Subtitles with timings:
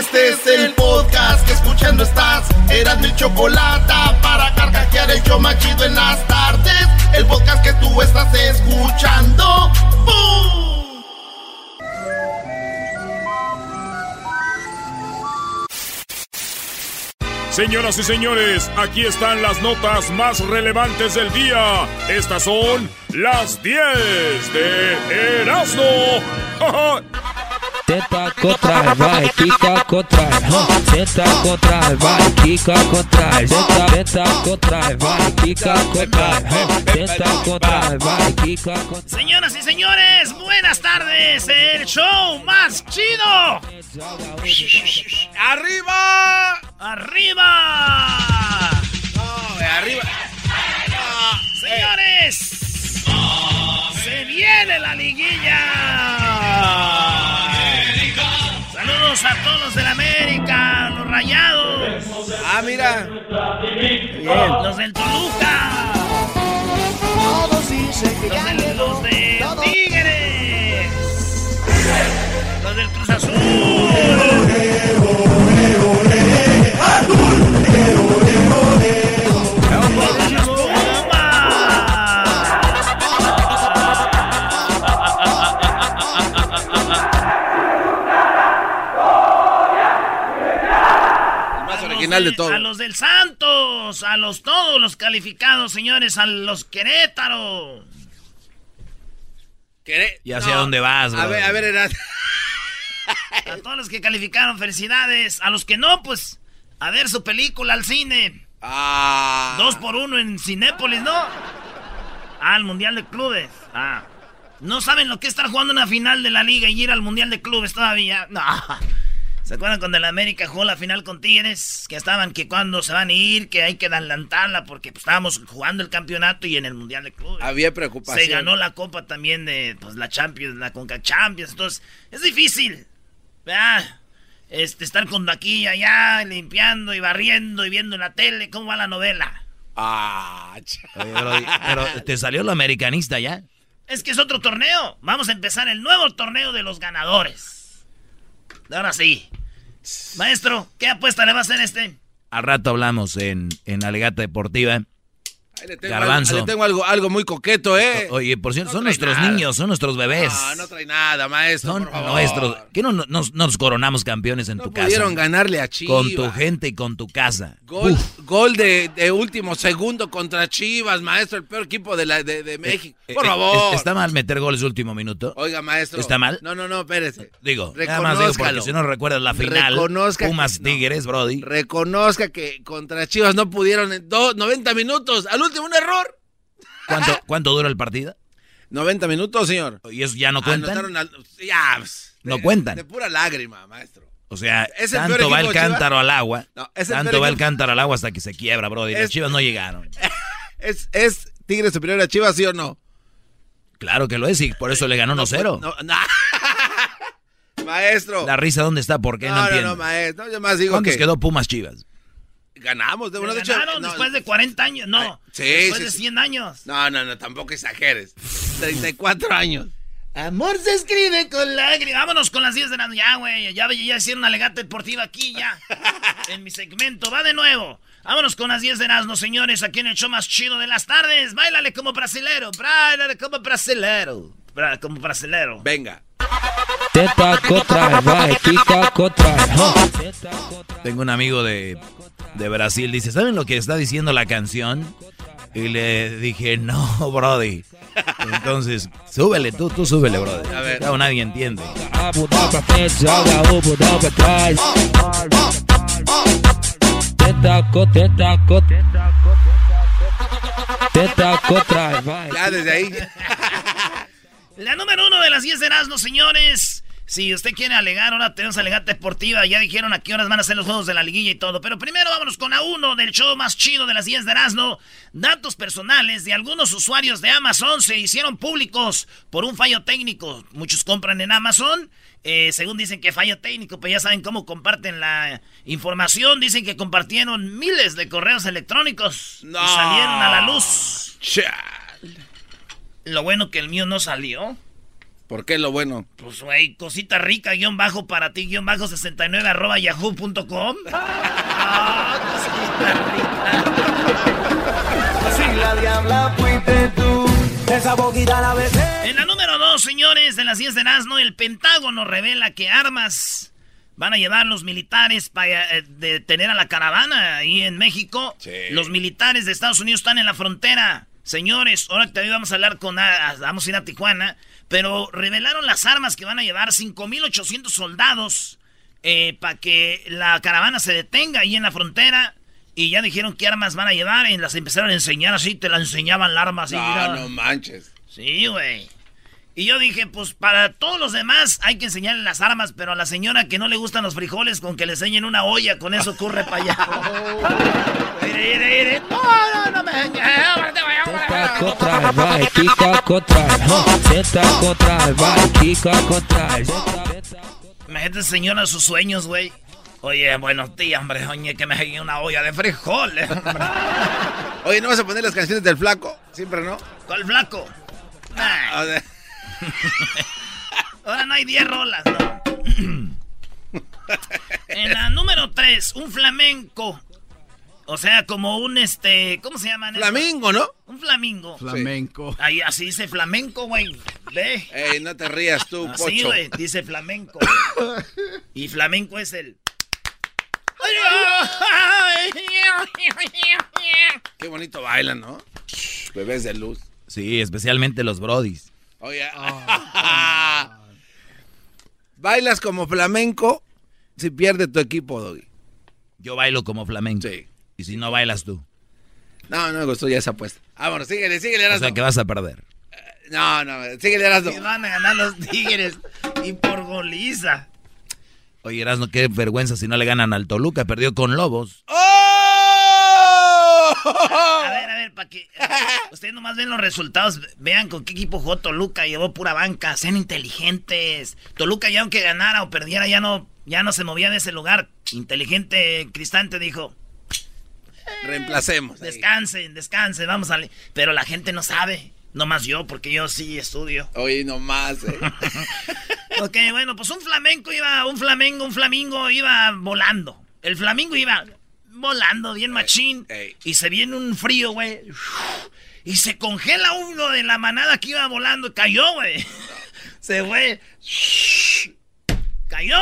[0.00, 2.48] Este es el podcast que escuchando estás.
[2.70, 6.86] Eran mi chocolate para carcajear el yo machido en las tardes.
[7.12, 9.70] El podcast que tú estás escuchando.
[10.06, 11.02] ¡Bum!
[17.50, 21.86] Señoras y señores, aquí están las notas más relevantes del día.
[22.08, 23.76] Estas son las 10
[24.54, 25.82] de Erasmo.
[27.90, 30.28] Tenta contra, vai, quica contra,
[30.92, 36.40] tenta contra, vai, quica contra, tenta, tenta contra, vai, quica contra,
[36.84, 39.18] tenta contra, vai, quica contra.
[39.18, 41.48] Señoras y señores, buenas tardes.
[41.48, 43.60] El show más chido.
[45.36, 46.60] ¡Arriba!
[46.78, 48.70] ¡Arriba!
[49.16, 50.02] No, arriba.
[51.60, 52.38] Señores,
[54.04, 55.58] se viene la liguilla.
[59.10, 62.04] Saludos a todos los del América, los rayados.
[62.46, 63.08] Ah, mira.
[64.62, 65.92] Los del Toluca.
[67.50, 70.90] Los de, los de Tigres.
[72.62, 73.40] Los del Cruz Azul.
[92.24, 92.54] De.
[92.54, 97.84] A los del Santos, a los todos los calificados, señores, a los Querétaro.
[99.84, 100.20] ¿Queré?
[100.24, 101.88] Ya sé a dónde vas, A ver, a ver, era.
[103.46, 105.40] A todos los que calificaron, felicidades.
[105.40, 106.40] A los que no, pues,
[106.78, 108.46] a ver su película al cine.
[108.62, 109.54] Ah.
[109.58, 111.14] Dos por uno en Cinépolis, ¿no?
[112.40, 113.50] Ah, el Mundial de Clubes.
[113.74, 114.02] Ah.
[114.60, 117.00] ¿No saben lo que es estar jugando una final de la liga y ir al
[117.00, 118.26] Mundial de Clubes todavía?
[118.30, 118.42] No.
[119.50, 121.86] ¿Se acuerdan cuando el América jugó la final con Tigres?
[121.88, 125.42] Que estaban que cuando se van a ir, que hay que adelantarla porque pues, estábamos
[125.44, 127.42] jugando el campeonato y en el Mundial de Clubes.
[127.42, 128.24] Había preocupación.
[128.24, 131.50] Se ganó la copa también de pues, la Champions, la Conca Champions.
[131.50, 132.86] Entonces, es difícil.
[133.44, 133.98] ¿verdad?
[134.50, 138.66] Este, estar con aquí y allá, limpiando y barriendo y viendo en la tele cómo
[138.66, 139.46] va la novela.
[139.74, 140.54] Ah,
[140.94, 143.42] Oye, pero te salió lo americanista ya.
[143.88, 144.96] Es que es otro torneo.
[145.00, 147.59] Vamos a empezar el nuevo torneo de los ganadores.
[148.72, 149.28] Ahora sí.
[150.16, 151.98] Maestro, ¿qué apuesta le va a hacer este?
[152.30, 154.82] Al rato hablamos en, en la legata deportiva.
[155.60, 156.34] Ahí le tengo, Garbanzo.
[156.34, 158.08] algo, le tengo algo, algo muy coqueto, ¿eh?
[158.10, 159.30] Oye, por cierto, No son nuestros nada.
[159.30, 160.32] niños, son nuestros bebés.
[160.32, 161.72] No, no trae nada, maestro.
[161.72, 162.10] son por favor.
[162.12, 162.56] nuestros.
[162.72, 165.22] ¿Qué no, no- nos, nos coronamos campeones en No tu pudieron casa?
[165.28, 165.96] ganarle a Chivas.
[165.96, 167.56] Con tu gente y con tu casa.
[167.66, 168.18] Gol, Uf.
[168.24, 172.58] gol de, de último segundo contra Chivas, maestro, el peor equipo de, la, de, de
[172.58, 172.98] México.
[173.08, 173.74] Eh, Por eh, favor.
[173.74, 175.32] ¿Está mal meter goles de último minuto?
[175.36, 176.00] Oiga, maestro.
[176.00, 176.38] ¿Está mal?
[176.42, 177.30] No, no, no, espérese.
[177.42, 180.60] Digo, nada más digo porque si no recuerdas la final, Reconozca Pumas.
[180.62, 181.40] Tigres, Brody.
[181.42, 185.26] Reconozca que contra Chivas no pudieron en do- 90 minutos.
[185.30, 186.18] Al último, un error.
[186.86, 188.16] ¿Cuánto, ¿Cuánto dura el partido?
[188.70, 189.80] 90 minutos, señor.
[189.90, 190.96] ¿Y eso ya no cuentan?
[190.96, 191.10] Al-
[191.44, 192.76] ya, pues, No de- cuentan.
[192.76, 194.04] De pura lágrima, maestro.
[194.28, 195.62] O sea, ¿Es el tanto va el Chivas?
[195.68, 196.46] cántaro al agua.
[196.54, 198.92] No, es el tanto va el cántaro al agua hasta que se quiebra, Brody.
[198.92, 199.90] Las Es- chivas no llegaron.
[200.58, 202.78] ¿Es, ¿Es Tigre superior a Chivas, sí o no?
[203.78, 205.58] Claro que lo es y por eso le ganó 1-0.
[205.60, 205.94] No, no.
[207.64, 208.26] maestro.
[208.26, 208.98] La risa, ¿dónde está?
[208.98, 209.28] ¿Por qué?
[209.28, 209.68] No, no, no, entiendo.
[209.70, 210.30] no, maestro.
[210.30, 211.86] Yo más digo ¿Cuántos que quedó Pumas Chivas?
[212.60, 213.10] Ganamos.
[213.12, 214.88] De, bueno, de hecho, ganaron no, después de 40 años.
[214.88, 215.98] No, Ay, sí, después sí, de sí.
[215.98, 216.66] 100 años.
[216.66, 218.14] no, no, no, tampoco exageres.
[218.60, 219.66] 34 años.
[220.14, 222.00] Amor se escribe con lágrimas.
[222.02, 222.88] Vámonos con las 10 de la.
[222.94, 223.52] Ya, güey.
[223.54, 225.56] Ya, ya hicieron una legata deportiva aquí, ya.
[226.28, 227.10] en mi segmento.
[227.10, 227.80] Va de nuevo.
[228.02, 229.62] Vámonos con las 10 de Erasmo, señores.
[229.62, 231.34] Aquí en el show más chido de las tardes.
[231.34, 232.50] Báilale como brasilero.
[232.58, 234.34] Báilale como brasilero.
[234.54, 235.62] Bra- como brasilero.
[235.62, 236.02] Venga.
[236.92, 239.36] Tenta contra vai, pica contra.
[240.82, 241.78] Tengo un amigo de,
[242.34, 244.86] de Brasil, dice, ¿saben lo que está diciendo la canción?
[245.54, 247.64] Y le dije, no, Brody.
[248.32, 250.48] Entonces, súbele, tú, tú súbele, Brody.
[250.54, 250.80] A ver.
[250.98, 251.62] nadie entiende.
[262.34, 262.94] Ya desde ahí.
[264.60, 266.84] La número uno de las 10 de Erasmo, señores.
[267.06, 269.46] Si usted quiere alegar, ahora tenemos alegata deportiva.
[269.46, 271.62] Ya dijeron a qué horas van a ser los juegos de la liguilla y todo.
[271.62, 274.78] Pero primero vámonos con a uno del show más chido de las 10 de Erasmo.
[275.14, 280.44] Datos personales de algunos usuarios de Amazon se hicieron públicos por un fallo técnico.
[280.52, 281.90] Muchos compran en Amazon.
[282.22, 286.38] Eh, según dicen que fallo técnico, pues ya saben cómo comparten la información.
[286.38, 291.16] Dicen que compartieron miles de correos electrónicos y salieron a la luz.
[293.10, 294.56] Lo bueno que el mío no salió.
[295.26, 296.06] ¿Por qué lo bueno?
[296.16, 300.76] Pues, güey, cosita rica, guion bajo para ti, guion bajo 69 arroba yahoo.com.
[305.36, 307.26] Si la diabla fuiste tú,
[307.72, 309.08] esa boquita la besé.
[309.08, 313.52] En la número 2, señores, de las 10 de Nazno, el Pentágono revela que armas
[313.96, 318.36] van a llevar los militares para eh, detener a la caravana ahí en México.
[318.70, 321.06] Los militares de Estados Unidos están en la frontera.
[321.22, 322.96] Señores, ahora también vamos a hablar con...
[322.96, 324.36] Vamos a ir a Tijuana.
[324.68, 328.58] Pero revelaron las armas que van a llevar 5.800 soldados
[329.02, 332.34] eh, para que la caravana se detenga ahí en la frontera.
[332.76, 335.68] Y ya dijeron qué armas van a llevar y las empezaron a enseñar así, te
[335.68, 336.76] la enseñaban la arma así.
[336.76, 337.92] No, no manches.
[338.08, 338.88] Sí, güey.
[339.60, 342.94] Y yo dije, pues para todos los demás hay que enseñarle las armas, pero a
[342.94, 345.92] la señora que no le gustan los frijoles, con que le enseñen una olla, con
[345.92, 346.78] eso corre para allá.
[349.10, 349.22] No,
[349.54, 349.92] no, no me
[358.22, 359.52] señora, sus sueños, güey.
[360.00, 361.26] Oye, buenos días, hombre.
[361.26, 363.28] Oye, que me enseñe una olla de frijoles.
[364.64, 366.16] Oye, ¿no vas a poner las canciones del flaco?
[366.32, 366.78] Siempre, ¿no?
[367.06, 367.66] ¿Cuál flaco?
[368.38, 368.86] Ah,
[371.04, 372.42] Ahora no hay 10 rolas, ¿no?
[374.68, 377.00] en la número 3, un flamenco.
[377.86, 379.40] O sea, como un este.
[379.42, 379.92] ¿Cómo se llama?
[379.92, 380.70] Flamingo, ¿no?
[380.86, 381.58] Un flamingo.
[381.58, 382.36] Flamenco.
[382.38, 383.86] Ahí así dice flamenco, güey.
[384.32, 384.68] Ve.
[384.72, 387.40] Ey, no te rías tú, así, güey, dice flamenco.
[388.54, 389.56] y flamenco es el.
[394.38, 395.38] Qué bonito bailan, ¿no?
[396.14, 396.78] Bebés de luz.
[397.08, 398.69] Sí, especialmente los brodis.
[399.00, 399.28] Oye.
[402.16, 403.62] Bailas como flamenco
[404.16, 405.48] si pierde tu equipo, Doggy.
[406.18, 407.26] Yo bailo como flamenco.
[407.26, 407.46] Sí.
[407.78, 408.62] Y si no bailas tú.
[409.48, 410.60] No, no me gustó ya esa apuesta.
[410.76, 412.62] Vámonos, síguele, síguele, O sea que vas a perder.
[413.30, 414.50] No, no, síguele, Erasmo.
[414.50, 415.98] Y van a ganar los Tigres
[416.44, 417.68] y por goliza.
[418.62, 420.84] Oye, Erasmo, qué vergüenza si no le ganan al Toluca.
[420.84, 421.84] Perdió con Lobos.
[421.88, 421.96] ¡Oh!
[424.70, 425.48] A ver, a ver, para que
[426.12, 430.16] ustedes nomás ven los resultados, vean con qué equipo jugó Toluca, llevó pura banca, sean
[430.16, 431.36] inteligentes.
[431.56, 434.88] Toluca ya aunque ganara o perdiera ya no ya no se movía de ese lugar.
[435.12, 436.94] Inteligente Cristante dijo,
[438.24, 439.00] Reemplacemos.
[439.00, 439.06] ahí.
[439.06, 440.58] descansen, descansen, vamos a...
[440.58, 440.70] le-".
[440.92, 444.10] Pero la gente no sabe, nomás yo, porque yo sí estudio.
[444.14, 445.18] Oye, nomás, eh.
[446.40, 450.42] Ok, bueno, pues un flamenco iba, un flamengo, un flamingo iba volando.
[450.62, 451.44] El flamingo iba
[452.00, 453.26] volando bien machín.
[453.28, 453.56] ey.
[453.64, 455.02] Y se viene un frío, güey.
[456.04, 458.74] Y se congela uno de la manada que iba volando.
[458.74, 459.44] Cayó, güey.
[460.20, 460.80] Se fue.
[462.68, 462.98] Cayó.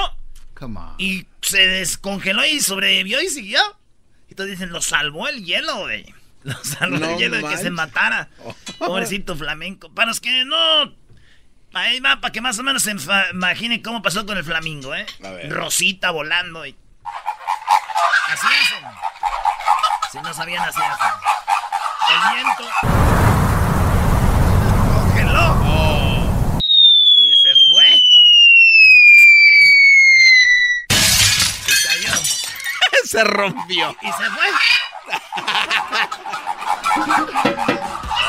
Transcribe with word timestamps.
Come 0.54 0.78
on. 0.80 0.94
Y 0.98 1.26
se 1.42 1.66
descongeló 1.66 2.44
y 2.46 2.60
sobrevivió 2.60 3.20
y 3.20 3.28
siguió. 3.28 3.60
Entonces 4.28 4.58
dicen, 4.58 4.72
lo 4.72 4.80
salvó 4.80 5.28
el 5.28 5.44
hielo, 5.44 5.78
güey. 5.80 6.06
Lo 6.44 6.64
salvó 6.64 6.98
No 6.98 7.10
el 7.10 7.18
hielo 7.18 7.36
de 7.36 7.44
que 7.44 7.56
se 7.56 7.70
matara. 7.70 8.28
Pobrecito 8.78 9.36
flamenco. 9.36 9.92
Para 9.92 10.08
los 10.08 10.20
que 10.20 10.44
no... 10.44 10.94
Ahí 11.74 12.00
va, 12.00 12.20
para 12.20 12.32
que 12.32 12.40
más 12.40 12.58
o 12.58 12.62
menos 12.62 12.84
se 12.84 12.94
imaginen 13.32 13.82
cómo 13.82 14.00
pasó 14.00 14.24
con 14.24 14.38
el 14.38 14.44
flamingo, 14.44 14.94
¿eh? 14.94 15.04
A 15.22 15.30
ver. 15.30 15.50
Rosita 15.50 16.10
volando 16.12 16.64
y... 16.64 16.74
Así 18.32 18.46
hacen. 18.46 18.84
Si 20.12 20.18
no 20.18 20.34
sabían, 20.34 20.62
así 20.62 20.80
hacen. 20.80 21.12
El 22.08 22.20
viento... 22.34 22.64
Congeló. 24.94 25.48
Y 27.14 27.30
se 27.36 27.52
fue. 27.66 27.86
Y 31.66 31.72
cayó. 31.86 32.14
Se 33.04 33.24
rompió. 33.24 33.96
Y 34.02 34.06
se 34.06 34.30
fue. 34.30 34.48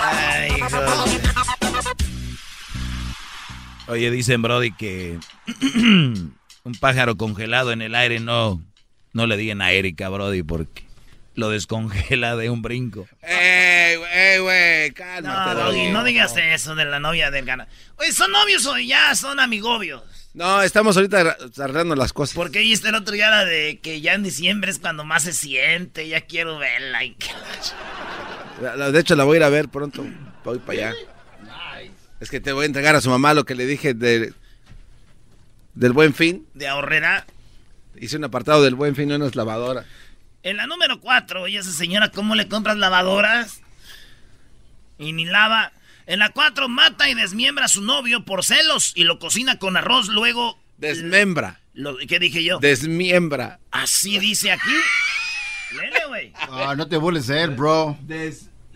Ay. 0.01 0.63
Oye, 3.87 4.11
dicen, 4.11 4.41
Brody, 4.41 4.71
que 4.71 5.19
un 5.75 6.75
pájaro 6.79 7.17
congelado 7.17 7.71
en 7.71 7.81
el 7.81 7.95
aire 7.95 8.19
no, 8.19 8.61
no 9.13 9.27
le 9.27 9.37
digan 9.37 9.61
a 9.61 9.71
Erika, 9.71 10.09
Brody, 10.09 10.43
porque 10.43 10.83
lo 11.35 11.49
descongela 11.49 12.35
de 12.35 12.49
un 12.49 12.61
brinco. 12.61 13.07
¡Ey, 13.21 13.95
güey, 13.97 14.11
ey, 14.13 14.39
güey! 14.39 14.91
Cálmate, 14.91 15.53
No, 15.55 15.65
Doggy, 15.65 15.89
no 15.91 16.03
digas 16.03 16.35
eso 16.37 16.75
de 16.75 16.85
la 16.85 16.99
novia 16.99 17.31
del 17.31 17.45
gana. 17.45 17.67
Oye, 17.97 18.11
¿son 18.11 18.31
novios 18.31 18.65
o 18.65 18.77
ya 18.77 19.15
son 19.15 19.39
amigobios? 19.39 20.03
No, 20.33 20.61
estamos 20.61 20.95
ahorita 20.95 21.37
arreglando 21.57 21.95
las 21.95 22.13
cosas. 22.13 22.35
Porque 22.35 22.59
ahí 22.59 22.71
está 22.71 22.89
el 22.89 22.95
otro 22.95 23.13
día 23.13 23.29
la 23.29 23.45
de 23.45 23.79
que 23.81 23.99
ya 24.01 24.13
en 24.13 24.23
diciembre 24.23 24.69
es 24.69 24.77
cuando 24.79 25.03
más 25.03 25.23
se 25.23 25.33
siente, 25.33 26.07
ya 26.07 26.21
quiero 26.21 26.59
verla. 26.59 27.03
y 27.03 27.15
que- 27.15 27.29
De 28.91 28.99
hecho, 28.99 29.15
la 29.15 29.23
voy 29.23 29.35
a 29.35 29.37
ir 29.37 29.43
a 29.43 29.49
ver 29.49 29.69
pronto. 29.69 30.05
Voy 30.43 30.59
para 30.59 30.89
allá. 30.89 30.93
Es 32.19 32.29
que 32.29 32.39
te 32.41 32.51
voy 32.51 32.63
a 32.63 32.65
entregar 32.67 32.95
a 32.95 33.01
su 33.01 33.09
mamá 33.09 33.33
lo 33.33 33.45
que 33.45 33.55
le 33.55 33.65
dije 33.65 33.93
de... 33.93 34.33
Del 35.73 35.93
Buen 35.93 36.13
Fin. 36.13 36.45
De 36.53 36.67
ahorrera. 36.67 37.25
Hice 37.99 38.17
un 38.17 38.23
apartado 38.23 38.63
del 38.63 38.75
Buen 38.75 38.95
Fin, 38.95 39.09
no 39.09 39.25
es 39.25 39.35
lavadora. 39.35 39.85
En 40.41 40.57
la 40.57 40.67
número 40.67 41.01
4, 41.01 41.41
oye, 41.41 41.57
esa 41.57 41.71
señora, 41.71 42.11
¿cómo 42.11 42.35
le 42.35 42.47
compras 42.47 42.77
lavadoras? 42.77 43.61
Y 44.97 45.11
ni 45.11 45.25
lava. 45.25 45.73
En 46.07 46.19
la 46.19 46.29
4, 46.29 46.69
mata 46.69 47.09
y 47.09 47.13
desmiembra 47.13 47.65
a 47.65 47.67
su 47.67 47.81
novio 47.81 48.23
por 48.23 48.43
celos 48.43 48.93
y 48.95 49.03
lo 49.03 49.19
cocina 49.19 49.59
con 49.59 49.77
arroz, 49.77 50.07
luego... 50.07 50.57
Desmembra. 50.77 51.59
Lo, 51.73 51.97
¿Qué 51.97 52.19
dije 52.19 52.43
yo? 52.43 52.59
Desmiembra. 52.59 53.59
Así 53.69 54.17
dice 54.17 54.51
aquí. 54.51 54.71
Lele, 55.75 56.05
güey. 56.07 56.33
Ah, 56.35 56.73
no 56.75 56.87
te 56.87 56.97
vuelves 56.97 57.29
a 57.29 57.41
él, 57.41 57.51
bro. 57.51 57.97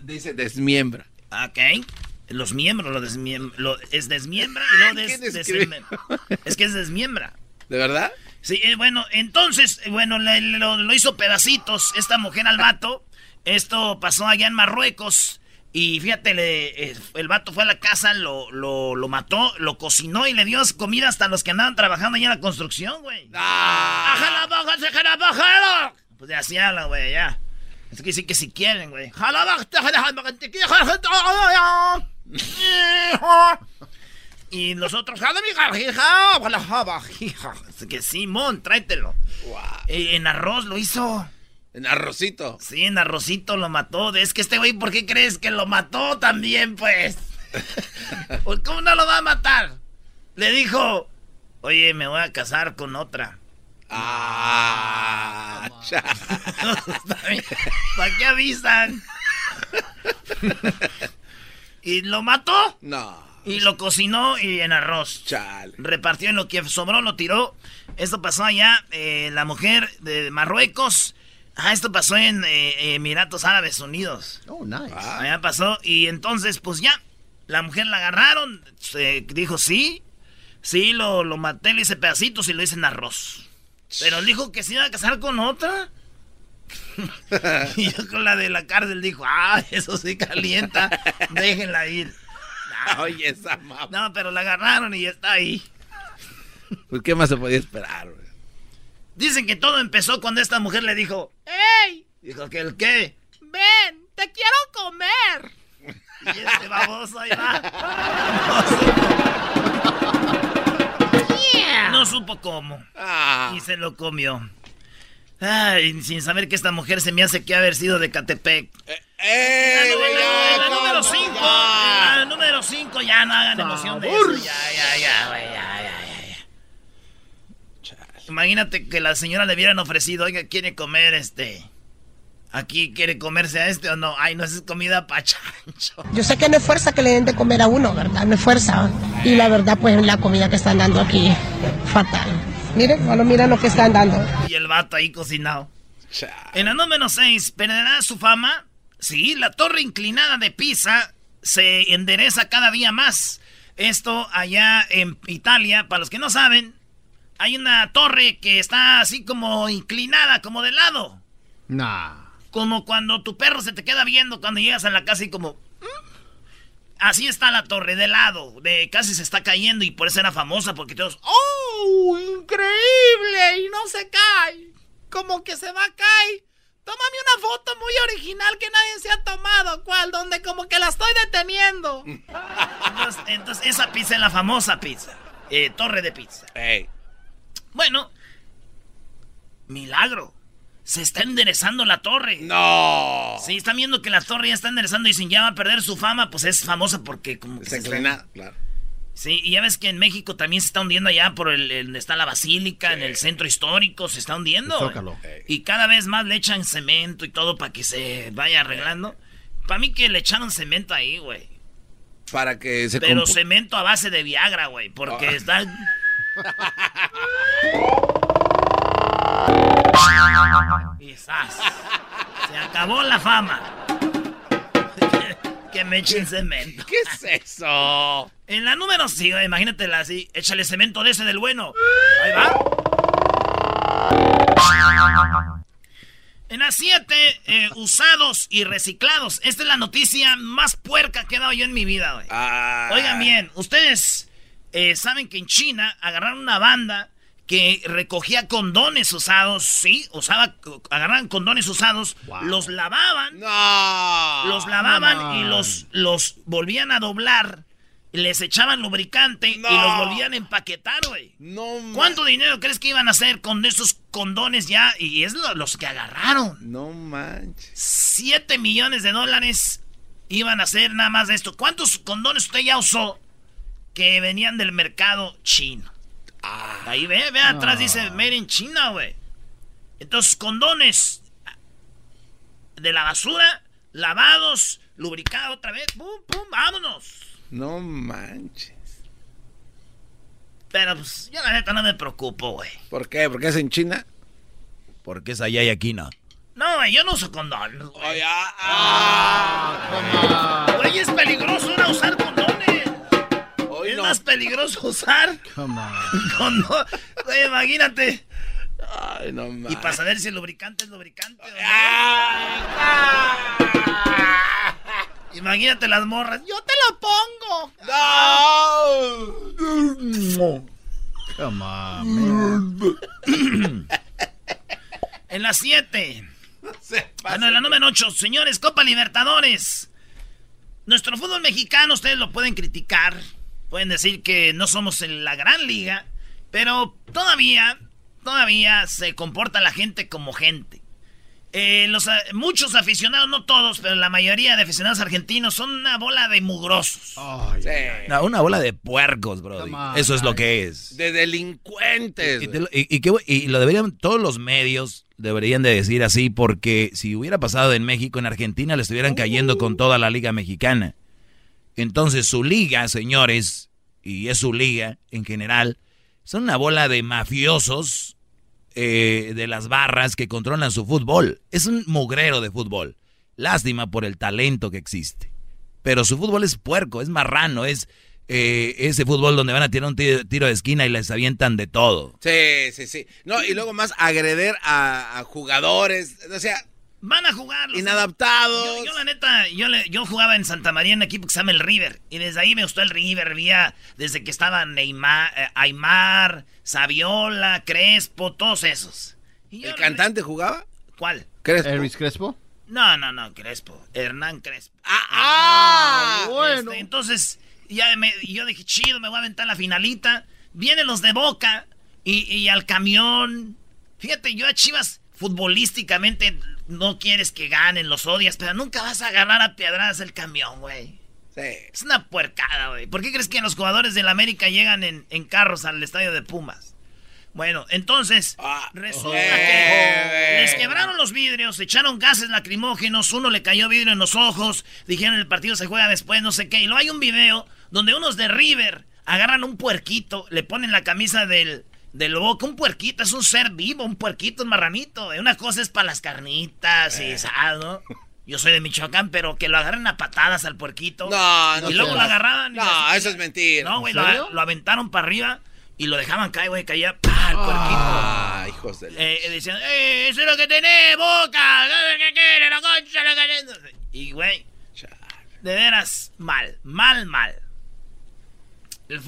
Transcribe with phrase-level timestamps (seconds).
[0.03, 1.07] dice desmiembra.
[1.31, 1.85] Ok.
[2.27, 3.55] Los miembros, lo desmiembra.
[3.57, 5.99] Lo, es desmiembra y luego des, desmembra.
[6.45, 7.33] Es que es desmiembra.
[7.69, 8.11] ¿De verdad?
[8.43, 13.05] Sí, eh, bueno, entonces, eh, bueno, le, lo, lo, hizo pedacitos esta mujer al vato.
[13.45, 15.39] Esto pasó allá en Marruecos.
[15.71, 19.77] Y fíjate, le, eh, el vato fue a la casa, lo, lo, lo, mató, lo
[19.77, 23.29] cocinó y le dio comida hasta los que andaban trabajando allá en la construcción, güey.
[23.33, 24.13] ¡Ah!
[26.19, 27.39] Pues ya así habla, güey, ya.
[27.91, 29.09] Es que sí que si quieren, güey.
[34.53, 35.19] Y nosotros,
[37.89, 39.15] que Simón, tráetelo.
[39.87, 41.27] En arroz lo hizo.
[41.73, 42.59] En arrocito.
[42.61, 44.15] Sí, en arrocito lo mató.
[44.15, 47.17] Es que este güey, ¿por qué crees que lo mató también, pues?
[48.63, 49.79] ¿Cómo no lo va a matar?
[50.35, 51.09] Le dijo,
[51.61, 53.39] oye, me voy a casar con otra.
[53.89, 55.67] Ah,
[57.97, 59.01] ¿Para qué avisan?
[61.81, 62.77] ¿Y lo mató?
[62.81, 63.32] No.
[63.45, 65.23] Y lo cocinó y en arroz.
[65.25, 65.73] Chale.
[65.77, 67.55] Repartió en lo que sobró, lo tiró.
[67.97, 71.15] Esto pasó allá, eh, la mujer de Marruecos.
[71.55, 74.41] Ah, esto pasó en eh, Emiratos Árabes Unidos.
[74.47, 74.93] Oh, nice.
[74.93, 75.77] Allá pasó.
[75.83, 77.01] Y entonces, pues ya,
[77.47, 78.63] la mujer la agarraron.
[78.79, 80.01] Se dijo, sí,
[80.61, 83.49] sí, lo, lo maté, le hice pedacitos y lo hice en arroz.
[83.99, 85.89] Pero dijo que se iba a casar con otra.
[87.75, 90.89] y yo con la de la cárcel dijo, ah, eso sí calienta,
[91.31, 92.15] déjenla ir.
[92.97, 93.87] No, Oye, esa mamá.
[93.91, 95.61] No, pero la agarraron y está ahí.
[96.89, 98.23] Pues, ¿qué más se podía esperar, güey?
[99.15, 101.31] Dicen que todo empezó cuando esta mujer le dijo,
[101.85, 102.05] ¡Ey!
[102.21, 103.15] Dijo que el qué.
[103.41, 105.51] Ven, te quiero comer.
[106.25, 107.61] Y este baboso ahí va.
[108.47, 108.93] No supo,
[111.53, 111.89] yeah.
[111.91, 112.83] no supo cómo.
[112.95, 113.51] Ah.
[113.55, 114.49] Y se lo comió.
[115.43, 118.69] Ay, sin saber que esta mujer se me hace que haber sido de Catepec.
[118.87, 119.93] Eh, eh,
[120.57, 121.33] la, número 5.
[121.41, 124.31] La número 5, ya no hagan emoción de eso.
[124.31, 126.37] Ya, ya, ya, ya, ya,
[127.83, 127.97] ya.
[128.29, 131.69] Imagínate que la señora le hubieran ofrecido, oiga, quiere comer este.
[132.53, 134.15] Aquí quiere comerse a este o no.
[134.19, 136.03] Ay, no, es comida pa' chancho.
[136.13, 138.25] Yo sé que no es fuerza que le den de comer a uno, ¿verdad?
[138.25, 138.89] No es fuerza.
[139.25, 141.35] Y la verdad, pues la comida que están dando aquí,
[141.91, 142.52] fatal.
[142.75, 144.17] Miren, bueno, miren lo que están dando.
[144.49, 145.69] Y el vato ahí cocinado.
[146.53, 148.65] En la número 6, ¿perderá su fama?
[148.99, 151.13] Sí, la torre inclinada de Pisa
[151.43, 153.41] se endereza cada día más.
[153.77, 156.73] Esto allá en Italia, para los que no saben,
[157.37, 161.21] hay una torre que está así como inclinada, como de lado.
[161.67, 162.13] Nah.
[162.49, 165.57] Como cuando tu perro se te queda viendo cuando llegas a la casa y como...
[167.03, 170.31] Así está la torre, de lado, de casi se está cayendo y por eso era
[170.31, 171.19] famosa, porque todos...
[171.21, 173.57] ¡Oh, increíble!
[173.59, 174.71] Y no se cae.
[175.09, 176.45] Como que se va a caer.
[176.85, 180.11] Tómame una foto muy original que nadie se ha tomado, ¿cuál?
[180.11, 182.05] Donde como que la estoy deteniendo.
[182.07, 185.17] entonces, entonces, esa pizza es la famosa pizza.
[185.49, 186.45] Eh, torre de pizza.
[186.55, 186.87] Hey.
[187.73, 188.11] Bueno,
[189.67, 190.33] milagro.
[190.83, 192.39] Se está enderezando la torre.
[192.41, 193.37] No.
[193.45, 195.81] Sí, están viendo que la torre ya está enderezando y sin ya va a perder
[195.81, 198.55] su fama, pues es famosa porque como que se, se inclina, claro.
[199.13, 201.85] Sí, y ya ves que en México también se está hundiendo allá por el, el
[201.85, 202.93] donde está la basílica, sí.
[202.95, 204.91] en el centro histórico, se está hundiendo.
[205.47, 209.15] Y cada vez más le echan cemento y todo para que se vaya arreglando.
[209.67, 211.47] Para mí que le echaron cemento ahí, güey.
[212.31, 215.31] Para que se Pero cemento a base de Viagra, güey, porque oh.
[215.31, 215.63] está
[220.99, 221.59] Quizás.
[222.49, 223.61] Se acabó la fama.
[225.71, 226.85] que, me echen cemento.
[226.85, 228.31] ¿Qué es eso?
[228.47, 230.29] En la número 5, imagínatela así.
[230.33, 231.73] Échale cemento de ese del bueno.
[232.23, 232.53] Ahí va.
[236.49, 239.41] En la 7, eh, usados y reciclados.
[239.43, 242.27] Esta es la noticia más puerca que he dado yo en mi vida, güey.
[242.29, 242.89] Ah.
[242.93, 244.29] Oigan bien, ustedes
[244.71, 247.09] eh, saben que en China agarraron una banda
[247.53, 250.55] que recogía condones usados, sí, usaba,
[250.89, 252.41] agarraban condones usados, wow.
[252.45, 255.35] los lavaban, no, los lavaban no.
[255.35, 257.65] y los, los volvían a doblar,
[258.11, 259.69] les echaban lubricante no.
[259.69, 261.35] y los volvían a empaquetar, güey.
[261.37, 264.91] No, ¿Cuánto dinero crees que iban a hacer con esos condones ya?
[264.97, 266.57] Y es lo, los que agarraron.
[266.59, 267.69] No manches.
[267.75, 269.83] Siete millones de dólares
[270.27, 271.55] iban a hacer nada más de esto.
[271.55, 273.19] ¿Cuántos condones usted ya usó
[273.93, 275.92] que venían del mercado chino?
[276.43, 279.15] Ahí ve, ve atrás, dice Made in China, güey.
[279.99, 281.23] Entonces, condones
[282.75, 287.21] de la basura, lavados, lubricados otra vez, pum, pum, vámonos.
[287.49, 288.73] No manches.
[290.71, 292.71] Pero pues, yo la neta no me preocupo, güey.
[292.89, 293.29] ¿Por qué?
[293.29, 294.05] ¿Por qué es en China?
[295.03, 296.09] Porque es allá y aquí no.
[296.55, 298.09] No, güey, yo no uso condones, güey.
[298.09, 299.87] Oye, ah,
[300.77, 302.32] Güey, es peligroso ahora usar condones.
[304.13, 304.19] No.
[304.19, 305.81] más peligroso usar Come
[306.39, 306.65] on.
[307.25, 308.25] Güey, imagínate.
[308.99, 309.71] Ay, no mames.
[309.71, 311.53] Y para saber si el lubricante es lubricante o no.
[315.33, 316.41] Imagínate las morras.
[316.47, 317.73] Yo te lo pongo.
[320.37, 320.65] ¡No!
[321.37, 323.07] Come on, man.
[325.29, 326.29] En las 7.
[327.23, 328.11] Bueno, en la número 8.
[328.11, 329.89] Señores, Copa Libertadores.
[330.85, 333.15] Nuestro fútbol mexicano, ustedes lo pueden criticar.
[333.73, 336.05] Pueden decir que no somos en la gran liga.
[336.51, 337.79] Pero todavía,
[338.23, 340.83] todavía se comporta la gente como gente.
[341.53, 345.97] Eh, los, a- muchos aficionados, no todos, pero la mayoría de aficionados argentinos son una
[345.97, 347.13] bola de mugrosos.
[348.09, 349.65] No, una bola de puercos, bro.
[349.97, 350.95] Eso es lo que es.
[350.95, 352.43] De delincuentes.
[352.43, 357.15] Y, te que- y lo deberían, todos los medios deberían de decir así, porque si
[357.15, 360.93] hubiera pasado en México, en Argentina le estuvieran cayendo con toda la liga mexicana.
[361.75, 363.69] Entonces su liga, señores,
[364.01, 365.77] y es su liga en general,
[366.23, 368.17] son una bola de mafiosos
[368.75, 371.41] eh, de las barras que controlan su fútbol.
[371.51, 372.97] Es un mugrero de fútbol.
[373.35, 375.31] Lástima por el talento que existe.
[375.81, 377.89] Pero su fútbol es puerco, es marrano, es
[378.27, 381.67] eh, ese fútbol donde van a tirar un tiro, de esquina y les avientan de
[381.67, 382.17] todo.
[382.21, 383.05] Sí, sí, sí.
[383.25, 386.17] No, y luego más agreder a, a jugadores.
[386.33, 386.65] O sea,
[387.05, 387.69] Van a jugar.
[387.69, 388.77] los- inadaptados.
[388.77, 391.33] Yo, yo, la neta, yo, le- yo jugaba en Santa María en un equipo que
[391.33, 391.99] se llama el River.
[392.09, 393.27] Y desde ahí me gustó el River.
[393.31, 399.17] Había desde que estaban Neymar, eh, Aymar, Saviola, Crespo, todos esos.
[399.51, 400.65] Y ¿El cantante jugaba?
[400.97, 401.25] ¿Cuál?
[401.41, 401.69] Crespo.
[401.69, 402.37] Elvis Crespo.
[402.67, 403.85] No, no, no, Crespo.
[403.93, 404.73] Hernán Crespo.
[404.85, 406.71] Ah, ah, bueno.
[406.71, 410.25] Este, entonces, ya me- yo dije, chido, me voy a aventar la finalita.
[410.53, 411.67] Vienen los de Boca
[412.05, 413.57] y, y al camión.
[413.99, 419.07] Fíjate, yo a Chivas futbolísticamente no quieres que ganen, los odias, pero nunca vas a
[419.07, 420.99] agarrar a piedras el camión, güey.
[421.33, 421.41] Sí.
[421.71, 422.87] Es una puercada, güey.
[422.87, 426.23] ¿Por qué crees que los jugadores del América llegan en, en carros al estadio de
[426.23, 426.75] Pumas?
[427.33, 433.41] Bueno, entonces, Ah, resulta eh, que les quebraron los vidrios, echaron gases lacrimógenos, uno le
[433.41, 436.59] cayó vidrio en los ojos, dijeron el partido se juega después, no sé qué.
[436.59, 440.83] Y luego hay un video donde unos de River agarran un puerquito, le ponen la
[440.83, 445.13] camisa del, del boca, un puerquito, es un ser vivo, un puerquito, un marranito.
[445.13, 445.19] eh.
[445.19, 447.81] Una cosa es para las carnitas y ¿sabes, no?
[448.25, 451.09] Yo soy de Michoacán, pero que lo agarren a patadas al puerquito.
[451.09, 452.53] No, no Y luego lo agarraban.
[452.53, 453.69] y No, lo- eso es mentira.
[453.69, 455.39] No, güey, ¿En lo, lo aventaron para arriba
[455.77, 457.29] y lo dejaban caer, güey, caía ¡pah!
[457.31, 457.55] el puerquito.
[457.59, 461.65] Ah, hijos de Eh, decían, ¡eh, eso es lo que tenés, boca!
[461.67, 464.45] ¿Qué que quiere, la concha, la que- Y, güey,
[465.41, 467.35] de veras, mal, mal, mal.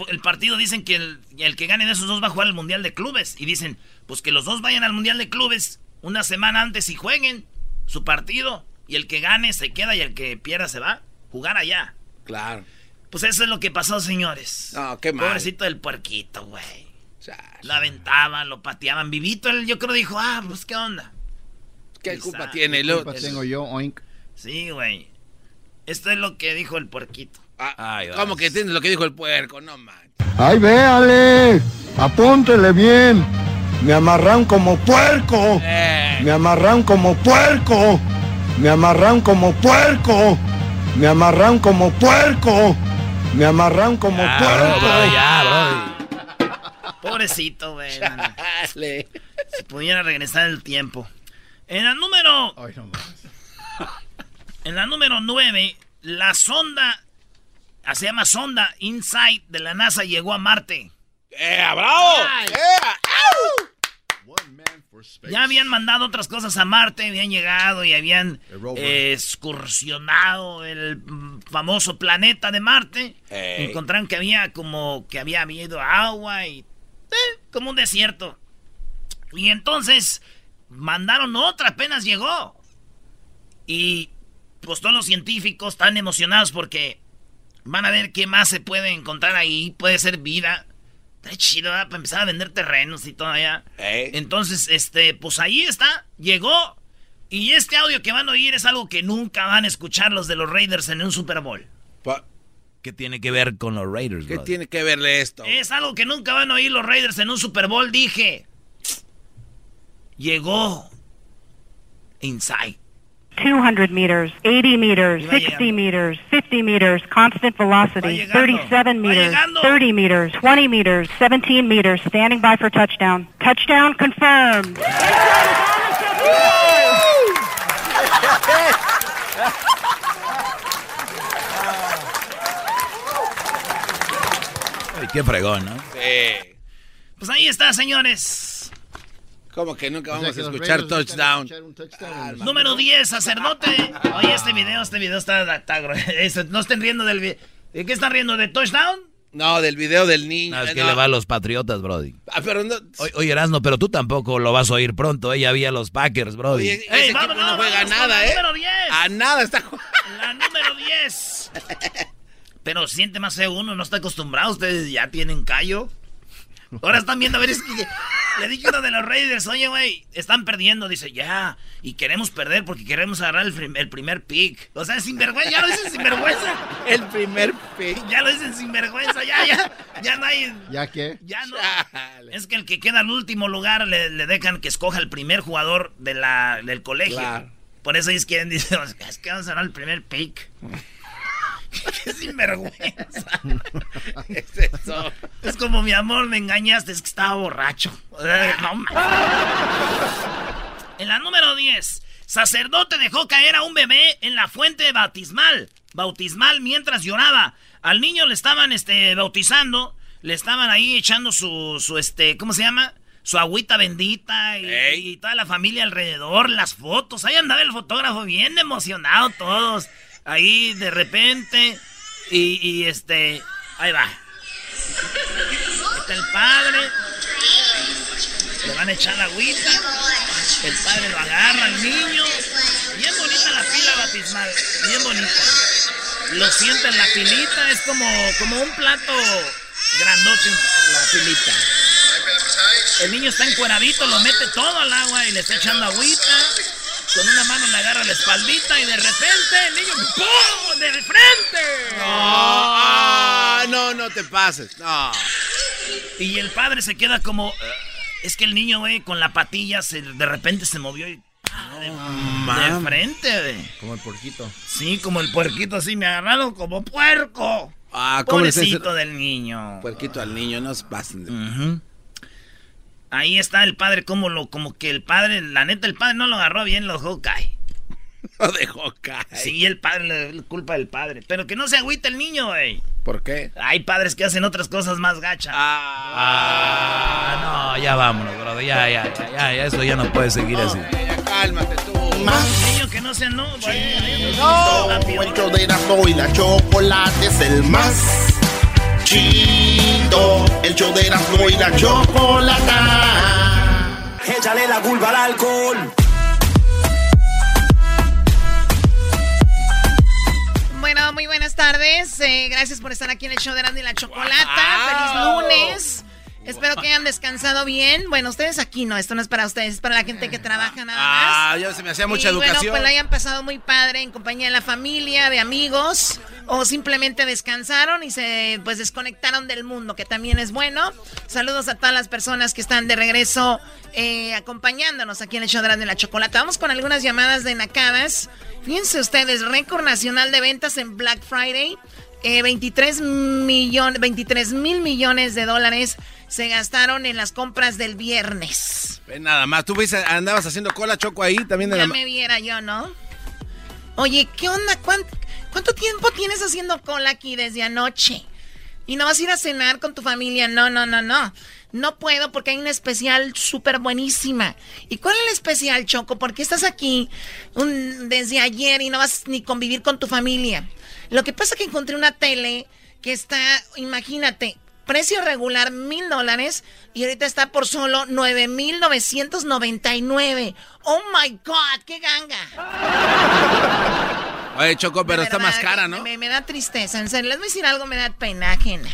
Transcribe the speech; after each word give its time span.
El, 0.10 0.20
partido 0.20 0.58
dicen 0.58 0.84
que 0.84 0.96
el, 0.96 1.20
el 1.38 1.56
que 1.56 1.68
gane 1.68 1.86
de 1.86 1.92
esos 1.92 2.08
dos 2.08 2.22
va 2.22 2.28
a 2.28 2.30
jugar 2.30 2.48
al 2.48 2.54
Mundial 2.54 2.84
de 2.84 2.94
Clubes. 2.94 3.36
Y 3.40 3.46
dicen, 3.46 3.78
pues 4.06 4.22
que 4.22 4.32
los 4.32 4.46
dos 4.46 4.62
vayan 4.62 4.84
al 4.84 4.94
Mundial 4.94 5.18
de 5.18 5.30
Clubes 5.30 5.80
una 6.02 6.24
semana 6.24 6.62
antes 6.62 6.90
y 6.90 6.96
jueguen 6.96 7.46
su 7.86 8.04
partido. 8.04 8.66
Y 8.88 8.96
el 8.96 9.08
que 9.08 9.20
gane 9.20 9.54
se 9.54 9.74
queda 9.74 9.96
y 9.96 10.02
el 10.02 10.14
que 10.14 10.38
pierda 10.38 10.68
se 10.68 10.80
va. 10.80 11.02
Jugar 11.32 11.58
allá. 11.58 11.96
Claro. 12.24 12.64
Pues 13.10 13.24
eso 13.24 13.44
es 13.44 13.50
lo 13.50 13.60
que 13.60 13.72
pasó, 13.72 14.00
señores. 14.00 14.72
No, 14.74 15.00
qué 15.00 15.14
mal. 15.14 15.28
Pobrecito 15.28 15.64
del 15.64 15.78
puerquito, 15.78 16.46
güey. 16.46 16.86
Lo 17.64 17.74
aventaban, 17.74 18.50
lo 18.50 18.62
pateaban. 18.62 19.10
Vivito, 19.10 19.50
él 19.50 19.66
yo 19.66 19.80
creo 19.80 19.94
dijo, 19.94 20.18
ah, 20.20 20.44
pues 20.48 20.66
qué 20.66 20.76
onda. 20.76 21.12
¿Qué 22.04 22.12
Quizá. 22.12 22.24
culpa 22.24 22.52
tiene? 22.52 22.84
¿Qué 22.84 22.94
culpa 22.94 23.14
tengo 23.14 23.44
yo, 23.44 23.64
oink? 23.64 24.02
Sí, 24.36 24.70
güey. 24.70 25.08
Esto 25.86 26.12
es 26.12 26.18
lo 26.18 26.38
que 26.38 26.54
dijo 26.54 26.78
el 26.78 26.88
puerquito. 26.88 27.40
Ah, 27.58 27.74
Ay, 27.98 28.10
¿Cómo 28.16 28.28
vas. 28.34 28.38
que 28.38 28.48
entiendes 28.48 28.74
lo 28.74 28.82
que 28.82 28.90
dijo 28.90 29.04
el 29.06 29.14
puerco? 29.14 29.62
No 29.62 29.78
manches. 29.78 30.12
¡Ay, 30.38 30.60
véale! 30.60 31.62
Apúntele 31.98 32.72
bien. 32.74 33.26
Me 33.84 33.94
amarran 33.94 34.46
como 34.46 34.78
puerco. 34.80 35.60
Eh. 35.64 36.20
Me 36.24 36.32
amarran 36.32 36.84
como 36.84 37.14
puerco. 37.16 38.00
Me 38.60 38.70
amarran 38.70 39.22
como 39.22 39.54
puerco. 39.54 40.38
Me 40.98 41.08
amarran 41.08 41.60
como 41.60 41.92
puerco. 41.92 42.76
Me 43.36 43.46
amarran 43.46 43.98
como 43.98 44.24
Ya, 44.24 44.38
puerco. 44.38 44.80
bro, 44.80 44.80
bro, 44.80 45.14
ya, 45.14 45.44
bro. 46.40 46.56
Pobrecito, 47.02 47.74
güey. 47.74 47.92
si 49.58 49.64
pudiera 49.68 50.04
regresar 50.04 50.48
el 50.50 50.64
tiempo. 50.64 51.08
En 51.68 51.84
la 51.84 51.94
número, 51.96 52.54
Ay, 52.60 52.74
no 52.76 52.88
más. 52.88 53.02
en 54.64 54.76
la 54.76 54.86
número 54.88 55.20
9, 55.22 55.76
la 56.02 56.34
sonda, 56.34 57.04
se 57.94 58.06
llama 58.06 58.26
sonda 58.26 58.74
Insight 58.80 59.46
de 59.48 59.60
la 59.60 59.74
NASA 59.74 60.04
llegó 60.04 60.34
a 60.34 60.38
Marte. 60.38 60.92
¡Eh, 61.30 61.68
bravo! 61.76 62.24
¡Eh! 62.48 63.66
Ya 65.30 65.44
habían 65.44 65.68
mandado 65.68 66.06
otras 66.06 66.28
cosas 66.28 66.58
a 66.58 66.66
Marte, 66.66 67.08
habían 67.08 67.30
llegado 67.30 67.84
y 67.84 67.94
habían 67.94 68.40
eh, 68.78 69.12
excursionado 69.14 70.66
el 70.66 71.02
famoso 71.50 71.98
planeta 72.00 72.52
de 72.52 72.60
Marte. 72.60 73.16
Encontraron 73.30 74.08
que 74.08 74.16
había 74.16 74.54
como 74.54 75.06
que 75.10 75.20
había 75.20 75.42
habido 75.42 75.82
agua 75.82 76.48
y 76.48 76.60
eh, 76.60 77.40
como 77.52 77.72
un 77.72 77.76
desierto. 77.76 78.40
Y 79.34 79.50
entonces 79.50 80.22
mandaron 80.70 81.36
otra, 81.36 81.70
apenas 81.70 82.04
llegó. 82.04 82.60
Y 83.68 84.10
pues 84.62 84.82
todos 84.82 84.96
los 84.96 85.06
científicos 85.06 85.74
están 85.74 85.98
emocionados 85.98 86.52
porque 86.52 87.00
van 87.66 87.86
a 87.86 87.92
ver 87.92 88.12
qué 88.14 88.26
más 88.28 88.48
se 88.50 88.60
puede 88.62 88.90
encontrar 88.90 89.36
ahí. 89.36 89.76
Puede 89.78 90.00
ser 90.00 90.18
vida. 90.20 90.66
Está 91.24 91.36
chido, 91.38 91.72
¿verdad? 91.72 91.86
Para 91.88 91.98
empezar 91.98 92.22
a 92.22 92.26
vender 92.26 92.52
terrenos 92.52 93.06
y 93.08 93.14
todo 93.14 93.28
allá. 93.30 93.66
Eh. 93.78 94.12
Entonces, 94.14 94.68
este, 94.70 95.14
pues 95.16 95.40
ahí 95.40 95.62
está, 95.64 96.06
llegó. 96.18 96.78
Y 97.30 97.52
este 97.54 97.76
audio 97.76 98.02
que 98.04 98.12
van 98.12 98.30
a 98.30 98.34
oír 98.34 98.54
es 98.54 98.66
algo 98.66 98.88
que 98.88 99.02
nunca 99.02 99.48
van 99.48 99.66
a 99.66 99.68
escuchar 99.68 100.12
los 100.12 100.28
de 100.28 100.36
los 100.36 100.50
Raiders 100.50 100.88
en 100.90 101.02
un 101.02 101.12
Super 101.12 101.42
Bowl. 101.42 101.66
Pa- 102.04 102.24
¿Qué 102.84 102.94
tiene 102.94 103.20
que 103.20 103.32
ver 103.32 103.58
con 103.58 103.74
los 103.74 103.92
Raiders, 103.92 104.28
¿Qué 104.28 104.38
tiene 104.38 104.68
que 104.68 104.84
verle 104.84 105.20
esto? 105.22 105.44
Es 105.44 105.72
algo 105.72 105.96
que 105.96 106.06
nunca 106.06 106.34
van 106.36 106.52
a 106.52 106.54
oír 106.54 106.72
los 106.72 106.86
Raiders 106.86 107.18
en 107.18 107.32
un 107.32 107.40
Super 107.40 107.68
Bowl, 107.68 107.92
dije. 107.92 108.46
Llegó 110.18 110.88
inside. 112.22 112.78
200 113.38 113.92
meters, 113.92 114.32
80 114.44 114.78
meters, 114.78 115.30
60 115.30 115.72
meters, 115.72 116.18
50 116.32 116.62
meters, 116.62 117.02
constant 117.10 117.56
velocity, 117.58 118.26
37 118.26 119.02
meters, 119.02 119.36
30 119.62 119.92
meters, 119.92 120.32
20 120.40 120.68
meters, 120.68 121.10
17 121.20 121.68
meters, 121.68 122.02
standing 122.06 122.42
by 122.42 122.56
for 122.56 122.70
touchdown. 122.70 123.28
Touchdown 123.40 123.94
confirmed. 123.94 124.80
Ay, 134.98 135.08
qué 135.12 135.24
fregón, 135.24 135.66
¿no? 135.66 135.78
Sí. 135.94 136.56
Pues 137.18 137.30
ahí 137.30 137.48
está, 137.48 137.74
señores. 137.74 138.55
¿Cómo 139.56 139.74
que 139.74 139.90
nunca 139.90 140.12
O 140.12 140.20
sea, 140.20 140.32
vamos 140.32 140.38
a 140.38 140.42
escuchar 140.42 140.84
touchdown? 140.84 141.46
escuchar 141.46 141.64
un 141.64 141.74
touchdown. 141.74 142.40
Número 142.40 142.76
10, 142.76 143.08
sacerdote. 143.08 143.94
Oye, 144.16 144.34
este 144.36 144.52
video, 144.52 144.82
este 144.82 145.00
video 145.00 145.18
está... 145.18 145.56
está 145.56 145.80
no 146.50 146.60
estén 146.60 146.82
riendo 146.82 147.06
del 147.06 147.22
video. 147.22 147.38
¿De 147.72 147.86
qué 147.86 147.94
están 147.94 148.12
riendo? 148.12 148.36
¿De 148.36 148.50
touchdown? 148.50 149.00
No, 149.32 149.62
del 149.62 149.78
video 149.78 150.06
del 150.06 150.28
niño. 150.28 150.58
No, 150.58 150.64
es 150.64 150.74
que 150.74 150.82
no. 150.82 150.88
le 150.88 150.94
va 150.94 151.06
a 151.06 151.08
los 151.08 151.26
Patriotas, 151.26 151.82
Brody. 151.82 152.16
Ah, 152.34 152.42
pero 152.44 152.66
no. 152.66 152.76
Oye, 152.98 153.12
oye, 153.16 153.32
Erasmo, 153.32 153.62
pero 153.62 153.78
tú 153.78 153.88
tampoco 153.88 154.40
lo 154.40 154.52
vas 154.52 154.70
a 154.72 154.74
oír 154.74 154.94
pronto. 154.94 155.32
Ella 155.32 155.50
había 155.50 155.72
los 155.72 155.90
Packers, 155.90 156.36
Brody. 156.36 156.64
Oye, 156.64 156.86
ese 156.90 157.06
Ey, 157.08 157.14
vámonos, 157.14 157.38
no 157.46 157.56
juega 157.56 157.76
vámonos 157.76 157.90
nada, 157.98 158.08
la 158.08 158.26
¿eh? 158.26 158.30
número 158.30 158.54
10. 158.54 158.70
A 158.92 159.10
nada 159.10 159.42
está 159.42 159.62
jugando. 159.62 159.92
La 160.18 160.34
número 160.34 160.76
10. 160.76 161.52
Pero 162.64 162.88
siente 162.88 163.20
más 163.22 163.36
feo 163.36 163.54
uno, 163.54 163.76
no 163.76 163.84
está 163.84 163.98
acostumbrado. 163.98 164.52
Ustedes 164.52 164.92
ya 164.92 165.12
tienen 165.12 165.44
callo. 165.46 165.90
Ahora 166.82 166.98
están 167.00 167.20
viendo, 167.20 167.38
a 167.38 167.42
ver, 167.42 167.50
es 167.50 167.62
que 167.62 167.88
le 168.42 168.48
dije 168.50 168.68
a 168.68 168.70
uno 168.72 168.82
de 168.82 168.92
los 168.92 169.06
Raiders, 169.06 169.48
oye, 169.48 169.68
güey, 169.68 170.06
están 170.14 170.46
perdiendo. 170.46 170.88
Dice, 170.88 171.12
ya, 171.12 171.58
y 171.82 171.94
queremos 171.94 172.32
perder 172.32 172.66
porque 172.66 172.84
queremos 172.86 173.22
agarrar 173.22 173.46
el, 173.46 173.54
prim- 173.54 173.76
el 173.78 173.90
primer 173.90 174.24
pick. 174.24 174.72
O 174.74 174.84
sea, 174.86 175.00
sinvergüenza, 175.00 175.52
ya 175.52 175.62
lo 175.62 175.68
dicen 175.68 175.92
sinvergüenza. 175.92 176.56
El 176.88 177.04
primer 177.08 177.54
pick. 177.78 177.98
Ya 178.10 178.22
lo 178.22 178.32
dicen 178.32 178.54
sinvergüenza, 178.54 179.24
ya, 179.24 179.46
ya, 179.46 179.72
ya 180.04 180.16
no 180.18 180.26
hay... 180.26 180.54
¿Ya 180.72 180.88
qué? 180.88 181.18
Ya 181.26 181.46
no. 181.48 181.56
Es 182.32 182.48
que 182.48 182.56
el 182.56 182.66
que 182.66 182.80
queda 182.80 183.00
al 183.00 183.10
último 183.10 183.48
lugar 183.48 183.88
le, 183.88 184.10
le 184.10 184.26
dejan 184.28 184.62
que 184.62 184.68
escoja 184.68 185.00
el 185.00 185.10
primer 185.10 185.40
jugador 185.40 185.94
de 185.98 186.14
la, 186.14 186.60
del 186.64 186.84
colegio. 186.84 187.18
Claro. 187.18 187.52
Por 187.84 187.98
eso 187.98 188.10
ellos 188.10 188.26
quieren, 188.26 188.50
dicen, 188.50 188.80
es 189.08 189.18
que 189.20 189.30
vamos 189.30 189.46
a 189.48 189.52
ganar 189.52 189.66
el 189.66 189.72
primer 189.72 190.04
pick. 190.04 190.50
Qué 192.04 192.14
sinvergüenza. 192.14 193.42
Es 194.30 194.58
eso. 194.58 195.12
Es 195.42 195.58
como 195.58 195.82
mi 195.82 195.94
amor, 195.94 196.28
me 196.28 196.38
engañaste, 196.38 196.92
es 196.92 197.02
que 197.02 197.10
estaba 197.10 197.36
borracho. 197.36 197.92
No 198.62 198.86
En 200.98 201.08
la 201.08 201.20
número 201.20 201.56
10, 201.56 202.02
sacerdote 202.26 202.98
dejó 202.98 203.28
caer 203.28 203.56
a 203.56 203.64
un 203.64 203.74
bebé 203.74 204.18
en 204.22 204.36
la 204.36 204.48
fuente 204.48 204.92
bautismal. 204.92 205.70
Bautismal 205.94 206.62
mientras 206.62 207.04
lloraba. 207.04 207.56
Al 207.82 208.02
niño 208.02 208.26
le 208.26 208.34
estaban 208.34 208.72
este, 208.72 209.14
bautizando, 209.16 209.96
le 210.22 210.34
estaban 210.34 210.70
ahí 210.70 210.98
echando 210.98 211.32
su, 211.32 211.78
su 211.80 211.98
este, 211.98 212.38
¿cómo 212.38 212.54
se 212.54 212.64
llama? 212.64 212.94
Su 213.24 213.38
agüita 213.38 213.78
bendita 213.78 214.60
y, 214.60 215.12
y 215.12 215.18
toda 215.18 215.36
la 215.36 215.46
familia 215.46 215.84
alrededor, 215.84 216.50
las 216.50 216.76
fotos. 216.76 217.26
Ahí 217.26 217.36
andaba 217.36 217.62
el 217.62 217.72
fotógrafo 217.72 218.24
bien 218.24 218.58
emocionado 218.58 219.30
todos. 219.32 219.90
Ahí 220.26 220.74
de 220.74 220.90
repente 220.90 221.80
y, 222.32 222.86
este, 222.86 223.44
ahí 223.78 223.92
va. 223.92 224.10
Está 226.00 226.14
el 226.14 226.28
padre. 226.34 226.92
Le 228.66 228.74
van 228.74 228.90
a 228.90 228.92
echar 228.92 229.16
la 229.18 229.26
agüita. 229.26 229.72
El 230.64 230.76
padre 230.78 231.10
lo 231.10 231.20
agarra 231.20 231.66
al 231.66 231.84
niño. 231.84 232.24
Bien 232.98 233.18
bonita 233.20 233.52
la 233.52 233.64
pila 233.64 233.96
batismal. 233.98 234.50
Bien 234.88 235.04
bonita. 235.04 235.44
Lo 236.32 236.52
sienta 236.52 236.90
en 236.90 236.98
la 236.98 237.06
pilita. 237.14 237.72
Es 237.72 237.82
como, 237.82 238.32
como 238.40 238.62
un 238.62 238.76
plato 238.76 239.14
grandote 240.00 240.50
la 240.92 241.06
pilita. 241.12 241.54
El 243.02 243.12
niño 243.12 243.30
está 243.30 243.46
encueradito, 243.46 244.06
lo 244.08 244.20
mete 244.22 244.48
todo 244.54 244.80
al 244.80 244.92
agua 244.92 245.28
y 245.28 245.32
le 245.34 245.42
está 245.42 245.56
echando 245.56 245.86
agüita. 245.86 246.38
Con 247.14 247.28
una 247.28 247.44
mano 247.46 247.68
le 247.68 247.78
agarra 247.78 248.04
la 248.04 248.12
espaldita 248.12 248.80
y 248.80 248.86
de 248.86 248.96
repente 248.98 249.68
el 249.70 249.76
niño 249.76 249.94
¡pum! 250.16 250.80
¡De 250.80 250.92
frente! 251.02 251.96
Ah, 252.02 253.66
no, 253.70 253.94
no 253.94 254.10
te 254.10 254.24
pases. 254.24 254.78
No. 254.80 255.12
Y 256.20 256.40
el 256.40 256.50
padre 256.52 256.82
se 256.82 256.96
queda 256.96 257.20
como. 257.22 257.50
eh, 257.50 257.54
es 258.24 258.36
que 258.38 258.44
el 258.46 258.54
niño, 258.56 258.80
güey, 258.80 259.02
con 259.02 259.20
la 259.20 259.34
patilla 259.34 259.82
se, 259.82 260.02
de 260.02 260.26
repente 260.26 260.66
se 260.66 260.80
movió 260.80 261.08
y. 261.08 261.22
ah, 261.52 261.78
de, 261.80 261.86
de 261.86 261.92
mam. 261.92 262.84
frente, 262.84 263.40
güey. 263.42 263.72
Como 263.80 263.94
el 263.94 264.00
porquito. 264.02 264.50
Sí, 264.68 264.98
como 264.98 265.22
el 265.22 265.32
puerquito, 265.32 265.76
así 265.78 265.96
me 265.96 266.06
agarraron 266.08 266.54
como 266.54 266.84
puerco. 266.84 267.74
Ah, 267.94 268.24
¿cómo 268.26 268.40
Pobrecito 268.40 268.94
del 268.94 269.16
niño. 269.18 269.80
Puerquito 269.82 270.22
al 270.22 270.34
niño, 270.36 270.60
no 270.60 270.74
se 270.76 270.84
pasen. 270.86 271.24
de- 271.26 271.32
Ujú. 271.32 271.82
Ahí 273.16 273.40
está 273.40 273.64
el 273.64 273.76
padre, 273.76 274.04
como 274.04 274.30
lo, 274.30 274.50
como 274.50 274.74
que 274.74 274.90
el 274.90 275.04
padre, 275.04 275.42
la 275.42 275.66
neta, 275.66 275.88
el 275.88 275.96
padre 275.96 276.16
no 276.16 276.28
lo 276.28 276.36
agarró 276.36 276.64
bien, 276.64 276.88
lo 276.88 276.94
dejó 276.94 277.22
caer. 277.22 277.50
Lo 278.40 278.52
dejó 278.52 278.94
caer. 279.02 279.26
Sí, 279.34 279.66
el 279.66 279.80
padre, 279.80 280.08
la, 280.08 280.34
la 280.34 280.42
culpa 280.42 280.74
del 280.74 280.88
padre. 280.88 281.22
Pero 281.28 281.48
que 281.48 281.56
no 281.56 281.68
se 281.68 281.78
agüite 281.78 282.08
el 282.10 282.18
niño, 282.18 282.48
güey. 282.48 282.82
¿Por 283.04 283.22
qué? 283.22 283.52
Hay 283.56 283.82
padres 283.82 284.16
que 284.16 284.26
hacen 284.26 284.44
otras 284.44 284.68
cosas 284.68 284.98
más 284.98 285.20
gachas. 285.20 285.54
Ah, 285.56 287.38
no, 287.76 287.84
ya 287.84 287.96
vámonos, 287.96 288.36
Brody. 288.40 288.66
Ya, 288.66 288.90
ya, 288.90 289.14
ya, 289.14 289.32
ya, 289.32 289.54
ya, 289.54 289.66
eso 289.66 289.84
ya 289.84 289.96
no 289.96 290.12
puede 290.12 290.32
seguir 290.32 290.58
así. 290.58 290.80
Ya 290.92 291.16
cálmate 291.24 291.76
tú. 291.86 291.94
Niño 292.18 292.90
que 292.90 293.02
no 293.02 293.14
se 293.14 293.30
no, 293.30 293.46
güey. 293.62 294.36
No, 294.38 294.92
el 294.92 295.52
de 295.52 295.64
Erasmo 295.64 296.08
y 296.08 296.16
la 296.16 296.34
chocolate 296.34 297.28
es 297.28 297.42
el 297.42 297.62
más 297.64 298.35
chido. 299.06 300.44
El 300.64 300.76
show 300.76 300.94
de 300.94 301.08
Erasmo 301.08 301.48
y 301.48 301.54
la 301.54 301.74
chocolata. 301.76 302.82
Échale 304.26 304.68
la 304.68 304.82
culpa 304.82 305.10
al 305.10 305.16
alcohol. 305.16 305.94
Bueno, 310.82 311.14
muy 311.14 311.28
buenas 311.28 311.56
tardes. 311.56 312.20
Eh, 312.20 312.48
gracias 312.50 312.82
por 312.82 312.92
estar 312.92 313.10
aquí 313.10 313.28
en 313.28 313.32
el 313.32 313.38
show 313.38 313.56
de 313.56 313.62
Randy 313.64 313.80
y 313.80 313.84
la 313.84 313.94
Chocolata. 313.94 314.36
Feliz 314.90 315.16
lunes. 315.24 316.05
Espero 316.50 316.76
que 316.76 316.88
hayan 316.88 317.04
descansado 317.04 317.66
bien. 317.66 318.04
Bueno, 318.10 318.30
ustedes 318.30 318.60
aquí 318.60 318.86
no, 318.86 318.98
esto 318.98 319.16
no 319.16 319.22
es 319.22 319.28
para 319.28 319.46
ustedes, 319.46 319.76
es 319.76 319.82
para 319.82 319.96
la 319.96 320.04
gente 320.04 320.30
que 320.30 320.40
trabaja 320.40 320.86
nada 320.86 321.00
más. 321.00 321.34
Ah, 321.36 321.58
ya 321.58 321.74
se 321.74 321.84
me 321.84 321.90
hacía 321.90 322.08
mucha 322.08 322.30
y 322.30 322.34
Bueno, 322.34 322.46
educación. 322.46 322.72
pues 322.72 322.84
la 322.84 322.90
hayan 322.90 323.10
pasado 323.10 323.44
muy 323.44 323.60
padre 323.60 324.02
en 324.02 324.12
compañía 324.12 324.48
de 324.48 324.52
la 324.52 324.62
familia, 324.62 325.30
de 325.30 325.40
amigos, 325.40 326.20
o 326.48 326.66
simplemente 326.66 327.26
descansaron 327.26 328.04
y 328.04 328.12
se 328.12 328.60
pues 328.64 328.78
desconectaron 328.78 329.48
del 329.48 329.64
mundo, 329.64 329.96
que 329.96 330.06
también 330.06 330.40
es 330.40 330.52
bueno. 330.52 330.92
Saludos 331.28 331.68
a 331.68 331.76
todas 331.76 331.94
las 331.94 332.08
personas 332.08 332.54
que 332.54 332.62
están 332.62 332.88
de 332.88 332.96
regreso 332.96 333.60
eh, 333.94 334.34
acompañándonos 334.36 335.22
aquí 335.22 335.38
en 335.38 335.44
el 335.44 335.50
show 335.50 335.62
de 335.62 335.86
la 335.86 335.96
Chocolata. 335.96 336.40
Vamos 336.40 336.58
con 336.58 336.70
algunas 336.70 337.02
llamadas 337.02 337.44
de 337.44 337.56
nacadas. 337.56 338.30
Fíjense 338.64 339.00
ustedes, 339.00 339.42
récord 339.42 339.84
nacional 339.84 340.32
de 340.32 340.42
ventas 340.42 340.78
en 340.78 340.98
Black 340.98 341.24
Friday. 341.24 341.78
Eh, 342.24 342.42
23 342.42 343.02
millones, 343.02 344.00
23 344.00 344.54
mil 344.54 344.82
millones 344.82 345.36
de 345.36 345.46
dólares 345.46 345.96
se 346.36 346.50
gastaron 346.50 347.06
en 347.06 347.16
las 347.16 347.32
compras 347.32 347.78
del 347.78 347.96
viernes. 347.96 349.02
Ve 349.08 349.20
nada 349.22 349.46
más. 349.48 349.64
Tú 349.64 349.74
andabas 350.08 350.46
haciendo 350.46 350.74
cola 350.74 350.98
choco 350.98 351.24
ahí 351.24 351.38
también 351.48 351.70
de 351.70 351.78
Ya 351.78 351.88
la. 351.88 351.94
me 351.94 352.04
viera 352.04 352.40
yo, 352.40 352.60
¿no? 352.60 352.92
Oye, 353.96 354.28
¿qué 354.36 354.50
onda? 354.50 354.78
¿Cuánto, 354.82 355.08
cuánto 355.52 355.74
tiempo 355.74 356.12
tienes 356.12 356.42
haciendo 356.42 356.82
cola 356.82 357.12
aquí 357.12 357.36
desde 357.38 357.64
anoche? 357.64 358.24
¿Y 358.86 358.98
no 358.98 359.06
vas 359.06 359.18
a 359.20 359.24
ir 359.24 359.30
a 359.32 359.38
cenar 359.38 359.80
con 359.80 359.96
tu 359.96 360.02
familia? 360.02 360.48
No, 360.50 360.70
no, 360.70 360.86
no, 360.86 361.02
no. 361.02 361.34
No 361.72 361.98
puedo 362.00 362.32
porque 362.32 362.52
hay 362.52 362.58
una 362.58 362.70
especial 362.70 363.34
súper 363.36 363.80
buenísima. 363.80 364.56
¿Y 364.90 364.98
cuál 364.98 365.16
es 365.16 365.22
el 365.28 365.34
especial, 365.34 365.86
Choco? 365.86 366.20
¿Por 366.20 366.34
qué 366.34 366.42
estás 366.42 366.64
aquí 366.64 367.10
un- 367.54 368.10
desde 368.10 368.40
ayer 368.42 368.82
y 368.82 368.90
no 368.90 368.98
vas 368.98 369.24
ni 369.28 369.42
convivir 369.42 369.82
con 369.82 370.00
tu 370.00 370.08
familia? 370.08 370.70
Lo 371.10 371.24
que 371.24 371.32
pasa 371.34 371.54
es 371.56 371.60
que 371.60 371.64
encontré 371.66 371.96
una 371.96 372.12
tele 372.12 372.68
que 373.02 373.14
está, 373.14 373.38
imagínate, 373.78 374.58
precio 374.86 375.22
regular 375.22 375.72
mil 375.72 376.10
dólares 376.10 376.64
y 376.94 377.04
ahorita 377.04 377.26
está 377.26 377.52
por 377.52 377.68
solo 377.68 378.06
nueve 378.08 378.48
mil 378.48 378.80
novecientos 378.80 379.44
noventa 379.46 379.96
y 379.96 380.02
nueve. 380.02 380.56
¡Oh, 380.84 381.02
my 381.14 381.40
God! 381.44 381.82
¡Qué 381.86 382.00
ganga! 382.00 382.38
Oye, 384.58 384.76
Choco, 384.78 385.06
pero 385.06 385.24
está 385.24 385.38
verdad, 385.38 385.52
más 385.52 385.60
cara, 385.60 385.88
¿no? 385.88 386.02
Me, 386.02 386.18
me 386.18 386.30
da 386.30 386.46
tristeza, 386.46 387.00
en 387.00 387.10
serio. 387.10 387.30
Les 387.30 387.38
voy 387.38 387.46
a 387.46 387.50
decir 387.50 387.66
algo, 387.66 387.86
me 387.86 387.98
da 387.98 388.12
pena 388.12 388.52
ajena. 388.52 388.90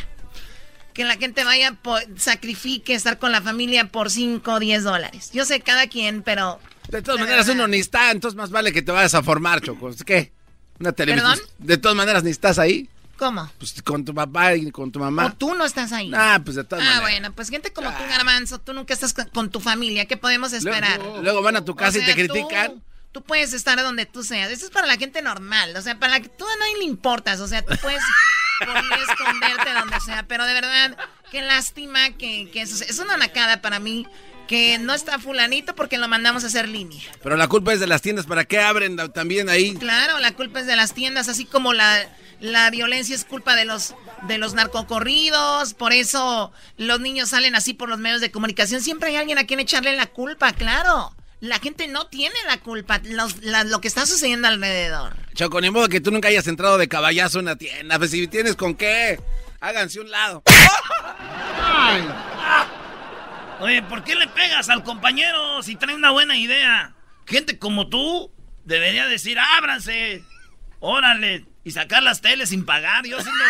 Que 0.93 1.03
la 1.05 1.17
gente 1.17 1.43
vaya, 1.43 1.73
por, 1.73 2.01
sacrifique 2.17 2.93
estar 2.95 3.19
con 3.19 3.31
la 3.31 3.41
familia 3.41 3.87
por 3.89 4.09
5 4.09 4.51
o 4.51 4.59
10 4.59 4.83
dólares. 4.83 5.29
Yo 5.33 5.45
sé 5.45 5.61
cada 5.61 5.87
quien, 5.87 6.23
pero... 6.23 6.59
De 6.89 7.01
todas 7.01 7.21
maneras, 7.21 7.47
uno 7.47 7.67
ni 7.67 7.77
está, 7.77 8.11
entonces 8.11 8.35
más 8.35 8.49
vale 8.49 8.73
que 8.73 8.81
te 8.81 8.91
vayas 8.91 9.13
a 9.13 9.23
formar, 9.23 9.61
Choco. 9.61 9.91
¿Qué? 10.05 10.33
Una 10.79 10.91
televisión. 10.91 11.31
¿Perdón? 11.31 11.47
De 11.59 11.77
todas 11.77 11.95
maneras, 11.95 12.23
ni 12.23 12.31
estás 12.31 12.57
ahí. 12.57 12.89
¿Cómo? 13.21 13.51
Pues 13.59 13.79
con 13.83 14.03
tu 14.03 14.15
papá 14.15 14.55
y 14.55 14.71
con 14.71 14.91
tu 14.91 14.97
mamá. 14.97 15.27
¿O 15.27 15.33
tú 15.33 15.53
no 15.53 15.63
estás 15.63 15.91
ahí? 15.91 16.11
Ah, 16.11 16.41
pues 16.43 16.55
de 16.55 16.63
todas 16.63 16.83
Ah, 16.83 16.87
maneras. 16.87 17.01
bueno, 17.11 17.35
pues 17.35 17.49
gente 17.51 17.71
como 17.71 17.91
tú, 17.91 18.01
Garbanzo, 18.09 18.57
tú 18.57 18.73
nunca 18.73 18.95
estás 18.95 19.13
con, 19.31 19.51
tu 19.51 19.59
familia. 19.59 20.05
¿Qué 20.05 20.17
podemos 20.17 20.53
esperar? 20.53 20.97
Luego, 20.97 21.21
luego 21.21 21.41
van 21.43 21.55
a 21.57 21.63
tu 21.63 21.75
casa 21.75 21.99
O 21.99 22.01
y 22.01 22.05
te 22.05 22.15
sea, 22.15 22.25
tú- 22.27 22.33
critican. 22.33 22.81
Tú, 23.11 23.21
puedes 23.21 23.53
estar 23.53 23.79
donde 23.83 24.07
tú 24.07 24.23
seas. 24.23 24.49
Eso 24.49 24.65
es 24.65 24.71
para 24.71 24.87
la 24.87 24.97
gente 24.97 25.21
normal. 25.21 25.75
O 25.77 25.81
sea, 25.83 25.99
para 25.99 26.13
la 26.13 26.19
que 26.21 26.29
tú 26.29 26.45
a 26.47 26.55
nadie 26.57 26.77
le 26.79 26.85
importas. 26.85 27.39
O 27.41 27.47
sea, 27.47 27.61
tú 27.63 27.75
puedes 27.79 28.01
esconderte 29.09 29.73
donde 29.73 29.99
sea. 29.99 30.23
Pero 30.27 30.45
de 30.45 30.53
verdad, 30.55 30.97
qué 31.29 31.43
lástima 31.43 32.09
que, 32.17 32.49
que 32.51 32.61
eso 32.61 32.83
es 32.83 32.97
una 32.97 33.17
nacada 33.17 33.61
para 33.61 33.79
mí. 33.79 34.07
Que 34.47 34.79
no 34.79 34.93
está 34.93 35.19
fulanito 35.19 35.75
porque 35.75 35.97
lo 35.99 36.07
mandamos 36.07 36.43
a 36.43 36.47
hacer 36.47 36.67
línea. 36.67 37.03
Pero 37.23 37.37
la 37.37 37.47
culpa 37.47 37.71
es 37.71 37.79
de 37.79 37.87
las 37.87 38.01
tiendas. 38.01 38.25
¿Para 38.25 38.45
qué 38.45 38.59
abren 38.59 38.97
también 39.13 39.47
ahí? 39.47 39.75
Claro, 39.75 40.17
la 40.19 40.33
culpa 40.33 40.59
es 40.59 40.65
de 40.65 40.75
las 40.75 40.93
tiendas, 40.93 41.29
así 41.29 41.45
como 41.45 41.71
la, 41.71 42.09
la 42.41 42.69
violencia 42.69 43.15
es 43.15 43.23
culpa 43.23 43.55
de 43.55 43.63
los 43.65 43.95
de 44.23 44.37
los 44.37 44.53
narcocorridos, 44.53 45.73
por 45.73 45.93
eso 45.93 46.51
los 46.77 46.99
niños 46.99 47.29
salen 47.29 47.55
así 47.55 47.73
por 47.73 47.87
los 47.89 47.97
medios 47.99 48.19
de 48.21 48.29
comunicación. 48.31 48.81
Siempre 48.81 49.09
hay 49.09 49.15
alguien 49.15 49.37
a 49.39 49.45
quien 49.45 49.59
echarle 49.59 49.95
la 49.95 50.07
culpa, 50.07 50.51
claro. 50.53 51.15
La 51.39 51.57
gente 51.57 51.87
no 51.87 52.05
tiene 52.05 52.35
la 52.47 52.57
culpa, 52.59 52.99
los- 53.03 53.41
la- 53.43 53.63
lo 53.63 53.81
que 53.81 53.87
está 53.87 54.05
sucediendo 54.05 54.47
alrededor. 54.47 55.15
Choco, 55.33 55.59
ni 55.61 55.71
modo 55.71 55.87
que 55.89 55.99
tú 56.01 56.11
nunca 56.11 56.27
hayas 56.27 56.45
entrado 56.47 56.77
de 56.77 56.87
caballazo 56.87 57.39
en 57.39 57.45
una 57.45 57.55
tienda. 57.55 57.97
Pues 57.97 58.11
si 58.11 58.27
tienes 58.27 58.55
con 58.55 58.75
qué, 58.75 59.19
háganse 59.59 59.99
un 59.99 60.11
lado. 60.11 60.43
Oye, 63.59 63.81
¿por 63.83 64.03
qué 64.03 64.15
le 64.15 64.27
pegas 64.27 64.69
al 64.69 64.83
compañero 64.83 65.61
si 65.61 65.75
trae 65.75 65.95
una 65.95 66.11
buena 66.11 66.35
idea? 66.37 66.93
Gente 67.27 67.59
como 67.59 67.87
tú 67.89 68.31
debería 68.65 69.05
decir, 69.07 69.37
ábranse, 69.39 70.23
órale, 70.79 71.45
y 71.63 71.71
sacar 71.71 72.03
las 72.03 72.21
teles 72.21 72.49
sin 72.49 72.65
pagar. 72.65 73.05
Yo, 73.05 73.19
siendo- 73.21 73.43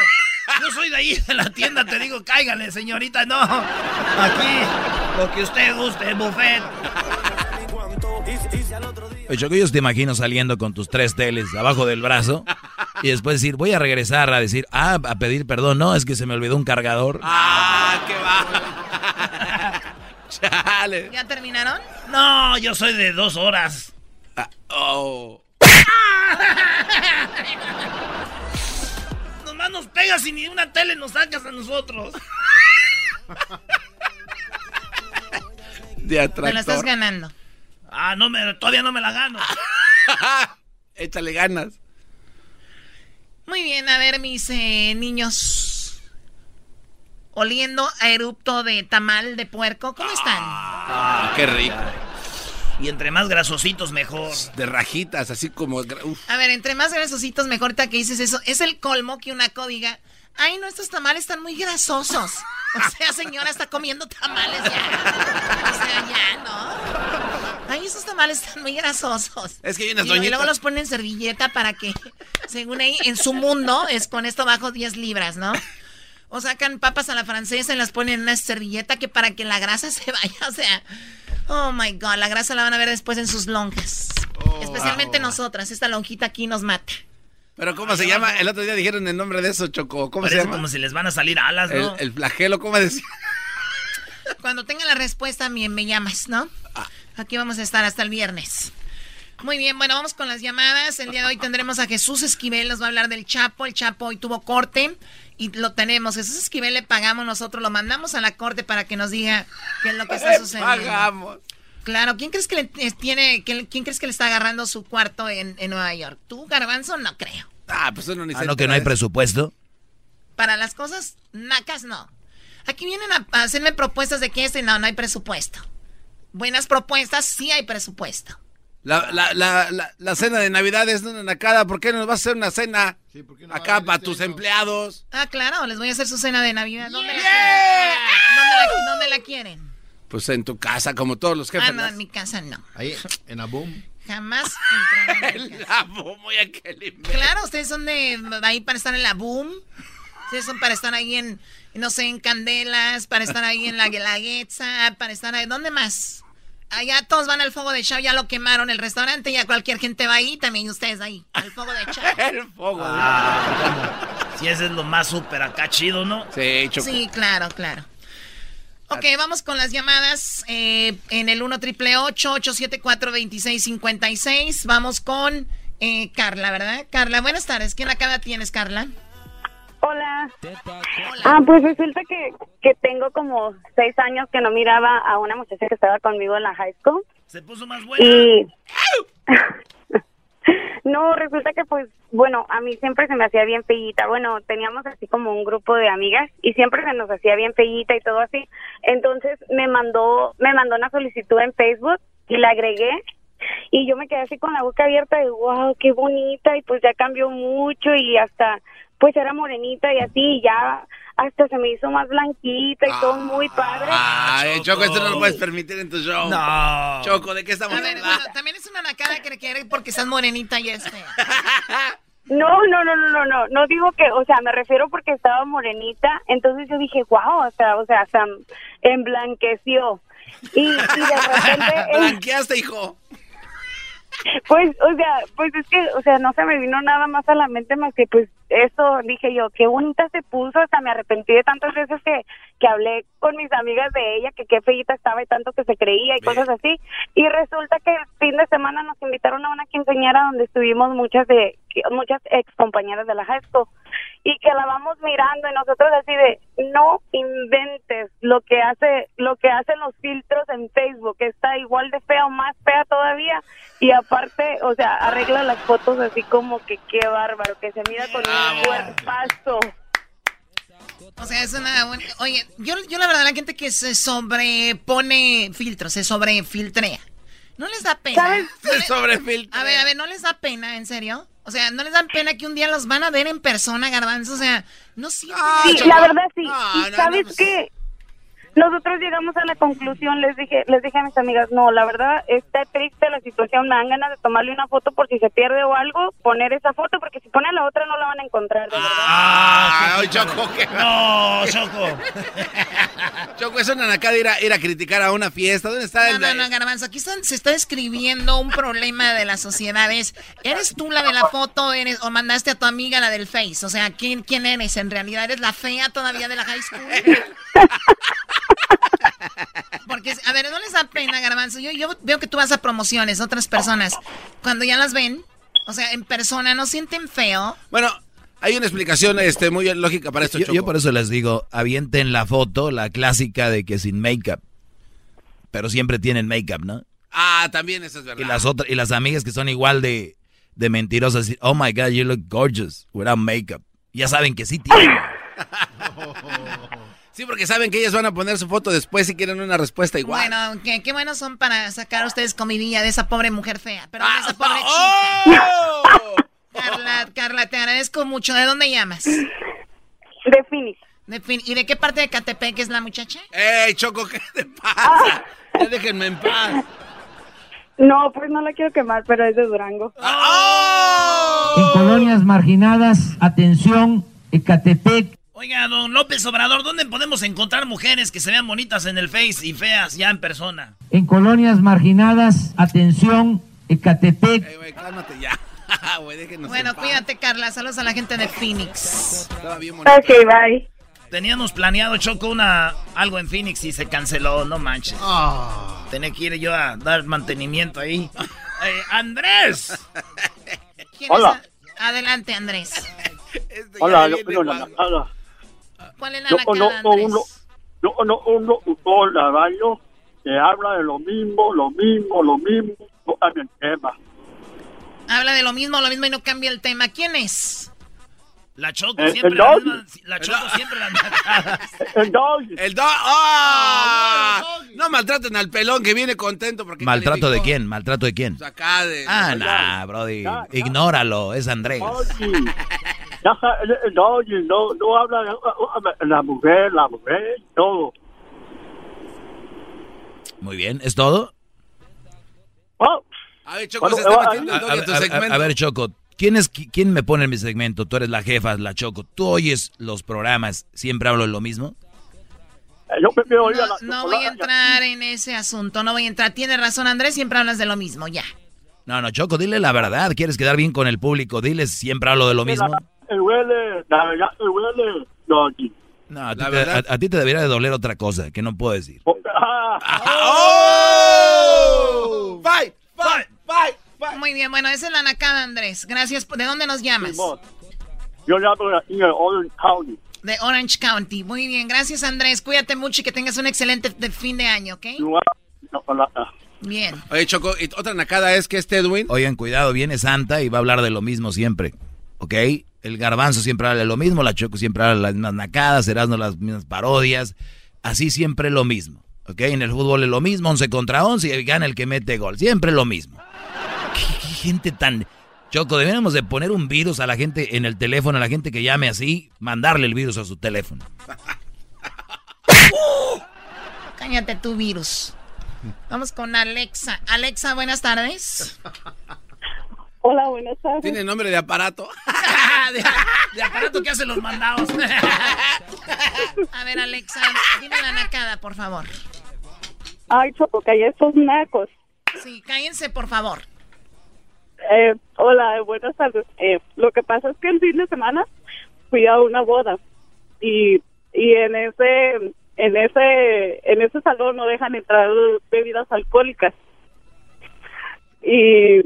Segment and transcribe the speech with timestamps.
[0.62, 3.40] yo soy de ahí de la tienda, te digo, cáigale, señorita, no.
[3.42, 4.60] Aquí,
[5.18, 6.62] lo que usted guste, buffet.
[9.30, 12.44] Oye, Choco, yo te imagino saliendo con tus tres teles abajo del brazo
[13.02, 15.78] y después decir, voy a regresar a decir, ah, a pedir perdón.
[15.78, 17.20] No, es que se me olvidó un cargador.
[17.24, 19.82] ¡Ah, qué va!
[20.80, 21.10] ¡Chale!
[21.14, 21.80] ¿Ya terminaron?
[22.10, 23.94] No, yo soy de dos horas.
[24.70, 25.41] Oh.
[29.46, 32.14] Nomás nos pegas y ni una tele nos sacas a nosotros.
[35.98, 36.54] De Te atractor.
[36.54, 37.32] la estás ganando.
[37.90, 39.40] Ah, no me, todavía no me la gano.
[40.96, 41.74] Échale ganas.
[43.46, 46.02] Muy bien, a ver, mis eh, niños.
[47.34, 50.38] Oliendo a erupto de tamal de puerco, ¿cómo están?
[50.40, 51.76] Ah, qué rico.
[52.82, 54.32] Y entre más grasositos, mejor.
[54.56, 55.78] De rajitas, así como...
[55.78, 56.20] uf.
[56.30, 58.40] A ver, entre más grasositos, mejor ahorita que dices eso.
[58.46, 60.00] Es el colmo que una co diga,
[60.36, 62.32] ay, no, estos tamales están muy grasosos.
[62.74, 64.70] O sea, señora, está comiendo tamales ya.
[65.72, 67.70] O sea, ya, ¿no?
[67.70, 69.58] Ay, esos tamales están muy grasosos.
[69.62, 71.94] Es que hay unas y, y luego los ponen en servilleta para que,
[72.48, 75.54] según ahí, en su mundo, es con esto bajo 10 libras, ¿no?
[76.30, 79.44] O sacan papas a la francesa y las ponen en una servilleta que para que
[79.44, 80.82] la grasa se vaya, o sea...
[81.54, 84.08] Oh, my God, la grasa la van a ver después en sus lonjas.
[84.62, 86.94] Especialmente nosotras, esta lonjita aquí nos mata.
[87.58, 88.40] Pero ¿cómo se llama?
[88.40, 90.10] El otro día dijeron el nombre de eso, Choco.
[90.12, 90.56] ¿Cómo Parece se llama?
[90.56, 91.98] como si les van a salir alas, el, ¿no?
[91.98, 93.04] el flagelo, ¿cómo decía?
[94.40, 96.48] Cuando tenga la respuesta, me, me llamas, ¿no?
[97.18, 98.72] Aquí vamos a estar hasta el viernes.
[99.44, 101.02] Muy bien, bueno, vamos con las llamadas.
[101.02, 103.66] El día de hoy tendremos a Jesús Esquivel, nos va a hablar del Chapo.
[103.66, 104.96] El Chapo hoy tuvo corte
[105.42, 106.16] y lo tenemos.
[106.16, 109.48] Jesús Esquivel le pagamos nosotros, lo mandamos a la corte para que nos diga
[109.84, 110.68] qué es lo que está sucediendo.
[110.86, 111.40] pagamos.
[111.84, 115.28] Claro, ¿quién crees que le tiene, quién, quién crees que le está agarrando su cuarto
[115.30, 116.20] en, en Nueva York?
[116.28, 116.98] ¿Tú, Garbanzo?
[116.98, 117.50] No creo.
[117.68, 118.86] Ah, pues uno ni Ah, se no, que no hay eso.
[118.86, 119.52] presupuesto.
[120.36, 122.08] Para las cosas nacas, no.
[122.68, 125.60] Aquí vienen a, a hacerme propuestas de que este no, no hay presupuesto.
[126.34, 128.38] Buenas propuestas, sí hay presupuesto.
[128.84, 131.66] La, la, la, la, la cena de Navidad es una nacada.
[131.66, 132.98] ¿Por qué no nos vas a hacer una cena
[133.52, 135.06] acá para tus empleados?
[135.12, 136.90] Ah, claro, les voy a hacer su cena de Navidad.
[136.90, 137.98] ¿Dónde, la, quieren?
[138.36, 139.72] ¿Dónde, la, dónde la quieren?
[140.08, 141.70] Pues en tu casa, como todos los jefes.
[141.70, 142.58] Ah, no, en mi casa no.
[142.76, 142.96] Ahí,
[143.28, 143.84] en la boom.
[144.08, 144.52] Jamás
[145.06, 145.60] entrarán en.
[145.62, 149.52] La boom, ya que le- Claro, ustedes son de ahí para estar en la boom.
[150.26, 151.40] Ustedes son para estar ahí en,
[151.76, 155.46] no sé, en Candelas, para estar ahí en la Guelaguetza, para estar ahí.
[155.46, 156.24] ¿Dónde más?
[156.72, 160.08] Allá todos van al fuego de Chao, ya lo quemaron el restaurante, ya cualquier gente
[160.08, 162.04] va ahí, también ustedes ahí, al fuego de Chao.
[162.18, 162.86] El fuego.
[164.40, 166.26] Si ese es lo más súper acá chido, ¿no?
[166.34, 166.90] Sí, Choco.
[166.90, 167.84] Sí, claro, claro.
[168.88, 175.48] Ok, vamos con las llamadas eh, en el 1 triple 874 2656 Vamos con
[175.80, 176.86] eh, Carla, ¿verdad?
[176.90, 177.74] Carla, buenas tardes.
[177.74, 178.88] ¿Quién acá tienes, Carla?
[179.82, 180.30] Hola.
[181.26, 185.68] Ah, pues resulta que, que tengo como seis años que no miraba a una muchacha
[185.68, 187.04] que estaba conmigo en la high school.
[187.26, 188.06] Se puso más buena.
[188.06, 188.48] Y...
[190.84, 194.08] no, resulta que pues, bueno, a mí siempre se me hacía bien feíta.
[194.08, 197.96] Bueno, teníamos así como un grupo de amigas y siempre se nos hacía bien feíta
[197.96, 198.48] y todo así.
[198.84, 203.04] Entonces me mandó, me mandó una solicitud en Facebook y la agregué
[203.72, 206.82] y yo me quedé así con la boca abierta de wow, qué bonita y pues
[206.84, 208.62] ya cambió mucho y hasta
[209.02, 210.86] pues era morenita y así y ya
[211.18, 213.90] hasta se me hizo más blanquita y todo muy padre.
[213.92, 216.30] Ay, Choco, esto no lo puedes permitir en tu show.
[216.30, 217.02] No.
[217.02, 218.16] Choco, ¿de qué estamos A ver, hablando?
[218.16, 221.06] bueno, también es una nacada que quiere porque estás morenita y es fea.
[222.26, 225.44] No, no, no, no, no, no, no digo que, o sea, me refiero porque estaba
[225.44, 228.20] morenita, entonces yo dije, wow, o sea, o sea, se
[228.84, 230.00] emblanqueció.
[230.54, 231.74] Y, y de repente...
[231.98, 232.96] Blanqueaste, hijo.
[234.48, 237.36] Pues, o sea, pues es que, o sea, no se me vino nada más a
[237.36, 241.34] la mente más que, pues, eso, dije yo, qué bonita se puso, hasta me arrepentí
[241.34, 242.26] de tantas veces que,
[242.60, 245.78] que hablé con mis amigas de ella, que qué feita estaba y tanto que se
[245.78, 246.78] creía y cosas así,
[247.16, 251.28] y resulta que el fin de semana nos invitaron a una quinceañera donde estuvimos muchas
[251.28, 251.58] de,
[251.92, 253.68] muchas ex compañeras de la high school,
[254.24, 256.40] y que la vamos mirando y nosotros así de,
[256.74, 260.21] no inventes lo que hace, lo que hacen los filtros
[260.62, 263.44] en Facebook, que está igual de fea o más fea todavía,
[263.80, 268.08] y aparte, o sea, arregla las fotos así como que qué bárbaro, que se mira
[268.12, 269.60] con un cuerpazo.
[271.18, 272.04] O sea, es una buena...
[272.20, 277.00] Oye, yo, yo la verdad, la gente que se sobrepone filtros, se sobrefiltrea.
[277.58, 278.22] ¿No les da pena?
[278.22, 278.48] ¿Sabes?
[278.62, 279.62] Se sobrefiltrea.
[279.62, 281.28] A ver, a ver, ¿no les da pena, en serio?
[281.44, 283.90] O sea, ¿no les da pena que un día los van a ver en persona,
[283.90, 284.34] Garbanzo?
[284.34, 284.64] O sea,
[284.96, 285.44] no sienten...
[285.66, 286.44] Sí, la verdad sí.
[286.44, 287.72] y sabes qué?
[288.56, 292.24] Nosotros llegamos a la conclusión, les dije, les dije a mis amigas, no, la verdad
[292.28, 295.64] está triste la situación, me dan ganas de tomarle una foto por si se pierde
[295.64, 298.70] o algo, poner esa foto, porque si ponen la otra no la van a encontrar,
[298.70, 298.90] de verdad.
[299.00, 301.98] Ah, ay, Choco, que No, Choco.
[303.40, 305.70] Choco, es una nacada ir a, ir a criticar a una fiesta.
[305.70, 309.26] ¿Dónde está No, el no, no, Garbanzo, aquí están- se está describiendo un problema de
[309.26, 309.90] la sociedad.
[309.92, 313.28] Es, ¿eres tú la de la foto eres, o mandaste a tu amiga la del
[313.28, 313.66] Face?
[313.66, 315.24] O sea, ¿quién, ¿quién eres en realidad?
[315.24, 316.82] ¿Eres la fea todavía de la high school?
[319.88, 321.60] Porque, a ver, ¿no les da pena, Garbanzo?
[321.60, 323.94] Yo, yo veo que tú vas a promociones, otras personas,
[324.42, 325.22] cuando ya las ven,
[325.68, 327.58] o sea, en persona, ¿no sienten feo?
[327.70, 327.90] Bueno,
[328.40, 330.56] hay una explicación este, muy lógica para esto, Yo, Choco.
[330.56, 334.40] yo por eso les digo, avienten la foto, la clásica de que sin make-up.
[335.52, 336.84] Pero siempre tienen make-up, ¿no?
[337.12, 338.24] Ah, también eso es verdad.
[338.24, 340.16] Y las otras, y las amigas que son igual de,
[340.56, 343.62] de mentirosas, decir, oh my god, you look gorgeous without makeup.
[343.94, 344.98] Ya saben que sí tienen.
[347.12, 350.00] Sí, porque saben que ellas van a poner su foto después si quieren una respuesta
[350.00, 350.30] igual.
[350.30, 353.90] Bueno, qué, qué buenos son para sacar ustedes comidilla de esa pobre mujer fea.
[354.00, 355.24] Ah, de esa pobre oh.
[355.26, 356.32] chica.
[356.54, 358.34] Carla, Carla, te agradezco mucho.
[358.34, 359.04] ¿De dónde llamas?
[359.06, 360.80] De Phoenix.
[361.08, 361.50] De Phoenix.
[361.50, 363.20] ¿Y de qué parte de Catepec es la muchacha?
[363.32, 365.26] ¡Ey, Choco, qué te pasa!
[365.60, 366.64] Ya déjenme en paz.
[367.78, 369.94] No, pues no la quiero quemar, pero es de Durango.
[371.58, 375.21] En colonias marginadas, atención, Ecatepec.
[375.42, 379.38] Oiga, don López Obrador, ¿dónde podemos encontrar mujeres que se vean bonitas en el Face
[379.42, 380.76] y feas ya en persona?
[380.92, 384.76] En colonias marginadas, atención, Ecatepec.
[384.76, 385.32] Cálmate ya.
[386.48, 387.50] Bueno, cuídate, Carla.
[387.50, 389.28] Saludos a la gente de Phoenix.
[389.32, 389.92] Estaba bien bonito.
[389.98, 390.70] Ok, bye.
[391.10, 395.00] Teníamos planeado, Choco, una, algo en Phoenix y se canceló, no manches.
[395.90, 398.12] Tenía que ir yo a dar mantenimiento ahí.
[398.64, 399.74] Eh, ¡Andrés!
[400.96, 401.42] ¿Quién Hola.
[401.44, 401.72] es?
[401.80, 402.72] Adelante, Andrés.
[403.50, 405.21] Este Hola, no, no, no, no,
[406.02, 407.06] ¿Cuál es la no, nacada, no, no, Andrés?
[407.06, 408.20] uno, no, no,
[408.66, 409.80] uno, la radio
[410.24, 412.74] que habla de lo mismo, lo mismo, lo mismo,
[413.06, 413.94] no cambia el tema.
[415.08, 416.88] Habla de lo mismo, lo mismo y no cambia el tema.
[416.90, 417.72] ¿Quién es?
[418.56, 419.70] La Choco El- siempre el la doggy.
[419.70, 420.90] misma- La Choco siempre la.
[422.02, 422.56] El doggy.
[422.58, 424.44] El do ¡Ah!
[424.76, 427.44] No maltraten al pelón que viene contento porque ¿Maltrato de calificó.
[427.46, 427.68] quién?
[427.68, 428.38] ¿Maltrato de quién?
[428.38, 429.06] Pues acá de...
[429.08, 430.26] Ah, nah, brody.
[430.52, 431.82] Ignóralo, es Andrés.
[433.24, 435.24] Ya el- el doggy no, no habla
[436.00, 437.94] de la mujer, la mujer, todo.
[440.40, 441.34] Muy bien, ¿es todo?
[442.78, 443.04] Oh,
[443.46, 444.16] A ver, Choco, Bueno, eh,
[444.52, 444.60] A, a-
[445.32, 445.54] a- a- ver,
[446.18, 447.86] ¿quién, es, qui- ¿quién me pone en mi segmento?
[447.86, 449.04] Tú eres la jefa, la Choco.
[449.04, 450.66] ¿Tú oyes los programas?
[450.74, 451.76] ¿Siempre hablo de lo mismo?
[452.90, 456.06] eh, yo me oí a la No voy a entrar en ese asunto, no voy
[456.06, 456.32] a entrar.
[456.32, 458.24] Tienes razón, Andrés, siempre hablas de lo mismo, ya.
[458.86, 460.12] No, no, Choco, dile la verdad.
[460.16, 461.40] ¿Quieres quedar bien con el público?
[461.42, 462.68] Diles, siempre hablo de lo mismo.
[463.12, 465.74] El huele, la verdad, el huele, doggy.
[466.10, 466.86] No, a ti, La te, verdad.
[466.90, 469.02] a- a ti te debería de doler otra cosa, que no puedo decir.
[469.36, 469.80] Ah,
[471.94, 472.42] ¡Oh!
[472.44, 472.74] ¡Fight!
[472.96, 473.28] ¡Fight!
[473.46, 473.76] ¡Fight!
[474.00, 474.18] fight.
[474.18, 475.86] Muy bien, bueno, esa es la nacada, Andrés.
[475.88, 476.28] Gracias.
[476.28, 477.18] ¿De dónde nos llamas?
[478.28, 480.00] Yo aquí en Orange County.
[480.24, 481.24] De Orange County.
[481.24, 482.42] Muy bien, gracias, Andrés.
[482.42, 484.86] Cuídate mucho y que tengas un excelente de fin de año, ¿ok?
[486.62, 486.96] Bien.
[487.10, 489.08] Oye, Choco, y otra nacada es que este Edwin...
[489.10, 491.74] Oigan, cuidado, viene Santa y va a hablar de lo mismo siempre.
[492.20, 492.36] ¿Ok?
[492.82, 495.88] El garbanzo siempre habla de lo mismo, la Choco siempre habla de las mismas nacadas,
[495.88, 497.36] Erasmo las mismas parodias.
[497.84, 499.04] Así siempre lo mismo.
[499.28, 499.42] ¿Ok?
[499.42, 502.38] En el fútbol es lo mismo, 11 contra 11 y gana el que mete gol.
[502.38, 503.22] Siempre lo mismo.
[503.94, 505.06] ¿Qué, qué gente tan...
[505.52, 508.52] Choco, deberíamos de poner un virus a la gente en el teléfono, a la gente
[508.52, 510.86] que llame así, mandarle el virus a su teléfono.
[513.98, 515.14] Cállate tu virus.
[515.90, 517.02] Vamos con Alexa.
[517.08, 518.60] Alexa, buenas tardes.
[520.02, 520.82] Hola, buenas tardes.
[520.82, 521.88] Tiene nombre de aparato.
[522.74, 522.84] de,
[523.34, 524.70] de aparato que hacen los mandados.
[526.54, 527.22] A ver, Alexa,
[527.60, 528.86] dime la nacada, por favor.
[530.10, 531.70] Ay, Choco, calla estos nacos.
[532.22, 533.40] Sí, cállense, por favor.
[534.70, 536.26] Eh, hola, buenas tardes.
[536.38, 538.26] Eh, lo que pasa es que el fin de semana
[538.90, 539.78] fui a una boda
[540.40, 540.82] y,
[541.14, 545.10] y en ese en ese en ese salón no dejan entrar
[545.50, 546.54] bebidas alcohólicas
[548.22, 548.82] y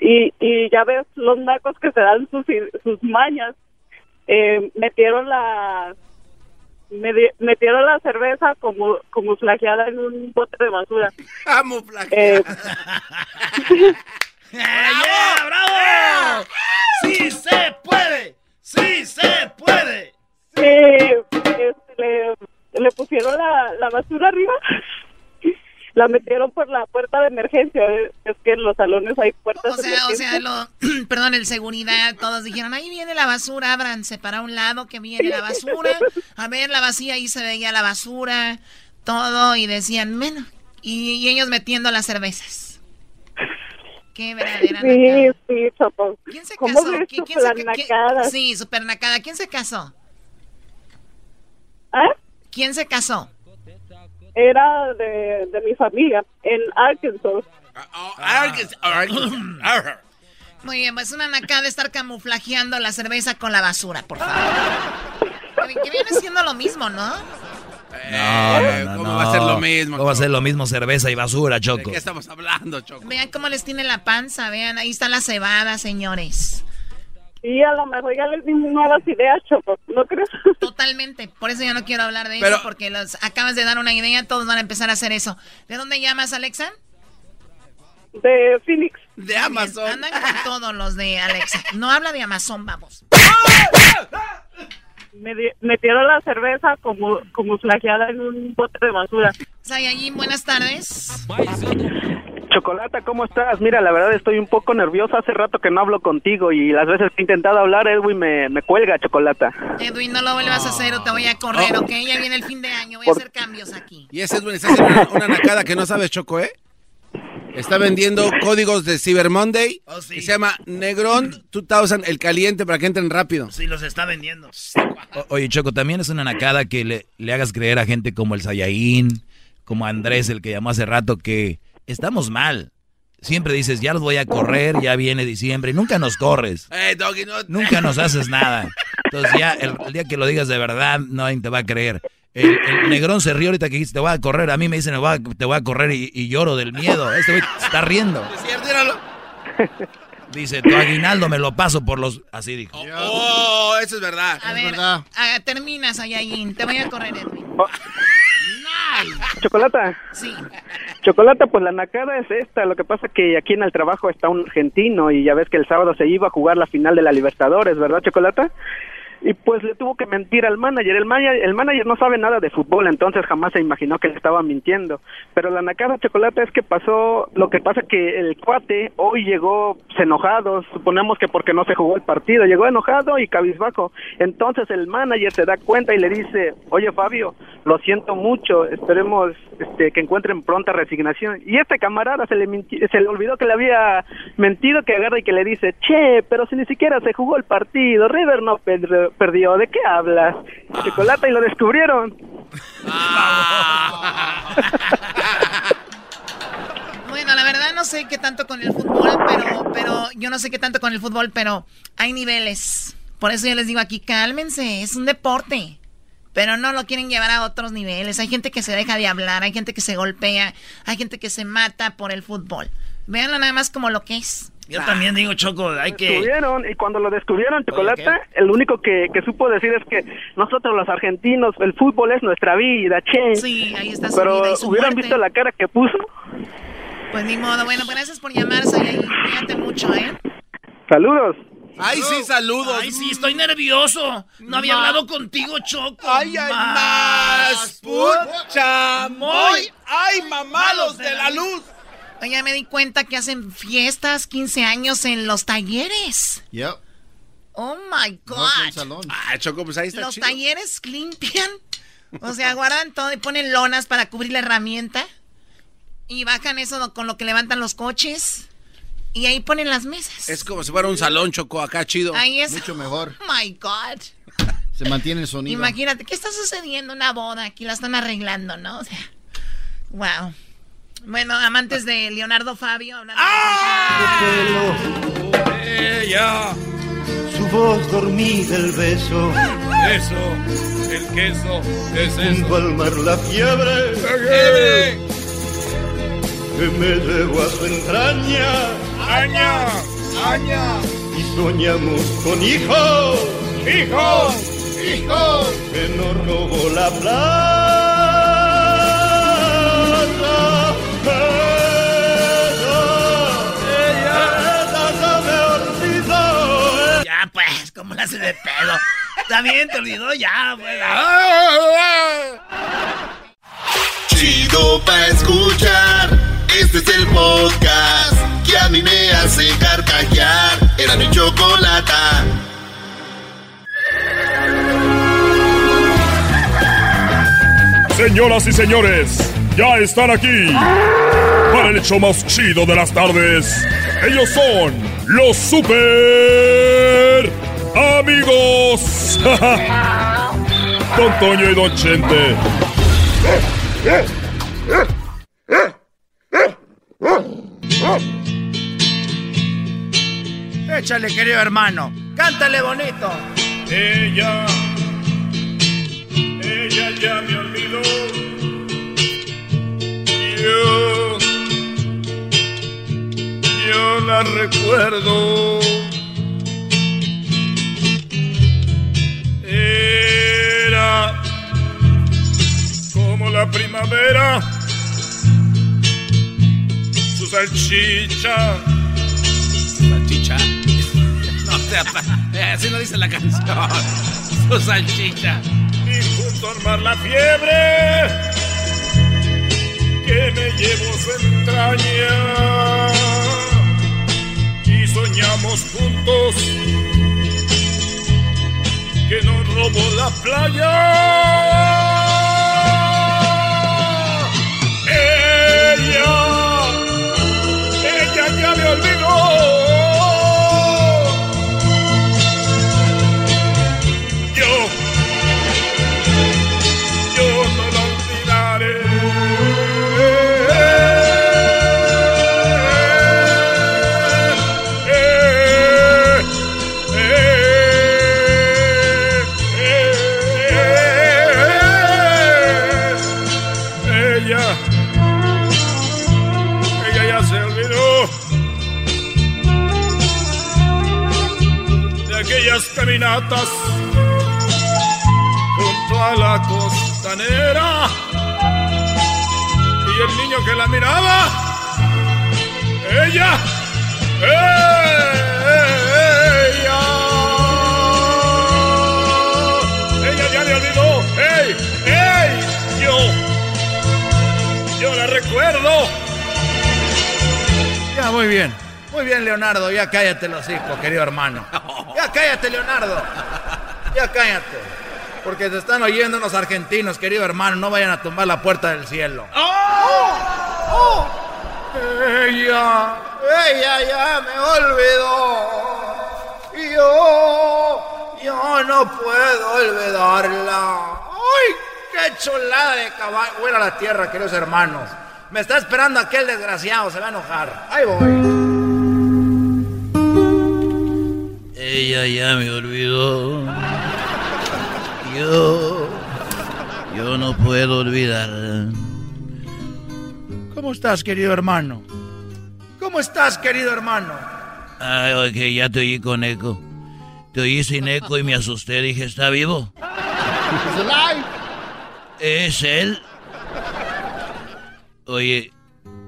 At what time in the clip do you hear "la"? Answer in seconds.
5.28-5.94, 7.84-7.98, 23.36-23.74, 23.80-23.90, 25.96-26.08, 26.68-26.84, 33.14-33.24, 35.30-35.40, 36.68-36.80, 37.72-37.80, 62.78-62.92, 63.52-63.60, 73.82-74.04, 75.08-75.20, 96.06-96.20, 103.80-103.90, 161.62-161.72, 166.56-166.66, 167.02-167.12, 175.50-175.62, 207.34-207.44, 235.18-235.30, 251.10-251.30, 264.32-264.38, 277.64-277.72, 292.92-293.16, 306.74-306.90, 317.96-318.02, 374.06-374.22, 383.38-383.50, 392.96-393.08, 396.82-396.96, 409.96-410.10, 456.16-456.42, 460.54-460.66, 474.94-475.06, 488.26-488.40, 503.58-503.76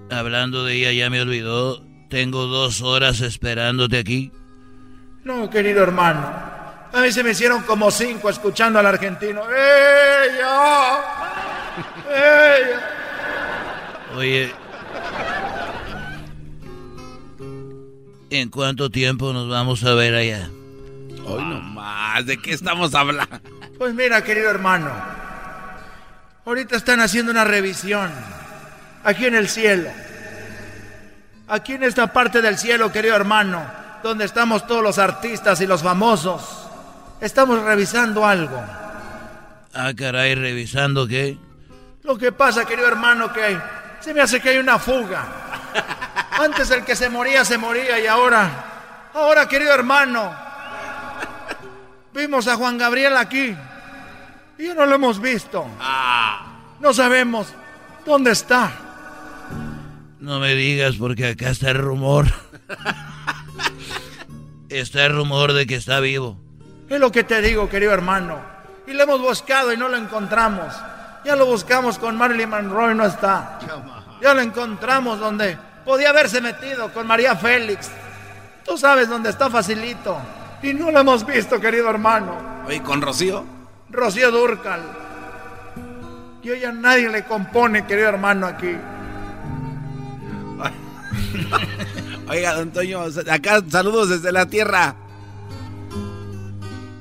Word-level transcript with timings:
hablando 0.09 0.65
de 0.65 0.75
ella, 0.75 0.93
ya 0.93 1.11
me 1.11 1.21
olvidó. 1.21 1.83
Tengo 2.09 2.47
dos 2.47 2.81
horas 2.81 3.21
esperándote 3.23 3.99
aquí. 3.99 4.31
No, 5.29 5.51
querido 5.51 5.83
hermano. 5.83 6.27
A 6.91 7.01
mí 7.03 7.13
se 7.13 7.23
me 7.23 7.33
hicieron 7.33 7.63
como 7.65 7.91
cinco 7.91 8.31
escuchando 8.31 8.79
al 8.79 8.87
argentino. 8.87 9.43
¡Ella! 9.43 11.01
¡Ella! 12.11 12.81
Oye, 14.17 14.51
¿en 18.31 18.49
cuánto 18.49 18.89
tiempo 18.89 19.35
nos 19.35 19.51
vamos 19.51 19.85
a 19.85 19.93
ver 19.93 20.15
allá? 20.15 20.49
Hoy 21.27 21.45
no 21.45 21.61
más, 21.61 22.25
¿de 22.25 22.39
qué 22.39 22.55
estamos 22.55 22.95
hablando? 22.95 23.39
Pues 23.77 23.93
mira, 23.93 24.25
querido 24.25 24.49
hermano. 24.49 24.91
Ahorita 26.47 26.75
están 26.75 27.01
haciendo 27.01 27.31
una 27.31 27.45
revisión. 27.45 28.11
Aquí 29.05 29.27
en 29.27 29.35
el 29.35 29.51
cielo. 29.51 29.91
Aquí 31.49 31.75
en 31.75 31.83
esta 31.83 32.15
parte 32.15 32.41
del 32.41 32.57
cielo, 32.57 32.91
querido 32.91 33.15
hermano. 33.15 33.88
Donde 34.03 34.25
estamos 34.25 34.67
todos 34.67 34.83
los 34.83 34.99
artistas 34.99 35.61
y 35.61 35.67
los 35.67 35.83
famosos. 35.83 36.69
Estamos 37.21 37.61
revisando 37.63 38.25
algo. 38.25 38.63
Ah, 39.75 39.93
caray, 39.97 40.35
revisando 40.35 41.07
qué. 41.07 41.39
Lo 42.05 42.17
que 42.17 42.33
pasa, 42.33 42.65
querido 42.65 42.89
hermano, 42.89 43.33
que 43.33 43.59
Se 44.01 44.15
me 44.15 44.21
hace 44.21 44.41
que 44.41 44.51
hay 44.51 44.59
una 44.59 44.79
fuga. 44.79 45.25
Antes 46.39 46.71
el 46.71 46.85
que 46.85 46.95
se 46.95 47.11
moría, 47.11 47.45
se 47.45 47.59
moría 47.59 47.99
y 47.99 48.07
ahora, 48.07 49.11
ahora 49.13 49.49
querido 49.49 49.75
hermano, 49.75 50.33
vimos 52.15 52.47
a 52.47 52.55
Juan 52.57 52.79
Gabriel 52.79 53.17
aquí 53.17 53.57
y 54.57 54.67
ya 54.67 54.75
no 54.75 54.87
lo 54.87 54.95
hemos 54.95 55.21
visto. 55.21 55.67
No 56.81 56.95
sabemos 56.95 57.49
dónde 58.07 58.31
está. 58.31 58.71
No 60.21 60.39
me 60.39 60.55
digas 60.55 60.97
porque 60.97 61.29
acá 61.29 61.51
está 61.51 61.71
el 61.71 61.79
rumor. 61.79 62.27
está 64.69 65.07
el 65.07 65.17
rumor 65.17 65.53
de 65.53 65.67
que 65.67 65.77
está 65.77 66.01
vivo. 66.01 66.37
Es 66.89 67.01
lo 67.01 67.13
que 67.13 67.25
te 67.25 67.41
digo, 67.41 67.69
querido 67.69 67.93
hermano. 67.93 68.39
Y 68.87 68.93
lo 68.93 69.03
hemos 69.03 69.21
buscado 69.21 69.73
y 69.73 69.77
no 69.77 69.89
lo 69.89 69.97
encontramos. 69.97 70.75
Ya 71.25 71.37
lo 71.37 71.47
buscamos 71.47 71.99
con 71.99 72.17
Marilyn 72.17 72.49
Monroe 72.49 72.93
y 72.93 72.95
no 72.95 73.05
está. 73.05 73.59
Ya 74.23 74.35
lo 74.35 74.41
encontramos 74.41 75.19
donde 75.19 75.59
podía 75.85 76.11
haberse 76.11 76.41
metido 76.41 76.93
con 76.93 77.07
María 77.07 77.37
Félix. 77.37 77.91
Tú 78.65 78.79
sabes 78.79 79.09
dónde 79.09 79.31
está 79.31 79.51
facilito. 79.51 80.19
Y 80.63 80.75
no 80.75 80.91
lo 80.91 81.01
hemos 81.01 81.25
visto, 81.25 81.61
querido 81.61 81.89
hermano. 81.91 82.65
Oye, 82.67 82.83
¿con 82.83 83.01
Rocío? 83.01 83.45
Rocío 83.91 84.31
Durcal. 84.31 84.81
Y 86.43 86.51
hoy 86.51 86.65
a 86.65 86.73
nadie 86.73 87.09
le 87.09 87.25
compone, 87.25 87.87
querido 87.87 88.09
hermano, 88.09 88.47
aquí. 88.47 88.77
Oiga, 92.31 92.55
don 92.55 92.71
Toño, 92.73 93.05
acá 93.31 93.63
saludos 93.71 94.11
desde 94.11 94.33
la 94.33 94.47
tierra. 94.47 94.95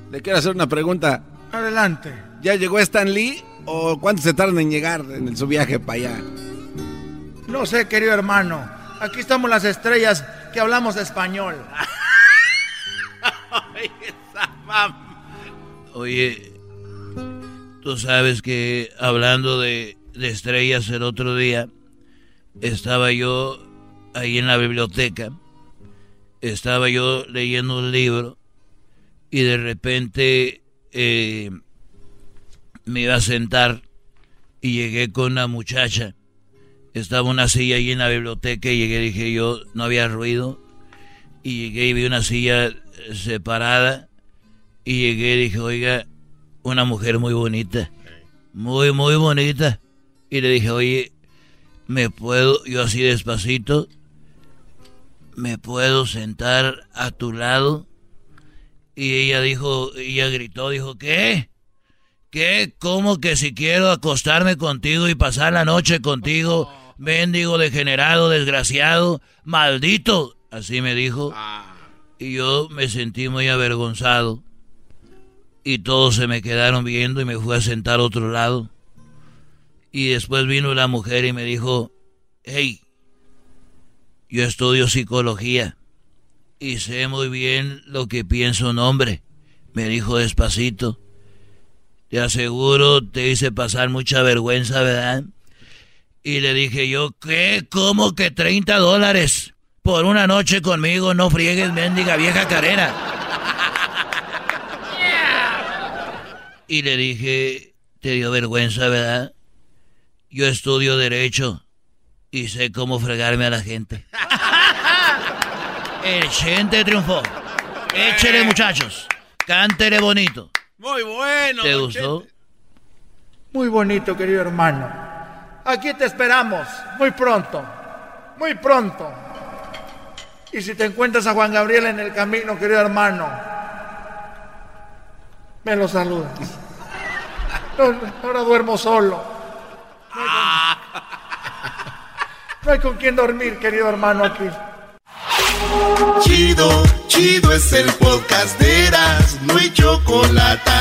Le 0.10 0.22
quiero 0.22 0.40
hacer 0.40 0.54
una 0.56 0.68
pregunta. 0.68 1.24
Adelante. 1.52 2.14
¿Ya 2.42 2.56
llegó 2.56 2.80
Stan 2.80 3.14
Lee 3.14 3.44
o 3.66 4.00
cuánto 4.00 4.22
se 4.22 4.34
tarda 4.34 4.62
en 4.62 4.72
llegar 4.72 5.02
en 5.02 5.36
su 5.36 5.46
viaje 5.48 5.80
para 5.80 5.94
allá? 5.94 6.22
No 7.48 7.66
sé, 7.66 7.90
querido 7.90 8.14
hermano. 8.14 8.70
Aquí 9.02 9.20
estamos 9.20 9.50
las 9.50 9.66
estrellas 9.66 10.24
que 10.54 10.62
hablamos 10.62 10.96
español. 10.96 11.56
Oye, 15.94 16.54
tú 17.82 17.98
sabes 17.98 18.42
que 18.42 18.92
hablando 19.00 19.60
de, 19.60 19.98
de 20.14 20.30
estrellas 20.30 20.88
el 20.90 21.04
otro 21.04 21.36
día, 21.36 21.68
estaba 22.62 23.12
yo 23.12 23.67
ahí 24.18 24.38
en 24.38 24.48
la 24.48 24.58
biblioteca, 24.58 25.32
estaba 26.42 26.90
yo 26.90 27.26
leyendo 27.28 27.80
un 27.80 27.92
libro 27.92 28.38
y 29.30 29.42
de 29.42 29.58
repente 29.58 30.62
eh, 30.92 31.52
me 32.86 33.02
iba 33.02 33.16
a 33.16 33.22
sentar 33.22 33.82
y 34.62 34.74
llegué 34.74 35.12
con 35.12 35.34
una 35.34 35.48
muchacha. 35.48 36.16
Estaba 36.94 37.30
una 37.30 37.48
silla 37.48 37.76
ahí 37.76 37.92
en 37.92 38.00
la 38.00 38.10
biblioteca 38.10 38.72
y 38.72 38.78
llegué, 38.78 39.00
dije 39.00 39.32
yo, 39.32 39.62
no 39.74 39.84
había 39.84 40.08
ruido. 40.08 40.60
Y 41.44 41.68
llegué 41.68 41.88
y 41.88 41.94
vi 41.94 42.06
una 42.06 42.24
silla 42.24 42.72
separada. 43.14 44.10
Y 44.84 45.02
llegué 45.02 45.36
y 45.36 45.44
dije, 45.44 45.60
oiga, 45.60 46.08
una 46.64 46.86
mujer 46.86 47.20
muy 47.20 47.34
bonita. 47.34 47.92
Muy, 48.54 48.92
muy 48.94 49.16
bonita. 49.16 49.80
Y 50.30 50.42
le 50.42 50.50
dije, 50.50 50.72
oye, 50.72 51.12
¿me 51.86 52.10
puedo, 52.10 52.64
yo 52.66 52.82
así 52.82 53.02
despacito, 53.02 53.88
me 55.38 55.60
puedo 55.60 56.08
sentar 56.08 56.88
a 56.94 57.12
tu 57.12 57.32
lado? 57.32 57.88
Y 58.96 59.14
ella 59.14 59.40
dijo, 59.40 59.96
ella 59.96 60.30
gritó, 60.30 60.72
dijo, 60.72 60.98
¿qué? 60.98 61.52
¿Qué? 62.32 62.76
¿Cómo 62.80 63.22
que 63.22 63.36
si 63.36 63.54
quiero 63.54 63.92
acostarme 63.92 64.58
contigo 64.58 65.08
y 65.08 65.14
pasar 65.14 65.54
la 65.54 65.64
noche 65.64 66.02
contigo, 66.02 66.74
mendigo 66.98 67.60
degenerado, 67.60 68.30
desgraciado, 68.30 69.22
maldito? 69.44 70.36
Así 70.50 70.82
me 70.82 70.96
dijo. 70.96 71.34
Y 72.18 72.34
yo 72.34 72.68
me 72.72 72.90
sentí 72.90 73.30
muy 73.30 73.48
avergonzado. 73.48 74.44
Y 75.64 75.80
todos 75.80 76.16
se 76.16 76.26
me 76.26 76.42
quedaron 76.42 76.84
viendo 76.84 77.22
y 77.22 77.26
me 77.26 77.38
fui 77.38 77.56
a 77.56 77.62
sentar 77.62 78.00
a 78.00 78.04
otro 78.04 78.32
lado. 78.32 78.72
Y 79.92 80.10
después 80.10 80.48
vino 80.48 80.74
la 80.74 80.88
mujer 80.88 81.26
y 81.26 81.34
me 81.34 81.44
dijo, 81.44 81.92
hey, 82.44 82.82
yo 84.30 84.44
estudio 84.44 84.88
psicología 84.88 85.78
y 86.60 86.80
sé 86.80 87.08
muy 87.08 87.30
bien 87.30 87.82
lo 87.86 88.08
que 88.08 88.26
piensa 88.26 88.68
un 88.68 88.80
hombre, 88.80 89.22
me 89.74 89.88
dijo 89.88 90.18
despacito. 90.18 91.00
Te 92.10 92.20
aseguro, 92.20 93.06
te 93.06 93.28
hice 93.28 93.52
pasar 93.52 93.90
mucha 93.90 94.22
vergüenza, 94.22 94.82
¿verdad? 94.82 95.24
Y 96.24 96.40
le 96.40 96.54
dije 96.54 96.90
yo, 96.90 97.12
¿qué? 97.20 97.66
¿Cómo 97.70 98.16
que 98.16 98.32
30 98.32 98.78
dólares 98.78 99.54
por 99.82 100.06
una 100.06 100.26
noche 100.26 100.62
conmigo? 100.62 101.14
No 101.14 101.30
friegues, 101.30 101.72
mendiga 101.74 102.16
vieja 102.16 102.48
carera. 102.48 102.94
Y 106.68 106.82
le 106.82 106.98
dije, 106.98 107.76
te 108.02 108.12
dio 108.12 108.32
vergüenza, 108.32 108.88
¿verdad? 108.90 109.34
Yo 110.30 110.48
estudio 110.48 110.98
derecho 110.98 111.67
y 112.38 112.48
sé 112.48 112.72
cómo 112.72 113.00
fregarme 113.00 113.46
a 113.46 113.50
la 113.50 113.62
gente. 113.62 114.06
El 116.04 116.30
gente 116.30 116.84
triunfó. 116.84 117.22
Échele, 117.94 118.44
muchachos. 118.44 119.08
Cántele 119.46 120.00
bonito. 120.00 120.52
Muy 120.78 121.04
bueno. 121.04 121.64
¿Te 121.64 121.76
gustó? 121.76 122.26
Muy 123.54 123.68
bonito, 123.70 124.16
querido 124.16 124.42
hermano. 124.42 124.88
Aquí 125.66 125.94
te 125.96 126.06
esperamos, 126.06 126.68
muy 127.00 127.12
pronto. 127.12 127.66
Muy 128.38 128.54
pronto. 128.54 129.12
Y 130.52 130.62
si 130.62 130.76
te 130.76 130.86
encuentras 130.86 131.26
a 131.28 131.34
Juan 131.34 131.52
Gabriel 131.52 131.88
en 131.88 132.00
el 132.00 132.14
camino, 132.14 132.58
querido 132.58 132.80
hermano, 132.80 133.28
me 135.64 135.76
lo 135.76 135.88
saludas. 135.88 136.32
ahora 138.24 138.40
duermo 138.42 138.78
solo. 138.78 139.24
Con, 140.14 140.77
no 142.68 142.74
hay 142.74 142.80
con 142.80 142.98
quién 142.98 143.16
dormir, 143.16 143.58
querido 143.60 143.88
hermano, 143.88 144.26
aquí. 144.26 144.44
Chido, 146.22 146.84
chido 147.08 147.54
es 147.54 147.72
el 147.72 147.90
podcast 147.94 148.60
de 148.60 148.88
Eras, 148.88 149.38
no 149.44 149.56
hay 149.56 149.72
chocolate. 149.72 150.72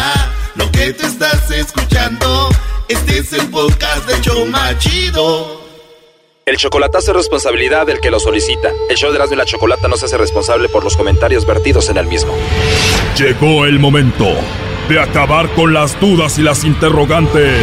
Lo 0.56 0.68
que 0.72 0.92
te 0.92 1.06
estás 1.06 1.48
escuchando, 1.52 2.48
este 2.88 3.18
es 3.18 3.32
el 3.32 3.48
podcast 3.50 4.04
de 4.08 4.20
Choma 4.20 4.76
Chido. 4.78 5.64
El 6.44 6.56
chocolatazo 6.56 7.12
es 7.12 7.16
responsabilidad 7.18 7.86
del 7.86 8.00
que 8.00 8.10
lo 8.10 8.18
solicita. 8.18 8.72
El 8.90 8.96
show 8.96 9.10
de 9.10 9.16
Erasmo 9.16 9.34
y 9.34 9.38
la 9.38 9.44
Chocolata 9.44 9.86
no 9.86 9.96
se 9.96 10.06
hace 10.06 10.18
responsable 10.18 10.68
por 10.68 10.82
los 10.82 10.96
comentarios 10.96 11.46
vertidos 11.46 11.88
en 11.88 11.98
el 11.98 12.06
mismo. 12.06 12.32
Llegó 13.16 13.64
el 13.64 13.78
momento 13.78 14.26
de 14.88 15.00
acabar 15.00 15.48
con 15.54 15.72
las 15.72 15.98
dudas 16.00 16.36
y 16.38 16.42
las 16.42 16.64
interrogantes. 16.64 17.62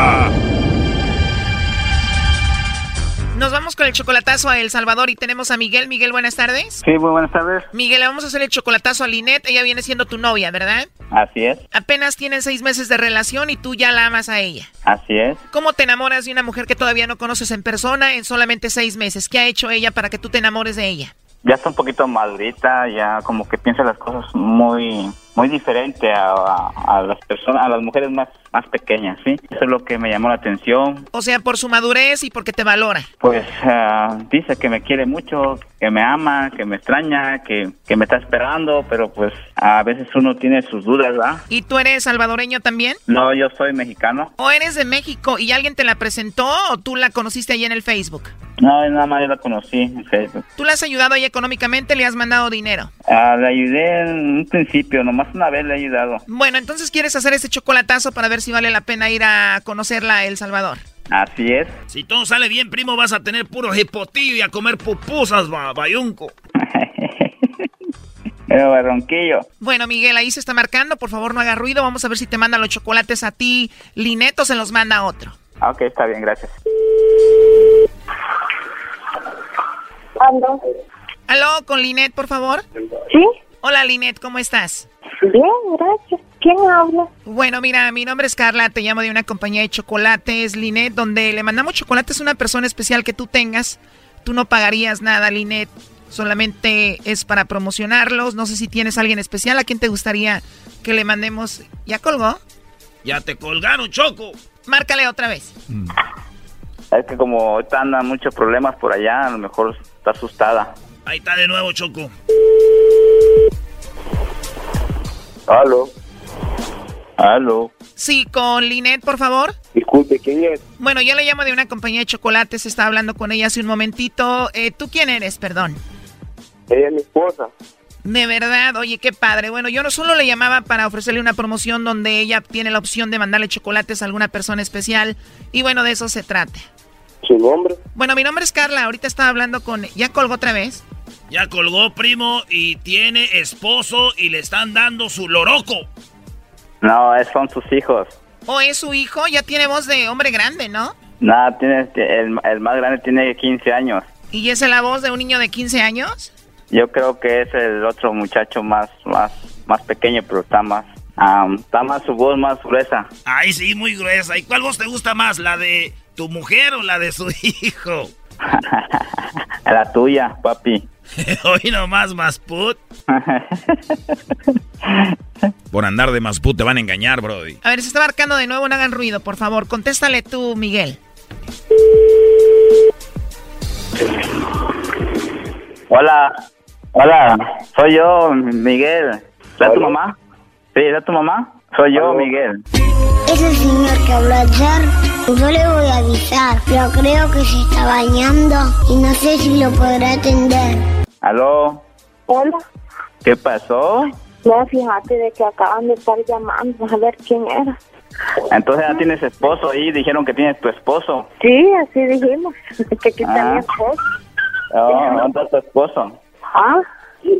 Nos 3.41 3.51
vamos 3.51 3.75
con 3.75 3.87
el 3.87 3.93
chocolatazo 3.93 4.49
a 4.49 4.59
El 4.59 4.69
Salvador 4.69 5.09
y 5.09 5.15
tenemos 5.15 5.49
a 5.49 5.57
Miguel. 5.57 5.87
Miguel, 5.87 6.11
buenas 6.11 6.35
tardes. 6.35 6.83
Sí, 6.85 6.91
muy 6.91 7.09
buenas 7.09 7.31
tardes. 7.31 7.63
Miguel, 7.73 7.99
le 7.99 8.05
vamos 8.05 8.23
a 8.23 8.27
hacer 8.27 8.43
el 8.43 8.49
chocolatazo 8.49 9.03
a 9.03 9.07
Linet. 9.07 9.43
Ella 9.47 9.63
viene 9.63 9.81
siendo 9.81 10.05
tu 10.05 10.19
novia, 10.19 10.51
¿verdad? 10.51 10.87
Así 11.09 11.43
es. 11.47 11.57
Apenas 11.73 12.15
tienen 12.15 12.43
seis 12.43 12.61
meses 12.61 12.87
de 12.87 12.97
relación 12.97 13.49
y 13.49 13.55
tú 13.57 13.73
ya 13.73 13.91
la 13.93 14.05
amas 14.05 14.29
a 14.29 14.39
ella. 14.41 14.67
Así 14.83 15.17
es. 15.17 15.39
¿Cómo 15.51 15.73
te 15.73 15.81
enamoras 15.83 16.25
de 16.25 16.31
una 16.33 16.43
mujer 16.43 16.67
que 16.67 16.75
todavía 16.75 17.07
no 17.07 17.17
conoces 17.17 17.49
en 17.49 17.63
persona 17.63 18.13
en 18.13 18.25
solamente 18.25 18.69
seis 18.69 18.95
meses? 18.95 19.27
¿Qué 19.27 19.39
ha 19.39 19.47
hecho 19.47 19.71
ella 19.71 19.89
para 19.89 20.11
que 20.11 20.19
tú 20.19 20.29
te 20.29 20.37
enamores 20.37 20.75
de 20.75 20.87
ella? 20.87 21.15
Ya 21.41 21.55
está 21.55 21.69
un 21.69 21.75
poquito 21.75 22.07
madurita, 22.07 22.87
ya 22.89 23.21
como 23.23 23.49
que 23.49 23.57
piensa 23.57 23.81
las 23.83 23.97
cosas 23.97 24.23
muy 24.35 25.11
muy 25.33 25.47
diferente 25.47 26.11
a, 26.13 26.29
a- 26.33 26.71
a 26.99 27.01
las 27.01 27.17
personas, 27.25 27.65
a 27.65 27.69
las 27.69 27.81
mujeres 27.81 28.11
más, 28.11 28.29
más 28.51 28.67
pequeñas, 28.67 29.17
¿sí? 29.23 29.35
Eso 29.49 29.63
es 29.63 29.69
lo 29.69 29.83
que 29.83 29.97
me 29.97 30.09
llamó 30.09 30.29
la 30.29 30.35
atención. 30.35 31.07
O 31.11 31.21
sea, 31.21 31.39
por 31.39 31.57
su 31.57 31.69
madurez 31.69 32.23
y 32.23 32.29
porque 32.29 32.51
te 32.51 32.63
valora. 32.63 33.01
Pues 33.19 33.45
ah, 33.63 34.17
dice 34.29 34.57
que 34.57 34.69
me 34.69 34.81
quiere 34.81 35.05
mucho, 35.05 35.59
que 35.79 35.89
me 35.89 36.01
ama, 36.01 36.51
que 36.55 36.65
me 36.65 36.75
extraña, 36.75 37.43
que, 37.43 37.71
que 37.87 37.95
me 37.95 38.05
está 38.05 38.17
esperando, 38.17 38.85
pero 38.89 39.11
pues 39.13 39.33
a 39.55 39.81
veces 39.83 40.07
uno 40.15 40.35
tiene 40.35 40.61
sus 40.61 40.83
dudas, 40.83 41.11
¿verdad? 41.11 41.37
¿Y 41.49 41.61
tú 41.61 41.79
eres 41.79 42.03
salvadoreño 42.03 42.59
también? 42.59 42.95
No, 43.07 43.33
yo 43.33 43.49
soy 43.57 43.73
mexicano. 43.73 44.33
¿O 44.37 44.51
eres 44.51 44.75
de 44.75 44.85
México 44.85 45.39
y 45.39 45.51
alguien 45.51 45.75
te 45.75 45.83
la 45.83 45.95
presentó 45.95 46.49
o 46.71 46.77
tú 46.77 46.95
la 46.95 47.09
conociste 47.09 47.53
ahí 47.53 47.65
en 47.65 47.71
el 47.71 47.81
Facebook? 47.81 48.23
No, 48.61 48.87
nada 48.89 49.07
más 49.07 49.21
yo 49.21 49.27
la 49.27 49.37
conocí 49.37 49.81
en 49.81 50.05
Facebook. 50.05 50.45
¿Tú 50.55 50.63
la 50.63 50.73
has 50.73 50.83
ayudado 50.83 51.15
ahí 51.15 51.25
económicamente? 51.25 51.95
¿Le 51.95 52.05
has 52.05 52.15
mandado 52.15 52.49
dinero? 52.51 52.91
Ah, 53.07 53.35
le 53.35 53.47
ayudé 53.47 54.01
en 54.01 54.37
un 54.37 54.45
principio, 54.45 55.03
nomás 55.03 55.33
una 55.33 55.49
vez 55.49 55.65
le 55.65 55.73
he 55.73 55.77
ayudado. 55.77 56.17
Bueno, 56.27 56.59
entonces 56.59 56.91
quieres 56.91 57.15
hacer 57.15 57.33
ese 57.33 57.49
chocolatazo 57.49 58.11
para 58.11 58.27
ver 58.27 58.40
si 58.41 58.51
vale 58.51 58.71
la 58.71 58.81
pena 58.81 59.09
ir 59.09 59.23
a 59.23 59.61
conocerla 59.63 60.17
a 60.17 60.25
El 60.25 60.37
Salvador. 60.37 60.77
Así 61.09 61.51
es. 61.51 61.67
Si 61.87 62.03
todo 62.03 62.25
sale 62.25 62.47
bien, 62.47 62.69
primo, 62.69 62.95
vas 62.95 63.13
a 63.13 63.21
tener 63.21 63.45
puro 63.45 63.75
hipotillo 63.75 64.35
y 64.35 64.41
a 64.41 64.49
comer 64.49 64.77
pupusas, 64.77 65.51
va, 65.51 65.73
bayunco. 65.73 66.31
Pero 68.47 68.81
ronquillo. 68.81 69.39
Bueno, 69.59 69.87
Miguel, 69.87 70.17
ahí 70.17 70.29
se 70.29 70.41
está 70.41 70.53
marcando. 70.53 70.97
Por 70.97 71.09
favor, 71.09 71.33
no 71.33 71.39
haga 71.39 71.55
ruido. 71.55 71.83
Vamos 71.83 72.03
a 72.03 72.09
ver 72.09 72.17
si 72.17 72.27
te 72.27 72.37
manda 72.37 72.57
los 72.57 72.67
chocolates 72.67 73.23
a 73.23 73.31
ti, 73.31 73.71
Linet, 73.95 74.37
o 74.39 74.45
se 74.45 74.55
los 74.55 74.73
manda 74.73 74.97
a 74.97 75.05
otro. 75.05 75.31
Ok, 75.61 75.81
está 75.81 76.05
bien, 76.05 76.21
gracias. 76.21 76.51
¿Cuándo? 80.13 80.61
Aló, 81.27 81.65
con 81.65 81.81
Linet, 81.81 82.13
por 82.13 82.27
favor. 82.27 82.61
¿Sí? 83.11 83.25
Hola, 83.61 83.85
Linet, 83.85 84.19
¿cómo 84.19 84.39
estás? 84.39 84.89
Bien, 85.21 85.43
gracias. 85.77 86.21
¿Quién 86.39 86.57
habla? 86.67 87.07
Bueno, 87.25 87.61
mira, 87.61 87.91
mi 87.91 88.05
nombre 88.05 88.25
es 88.25 88.35
Carla, 88.35 88.71
te 88.71 88.81
llamo 88.81 89.01
de 89.01 89.11
una 89.11 89.21
compañía 89.21 89.61
de 89.61 89.69
chocolates, 89.69 90.55
Linet, 90.55 90.93
donde 90.93 91.31
le 91.31 91.43
mandamos 91.43 91.75
chocolates 91.75 92.19
a 92.19 92.23
una 92.23 92.33
persona 92.33 92.65
especial 92.65 93.03
que 93.03 93.13
tú 93.13 93.27
tengas. 93.27 93.79
Tú 94.23 94.33
no 94.33 94.45
pagarías 94.45 95.03
nada, 95.03 95.29
Linet. 95.29 95.69
Solamente 96.09 96.99
es 97.05 97.23
para 97.23 97.45
promocionarlos. 97.45 98.33
No 98.33 98.47
sé 98.47 98.57
si 98.57 98.67
tienes 98.67 98.97
a 98.97 99.01
alguien 99.01 99.19
especial 99.19 99.59
a 99.59 99.63
quien 99.63 99.79
te 99.79 99.87
gustaría 99.87 100.41
que 100.83 100.93
le 100.93 101.05
mandemos. 101.05 101.61
¿Ya 101.85 101.99
colgó? 101.99 102.39
Ya 103.03 103.21
te 103.21 103.35
colgaron, 103.35 103.89
Choco. 103.91 104.31
Márcale 104.65 105.07
otra 105.07 105.27
vez. 105.27 105.53
Es 106.91 107.05
que 107.05 107.15
como 107.15 107.39
ahorita 107.41 107.79
andan 107.79 108.07
muchos 108.07 108.33
problemas 108.33 108.75
por 108.75 108.91
allá, 108.91 109.27
a 109.27 109.29
lo 109.29 109.37
mejor 109.37 109.77
está 109.97 110.11
asustada. 110.11 110.73
Ahí 111.05 111.17
está 111.17 111.35
de 111.35 111.47
nuevo, 111.47 111.71
Choco. 111.71 112.09
Aló. 115.47 115.89
Aló. 117.17 117.71
Sí, 117.95 118.25
con 118.31 118.63
Linet, 118.67 119.01
por 119.01 119.17
favor. 119.17 119.53
Disculpe, 119.73 120.19
¿quién 120.19 120.43
es? 120.45 120.61
Bueno, 120.79 121.01
yo 121.01 121.15
le 121.15 121.23
llamo 121.25 121.43
de 121.43 121.53
una 121.53 121.67
compañía 121.67 121.99
de 121.99 122.05
chocolates. 122.05 122.65
Estaba 122.65 122.87
hablando 122.87 123.13
con 123.13 123.31
ella 123.31 123.47
hace 123.47 123.59
un 123.59 123.67
momentito. 123.67 124.49
Eh, 124.53 124.71
¿Tú 124.71 124.89
quién 124.89 125.09
eres, 125.09 125.37
perdón? 125.37 125.75
Ella 126.69 126.87
es 126.87 126.93
mi 126.93 127.01
esposa. 127.01 127.49
De 128.03 128.25
verdad, 128.25 128.75
oye, 128.77 128.97
qué 128.97 129.13
padre. 129.13 129.51
Bueno, 129.51 129.69
yo 129.69 129.83
no 129.83 129.91
solo 129.91 130.15
le 130.15 130.25
llamaba 130.25 130.61
para 130.61 130.87
ofrecerle 130.87 131.19
una 131.19 131.33
promoción 131.33 131.83
donde 131.83 132.19
ella 132.19 132.41
tiene 132.41 132.71
la 132.71 132.79
opción 132.79 133.11
de 133.11 133.19
mandarle 133.19 133.47
chocolates 133.47 134.01
a 134.01 134.05
alguna 134.05 134.27
persona 134.27 134.61
especial. 134.61 135.15
Y 135.51 135.61
bueno, 135.61 135.83
de 135.83 135.91
eso 135.91 136.09
se 136.09 136.23
trata. 136.23 136.59
¿Su 137.27 137.37
nombre? 137.37 137.75
Bueno, 137.95 138.15
mi 138.15 138.23
nombre 138.23 138.43
es 138.43 138.51
Carla. 138.51 138.85
Ahorita 138.85 139.07
estaba 139.07 139.29
hablando 139.29 139.61
con... 139.63 139.83
¿Ya 139.95 140.09
colgó 140.09 140.35
otra 140.35 140.53
vez? 140.53 140.83
Ya 141.29 141.47
colgó, 141.47 141.93
primo, 141.93 142.41
y 142.49 142.75
tiene 142.77 143.25
esposo 143.39 144.11
y 144.17 144.29
le 144.29 144.39
están 144.39 144.73
dando 144.73 145.09
su 145.09 145.29
loroco. 145.29 145.75
No, 146.81 147.15
es- 147.15 147.27
son 147.31 147.49
sus 147.49 147.63
hijos. 147.71 148.07
¿O 148.47 148.59
es 148.59 148.77
su 148.77 148.93
hijo? 148.93 149.27
Ya 149.27 149.43
tiene 149.43 149.67
voz 149.67 149.85
de 149.87 150.09
hombre 150.09 150.31
grande, 150.31 150.67
¿no? 150.67 150.95
Nada, 151.19 151.57
tiene, 151.59 151.87
el, 151.95 152.39
el 152.43 152.59
más 152.59 152.75
grande 152.77 152.97
tiene 153.03 153.35
15 153.35 153.71
años. 153.71 154.03
¿Y 154.31 154.49
es 154.49 154.61
la 154.61 154.81
voz 154.81 155.01
de 155.03 155.11
un 155.11 155.19
niño 155.19 155.37
de 155.37 155.49
15 155.49 155.81
años? 155.81 156.33
Yo 156.71 156.91
creo 156.91 157.19
que 157.19 157.41
es 157.43 157.53
el 157.53 157.85
otro 157.85 158.13
muchacho 158.13 158.63
más, 158.63 158.89
más, 159.05 159.31
más 159.67 159.81
pequeño, 159.83 160.23
pero 160.23 160.39
está 160.39 160.63
más, 160.63 160.85
está 161.59 161.83
más 161.83 162.01
su 162.03 162.13
voz 162.15 162.37
más 162.37 162.57
gruesa. 162.63 163.05
Ay, 163.25 163.53
sí, 163.53 163.75
muy 163.75 163.95
gruesa. 163.95 164.37
¿Y 164.37 164.43
cuál 164.43 164.61
voz 164.63 164.77
te 164.77 164.85
gusta 164.87 165.13
más? 165.13 165.37
¿La 165.37 165.57
de 165.57 165.93
tu 166.15 166.29
mujer 166.29 166.73
o 166.73 166.83
la 166.83 166.99
de 166.99 167.11
su 167.11 167.29
hijo? 167.41 168.09
La 169.65 169.91
tuya, 169.91 170.37
papi. 170.41 170.87
Hoy 171.43 171.71
nomás, 171.71 172.13
Masput. 172.13 172.77
Por 175.71 175.85
andar 175.85 176.11
de 176.11 176.19
Masput 176.19 176.57
te 176.57 176.63
van 176.63 176.77
a 176.77 176.79
engañar, 176.79 177.21
Brody. 177.21 177.57
A 177.63 177.69
ver, 177.69 177.81
se 177.81 177.87
está 177.87 177.99
marcando 177.99 178.35
de 178.35 178.47
nuevo, 178.47 178.67
no 178.67 178.75
hagan 178.75 178.91
ruido, 178.91 179.19
por 179.19 179.37
favor. 179.37 179.67
Contéstale 179.67 180.23
tú, 180.23 180.55
Miguel. 180.55 180.97
Hola, 185.89 186.33
hola, 186.93 187.37
soy 187.75 187.95
yo, 187.95 188.31
Miguel. 188.33 189.21
¿Es 189.59 189.73
tu 189.73 189.79
mamá? 189.79 190.17
Sí, 190.73 190.81
¿es 190.81 191.05
tu 191.05 191.11
mamá? 191.11 191.53
Soy 191.75 191.95
yo, 191.95 192.13
Miguel. 192.13 192.61
Ese 193.31 193.51
señor 193.55 194.05
que 194.05 194.13
habló 194.13 194.33
ayer, 194.33 194.81
yo 195.27 195.51
le 195.51 195.67
voy 195.67 195.85
a 195.89 195.97
avisar, 195.97 196.57
pero 196.67 196.89
creo 196.91 197.31
que 197.31 197.39
se 197.39 197.61
está 197.61 197.85
bañando 197.85 198.55
y 198.89 198.95
no 199.01 199.09
sé 199.13 199.37
si 199.37 199.61
lo 199.63 199.69
podrá 199.71 200.13
atender. 200.13 200.77
¿Aló? 201.21 201.81
Hola. 202.25 202.57
¿Qué 203.23 203.35
pasó? 203.35 204.03
No, 204.43 204.65
fíjate 204.65 205.15
de 205.17 205.31
que 205.31 205.43
acaban 205.45 205.87
de 205.87 205.93
estar 205.93 206.17
llamando 206.27 206.85
a 206.91 206.97
ver 206.97 207.15
quién 207.25 207.45
era. 207.49 207.77
Entonces 208.51 208.85
ya 208.89 208.97
tienes 208.97 209.23
esposo 209.23 209.69
ahí, 209.69 209.91
dijeron 209.91 210.25
que 210.25 210.33
tienes 210.33 210.59
tu 210.59 210.67
esposo. 210.69 211.25
Sí, 211.41 211.71
así 211.87 212.01
dijimos, 212.05 212.53
que 213.01 213.09
aquí 213.09 213.23
está 213.23 213.49
Ah. 213.49 213.53
mi 213.53 213.59
esposo. 213.59 214.01
Oh, 214.73 215.17
¿dónde 215.21 215.41
está 215.41 215.45
tu 215.49 215.57
esposo? 215.67 216.19
Ah, 216.53 216.81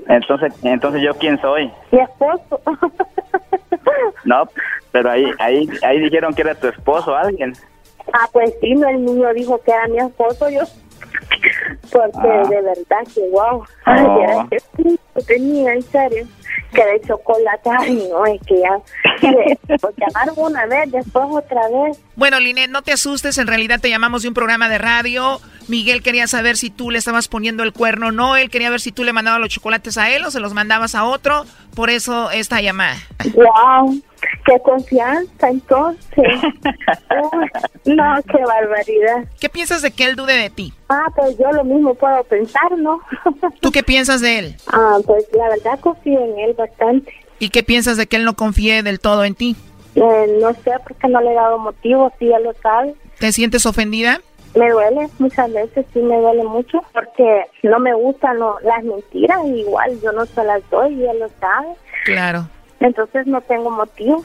Entonces, 0.07 0.53
entonces 0.63 1.01
yo 1.01 1.13
quién 1.15 1.39
soy? 1.41 1.71
mi 1.91 1.99
esposo. 1.99 2.61
No, 4.25 4.47
pero 4.91 5.11
ahí, 5.11 5.25
ahí, 5.39 5.69
ahí 5.83 5.99
dijeron 5.99 6.33
que 6.33 6.41
era 6.41 6.55
tu 6.55 6.67
esposo, 6.67 7.15
alguien. 7.15 7.53
ah, 8.13 8.27
pues 8.31 8.53
sí, 8.61 8.73
no, 8.73 8.87
el 8.89 9.03
niño 9.05 9.33
dijo 9.33 9.61
que 9.61 9.71
era 9.71 9.87
mi 9.87 9.97
esposo, 9.99 10.49
yo. 10.49 10.61
Porque 11.91 12.17
Ah. 12.27 12.47
de 12.49 12.61
verdad 12.61 13.13
que 13.13 13.21
wow. 13.31 13.63
Ay, 13.85 14.05
Oh. 14.07 14.21
era 14.23 14.47
que 14.49 15.21
tenía, 15.23 15.73
en 15.73 15.81
serio. 15.83 16.27
Que 16.73 16.85
de 16.85 17.01
chocolate, 17.05 17.69
ay, 17.69 18.07
no, 18.09 18.25
es 18.25 18.39
que 18.47 18.61
ya. 18.61 18.77
Pues 19.81 19.95
llamaron 19.97 20.35
una 20.37 20.65
vez, 20.67 20.89
después 20.91 21.25
otra 21.29 21.61
vez. 21.69 21.99
Bueno, 22.15 22.39
Linet, 22.39 22.69
no 22.69 22.81
te 22.81 22.93
asustes, 22.93 23.37
en 23.37 23.47
realidad 23.47 23.79
te 23.81 23.89
llamamos 23.89 24.21
de 24.21 24.29
un 24.29 24.33
programa 24.33 24.69
de 24.69 24.77
radio. 24.77 25.41
Miguel 25.67 26.01
quería 26.01 26.27
saber 26.27 26.55
si 26.57 26.69
tú 26.69 26.89
le 26.89 26.97
estabas 26.97 27.27
poniendo 27.27 27.63
el 27.63 27.73
cuerno 27.73 28.07
o 28.07 28.11
no. 28.11 28.35
Él 28.37 28.49
quería 28.49 28.69
ver 28.69 28.79
si 28.79 28.91
tú 28.91 29.03
le 29.03 29.11
mandabas 29.13 29.39
los 29.41 29.49
chocolates 29.49 29.97
a 29.97 30.09
él 30.11 30.23
o 30.25 30.31
se 30.31 30.39
los 30.39 30.53
mandabas 30.53 30.95
a 30.95 31.03
otro. 31.03 31.45
Por 31.75 31.89
eso 31.89 32.31
esta 32.31 32.61
llamada. 32.61 32.95
Wow, 33.33 34.01
qué 34.45 34.59
confianza 34.63 35.49
entonces. 35.49 36.01
Uy, 37.33 37.95
no, 37.95 38.15
qué 38.23 38.43
barbaridad. 38.45 39.25
¿Qué 39.39 39.49
piensas 39.49 39.81
de 39.81 39.91
que 39.91 40.05
él 40.05 40.15
dude 40.15 40.33
de 40.37 40.49
ti? 40.49 40.73
Ah, 40.89 41.05
pues 41.15 41.37
yo 41.37 41.51
lo 41.51 41.63
mismo 41.63 41.93
puedo 41.93 42.23
pensar, 42.25 42.71
¿no? 42.77 42.99
¿Tú 43.59 43.71
qué 43.71 43.83
piensas 43.83 44.21
de 44.21 44.39
él? 44.39 44.55
Ah, 44.73 44.97
pues 45.05 45.25
la 45.33 45.49
verdad 45.49 45.79
confío 45.79 46.23
en 46.23 46.39
él 46.39 46.53
bastante. 46.53 47.11
¿Y 47.39 47.49
qué 47.49 47.63
piensas 47.63 47.97
de 47.97 48.07
que 48.07 48.15
él 48.17 48.23
no 48.25 48.35
confíe 48.35 48.83
del 48.83 48.99
todo 48.99 49.23
en 49.25 49.35
ti? 49.35 49.55
Eh, 49.95 50.37
no 50.41 50.53
sé 50.53 50.71
por 50.87 50.95
qué 50.95 51.07
no 51.09 51.19
le 51.21 51.31
he 51.31 51.35
dado 51.35 51.57
motivo, 51.57 52.11
si 52.19 52.31
él 52.31 52.43
lo 52.43 52.53
sabe. 52.61 52.93
¿Te 53.19 53.31
sientes 53.31 53.65
ofendida? 53.65 54.21
Me 54.55 54.69
duele, 54.69 55.07
muchas 55.19 55.51
veces 55.51 55.85
sí 55.93 55.99
me 55.99 56.17
duele 56.17 56.43
mucho, 56.43 56.81
porque 56.93 57.45
no 57.63 57.79
me 57.79 57.93
gustan 57.93 58.37
lo- 58.39 58.59
las 58.61 58.83
mentiras, 58.83 59.39
igual 59.45 59.99
yo 60.01 60.11
no 60.11 60.25
se 60.25 60.43
las 60.43 60.61
doy 60.69 60.93
y 60.93 61.05
él 61.07 61.19
lo 61.19 61.29
sabe. 61.39 61.67
Claro. 62.05 62.47
Entonces 62.81 63.27
no 63.27 63.41
tengo 63.41 63.69
motivo. 63.69 64.23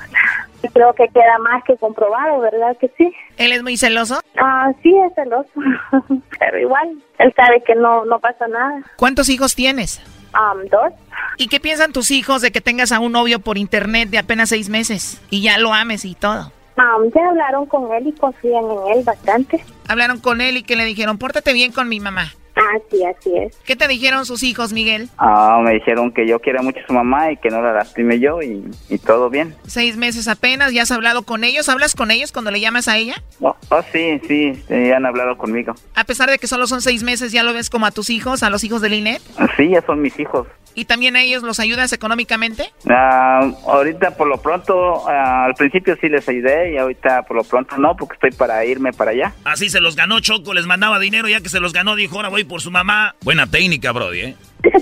Y 0.63 0.69
creo 0.69 0.93
que 0.95 1.07
queda 1.09 1.39
más 1.39 1.63
que 1.65 1.77
comprobado, 1.77 2.41
¿verdad 2.41 2.77
que 2.79 2.91
sí? 2.97 3.13
¿Él 3.37 3.53
es 3.53 3.63
muy 3.63 3.77
celoso? 3.77 4.21
Ah, 4.39 4.73
sí, 4.83 4.93
es 5.07 5.15
celoso. 5.15 5.51
Pero 6.39 6.59
igual, 6.59 6.97
él 7.19 7.33
sabe 7.37 7.63
que 7.65 7.75
no, 7.75 8.05
no 8.07 8.19
pasa 8.19 8.49
nada. 8.49 8.81
¿Cuántos 8.97 9.29
hijos 9.29 9.55
tienes? 9.55 10.01
Um, 10.33 10.67
dos. 10.69 10.93
¿Y 11.37 11.49
qué 11.49 11.61
piensan 11.61 11.93
tus 11.93 12.11
hijos 12.11 12.43
de 12.43 12.51
que 12.51 12.61
tengas 12.61 12.93
a 12.93 13.01
un 13.01 13.13
novio 13.13 13.41
por 13.41 13.59
internet 13.59 14.09
de 14.09 14.19
apenas 14.19 14.49
seis 14.49 14.69
meses 14.69 15.21
y 15.31 15.43
ya 15.43 15.59
lo 15.59 15.73
ames 15.73 16.05
y 16.05 16.15
todo? 16.15 16.53
Um, 16.79 17.11
ya 17.15 17.29
hablaron 17.29 17.67
con 17.67 17.93
él 17.93 18.09
y 18.09 18.13
confían 18.13 18.65
en 18.65 18.99
él 18.99 19.05
bastante. 19.05 19.65
Hablaron 19.89 20.21
con 20.21 20.41
él 20.41 20.57
y 20.57 20.63
que 20.63 20.77
le 20.77 20.85
dijeron, 20.85 21.19
pórtate 21.19 21.53
bien 21.53 21.73
con 21.73 21.89
mi 21.89 22.01
mamá. 22.01 22.33
Ah, 22.57 22.79
sí, 22.91 23.05
así 23.05 23.37
es. 23.37 23.55
¿Qué 23.65 23.77
te 23.77 23.87
dijeron 23.87 24.25
sus 24.25 24.43
hijos, 24.43 24.73
Miguel? 24.73 25.09
Ah, 25.19 25.61
me 25.63 25.75
dijeron 25.75 26.11
que 26.11 26.27
yo 26.27 26.41
quiero 26.41 26.63
mucho 26.63 26.81
a 26.81 26.87
su 26.87 26.93
mamá 26.93 27.31
y 27.31 27.37
que 27.37 27.51
no 27.51 27.61
la 27.61 27.73
lastime 27.73 28.19
yo 28.19 28.41
y, 28.43 28.65
y 28.89 28.99
todo 28.99 29.29
bien. 29.29 29.55
Seis 29.67 29.97
meses 29.97 30.27
apenas, 30.27 30.73
¿ya 30.73 30.83
has 30.83 30.91
hablado 30.91 31.23
con 31.23 31.45
ellos? 31.45 31.69
¿Hablas 31.69 31.95
con 31.95 32.11
ellos 32.11 32.33
cuando 32.33 32.51
le 32.51 32.61
llamas 32.61 32.89
a 32.89 32.97
ella? 32.97 33.23
Oh, 33.41 33.55
oh, 33.69 33.83
sí, 33.93 34.21
sí, 34.27 34.55
sí, 34.69 34.91
han 34.91 35.05
hablado 35.05 35.37
conmigo. 35.37 35.75
A 35.95 36.05
pesar 36.05 36.31
de 36.31 36.39
que 36.39 36.47
solo 36.47 36.67
son 36.67 36.81
seis 36.81 37.03
meses, 37.03 37.33
¿ya 37.33 37.43
lo 37.43 37.53
ves 37.53 37.69
como 37.69 37.87
a 37.87 37.91
tus 37.91 38.09
hijos, 38.11 38.43
a 38.43 38.51
los 38.51 38.65
hijos 38.65 38.81
de 38.81 38.89
Linet? 38.89 39.21
Sí, 39.57 39.69
ya 39.71 39.83
son 39.83 40.01
mis 40.01 40.19
hijos. 40.19 40.47
¿Y 40.79 40.85
también 40.85 41.17
a 41.17 41.23
ellos 41.23 41.43
los 41.43 41.59
ayudas 41.59 41.91
económicamente? 41.95 42.71
Ah, 42.87 43.51
ahorita 43.67 44.15
por 44.15 44.29
lo 44.29 44.37
pronto, 44.43 45.09
ah, 45.09 45.47
al 45.47 45.55
principio 45.55 45.97
sí 45.99 46.11
les 46.11 46.29
ayudé 46.29 46.75
y 46.75 46.77
ahorita 46.77 47.23
por 47.23 47.39
lo 47.39 47.45
pronto 47.45 47.79
no, 47.79 47.97
porque 47.97 48.13
estoy 48.13 48.33
para 48.33 48.63
irme 48.67 48.93
para 48.93 49.13
allá. 49.13 49.33
Así 49.45 49.71
se 49.71 49.81
los 49.81 49.97
ganó 49.97 50.21
Choco, 50.21 50.53
les 50.53 50.67
mandaba 50.67 50.99
dinero, 50.99 51.29
ya 51.29 51.41
que 51.41 51.49
se 51.49 51.61
los 51.61 51.73
ganó, 51.73 51.97
dijo, 51.97 52.17
ahora 52.17 52.29
voy 52.29 52.45
por 52.47 52.61
su 52.61 52.71
mamá. 52.71 53.15
Buena 53.23 53.47
técnica, 53.47 53.93
Brody, 53.93 54.21
¿eh? 54.21 54.37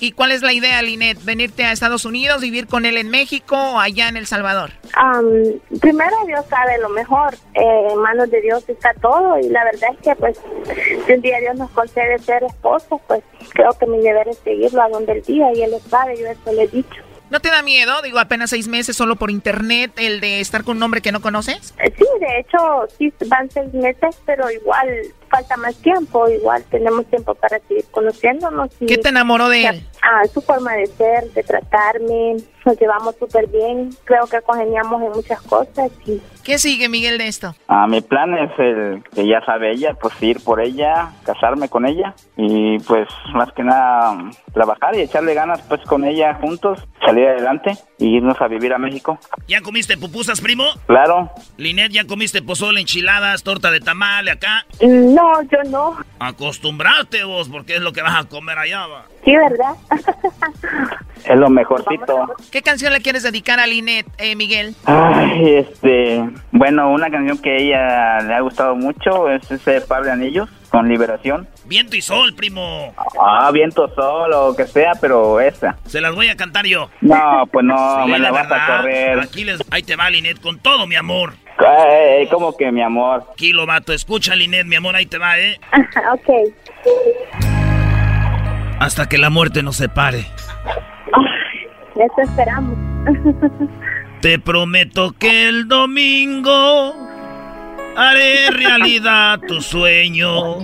¿Y 0.00 0.12
cuál 0.12 0.32
es 0.32 0.40
la 0.40 0.54
idea, 0.54 0.80
Linet? 0.80 1.22
¿Venirte 1.24 1.64
a 1.64 1.72
Estados 1.72 2.06
Unidos, 2.06 2.40
vivir 2.40 2.66
con 2.66 2.86
él 2.86 2.96
en 2.96 3.10
México 3.10 3.54
o 3.54 3.78
allá 3.78 4.08
en 4.08 4.16
El 4.16 4.26
Salvador? 4.26 4.70
Um, 4.96 5.60
primero 5.78 6.16
Dios 6.26 6.46
sabe 6.48 6.78
lo 6.78 6.88
mejor, 6.88 7.34
eh, 7.54 7.88
en 7.90 7.98
manos 7.98 8.30
de 8.30 8.40
Dios 8.40 8.66
está 8.66 8.94
todo 8.94 9.38
y 9.38 9.50
la 9.50 9.62
verdad 9.64 9.90
es 9.92 9.98
que 9.98 10.16
pues 10.16 10.40
si 11.06 11.12
un 11.12 11.20
día 11.20 11.38
Dios 11.40 11.56
nos 11.56 11.70
concede 11.72 12.18
ser 12.18 12.42
esposos, 12.44 12.98
pues 13.06 13.22
creo 13.52 13.70
que 13.78 13.86
mi 13.86 13.98
deber 13.98 14.28
es 14.28 14.38
seguirlo 14.38 14.82
a 14.82 14.88
donde 14.88 15.12
el 15.12 15.22
día 15.22 15.52
y 15.54 15.62
él 15.62 15.72
lo 15.72 15.80
sabe, 15.80 16.18
yo 16.18 16.28
eso 16.28 16.52
le 16.52 16.62
he 16.62 16.68
dicho. 16.68 17.02
¿No 17.30 17.40
te 17.40 17.48
da 17.48 17.62
miedo? 17.62 18.02
Digo, 18.02 18.18
apenas 18.18 18.50
seis 18.50 18.66
meses 18.68 18.96
solo 18.96 19.16
por 19.16 19.30
internet, 19.30 19.92
el 19.96 20.20
de 20.20 20.40
estar 20.40 20.64
con 20.64 20.76
un 20.76 20.82
hombre 20.82 21.00
que 21.00 21.12
no 21.12 21.20
conoces. 21.20 21.72
Eh, 21.82 21.92
Sí, 21.96 22.04
de 22.18 22.40
hecho, 22.40 22.86
sí 22.98 23.12
van 23.26 23.50
seis 23.50 23.72
meses, 23.72 24.16
pero 24.26 24.50
igual 24.50 24.88
falta 25.30 25.56
más 25.56 25.76
tiempo. 25.76 26.28
Igual 26.28 26.62
tenemos 26.70 27.06
tiempo 27.06 27.34
para 27.34 27.58
seguir 27.60 27.84
conociéndonos. 27.90 28.70
Y, 28.80 28.86
¿Qué 28.86 28.98
te 28.98 29.08
enamoró 29.08 29.48
de 29.48 29.66
él? 29.66 29.86
Ah, 30.02 30.22
su 30.32 30.40
forma 30.40 30.74
de 30.74 30.86
ser, 30.86 31.30
de 31.32 31.42
tratarme. 31.42 32.36
Nos 32.64 32.78
llevamos 32.78 33.14
súper 33.18 33.46
bien. 33.46 33.90
Creo 34.04 34.26
que 34.26 34.40
congeniamos 34.42 35.02
en 35.02 35.12
muchas 35.12 35.40
cosas. 35.42 35.90
Y 36.06 36.20
¿Qué 36.44 36.58
sigue, 36.58 36.88
Miguel, 36.88 37.18
de 37.18 37.28
esto? 37.28 37.54
Ah, 37.68 37.86
mi 37.86 38.00
plan 38.00 38.36
es 38.36 38.50
el 38.58 39.04
que 39.14 39.26
ya 39.26 39.44
sabe 39.44 39.72
ella, 39.72 39.94
pues 39.94 40.14
ir 40.22 40.42
por 40.42 40.60
ella, 40.60 41.10
casarme 41.24 41.68
con 41.68 41.86
ella 41.86 42.14
y 42.36 42.78
pues 42.80 43.06
más 43.34 43.52
que 43.52 43.62
nada 43.62 44.30
trabajar 44.52 44.96
y 44.96 45.02
echarle 45.02 45.34
ganas 45.34 45.60
pues 45.68 45.80
con 45.82 46.04
ella 46.04 46.34
juntos, 46.40 46.80
salir 47.04 47.28
adelante 47.28 47.72
y 47.98 48.16
irnos 48.16 48.40
a 48.40 48.48
vivir 48.48 48.72
a 48.72 48.78
México. 48.78 49.18
¿Ya 49.46 49.60
comiste 49.60 49.96
pupusas, 49.96 50.40
primo? 50.40 50.64
Claro. 50.86 51.30
Linet, 51.56 51.92
¿ya 51.92 52.06
comiste 52.06 52.42
pozole, 52.42 52.80
enchiladas, 52.80 53.42
torta 53.42 53.70
de 53.70 53.80
tamale 53.80 54.30
acá? 54.30 54.64
No, 54.80 55.19
yo 55.50 55.70
no. 55.70 55.96
Acostumbrarte 56.18 57.24
vos, 57.24 57.48
porque 57.48 57.76
es 57.76 57.80
lo 57.80 57.92
que 57.92 58.02
vas 58.02 58.24
a 58.24 58.28
comer 58.28 58.58
allá, 58.58 58.86
va. 58.86 59.04
Sí, 59.24 59.36
¿verdad? 59.36 59.74
Es 61.24 61.36
lo 61.36 61.50
mejorcito. 61.50 62.34
¿Qué 62.50 62.62
canción 62.62 62.92
le 62.92 63.00
quieres 63.00 63.22
dedicar 63.22 63.60
a 63.60 63.66
Linet, 63.66 64.06
eh, 64.18 64.34
Miguel? 64.36 64.74
Ay, 64.86 65.56
este, 65.56 66.24
bueno, 66.50 66.90
una 66.90 67.10
canción 67.10 67.36
que 67.38 67.50
a 67.50 67.56
ella 67.56 68.20
le 68.20 68.34
ha 68.34 68.40
gustado 68.40 68.74
mucho 68.74 69.28
es 69.28 69.50
ese 69.50 69.80
de 69.80 70.10
anillos 70.10 70.48
con 70.70 70.88
liberación. 70.88 71.48
Viento 71.66 71.96
y 71.96 72.00
sol, 72.00 72.34
primo. 72.34 72.94
Ah, 73.20 73.50
viento 73.52 73.92
sol 73.94 74.32
o 74.32 74.56
que 74.56 74.66
sea, 74.66 74.92
pero 75.00 75.40
esa. 75.40 75.76
Se 75.84 76.00
las 76.00 76.14
voy 76.14 76.28
a 76.28 76.36
cantar 76.36 76.64
yo. 76.64 76.88
No, 77.00 77.46
pues 77.52 77.64
no, 77.64 77.76
Sí, 78.04 78.10
me 78.10 78.18
la 78.18 78.30
vas 78.30 78.50
a 78.50 78.66
correr. 78.78 79.20
Aquí 79.20 79.44
les... 79.44 79.60
Ahí 79.70 79.82
te 79.82 79.96
va, 79.96 80.08
Linet, 80.08 80.40
con 80.40 80.58
todo, 80.58 80.86
mi 80.86 80.94
amor. 80.94 81.34
Ay, 81.58 82.26
como 82.28 82.56
que 82.56 82.72
mi 82.72 82.82
amor. 82.82 83.26
Kilo, 83.36 83.66
vato. 83.66 83.92
Escucha, 83.92 84.34
Linet, 84.34 84.66
mi 84.66 84.76
amor, 84.76 84.96
ahí 84.96 85.06
te 85.06 85.18
va, 85.18 85.38
¿eh? 85.38 85.60
ok. 86.12 86.30
Hasta 88.78 89.08
que 89.08 89.18
la 89.18 89.28
muerte 89.28 89.62
nos 89.62 89.76
separe. 89.76 90.20
Eso 91.96 92.20
esperamos. 92.22 92.78
Te 94.22 94.38
prometo 94.38 95.12
que 95.12 95.48
el 95.48 95.66
domingo 95.68 97.09
haré 98.00 98.50
realidad 98.50 99.40
tu 99.46 99.60
sueño. 99.60 100.58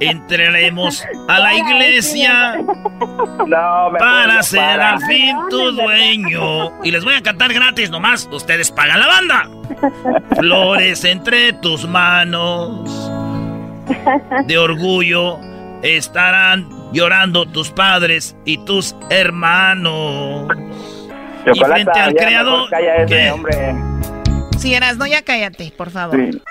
Entraremos 0.00 1.04
a 1.28 1.38
la 1.38 1.54
iglesia 1.54 2.56
No, 3.46 3.92
para 3.98 4.42
ser 4.42 4.80
al 4.80 5.00
fin 5.02 5.36
tu 5.50 5.72
dueño. 5.72 6.82
Y 6.82 6.90
les 6.90 7.04
voy 7.04 7.14
a 7.14 7.22
cantar 7.22 7.52
gratis 7.52 7.90
nomás. 7.90 8.28
Ustedes 8.32 8.70
pagan 8.70 9.00
la 9.00 9.06
banda. 9.06 9.48
Flores 10.36 11.04
entre 11.04 11.52
tus 11.54 11.86
manos. 11.86 13.10
De 14.46 14.58
orgullo 14.58 15.38
estarán 15.82 16.68
llorando 16.92 17.46
tus 17.46 17.70
padres 17.70 18.36
y 18.44 18.58
tus 18.64 18.96
hermanos. 19.10 20.48
Y 21.46 21.58
frente 21.64 22.00
al 22.00 22.14
creador. 22.14 22.68
ese 22.72 23.30
hombre. 23.30 23.74
Si 24.58 24.74
eras, 24.74 24.96
no, 24.96 25.06
ya 25.06 25.22
cállate, 25.22 25.72
por 25.76 25.90
favor. 25.90 26.16
Sí. 26.16 26.42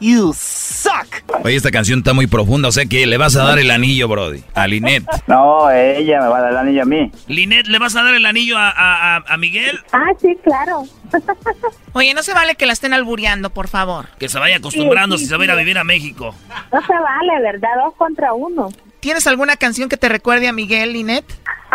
You 0.00 0.34
suck. 0.34 1.06
Oye, 1.44 1.56
esta 1.56 1.70
canción 1.70 2.00
está 2.00 2.12
muy 2.12 2.26
profunda, 2.26 2.68
o 2.68 2.72
sea 2.72 2.84
que 2.84 3.06
le 3.06 3.16
vas 3.16 3.36
a 3.36 3.44
dar 3.44 3.58
el 3.58 3.70
anillo, 3.70 4.06
Brody, 4.08 4.42
a 4.54 4.66
Linet. 4.66 5.04
No, 5.26 5.70
ella 5.70 6.20
me 6.20 6.28
va 6.28 6.38
a 6.38 6.40
dar 6.42 6.50
el 6.52 6.56
anillo 6.58 6.82
a 6.82 6.84
mí. 6.84 7.10
Linet, 7.28 7.66
¿le 7.68 7.78
vas 7.78 7.94
a 7.96 8.02
dar 8.02 8.14
el 8.14 8.26
anillo 8.26 8.58
a, 8.58 8.68
a- 8.70 9.16
a- 9.26 9.36
Miguel? 9.38 9.78
Ah, 9.92 10.10
sí, 10.20 10.36
claro. 10.42 10.84
Oye, 11.92 12.12
no 12.12 12.22
se 12.22 12.34
vale 12.34 12.56
que 12.56 12.66
la 12.66 12.72
estén 12.74 12.92
albureando, 12.92 13.50
por 13.50 13.68
favor. 13.68 14.06
Que 14.18 14.28
se 14.28 14.38
vaya 14.38 14.56
acostumbrando 14.56 15.16
Sí, 15.16 15.20
sí, 15.20 15.26
si 15.26 15.30
se 15.30 15.36
va 15.36 15.42
a 15.42 15.46
ir 15.46 15.50
a 15.52 15.56
vivir 15.56 15.78
a 15.78 15.84
México. 15.84 16.34
No 16.72 16.80
se 16.86 16.92
vale, 16.92 17.40
¿verdad? 17.42 17.68
Dos 17.84 17.94
contra 17.96 18.34
uno. 18.34 18.68
¿Tienes 19.00 19.26
alguna 19.26 19.56
canción 19.56 19.88
que 19.88 19.96
te 19.96 20.08
recuerde 20.08 20.48
a 20.48 20.52
Miguel, 20.52 20.92
Linet? 20.94 21.24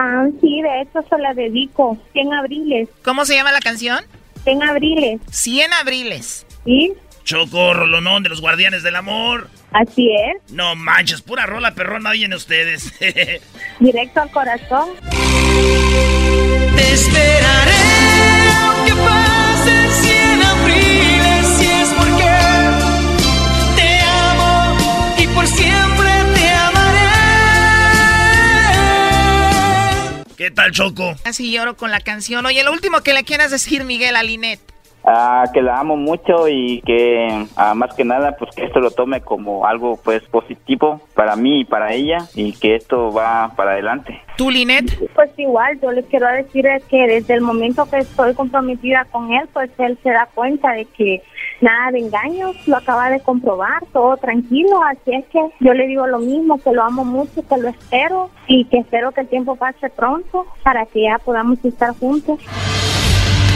Ah, 0.02 0.28
sí, 0.40 0.62
de 0.62 0.82
hecho 0.82 1.06
se 1.10 1.18
la 1.18 1.34
dedico. 1.34 1.98
100 2.14 2.34
abriles. 2.34 2.88
¿Cómo 3.04 3.26
se 3.26 3.36
llama 3.36 3.52
la 3.52 3.60
canción? 3.60 4.00
100 4.46 4.64
abriles. 4.64 5.20
100 5.30 5.74
abriles. 5.74 6.46
¿Sí? 6.64 6.94
Choco, 7.26 7.74
rolonón 7.74 8.24
de 8.24 8.30
los 8.30 8.40
guardianes 8.40 8.82
del 8.82 8.96
amor. 8.96 9.50
Así 9.74 10.10
es. 10.10 10.54
No 10.54 10.74
manches, 10.78 11.22
pura 11.22 11.46
rola 11.46 11.76
perrona 11.76 12.12
oyen 12.12 12.34
ustedes. 12.34 12.94
Directo 13.82 14.22
al 14.22 14.32
corazón. 14.32 14.88
Te 16.78 16.94
esperaré 16.94 17.79
¿Qué 30.40 30.52
tal, 30.52 30.72
Choco? 30.72 31.18
Así 31.26 31.52
lloro 31.52 31.76
con 31.76 31.92
la 31.92 32.00
canción. 32.00 32.46
Oye, 32.46 32.64
lo 32.64 32.72
último 32.72 33.02
que 33.02 33.12
le 33.12 33.26
quieras 33.26 33.52
decir, 33.52 33.84
Miguel, 33.84 34.16
a. 34.16 34.62
Ah, 35.12 35.46
que 35.52 35.64
la 35.64 35.80
amo 35.80 35.98
mucho 35.98 36.48
y 36.48 36.84
que 36.86 37.48
ah, 37.56 37.74
más 37.74 37.96
que 37.96 38.06
nada 38.06 38.36
pues 38.38 38.52
que 38.56 38.66
esto 38.66 38.80
lo 38.80 38.92
tome 38.92 39.22
como 39.22 39.66
algo 39.66 39.98
pues 40.04 40.22
positivo 40.30 41.02
para 41.16 41.36
mí 41.36 41.62
y 41.62 41.66
para 41.66 41.94
ella 41.94 42.20
y 42.36 42.54
que 42.54 42.76
esto 42.76 43.12
va 43.12 43.52
para 43.56 43.72
adelante. 43.72 44.22
¿Tú, 44.38 44.52
Linet? 44.52 44.86
Pues 45.16 45.32
igual, 45.38 45.80
yo 45.82 45.92
les 45.92 46.06
quiero 46.06 46.28
decir 46.28 46.68
es 46.68 46.84
que 46.86 47.08
desde 47.08 47.34
el 47.34 47.42
momento 47.42 47.90
que 47.90 47.98
estoy 47.98 48.36
comprometida 48.36 49.06
con 49.06 49.34
él, 49.34 49.50
pues 49.52 49.72
él 49.80 49.98
se 50.04 50.12
da 50.12 50.30
cuenta 50.36 50.74
de 50.74 50.86
que 50.86 51.24
nada 51.60 51.90
de 51.92 52.00
engaños, 52.00 52.56
lo 52.68 52.78
acaba 52.78 53.10
de 53.10 53.20
comprobar, 53.20 53.84
todo 53.92 54.16
tranquilo, 54.18 54.80
así 54.84 55.16
es 55.16 55.26
que 55.26 55.40
yo 55.60 55.74
le 55.74 55.88
digo 55.88 56.06
lo 56.06 56.20
mismo, 56.20 56.62
que 56.62 56.72
lo 56.72 56.84
amo 56.84 57.04
mucho, 57.04 57.42
que 57.48 57.58
lo 57.58 57.70
espero 57.70 58.30
y 58.48 58.66
que 58.66 58.78
espero 58.78 59.12
que 59.12 59.22
el 59.22 59.28
tiempo 59.28 59.56
pase 59.56 59.90
pronto 59.90 60.46
para 60.64 60.86
que 60.86 61.02
ya 61.02 61.18
podamos 61.18 61.66
estar 61.66 61.98
juntos. 61.98 62.40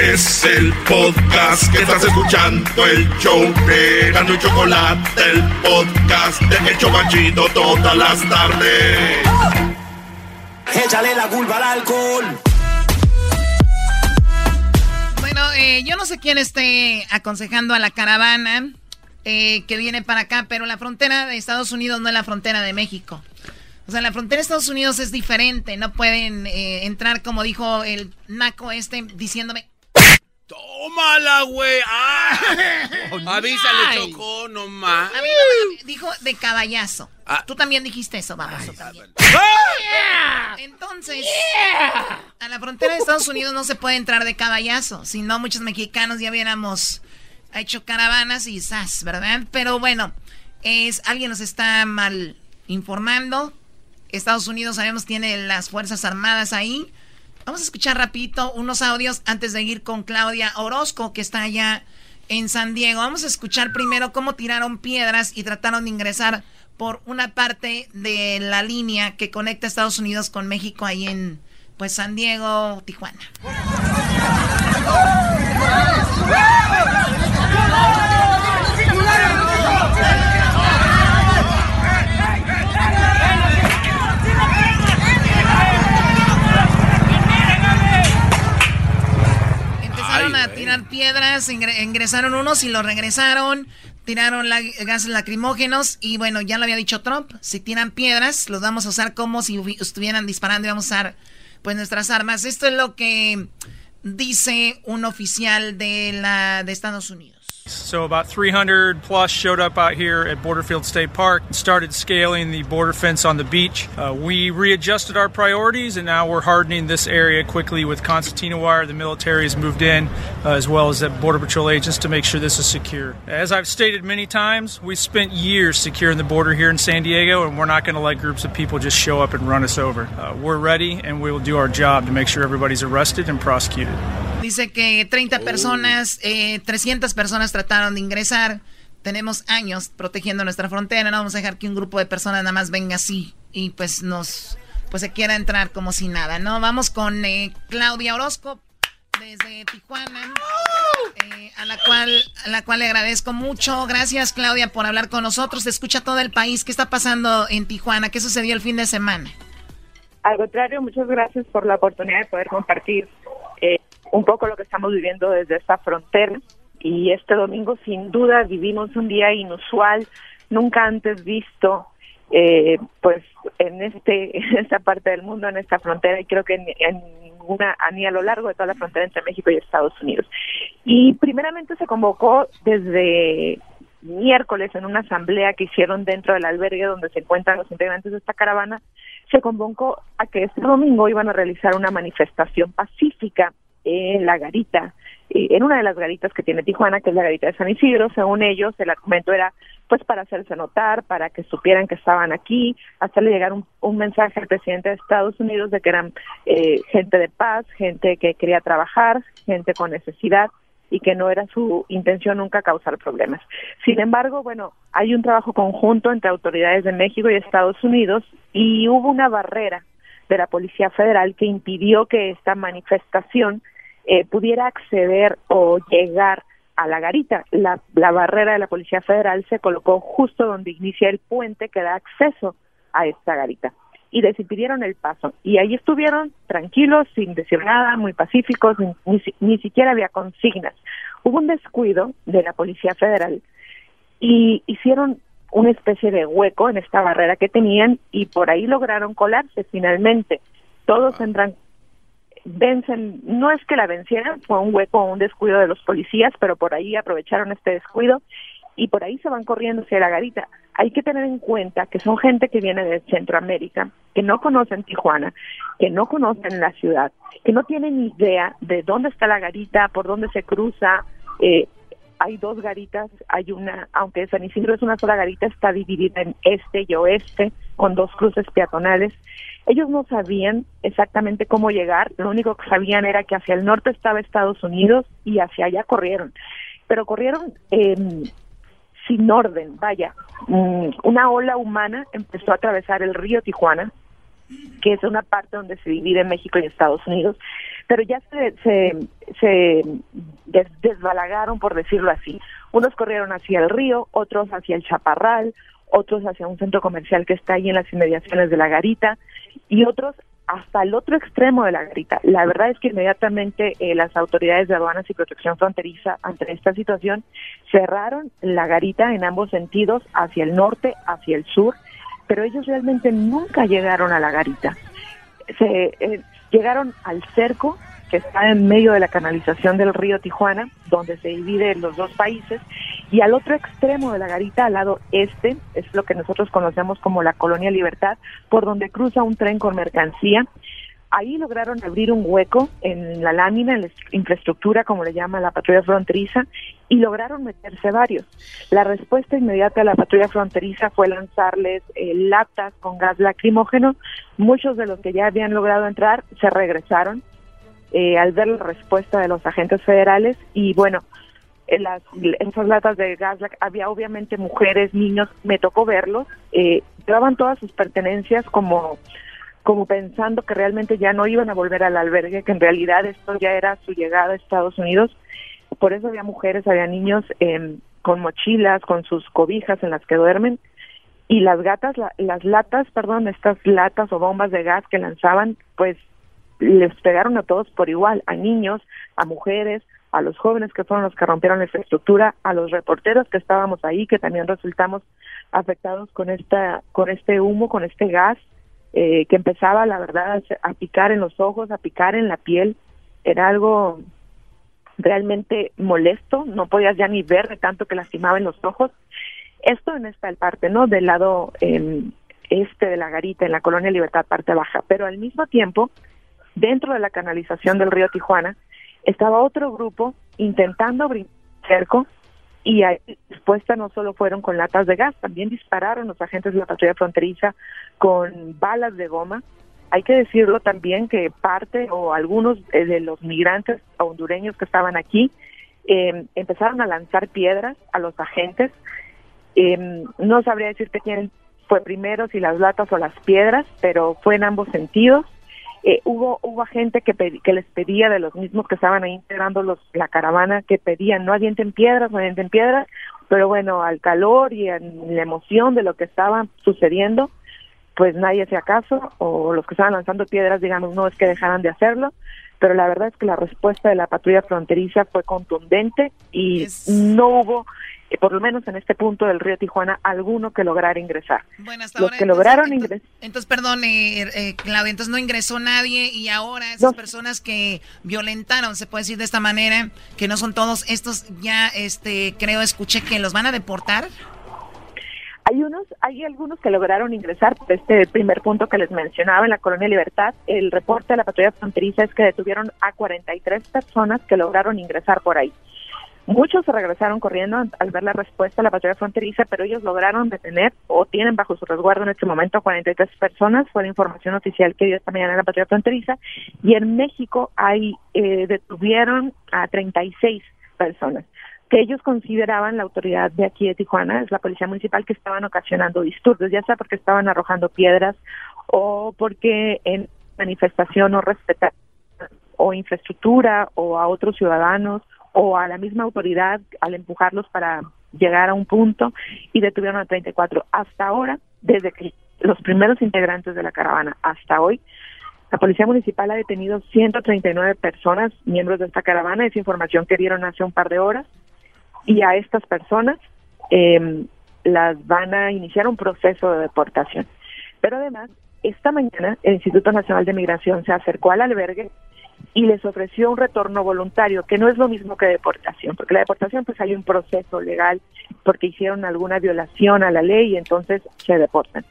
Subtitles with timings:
[0.00, 6.70] Es el podcast que estás escuchando, el show de Gano y Chocolate, el podcast de
[6.70, 9.18] El Chobachito todas las tardes.
[10.72, 12.24] Échale la culpa al alcohol.
[15.18, 18.70] Bueno, eh, yo no sé quién esté aconsejando a la caravana
[19.24, 22.62] eh, que viene para acá, pero la frontera de Estados Unidos no es la frontera
[22.62, 23.20] de México.
[23.88, 25.76] O sea, la frontera de Estados Unidos es diferente.
[25.76, 29.66] No pueden eh, entrar, como dijo el naco este, diciéndome...
[30.48, 31.80] Tómala, güey.
[31.86, 32.40] Ah.
[33.26, 34.10] Avísale, Ay.
[34.10, 35.12] Chocó, no más.
[35.14, 37.10] A mí no dijo de caballazo.
[37.26, 37.44] Ah.
[37.46, 38.74] Tú también dijiste eso, vamos.
[38.74, 39.12] también.
[40.58, 41.26] Entonces,
[42.40, 45.04] a la frontera de Estados Unidos no se puede entrar de caballazo.
[45.04, 47.02] Si no, muchos mexicanos ya hubiéramos
[47.52, 49.42] hecho caravanas y zas, ¿verdad?
[49.50, 50.14] Pero bueno,
[50.62, 52.36] es, alguien nos está mal
[52.68, 53.52] informando.
[54.08, 56.90] Estados Unidos, sabemos, tiene las Fuerzas Armadas ahí.
[57.48, 61.82] Vamos a escuchar rapidito unos audios antes de ir con Claudia Orozco, que está allá
[62.28, 63.00] en San Diego.
[63.00, 66.44] Vamos a escuchar primero cómo tiraron piedras y trataron de ingresar
[66.76, 71.40] por una parte de la línea que conecta Estados Unidos con México ahí en
[71.78, 73.18] pues San Diego, Tijuana.
[90.68, 93.68] Tirar piedras, ingresaron unos y los regresaron,
[94.04, 94.46] tiraron
[94.84, 98.90] gases lacrimógenos y bueno, ya lo había dicho Trump, si tiran piedras los vamos a
[98.90, 101.16] usar como si estuvieran disparando y vamos a usar
[101.62, 102.44] pues nuestras armas.
[102.44, 103.48] Esto es lo que
[104.02, 107.37] dice un oficial de la de Estados Unidos.
[107.72, 112.50] So about 300 plus showed up out here at Borderfield State Park, and started scaling
[112.50, 113.88] the border fence on the beach.
[113.96, 118.86] Uh, we readjusted our priorities, and now we're hardening this area quickly with concertina wire.
[118.86, 120.08] The military has moved in,
[120.44, 123.16] uh, as well as the Border Patrol agents, to make sure this is secure.
[123.26, 127.46] As I've stated many times, we spent years securing the border here in San Diego,
[127.46, 129.78] and we're not going to let groups of people just show up and run us
[129.78, 130.06] over.
[130.06, 133.40] Uh, we're ready, and we will do our job to make sure everybody's arrested and
[133.40, 133.94] prosecuted.
[134.48, 138.62] Dice que 30 personas, eh, 300 personas trataron de ingresar.
[139.02, 141.10] Tenemos años protegiendo nuestra frontera.
[141.10, 144.02] No vamos a dejar que un grupo de personas nada más venga así y pues
[144.02, 144.56] nos
[144.90, 146.60] pues se quiera entrar como si nada, ¿no?
[146.60, 148.58] Vamos con eh, Claudia Orozco
[149.20, 150.32] desde Tijuana,
[151.26, 152.08] eh, a la cual
[152.46, 153.86] a la cual le agradezco mucho.
[153.86, 155.64] Gracias Claudia por hablar con nosotros.
[155.64, 156.64] Se escucha todo el país.
[156.64, 158.08] ¿Qué está pasando en Tijuana?
[158.08, 159.30] ¿Qué sucedió el fin de semana?
[160.22, 163.08] Al contrario, muchas gracias por la oportunidad de poder compartir
[164.12, 166.40] un poco lo que estamos viviendo desde esta frontera.
[166.80, 170.06] Y este domingo, sin duda, vivimos un día inusual,
[170.50, 171.86] nunca antes visto,
[172.30, 173.24] eh, pues
[173.58, 177.76] en este en esta parte del mundo, en esta frontera, y creo que en, ninguna,
[177.92, 180.26] ni a lo largo de toda la frontera entre México y Estados Unidos.
[180.84, 183.58] Y primeramente se convocó desde
[184.00, 188.18] miércoles en una asamblea que hicieron dentro del albergue donde se encuentran los integrantes de
[188.18, 188.80] esta caravana,
[189.30, 193.52] se convocó a que este domingo iban a realizar una manifestación pacífica
[193.84, 194.94] en la garita,
[195.30, 197.68] eh, en una de las garitas que tiene Tijuana, que es la garita de San
[197.68, 198.08] Isidro.
[198.14, 199.52] Según ellos, el argumento era
[199.88, 204.38] pues para hacerse notar, para que supieran que estaban aquí, hacerle llegar un, un mensaje
[204.38, 206.12] al presidente de Estados Unidos de que eran
[206.44, 210.50] eh, gente de paz, gente que quería trabajar, gente con necesidad
[210.90, 213.40] y que no era su intención nunca causar problemas.
[213.84, 218.88] Sin embargo, bueno, hay un trabajo conjunto entre autoridades de México y Estados Unidos y
[218.88, 219.84] hubo una barrera
[220.28, 223.62] de la Policía Federal que impidió que esta manifestación
[224.04, 226.44] eh, pudiera acceder o llegar
[226.76, 227.44] a la garita.
[227.50, 231.82] La, la barrera de la Policía Federal se colocó justo donde inicia el puente que
[231.82, 232.54] da acceso
[232.92, 233.72] a esta garita
[234.10, 235.34] y les impidieron el paso.
[235.42, 240.74] Y ahí estuvieron tranquilos, sin decir nada, muy pacíficos, ni, ni, siquiera había consignas.
[241.24, 243.42] Hubo un descuido de la Policía Federal
[244.20, 245.20] y hicieron
[245.50, 250.40] una especie de hueco en esta barrera que tenían y por ahí lograron colarse finalmente.
[250.84, 251.54] Todos entran,
[252.44, 256.32] vencen, no es que la vencieran, fue un hueco o un descuido de los policías,
[256.38, 258.22] pero por ahí aprovecharon este descuido
[258.76, 260.48] y por ahí se van corriendo hacia la garita.
[260.74, 264.84] Hay que tener en cuenta que son gente que viene de Centroamérica, que no conocen
[264.84, 265.34] Tijuana,
[265.78, 267.10] que no conocen la ciudad,
[267.44, 271.04] que no tienen idea de dónde está la garita, por dónde se cruza,
[271.40, 271.66] eh,
[272.18, 276.34] hay dos garitas, hay una, aunque San Isidro es una sola garita, está dividida en
[276.42, 279.12] este y oeste, con dos cruces peatonales.
[279.66, 283.90] Ellos no sabían exactamente cómo llegar, lo único que sabían era que hacia el norte
[283.90, 286.32] estaba Estados Unidos y hacia allá corrieron.
[286.86, 287.94] Pero corrieron eh,
[289.06, 290.14] sin orden, vaya.
[290.46, 293.92] Mm, una ola humana empezó a atravesar el río Tijuana,
[294.82, 297.36] que es una parte donde se divide México y Estados Unidos,
[297.86, 298.54] pero ya se,
[299.40, 299.82] se,
[300.80, 302.40] desbalagaron, por decirlo así.
[302.72, 305.54] Unos corrieron hacia el río, otros hacia el Chaparral,
[305.90, 309.18] otros hacia un centro comercial que está ahí en las inmediaciones de la garita
[309.68, 310.14] y otros
[310.46, 312.20] hasta el otro extremo de la garita.
[312.22, 316.72] La verdad es que inmediatamente eh, las autoridades de aduanas y protección fronteriza ante esta
[316.72, 317.22] situación
[317.70, 321.74] cerraron la garita en ambos sentidos, hacia el norte, hacia el sur,
[322.28, 324.76] pero ellos realmente nunca llegaron a la garita.
[325.58, 326.20] Se eh,
[326.52, 327.78] llegaron al cerco
[328.10, 332.10] que está en medio de la canalización del río Tijuana, donde se dividen los dos
[332.12, 332.60] países,
[333.10, 336.98] y al otro extremo de la garita, al lado este, es lo que nosotros conocemos
[337.00, 338.18] como la Colonia Libertad,
[338.48, 340.46] por donde cruza un tren con mercancía.
[341.10, 345.52] Ahí lograron abrir un hueco en la lámina, en la infraestructura, como le llama la
[345.52, 346.46] patrulla fronteriza,
[346.88, 348.26] y lograron meterse varios.
[348.70, 353.96] La respuesta inmediata de la patrulla fronteriza fue lanzarles eh, latas con gas lacrimógeno.
[354.36, 357.22] Muchos de los que ya habían logrado entrar se regresaron
[357.92, 361.00] eh, al ver la respuesta de los agentes federales y bueno,
[361.68, 362.02] en las
[362.40, 367.72] esas latas de gas había obviamente mujeres, niños, me tocó verlos, eh, llevaban todas sus
[367.72, 368.98] pertenencias como
[369.68, 373.36] como pensando que realmente ya no iban a volver al albergue, que en realidad esto
[373.38, 375.14] ya era su llegada a Estados Unidos.
[375.78, 380.14] Por eso había mujeres, había niños em, con mochilas, con sus cobijas en las que
[380.14, 380.58] duermen
[381.28, 385.98] y las gatas, las latas, perdón, estas latas o bombas de gas que lanzaban, pues
[386.60, 388.80] les pegaron a todos por igual, a niños,
[389.16, 393.28] a mujeres, a los jóvenes que fueron los que rompieron la infraestructura, a los reporteros
[393.28, 395.02] que estábamos ahí, que también resultamos
[395.52, 398.38] afectados con esta, con este humo, con este gas,
[398.92, 402.76] eh, que empezaba, la verdad, a picar en los ojos, a picar en la piel.
[403.24, 404.00] Era algo
[404.96, 408.90] realmente molesto, no podías ya ni ver de tanto que lastimaba en los ojos.
[409.62, 410.86] Esto en esta parte, ¿no?
[410.86, 412.02] Del lado eh,
[412.50, 414.82] este de la garita, en la colonia Libertad, parte baja.
[414.86, 415.90] Pero al mismo tiempo,
[416.54, 418.56] dentro de la canalización del río Tijuana,
[419.04, 421.26] estaba otro grupo intentando abrir
[421.66, 422.06] cerco
[422.64, 422.98] y la
[423.30, 426.94] respuesta no solo fueron con latas de gas, también dispararon los agentes de la patrulla
[426.94, 427.54] fronteriza
[427.98, 429.42] con balas de goma.
[429.90, 434.96] Hay que decirlo también que parte o algunos eh, de los migrantes hondureños que estaban
[434.96, 435.30] aquí
[435.86, 438.70] eh, empezaron a lanzar piedras a los agentes
[439.60, 441.32] eh, no sabría decirte quién
[441.66, 445.26] fue primero, si las latas o las piedras, pero fue en ambos sentidos.
[445.84, 449.62] Eh, hubo hubo gente que, que les pedía de los mismos que estaban ahí integrando
[449.62, 452.86] los, la caravana que pedían no avienten piedras, no avienten piedras,
[453.28, 457.30] pero bueno, al calor y en la emoción de lo que estaba sucediendo,
[457.94, 461.62] pues nadie hacía caso o los que estaban lanzando piedras, digamos, no es que dejaran
[461.62, 462.12] de hacerlo,
[462.58, 467.40] pero la verdad es que la respuesta de la patrulla fronteriza fue contundente y no
[467.40, 467.66] hubo
[468.16, 471.42] por lo menos en este punto del río Tijuana, alguno que lograra ingresar.
[471.58, 473.06] Bueno, hasta Los ahora, que lograron ingresar.
[473.20, 478.76] Entonces, perdón, eh, eh, Claudia, entonces no ingresó nadie y ahora esas personas que violentaron,
[478.76, 483.02] se puede decir de esta manera, que no son todos estos, ya este creo, escuché
[483.02, 484.08] que los van a deportar.
[485.50, 489.50] Hay unos, hay algunos que lograron ingresar por este primer punto que les mencionaba en
[489.50, 490.34] la colonia Libertad.
[490.46, 495.22] El reporte de la patrulla fronteriza es que detuvieron a 43 personas que lograron ingresar
[495.22, 495.50] por ahí.
[496.28, 500.28] Muchos se regresaron corriendo al ver la respuesta de la patrulla fronteriza, pero ellos lograron
[500.28, 503.66] detener o tienen bajo su resguardo en este momento 43 personas.
[503.72, 506.18] Fue la información oficial que dio esta mañana la patrulla fronteriza.
[506.62, 510.42] Y en México hay eh, detuvieron a 36
[510.76, 511.24] personas
[511.70, 515.44] que ellos consideraban la autoridad de aquí de Tijuana, es la policía municipal, que estaban
[515.44, 518.16] ocasionando disturbios, ya sea porque estaban arrojando piedras
[518.66, 521.74] o porque en manifestación no respetaban
[522.56, 525.02] o infraestructura o a otros ciudadanos
[525.40, 527.82] o a la misma autoridad al empujarlos para
[528.18, 529.14] llegar a un punto
[529.52, 530.64] y detuvieron a 34.
[530.72, 534.80] Hasta ahora, desde que los primeros integrantes de la caravana hasta hoy,
[535.52, 540.44] la Policía Municipal ha detenido 139 personas, miembros de esta caravana, esa información que dieron
[540.44, 541.24] hace un par de horas,
[542.04, 543.16] y a estas personas
[543.70, 544.24] eh,
[544.64, 547.28] las van a iniciar un proceso de deportación.
[547.80, 548.28] Pero además,
[548.64, 551.92] esta mañana el Instituto Nacional de Migración se acercó al albergue
[552.54, 556.20] y les ofreció un retorno voluntario, que no es lo mismo que deportación, porque la
[556.20, 558.00] deportación pues hay un proceso legal
[558.42, 561.84] porque hicieron alguna violación a la ley y entonces se deportan.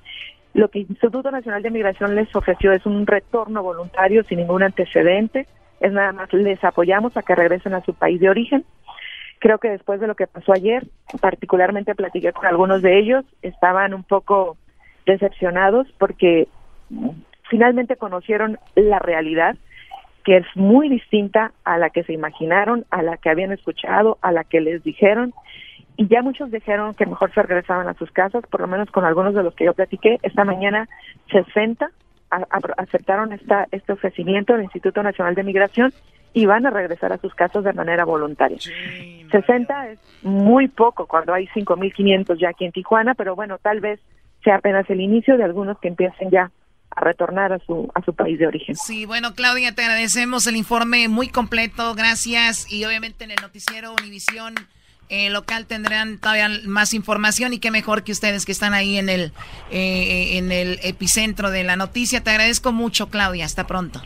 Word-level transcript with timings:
Lo 0.53 0.69
que 0.69 0.79
el 0.79 0.87
Instituto 0.89 1.29
Nacional 1.29 1.61
de 1.61 1.69
Migración 1.69 2.15
les 2.15 2.35
ofreció 2.35 2.71
es 2.71 2.85
un 2.85 3.05
retorno 3.05 3.61
voluntario 3.61 4.23
sin 4.23 4.39
ningún 4.39 4.63
antecedente, 4.63 5.47
es 5.79 5.91
nada 5.91 6.11
más 6.11 6.33
les 6.33 6.63
apoyamos 6.63 7.15
a 7.15 7.21
que 7.21 7.35
regresen 7.35 7.73
a 7.73 7.81
su 7.81 7.93
país 7.93 8.19
de 8.19 8.29
origen. 8.29 8.65
Creo 9.39 9.59
que 9.59 9.69
después 9.69 9.99
de 9.99 10.07
lo 10.07 10.15
que 10.15 10.25
pasó 10.25 10.51
ayer, 10.51 10.87
particularmente 11.21 11.93
platiqué 11.93 12.33
con 12.33 12.47
algunos 12.47 12.81
de 12.81 12.97
ellos, 12.97 13.23
estaban 13.43 13.93
un 13.93 14.03
poco 14.03 14.57
decepcionados 15.05 15.87
porque 15.99 16.47
finalmente 17.49 17.95
conocieron 17.95 18.57
la 18.75 18.97
realidad 18.99 19.55
que 20.27 20.35
es 20.35 20.45
muy 20.55 20.89
distinta 20.89 21.53
a 21.63 21.77
la 21.77 21.89
que 21.89 22.03
se 22.03 22.11
imaginaron, 22.11 22.83
a 22.91 23.01
la 23.01 23.15
que 23.15 23.29
habían 23.29 23.53
escuchado, 23.53 24.17
a 24.21 24.33
la 24.33 24.43
que 24.43 24.59
les 24.59 24.83
dijeron. 24.83 25.33
Y 25.95 26.09
ya 26.09 26.21
muchos 26.21 26.51
dijeron 26.51 26.95
que 26.95 27.05
mejor 27.05 27.33
se 27.33 27.41
regresaban 27.43 27.87
a 27.87 27.93
sus 27.93 28.11
casas, 28.11 28.43
por 28.51 28.59
lo 28.59 28.67
menos 28.67 28.91
con 28.91 29.05
algunos 29.05 29.33
de 29.35 29.41
los 29.41 29.55
que 29.55 29.63
yo 29.63 29.73
platiqué. 29.73 30.19
Esta 30.23 30.43
mañana 30.43 30.89
60 31.31 31.89
aceptaron 32.75 33.31
esta, 33.31 33.69
este 33.71 33.93
ofrecimiento 33.93 34.51
del 34.51 34.63
Instituto 34.63 35.01
Nacional 35.01 35.33
de 35.33 35.45
Migración 35.45 35.93
y 36.33 36.45
van 36.45 36.65
a 36.65 36.71
regresar 36.71 37.13
a 37.13 37.19
sus 37.19 37.33
casas 37.33 37.63
de 37.63 37.71
manera 37.71 38.03
voluntaria. 38.03 38.57
60 39.31 39.87
es 39.91 39.99
muy 40.23 40.67
poco 40.67 41.07
cuando 41.07 41.33
hay 41.33 41.47
5.500 41.55 42.37
ya 42.37 42.49
aquí 42.49 42.65
en 42.65 42.73
Tijuana, 42.73 43.15
pero 43.15 43.33
bueno, 43.33 43.59
tal 43.59 43.79
vez 43.79 44.01
sea 44.43 44.55
apenas 44.55 44.89
el 44.89 44.99
inicio 44.99 45.37
de 45.37 45.45
algunos 45.45 45.79
que 45.79 45.87
empiecen 45.87 46.31
ya 46.31 46.51
a 46.97 47.01
retornar 47.01 47.53
a 47.53 47.59
su, 47.59 47.89
a 47.93 48.01
su 48.01 48.13
país 48.13 48.39
de 48.39 48.47
origen. 48.47 48.75
Sí, 48.75 49.05
bueno, 49.05 49.35
Claudia, 49.35 49.73
te 49.75 49.83
agradecemos 49.83 50.47
el 50.47 50.55
informe 50.55 51.07
muy 51.07 51.29
completo, 51.29 51.93
gracias. 51.93 52.71
Y 52.71 52.85
obviamente 52.85 53.23
en 53.23 53.31
el 53.31 53.37
noticiero 53.39 53.93
Univisión 53.93 54.55
eh, 55.09 55.29
local 55.29 55.67
tendrán 55.67 56.17
todavía 56.17 56.49
más 56.65 56.95
información 56.95 57.53
y 57.53 57.59
qué 57.59 57.69
mejor 57.69 58.03
que 58.03 58.11
ustedes 58.11 58.47
que 58.47 58.51
están 58.51 58.73
ahí 58.73 58.97
en 58.97 59.09
el, 59.09 59.31
eh, 59.69 60.37
en 60.37 60.51
el 60.51 60.79
epicentro 60.81 61.51
de 61.51 61.63
la 61.63 61.75
noticia. 61.75 62.23
Te 62.23 62.31
agradezco 62.31 62.71
mucho, 62.71 63.09
Claudia. 63.09 63.45
Hasta 63.45 63.67
pronto. 63.67 64.01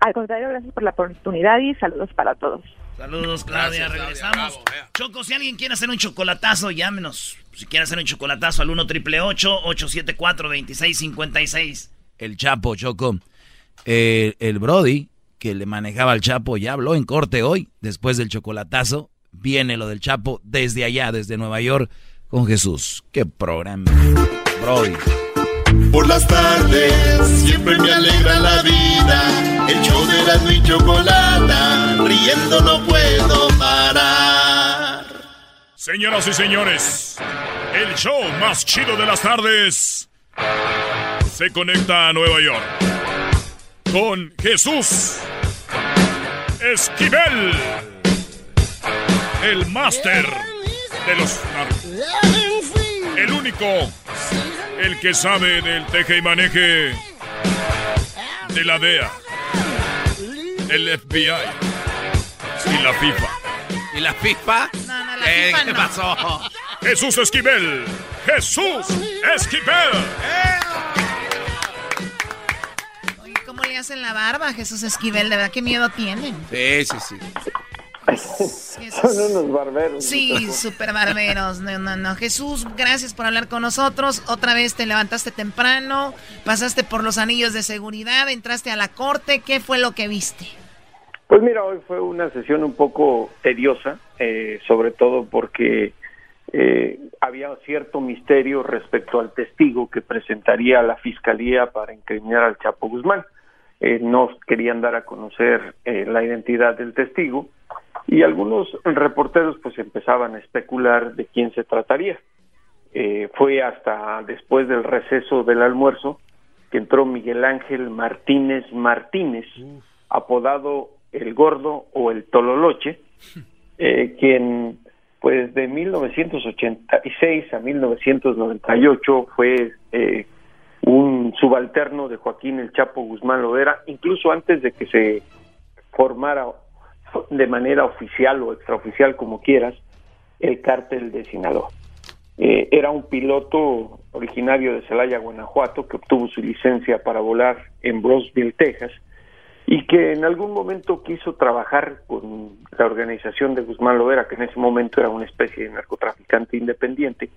Al 0.00 0.12
contrario, 0.12 0.48
gracias 0.48 0.74
por 0.74 0.82
la 0.82 0.90
oportunidad 0.90 1.58
y 1.60 1.72
saludos 1.76 2.10
para 2.14 2.34
todos. 2.34 2.62
Saludos, 2.96 3.44
Claudia. 3.44 3.86
Regresamos. 3.86 4.58
Choco, 4.92 5.22
si 5.22 5.34
alguien 5.34 5.54
quiere 5.54 5.74
hacer 5.74 5.88
un 5.88 5.98
chocolatazo, 5.98 6.72
llámenos. 6.72 7.38
Si 7.52 7.66
quiere 7.66 7.84
hacer 7.84 7.98
un 7.98 8.04
chocolatazo 8.04 8.62
al 8.62 8.70
1 8.70 8.86
triple 8.88 9.20
874 9.20 10.48
2656 10.48 11.92
el 12.18 12.36
Chapo, 12.36 12.74
Choco. 12.74 13.18
Eh, 13.84 14.34
el 14.40 14.58
Brody, 14.58 15.08
que 15.38 15.54
le 15.54 15.66
manejaba 15.66 16.12
al 16.12 16.20
Chapo, 16.20 16.56
ya 16.56 16.72
habló 16.74 16.94
en 16.94 17.04
corte 17.04 17.42
hoy, 17.42 17.68
después 17.80 18.16
del 18.16 18.28
chocolatazo. 18.28 19.10
Viene 19.32 19.76
lo 19.76 19.88
del 19.88 20.00
Chapo 20.00 20.40
desde 20.42 20.84
allá, 20.84 21.12
desde 21.12 21.36
Nueva 21.36 21.60
York, 21.60 21.90
con 22.28 22.46
Jesús. 22.46 23.04
Qué 23.12 23.24
programa. 23.24 23.90
Brody. 24.62 24.94
Por 25.92 26.06
las 26.06 26.26
tardes 26.26 27.28
siempre 27.44 27.78
me 27.78 27.92
alegra 27.92 28.40
la 28.40 28.62
vida. 28.62 29.68
El 29.68 29.80
show 29.82 30.06
de 30.06 30.22
la 30.24 30.52
y 30.52 30.62
chocolata, 30.62 31.96
riendo 32.04 32.60
no 32.60 32.86
puedo 32.86 33.48
parar. 33.58 35.04
Señoras 35.74 36.26
y 36.26 36.32
señores, 36.32 37.16
el 37.74 37.94
show 37.94 38.20
más 38.40 38.64
chido 38.64 38.96
de 38.96 39.06
las 39.06 39.20
tardes 39.20 40.08
se 41.38 41.52
conecta 41.52 42.08
a 42.08 42.12
Nueva 42.12 42.40
York. 42.40 42.64
con 43.92 44.34
Jesús 44.42 45.18
Esquivel, 46.60 47.52
el 49.44 49.64
máster 49.66 50.26
de 51.06 51.14
los 51.16 51.40
el 53.16 53.30
único, 53.32 53.64
el 54.80 54.98
que 54.98 55.14
sabe 55.14 55.62
del 55.62 55.86
teje 55.86 56.16
y 56.18 56.22
maneje 56.22 56.92
de 58.48 58.64
la 58.64 58.78
DEA, 58.80 59.10
el 60.70 60.98
FBI 60.98 61.32
y 62.66 62.82
la 62.82 62.92
FIFA. 62.94 63.28
¿Y 63.94 64.00
la 64.00 64.12
FIFA? 64.14 64.70
No, 64.88 65.04
no, 65.04 65.16
la 65.16 65.24
Eh, 65.32 65.46
FIFA 65.52 65.64
¿Qué 65.64 65.72
no. 65.72 65.76
pasó? 65.76 66.50
Jesús 66.82 67.16
Esquivel, 67.18 67.84
Jesús 68.26 68.86
Esquivel. 69.36 69.90
Oye, 69.94 70.97
¿cómo 73.78 73.84
le 73.84 73.94
hacen 73.94 74.02
la 74.02 74.12
barba 74.12 74.52
Jesús 74.52 74.82
Esquivel? 74.82 75.30
De 75.30 75.36
verdad, 75.36 75.52
qué 75.52 75.62
miedo 75.62 75.88
tienen. 75.90 76.34
Sí, 76.50 76.84
sí, 76.84 76.98
sí. 77.00 77.16
Son 78.90 79.30
unos 79.30 79.52
barberos. 79.52 80.04
Sí, 80.04 80.50
súper 80.50 80.92
barberos. 80.92 81.60
No, 81.60 81.78
no, 81.78 81.96
no. 81.96 82.16
Jesús, 82.16 82.66
gracias 82.76 83.14
por 83.14 83.26
hablar 83.26 83.46
con 83.46 83.62
nosotros. 83.62 84.24
Otra 84.28 84.54
vez 84.54 84.74
te 84.74 84.84
levantaste 84.84 85.30
temprano, 85.30 86.12
pasaste 86.44 86.82
por 86.82 87.04
los 87.04 87.18
anillos 87.18 87.52
de 87.52 87.62
seguridad, 87.62 88.28
entraste 88.28 88.72
a 88.72 88.76
la 88.76 88.88
corte. 88.88 89.42
¿Qué 89.46 89.60
fue 89.60 89.78
lo 89.78 89.92
que 89.92 90.08
viste? 90.08 90.46
Pues 91.28 91.40
mira, 91.42 91.62
hoy 91.62 91.78
fue 91.86 92.00
una 92.00 92.30
sesión 92.30 92.64
un 92.64 92.74
poco 92.74 93.30
tediosa, 93.42 94.00
eh, 94.18 94.58
sobre 94.66 94.90
todo 94.90 95.26
porque 95.26 95.92
eh, 96.52 96.98
había 97.20 97.54
cierto 97.64 98.00
misterio 98.00 98.64
respecto 98.64 99.20
al 99.20 99.32
testigo 99.34 99.88
que 99.88 100.00
presentaría 100.00 100.82
la 100.82 100.96
fiscalía 100.96 101.66
para 101.66 101.92
incriminar 101.92 102.42
al 102.42 102.58
Chapo 102.58 102.88
Guzmán. 102.88 103.24
Eh, 103.80 104.00
no 104.00 104.30
querían 104.46 104.80
dar 104.80 104.94
a 104.96 105.04
conocer 105.04 105.74
eh, 105.84 106.04
la 106.06 106.24
identidad 106.24 106.76
del 106.76 106.94
testigo 106.94 107.48
y 108.06 108.22
algunos 108.22 108.68
reporteros 108.84 109.56
pues 109.62 109.78
empezaban 109.78 110.34
a 110.34 110.38
especular 110.38 111.14
de 111.14 111.26
quién 111.26 111.52
se 111.52 111.64
trataría. 111.64 112.18
Eh, 112.92 113.28
fue 113.34 113.62
hasta 113.62 114.22
después 114.22 114.66
del 114.66 114.82
receso 114.82 115.44
del 115.44 115.62
almuerzo 115.62 116.18
que 116.70 116.78
entró 116.78 117.04
Miguel 117.04 117.44
Ángel 117.44 117.90
Martínez 117.90 118.64
Martínez, 118.72 119.46
apodado 120.08 120.90
el 121.12 121.34
Gordo 121.34 121.86
o 121.92 122.10
el 122.10 122.24
Tololoche, 122.24 123.00
eh, 123.78 124.16
quien 124.18 124.78
pues 125.20 125.52
de 125.52 125.66
1986 125.66 127.52
a 127.52 127.58
1998 127.58 129.26
fue 129.34 129.72
eh, 129.92 130.26
un 130.88 131.34
subalterno 131.38 132.08
de 132.08 132.16
Joaquín 132.16 132.58
el 132.60 132.72
Chapo 132.72 133.02
Guzmán 133.02 133.42
Loera, 133.42 133.82
incluso 133.86 134.32
antes 134.32 134.62
de 134.62 134.72
que 134.72 134.86
se 134.86 135.22
formara 135.92 136.46
de 137.28 137.46
manera 137.46 137.84
oficial 137.84 138.42
o 138.42 138.54
extraoficial, 138.54 139.14
como 139.14 139.42
quieras, 139.42 139.74
el 140.40 140.62
cártel 140.62 141.12
de 141.12 141.26
Sinaloa. 141.26 141.68
Eh, 142.38 142.68
era 142.70 142.90
un 142.90 143.02
piloto 143.06 144.00
originario 144.12 144.72
de 144.72 144.82
Celaya, 144.82 145.18
Guanajuato, 145.18 145.86
que 145.86 145.96
obtuvo 145.96 146.26
su 146.28 146.40
licencia 146.40 147.02
para 147.02 147.20
volar 147.20 147.58
en 147.82 148.00
Brosville, 148.00 148.52
Texas, 148.52 148.92
y 149.66 149.86
que 149.86 150.12
en 150.12 150.24
algún 150.24 150.52
momento 150.52 151.02
quiso 151.02 151.34
trabajar 151.34 151.98
con 152.06 152.56
la 152.78 152.86
organización 152.86 153.54
de 153.54 153.60
Guzmán 153.60 153.98
Loera, 153.98 154.26
que 154.26 154.36
en 154.36 154.42
ese 154.42 154.58
momento 154.58 155.00
era 155.00 155.10
una 155.10 155.26
especie 155.26 155.64
de 155.64 155.70
narcotraficante 155.70 156.56
independiente, 156.56 157.28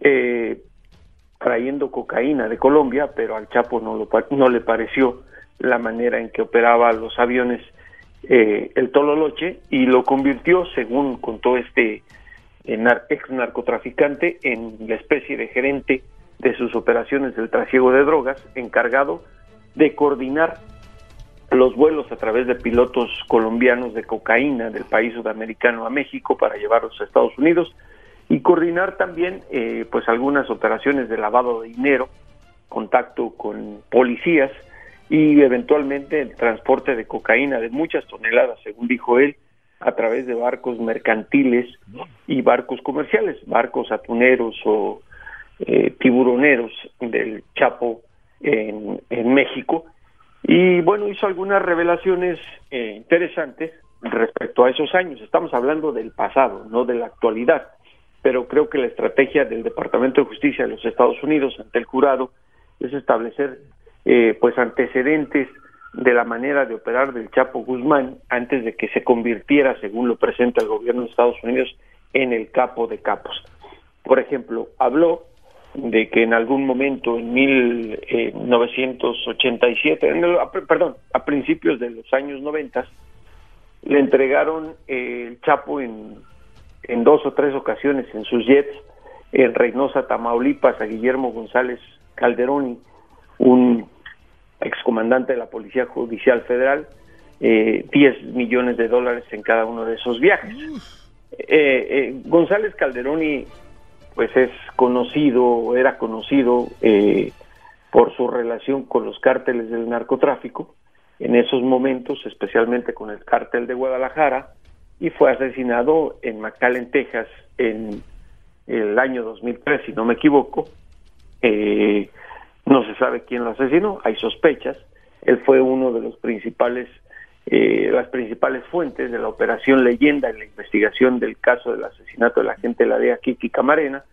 eh, 0.00 0.62
trayendo 1.38 1.90
cocaína 1.90 2.48
de 2.48 2.58
Colombia, 2.58 3.10
pero 3.14 3.36
al 3.36 3.48
Chapo 3.48 3.80
no, 3.80 3.96
lo, 3.96 4.08
no 4.30 4.48
le 4.48 4.60
pareció 4.60 5.22
la 5.58 5.78
manera 5.78 6.20
en 6.20 6.30
que 6.30 6.42
operaba 6.42 6.92
los 6.92 7.18
aviones 7.18 7.62
eh, 8.24 8.72
el 8.74 8.90
Tololoche 8.90 9.60
y 9.70 9.86
lo 9.86 10.04
convirtió, 10.04 10.66
según 10.74 11.18
contó 11.18 11.56
este 11.56 12.02
eh, 12.64 12.84
ex 13.08 13.30
narcotraficante, 13.30 14.38
en 14.42 14.76
la 14.86 14.96
especie 14.96 15.36
de 15.36 15.48
gerente 15.48 16.02
de 16.38 16.56
sus 16.56 16.74
operaciones 16.74 17.36
del 17.36 17.50
trasiego 17.50 17.92
de 17.92 18.04
drogas, 18.04 18.44
encargado 18.54 19.22
de 19.74 19.94
coordinar 19.94 20.58
los 21.50 21.74
vuelos 21.74 22.10
a 22.12 22.16
través 22.16 22.46
de 22.46 22.56
pilotos 22.56 23.10
colombianos 23.26 23.94
de 23.94 24.04
cocaína 24.04 24.70
del 24.70 24.84
país 24.84 25.14
sudamericano 25.14 25.86
a 25.86 25.90
México 25.90 26.36
para 26.36 26.56
llevarlos 26.56 27.00
a 27.00 27.04
Estados 27.04 27.36
Unidos 27.38 27.74
y 28.28 28.40
coordinar 28.40 28.96
también 28.96 29.42
eh, 29.50 29.86
pues 29.90 30.08
algunas 30.08 30.50
operaciones 30.50 31.08
de 31.08 31.16
lavado 31.16 31.62
de 31.62 31.68
dinero, 31.68 32.08
contacto 32.68 33.30
con 33.30 33.80
policías 33.90 34.50
y 35.08 35.40
eventualmente 35.40 36.20
el 36.20 36.34
transporte 36.36 36.94
de 36.94 37.06
cocaína 37.06 37.58
de 37.60 37.70
muchas 37.70 38.06
toneladas, 38.06 38.58
según 38.62 38.88
dijo 38.88 39.18
él, 39.18 39.36
a 39.80 39.92
través 39.92 40.26
de 40.26 40.34
barcos 40.34 40.78
mercantiles 40.78 41.66
y 42.26 42.42
barcos 42.42 42.80
comerciales, 42.82 43.38
barcos 43.46 43.90
atuneros 43.92 44.56
o 44.64 45.00
eh, 45.60 45.94
tiburoneros 45.98 46.72
del 47.00 47.44
Chapo 47.54 48.02
en, 48.40 49.34
México. 49.34 49.86
Y 50.42 50.80
bueno, 50.80 51.08
hizo 51.08 51.26
algunas 51.26 51.62
revelaciones 51.62 52.38
eh, 52.70 52.94
interesantes 52.96 53.72
respecto 54.02 54.64
a 54.64 54.70
esos 54.70 54.94
años. 54.94 55.20
Estamos 55.20 55.52
hablando 55.54 55.92
del 55.92 56.10
pasado, 56.12 56.66
no 56.70 56.84
de 56.84 56.94
la 56.94 57.06
actualidad. 57.06 57.68
Pero 58.28 58.44
creo 58.46 58.68
que 58.68 58.76
la 58.76 58.88
estrategia 58.88 59.46
del 59.46 59.62
Departamento 59.62 60.20
de 60.20 60.26
Justicia 60.26 60.66
de 60.66 60.72
los 60.72 60.84
Estados 60.84 61.16
Unidos 61.22 61.56
ante 61.58 61.78
el 61.78 61.86
jurado 61.86 62.30
es 62.78 62.92
establecer 62.92 63.60
eh, 64.04 64.36
pues 64.38 64.58
antecedentes 64.58 65.48
de 65.94 66.12
la 66.12 66.24
manera 66.24 66.66
de 66.66 66.74
operar 66.74 67.14
del 67.14 67.30
Chapo 67.30 67.60
Guzmán 67.60 68.18
antes 68.28 68.66
de 68.66 68.76
que 68.76 68.88
se 68.88 69.02
convirtiera, 69.02 69.80
según 69.80 70.08
lo 70.08 70.16
presenta 70.16 70.60
el 70.60 70.68
gobierno 70.68 71.04
de 71.04 71.08
Estados 71.08 71.42
Unidos, 71.42 71.74
en 72.12 72.34
el 72.34 72.50
capo 72.50 72.86
de 72.86 72.98
capos. 72.98 73.42
Por 74.04 74.18
ejemplo, 74.18 74.68
habló 74.78 75.22
de 75.72 76.10
que 76.10 76.22
en 76.22 76.34
algún 76.34 76.66
momento 76.66 77.18
en 77.18 77.32
1987, 77.32 80.06
en 80.06 80.22
el- 80.22 80.36
perdón, 80.68 80.96
a 81.14 81.24
principios 81.24 81.80
de 81.80 81.88
los 81.88 82.12
años 82.12 82.42
90, 82.42 82.84
le 83.84 84.00
entregaron 84.00 84.74
eh, 84.86 85.28
el 85.28 85.40
Chapo 85.40 85.80
en, 85.80 86.27
en 86.88 87.04
dos 87.04 87.24
o 87.24 87.32
tres 87.32 87.54
ocasiones 87.54 88.06
en 88.14 88.24
sus 88.24 88.44
jets 88.46 88.74
en 89.32 89.54
Reynosa, 89.54 90.06
Tamaulipas, 90.06 90.80
a 90.80 90.84
Guillermo 90.84 91.32
González 91.32 91.80
Calderoni, 92.14 92.78
un 93.38 93.86
excomandante 94.60 95.34
de 95.34 95.38
la 95.38 95.46
Policía 95.46 95.86
Judicial 95.86 96.40
Federal, 96.42 96.88
eh, 97.40 97.86
10 97.92 98.22
millones 98.34 98.76
de 98.76 98.88
dólares 98.88 99.24
en 99.30 99.42
cada 99.42 99.64
uno 99.64 99.84
de 99.84 99.94
esos 99.94 100.18
viajes. 100.18 100.56
Eh, 101.32 101.46
eh, 101.48 102.22
González 102.24 102.74
Calderoni 102.74 103.44
pues 104.14 104.36
es 104.36 104.50
conocido, 104.74 105.76
era 105.76 105.96
conocido 105.96 106.66
eh, 106.80 107.30
por 107.92 108.16
su 108.16 108.26
relación 108.26 108.82
con 108.82 109.04
los 109.04 109.20
cárteles 109.20 109.70
del 109.70 109.88
narcotráfico, 109.88 110.74
en 111.20 111.36
esos 111.36 111.62
momentos, 111.62 112.18
especialmente 112.26 112.94
con 112.94 113.10
el 113.10 113.24
cártel 113.24 113.68
de 113.68 113.74
Guadalajara, 113.74 114.54
y 115.00 115.10
fue 115.10 115.30
asesinado 115.30 116.16
en 116.22 116.40
McAllen, 116.40 116.90
Texas, 116.90 117.28
en 117.56 118.02
el 118.66 118.98
año 118.98 119.22
2003, 119.22 119.82
si 119.86 119.92
no 119.92 120.04
me 120.04 120.14
equivoco. 120.14 120.68
Eh, 121.42 122.10
no 122.66 122.84
se 122.84 122.94
sabe 122.96 123.22
quién 123.22 123.44
lo 123.44 123.50
asesinó, 123.50 124.00
hay 124.04 124.16
sospechas. 124.16 124.76
Él 125.22 125.38
fue 125.44 125.60
uno 125.60 125.92
de 125.92 126.00
los 126.00 126.16
principales, 126.16 126.88
eh, 127.46 127.90
las 127.92 128.08
principales 128.08 128.64
fuentes 128.64 129.10
de 129.10 129.18
la 129.18 129.28
operación 129.28 129.84
Leyenda 129.84 130.30
en 130.30 130.38
la 130.38 130.44
investigación 130.44 131.18
del 131.18 131.38
caso 131.38 131.72
del 131.72 131.84
asesinato 131.84 132.40
de 132.40 132.46
la 132.46 132.52
agente 132.52 132.84
de 132.84 132.90
la 132.90 132.98
DEA 132.98 133.18
Kiki 133.18 133.50
Camarena 133.50 134.04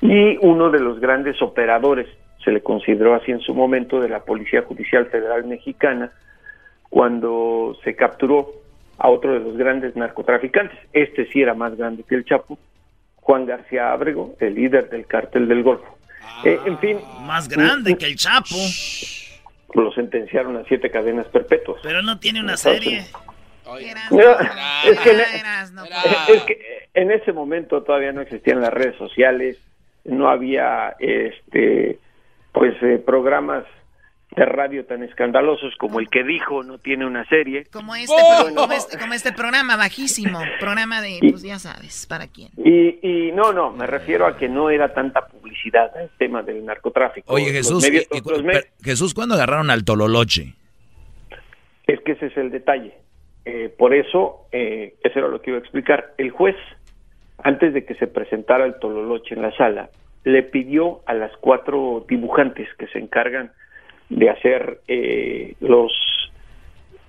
y 0.00 0.36
uno 0.42 0.70
de 0.70 0.80
los 0.80 1.00
grandes 1.00 1.40
operadores, 1.42 2.06
se 2.44 2.52
le 2.52 2.60
consideró 2.60 3.14
así 3.14 3.32
en 3.32 3.40
su 3.40 3.54
momento, 3.54 4.00
de 4.00 4.08
la 4.08 4.20
Policía 4.20 4.62
Judicial 4.62 5.06
Federal 5.06 5.44
Mexicana, 5.44 6.12
cuando 6.88 7.76
se 7.82 7.96
capturó 7.96 8.52
a 8.98 9.08
otro 9.08 9.34
de 9.34 9.40
los 9.40 9.56
grandes 9.56 9.96
narcotraficantes. 9.96 10.78
Este 10.92 11.26
sí 11.26 11.42
era 11.42 11.54
más 11.54 11.76
grande 11.76 12.02
que 12.02 12.14
el 12.14 12.24
Chapo, 12.24 12.58
Juan 13.16 13.46
García 13.46 13.92
Ábrego, 13.92 14.36
el 14.40 14.54
líder 14.54 14.88
del 14.90 15.06
cártel 15.06 15.48
del 15.48 15.62
Golfo. 15.62 15.98
Eh, 16.44 16.58
en 16.64 16.78
fin. 16.78 16.98
Más 17.22 17.48
grande 17.48 17.96
que 17.96 18.06
el 18.06 18.16
Chapo. 18.16 18.56
Lo 19.74 19.92
sentenciaron 19.92 20.56
a 20.56 20.64
siete 20.64 20.90
cadenas 20.90 21.26
perpetuas. 21.28 21.80
Pero 21.82 22.02
no 22.02 22.18
tiene 22.18 22.40
una 22.40 22.56
serie. 22.56 23.04
No, 23.66 23.76
es, 24.84 25.00
que 25.00 25.10
en, 25.10 25.20
es 26.28 26.42
que 26.44 26.88
en 26.94 27.10
ese 27.10 27.32
momento 27.32 27.82
todavía 27.82 28.12
no 28.12 28.20
existían 28.20 28.60
las 28.60 28.72
redes 28.72 28.96
sociales, 28.96 29.58
no 30.04 30.28
había 30.28 30.94
este 31.00 31.98
pues 32.52 32.74
eh, 32.82 33.02
programas 33.04 33.64
de 34.36 34.44
radio 34.44 34.84
tan 34.84 35.02
escandalosos 35.02 35.74
como 35.78 35.98
el 35.98 36.08
que 36.10 36.22
dijo 36.22 36.62
no 36.62 36.76
tiene 36.78 37.06
una 37.06 37.24
serie. 37.26 37.64
Como 37.72 37.94
este, 37.96 38.12
pro- 38.14 38.54
como 38.54 38.72
este, 38.74 38.98
como 38.98 39.14
este 39.14 39.32
programa 39.32 39.76
bajísimo, 39.76 40.38
programa 40.60 41.00
de, 41.00 41.18
pues 41.30 41.42
ya 41.42 41.58
sabes, 41.58 42.06
¿para 42.06 42.26
quién? 42.28 42.50
Y, 42.58 42.98
y 43.28 43.32
no, 43.32 43.52
no, 43.54 43.70
me 43.72 43.86
refiero 43.86 44.26
a 44.26 44.36
que 44.36 44.48
no 44.48 44.68
era 44.70 44.92
tanta 44.92 45.26
publicidad 45.26 45.90
el 46.00 46.10
tema 46.18 46.42
del 46.42 46.64
narcotráfico. 46.66 47.32
Oye, 47.32 47.50
Jesús, 47.50 47.82
medios- 47.82 48.06
y- 48.12 48.18
y 48.18 48.20
cu- 48.20 48.30
los 48.30 48.42
me- 48.44 48.52
per- 48.52 48.68
Jesús, 48.84 49.14
¿cuándo 49.14 49.34
agarraron 49.34 49.70
al 49.70 49.84
Tololoche? 49.84 50.52
Es 51.86 52.00
que 52.00 52.12
ese 52.12 52.26
es 52.26 52.36
el 52.36 52.50
detalle. 52.50 52.94
Eh, 53.44 53.72
por 53.78 53.94
eso, 53.94 54.48
eh, 54.52 54.96
eso 55.02 55.18
era 55.20 55.28
lo 55.28 55.40
que 55.40 55.50
iba 55.50 55.58
a 55.58 55.62
explicar. 55.62 56.12
El 56.18 56.30
juez, 56.30 56.56
antes 57.42 57.72
de 57.72 57.84
que 57.86 57.94
se 57.94 58.06
presentara 58.06 58.66
el 58.66 58.78
Tololoche 58.80 59.34
en 59.34 59.42
la 59.42 59.56
sala, 59.56 59.88
le 60.24 60.42
pidió 60.42 61.00
a 61.06 61.14
las 61.14 61.30
cuatro 61.40 62.04
dibujantes 62.08 62.68
que 62.78 62.88
se 62.88 62.98
encargan 62.98 63.52
de 64.08 64.30
hacer 64.30 64.80
eh, 64.88 65.54
los, 65.60 65.92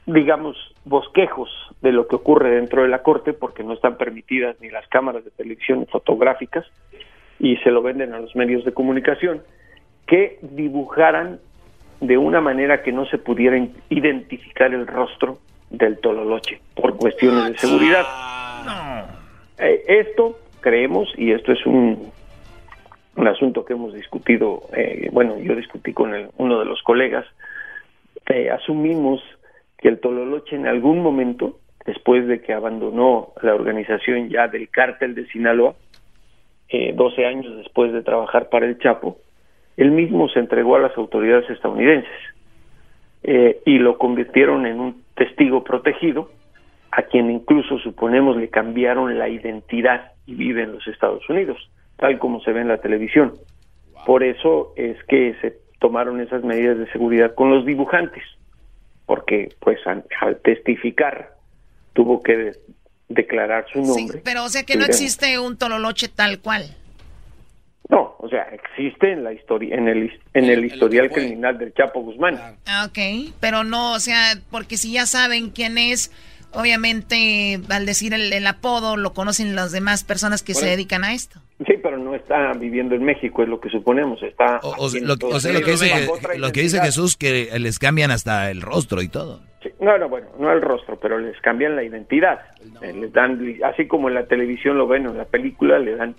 digamos, 0.06 0.57
bosquejos 0.86 1.49
de 1.82 1.91
lo 1.91 2.07
que 2.07 2.15
ocurre 2.15 2.56
dentro 2.56 2.84
de 2.84 2.88
la 2.88 3.03
corte, 3.03 3.34
porque 3.34 3.64
no 3.64 3.74
están 3.74 3.98
permitidas 3.98 4.56
ni 4.61 4.69
las 4.69 4.88
cámaras 4.88 5.24
de 5.24 5.32
televisión 5.32 5.86
fotográficas 5.91 6.65
y 7.40 7.57
se 7.57 7.72
lo 7.72 7.82
venden 7.82 8.14
a 8.14 8.19
los 8.19 8.36
medios 8.36 8.65
de 8.65 8.74
comunicación, 8.74 9.44
que 10.07 10.40
dibujaran 10.41 11.40
de 11.99 12.18
una 12.18 12.41
manera 12.41 12.82
que 12.82 12.91
no 12.91 13.06
se 13.06 13.18
pudiera 13.18 13.57
identificar 13.90 14.74
el 14.74 14.88
rostro 14.88 15.40
del 15.69 15.99
Tololoche 15.99 16.60
por 16.76 16.95
cuestiones 16.98 17.52
de 17.52 17.57
seguridad. 17.57 18.06
Eh, 19.60 19.84
esto 19.88 20.40
creemos, 20.61 21.10
y 21.18 21.32
esto 21.32 21.52
es 21.52 21.65
un, 21.65 22.11
un 23.18 23.27
asunto 23.27 23.65
que 23.65 23.73
hemos 23.73 23.94
discutido, 23.94 24.64
eh, 24.76 25.10
bueno, 25.11 25.38
yo 25.39 25.56
discutí 25.56 25.94
con 25.94 26.14
uno 26.38 26.60
de 26.60 26.65
los 26.65 26.81
colegas, 26.84 27.26
eh, 28.27 28.49
asumimos 28.49 29.22
que 29.77 29.89
el 29.89 29.99
Tololoche 29.99 30.56
en 30.56 30.68
algún 30.68 31.02
momento, 31.02 31.60
después 31.85 32.27
de 32.27 32.41
que 32.41 32.53
abandonó 32.53 33.34
la 33.41 33.56
organización 33.56 34.30
ya 34.30 34.48
del 34.48 34.69
cártel 34.69 35.15
de 35.15 35.27
Sinaloa, 35.27 35.76
eh, 36.69 36.94
12 36.94 37.26
años 37.26 37.57
después 37.57 37.94
de 37.94 38.03
trabajar 38.03 38.49
para 38.49 38.65
el 38.65 38.77
Chapo, 38.80 39.18
él 39.77 39.91
mismo 39.91 40.27
se 40.30 40.39
entregó 40.39 40.76
a 40.76 40.80
las 40.80 40.98
autoridades 40.98 41.49
estadounidenses 41.49 42.11
eh, 43.23 43.61
y 43.65 43.77
lo 43.77 43.98
convirtieron 43.98 44.65
en 44.65 44.80
un 44.80 45.03
testigo 45.15 45.64
protegido, 45.64 46.30
a 46.91 47.03
quien 47.03 47.30
incluso 47.30 47.77
suponemos 47.80 48.38
le 48.38 48.49
cambiaron 48.49 49.18
la 49.18 49.30
identidad 49.30 50.11
y 50.26 50.35
vive 50.35 50.64
en 50.64 50.73
los 50.73 50.88
Estados 50.88 51.27
Unidos, 51.30 51.69
tal 51.98 52.18
como 52.19 52.41
se 52.41 52.52
ve 52.52 52.61
en 52.61 52.68
la 52.69 52.80
televisión. 52.80 53.34
Por 54.06 54.24
eso 54.24 54.74
es 54.78 54.98
que 55.07 55.36
se 55.41 55.57
tomaron 55.80 56.22
esas 56.22 56.44
medidas 56.44 56.78
de 56.78 56.90
seguridad 56.91 57.34
con 57.36 57.49
los 57.49 57.65
dibujantes, 57.65 58.24
porque 59.06 59.49
pues 59.60 59.80
al, 59.86 60.06
al 60.22 60.38
testificar 60.41 61.32
tuvo 61.94 62.22
que 62.24 62.38
de- 62.38 62.60
declarar 63.10 63.65
su 63.72 63.82
nombre. 63.82 64.22
Pero 64.24 64.44
o 64.45 64.49
sea 64.49 64.64
que 64.64 64.76
no 64.78 64.86
existe 64.86 65.38
un 65.40 65.57
tololoche 65.57 66.07
tal 66.07 66.40
cual. 66.40 66.64
No, 67.90 68.15
o 68.19 68.28
sea, 68.28 68.44
existe 68.52 69.14
en 69.14 69.24
la 69.24 69.32
historia, 69.32 69.76
en 69.76 69.88
el 69.88 70.11
en 70.34 70.45
el 70.45 70.65
historial 70.65 71.10
criminal 71.10 71.57
del 71.57 71.74
Chapo 71.74 72.02
Guzmán. 72.02 72.38
Ah, 72.65 72.86
ok, 72.90 73.34
pero 73.40 73.64
no, 73.64 73.94
o 73.94 73.99
sea, 73.99 74.34
porque 74.52 74.76
si 74.76 74.91
ya 74.91 75.06
saben 75.06 75.52
quién 75.52 75.78
es, 75.78 76.11
obviamente 76.58 77.60
al 77.70 77.86
decir 77.86 78.14
el, 78.14 78.32
el 78.34 78.48
apodo 78.48 78.98
lo 78.98 79.14
conocen 79.14 79.56
las 79.56 79.72
demás 79.72 80.04
personas 80.04 80.44
que 80.44 80.54
se 80.54 80.66
dedican 80.66 81.04
a 81.04 81.14
esto. 81.14 81.40
Sí, 81.66 81.74
pero 81.82 81.98
no 81.98 82.14
está 82.14 82.54
viviendo 82.54 82.94
en 82.96 83.04
México, 83.04 83.42
es 83.44 83.50
lo 83.50 83.60
que 83.60 83.70
suponemos. 83.70 84.22
Está 84.22 84.60
O, 84.62 84.76
lo, 84.84 84.90
sea, 84.90 85.02
lo 85.54 85.62
que 85.62 85.72
dice, 85.72 85.90
que- 86.32 86.38
lo 86.38 86.52
que 86.52 86.62
dice. 86.62 86.80
Jesús, 86.82 87.18
que 87.18 87.50
les 87.60 87.80
cambian 87.80 88.12
hasta 88.12 88.52
el 88.52 88.62
rostro 88.62 89.02
y 89.02 89.08
todo. 89.08 89.42
Sí, 89.64 89.70
No, 89.80 89.98
no, 89.98 90.08
bueno, 90.08 90.28
no 90.40 90.52
el 90.54 90.62
rostro, 90.62 91.00
pero 91.00 91.18
les 91.18 91.40
cambian 91.42 91.76
la 91.76 91.84
identidad. 91.84 92.40
Eh, 92.84 92.94
les 92.94 93.12
dan, 93.12 93.40
así 93.64 93.88
como 93.88 94.08
en 94.10 94.14
la 94.16 94.28
televisión 94.28 94.78
lo 94.78 94.88
ven 94.88 95.08
o 95.08 95.12
en 95.12 95.18
la 95.18 95.26
película, 95.26 95.80
le 95.80 95.96
dan 95.96 96.16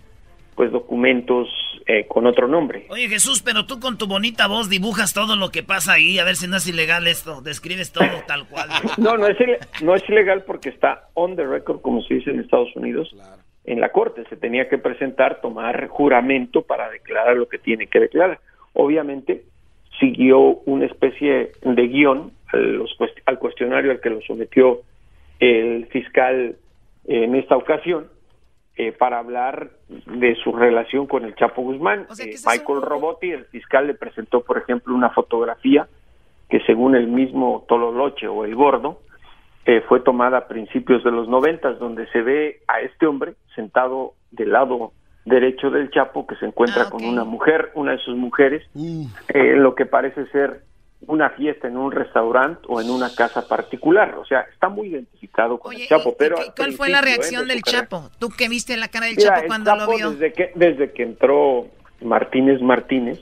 pues 0.59 0.73
documentos 0.73 1.49
eh, 1.87 2.05
con 2.09 2.27
otro 2.27 2.49
nombre. 2.49 2.87
Oye 2.89 3.09
Jesús, 3.09 3.45
pero 3.45 3.65
tú 3.65 3.79
con 3.79 3.97
tu 3.97 4.09
bonita 4.09 4.49
voz 4.49 4.69
dibujas 4.69 5.15
todo 5.15 5.37
lo 5.37 5.51
que 5.51 5.63
pasa 5.63 5.93
ahí, 5.93 6.19
a 6.19 6.25
ver 6.25 6.35
si 6.35 6.49
no 6.49 6.57
es 6.57 6.67
ilegal 6.67 7.07
esto, 7.07 7.41
describes 7.43 7.93
todo 7.93 8.09
tal 8.27 8.49
cual. 8.49 8.69
No, 8.99 9.17
no 9.17 9.29
es, 9.29 9.37
no 9.81 9.95
es 9.95 10.03
ilegal 10.09 10.43
porque 10.45 10.71
está 10.71 11.11
on 11.15 11.37
the 11.37 11.47
record, 11.47 11.81
como 11.81 12.03
se 12.03 12.15
dice 12.15 12.31
en 12.31 12.41
Estados 12.41 12.75
Unidos, 12.75 13.15
en 13.67 13.81
la 13.81 13.91
corte. 13.91 14.25
Se 14.29 14.37
tenía 14.37 14.69
que 14.69 14.79
presentar, 14.79 15.41
tomar 15.41 15.87
juramento 15.87 16.63
para 16.63 16.91
declarar 16.91 17.37
lo 17.37 17.49
que 17.49 17.59
tiene 17.59 17.87
que 17.87 18.01
declarar. 18.01 18.41
Obviamente 18.73 19.45
siguió 20.01 20.41
una 20.41 20.87
especie 20.87 21.53
de 21.63 21.87
guion 21.87 22.33
los 22.53 22.97
al 23.27 23.39
cuestionario 23.39 23.93
al 23.93 24.01
que 24.01 24.11
lo 24.11 24.21
sometió 24.23 24.81
el 25.39 25.87
fiscal 25.87 26.57
en 27.07 27.37
esta 27.37 27.57
ocasión 27.57 28.09
eh, 28.79 28.93
para 28.93 29.19
hablar 29.19 29.71
de 29.89 30.37
su 30.37 30.53
relación 30.53 31.09
con 31.09 31.25
el 31.25 31.35
Chapo 31.35 31.63
Guzmán. 31.63 32.07
Eh, 32.19 32.37
Michael 32.47 32.81
Robotti, 32.81 33.33
el 33.33 33.45
fiscal, 33.47 33.89
le 33.89 33.95
presentó, 33.95 34.43
por 34.43 34.57
ejemplo, 34.57 34.95
una 34.95 35.11
fotografía 35.11 35.89
que 36.49 36.61
según 36.61 36.95
el 36.95 37.09
mismo 37.09 37.65
Tololoche 37.69 38.29
o 38.29 38.45
el 38.45 38.55
Gordo, 38.55 39.01
eh, 39.67 39.83
fue 39.89 40.01
tomada 40.01 40.39
a 40.39 40.49
principios 40.49 41.03
de 41.03 41.11
los 41.11 41.29
noventas, 41.29 41.79
donde 41.81 42.07
se 42.07 42.23
ve 42.23 42.61
a 42.69 42.81
este 42.81 43.07
hombre 43.07 43.35
sentado 43.55 44.15
del 44.31 44.53
lado 44.53 44.93
derecho 45.25 45.71
del 45.71 45.91
Chapo, 45.91 46.27
que 46.27 46.37
se 46.37 46.47
encuentra 46.47 46.89
con 46.89 47.05
una 47.05 47.25
mujer, 47.25 47.73
una 47.75 47.93
de 47.93 47.99
sus 47.99 48.17
mujeres, 48.17 48.63
eh, 48.77 49.09
en 49.35 49.63
lo 49.63 49.75
que 49.75 49.87
parece 49.87 50.25
ser 50.29 50.63
una 51.07 51.31
fiesta 51.31 51.69
en 51.69 51.77
un 51.77 51.93
restaurante 51.93 52.61
o 52.69 52.81
en 52.81 52.91
una 52.91 53.09
casa 53.15 53.47
particular. 53.47 54.17
O 54.17 54.25
sea, 54.25 54.41
está 54.53 54.69
muy 54.69 54.89
identificado 54.89 55.59
con 55.59 55.75
el 55.75 55.87
Chapo. 55.87 56.15
pero 56.19 56.37
¿Cuál 56.57 56.73
fue 56.73 56.89
la 56.89 56.99
¿eh? 56.99 57.03
reacción 57.03 57.47
de 57.47 57.55
del. 57.55 57.63
Chapo? 57.63 58.11
¿Tú 58.19 58.29
que 58.31 58.49
viste 58.49 58.77
la 58.77 58.89
cara 58.89 59.07
del 59.07 59.17
Mira, 59.17 59.37
Chapo 59.37 59.47
cuando 59.47 59.77
lo 59.77 59.87
vio? 59.89 60.11
Desde 60.11 60.33
que, 60.33 60.51
desde 60.55 60.93
que 60.93 61.03
entró 61.05 61.67
Martínez 62.03 62.61
Martínez, 62.61 63.21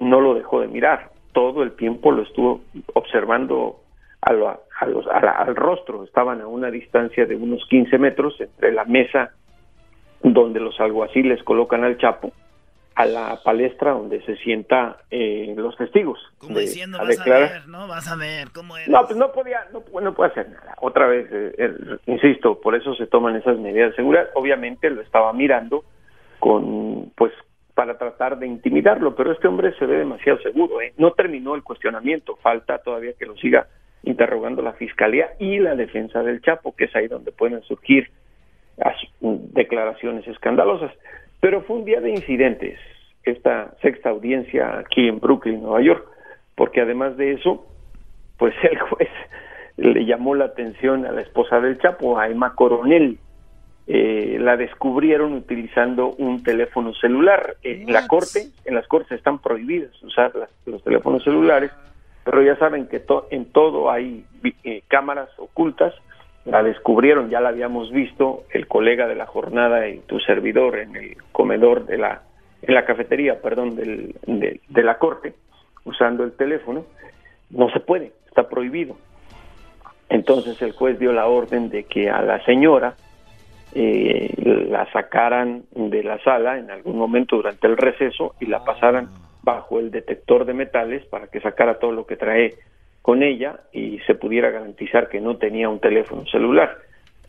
no 0.00 0.20
lo 0.20 0.34
dejó 0.34 0.60
de 0.60 0.68
mirar. 0.68 1.10
Todo 1.32 1.62
el 1.62 1.72
tiempo 1.72 2.12
lo 2.12 2.22
estuvo 2.22 2.62
observando 2.94 3.80
a 4.20 4.32
lo- 4.32 4.48
a 4.80 4.86
los- 4.86 5.06
a 5.08 5.20
la- 5.20 5.32
al 5.32 5.56
rostro. 5.56 6.04
Estaban 6.04 6.40
a 6.40 6.46
una 6.46 6.70
distancia 6.70 7.26
de 7.26 7.34
unos 7.36 7.64
15 7.68 7.98
metros 7.98 8.40
entre 8.40 8.72
la 8.72 8.84
mesa 8.84 9.32
donde 10.22 10.60
los 10.60 10.78
alguaciles 10.78 11.42
colocan 11.42 11.82
al 11.84 11.98
Chapo 11.98 12.32
a 12.94 13.06
la 13.06 13.40
palestra 13.42 13.92
donde 13.92 14.22
se 14.24 14.36
sienta 14.36 14.98
eh, 15.10 15.54
los 15.56 15.76
testigos. 15.76 16.18
Como 16.38 16.56
de- 16.56 16.62
diciendo, 16.62 16.98
a 16.98 17.04
vas 17.04 17.18
a 17.20 17.24
ver, 17.24 17.68
¿no? 17.68 17.88
Vas 17.88 18.08
a 18.10 18.16
ver 18.16 18.48
cómo 18.52 18.76
es. 18.76 18.88
No, 18.88 19.04
pues 19.06 19.16
no 19.16 19.32
podía, 19.32 19.60
no, 19.72 19.82
no 20.00 20.14
puede 20.14 20.30
hacer 20.30 20.50
nada. 20.50 20.74
Otra 20.80 21.06
vez, 21.06 21.26
eh, 21.30 21.74
insisto, 22.06 22.60
por 22.60 22.74
eso 22.74 22.94
se 22.94 23.06
toman 23.06 23.36
esas 23.36 23.58
medidas 23.58 23.90
de 23.90 23.96
seguridad. 23.96 24.28
Obviamente 24.34 24.90
lo 24.90 25.00
estaba 25.00 25.32
mirando 25.32 25.84
con, 26.38 27.10
pues, 27.16 27.32
para 27.74 27.96
tratar 27.96 28.38
de 28.38 28.46
intimidarlo, 28.46 29.14
pero 29.14 29.32
este 29.32 29.48
hombre 29.48 29.72
se 29.78 29.86
ve 29.86 29.96
demasiado 29.96 30.38
seguro. 30.40 30.82
¿eh? 30.82 30.92
No 30.98 31.12
terminó 31.12 31.54
el 31.54 31.62
cuestionamiento, 31.62 32.36
falta 32.42 32.78
todavía 32.78 33.12
que 33.18 33.24
lo 33.24 33.36
siga 33.36 33.66
interrogando 34.02 34.60
la 34.62 34.72
fiscalía 34.74 35.30
y 35.38 35.58
la 35.60 35.74
defensa 35.76 36.22
del 36.22 36.42
Chapo, 36.42 36.74
que 36.76 36.84
es 36.84 36.94
ahí 36.96 37.06
donde 37.08 37.32
pueden 37.32 37.62
surgir 37.62 38.10
declaraciones 39.20 40.26
escandalosas. 40.26 40.92
Pero 41.42 41.60
fue 41.62 41.76
un 41.78 41.84
día 41.84 42.00
de 42.00 42.10
incidentes, 42.10 42.78
esta 43.24 43.74
sexta 43.82 44.10
audiencia 44.10 44.78
aquí 44.78 45.08
en 45.08 45.18
Brooklyn, 45.18 45.60
Nueva 45.60 45.82
York, 45.82 46.06
porque 46.54 46.80
además 46.80 47.16
de 47.16 47.32
eso, 47.32 47.66
pues 48.38 48.54
el 48.70 48.78
juez 48.78 49.08
le 49.76 50.04
llamó 50.06 50.36
la 50.36 50.44
atención 50.44 51.04
a 51.04 51.10
la 51.10 51.20
esposa 51.22 51.58
del 51.60 51.78
Chapo, 51.80 52.16
a 52.18 52.28
Emma 52.28 52.54
Coronel. 52.54 53.18
Eh, 53.88 54.36
la 54.38 54.56
descubrieron 54.56 55.32
utilizando 55.32 56.14
un 56.16 56.44
teléfono 56.44 56.94
celular. 56.94 57.56
En 57.64 57.92
la 57.92 58.06
corte, 58.06 58.46
en 58.64 58.76
las 58.76 58.86
cortes 58.86 59.10
están 59.18 59.40
prohibidas 59.40 60.00
usar 60.04 60.32
las- 60.36 60.50
los 60.66 60.84
teléfonos 60.84 61.24
celulares, 61.24 61.72
pero 62.24 62.40
ya 62.44 62.54
saben 62.56 62.86
que 62.86 63.00
to- 63.00 63.26
en 63.32 63.46
todo 63.46 63.90
hay 63.90 64.24
eh, 64.62 64.82
cámaras 64.86 65.28
ocultas. 65.38 65.92
La 66.44 66.62
descubrieron, 66.62 67.30
ya 67.30 67.40
la 67.40 67.50
habíamos 67.50 67.90
visto, 67.92 68.44
el 68.50 68.66
colega 68.66 69.06
de 69.06 69.14
la 69.14 69.26
jornada 69.26 69.88
y 69.88 69.98
tu 70.00 70.18
servidor 70.20 70.78
en 70.78 70.96
el 70.96 71.16
comedor 71.30 71.86
de 71.86 71.98
la, 71.98 72.22
en 72.62 72.74
la 72.74 72.84
cafetería, 72.84 73.40
perdón, 73.40 73.76
del, 73.76 74.14
de, 74.26 74.60
de 74.68 74.82
la 74.82 74.98
corte, 74.98 75.34
usando 75.84 76.24
el 76.24 76.32
teléfono. 76.32 76.84
No 77.50 77.70
se 77.70 77.80
puede, 77.80 78.12
está 78.26 78.48
prohibido. 78.48 78.96
Entonces 80.08 80.60
el 80.60 80.72
juez 80.72 80.98
dio 80.98 81.12
la 81.12 81.26
orden 81.26 81.70
de 81.70 81.84
que 81.84 82.10
a 82.10 82.20
la 82.22 82.44
señora 82.44 82.96
eh, 83.74 84.34
la 84.68 84.90
sacaran 84.92 85.62
de 85.74 86.02
la 86.02 86.18
sala 86.22 86.58
en 86.58 86.70
algún 86.70 86.98
momento 86.98 87.36
durante 87.36 87.66
el 87.66 87.78
receso 87.78 88.34
y 88.38 88.46
la 88.46 88.62
pasaran 88.62 89.08
bajo 89.42 89.78
el 89.78 89.90
detector 89.90 90.44
de 90.44 90.52
metales 90.52 91.06
para 91.06 91.28
que 91.28 91.40
sacara 91.40 91.78
todo 91.78 91.92
lo 91.92 92.06
que 92.06 92.16
trae 92.16 92.54
con 93.02 93.22
ella 93.22 93.60
y 93.72 93.98
se 94.06 94.14
pudiera 94.14 94.50
garantizar 94.50 95.08
que 95.08 95.20
no 95.20 95.36
tenía 95.36 95.68
un 95.68 95.80
teléfono 95.80 96.24
celular. 96.26 96.78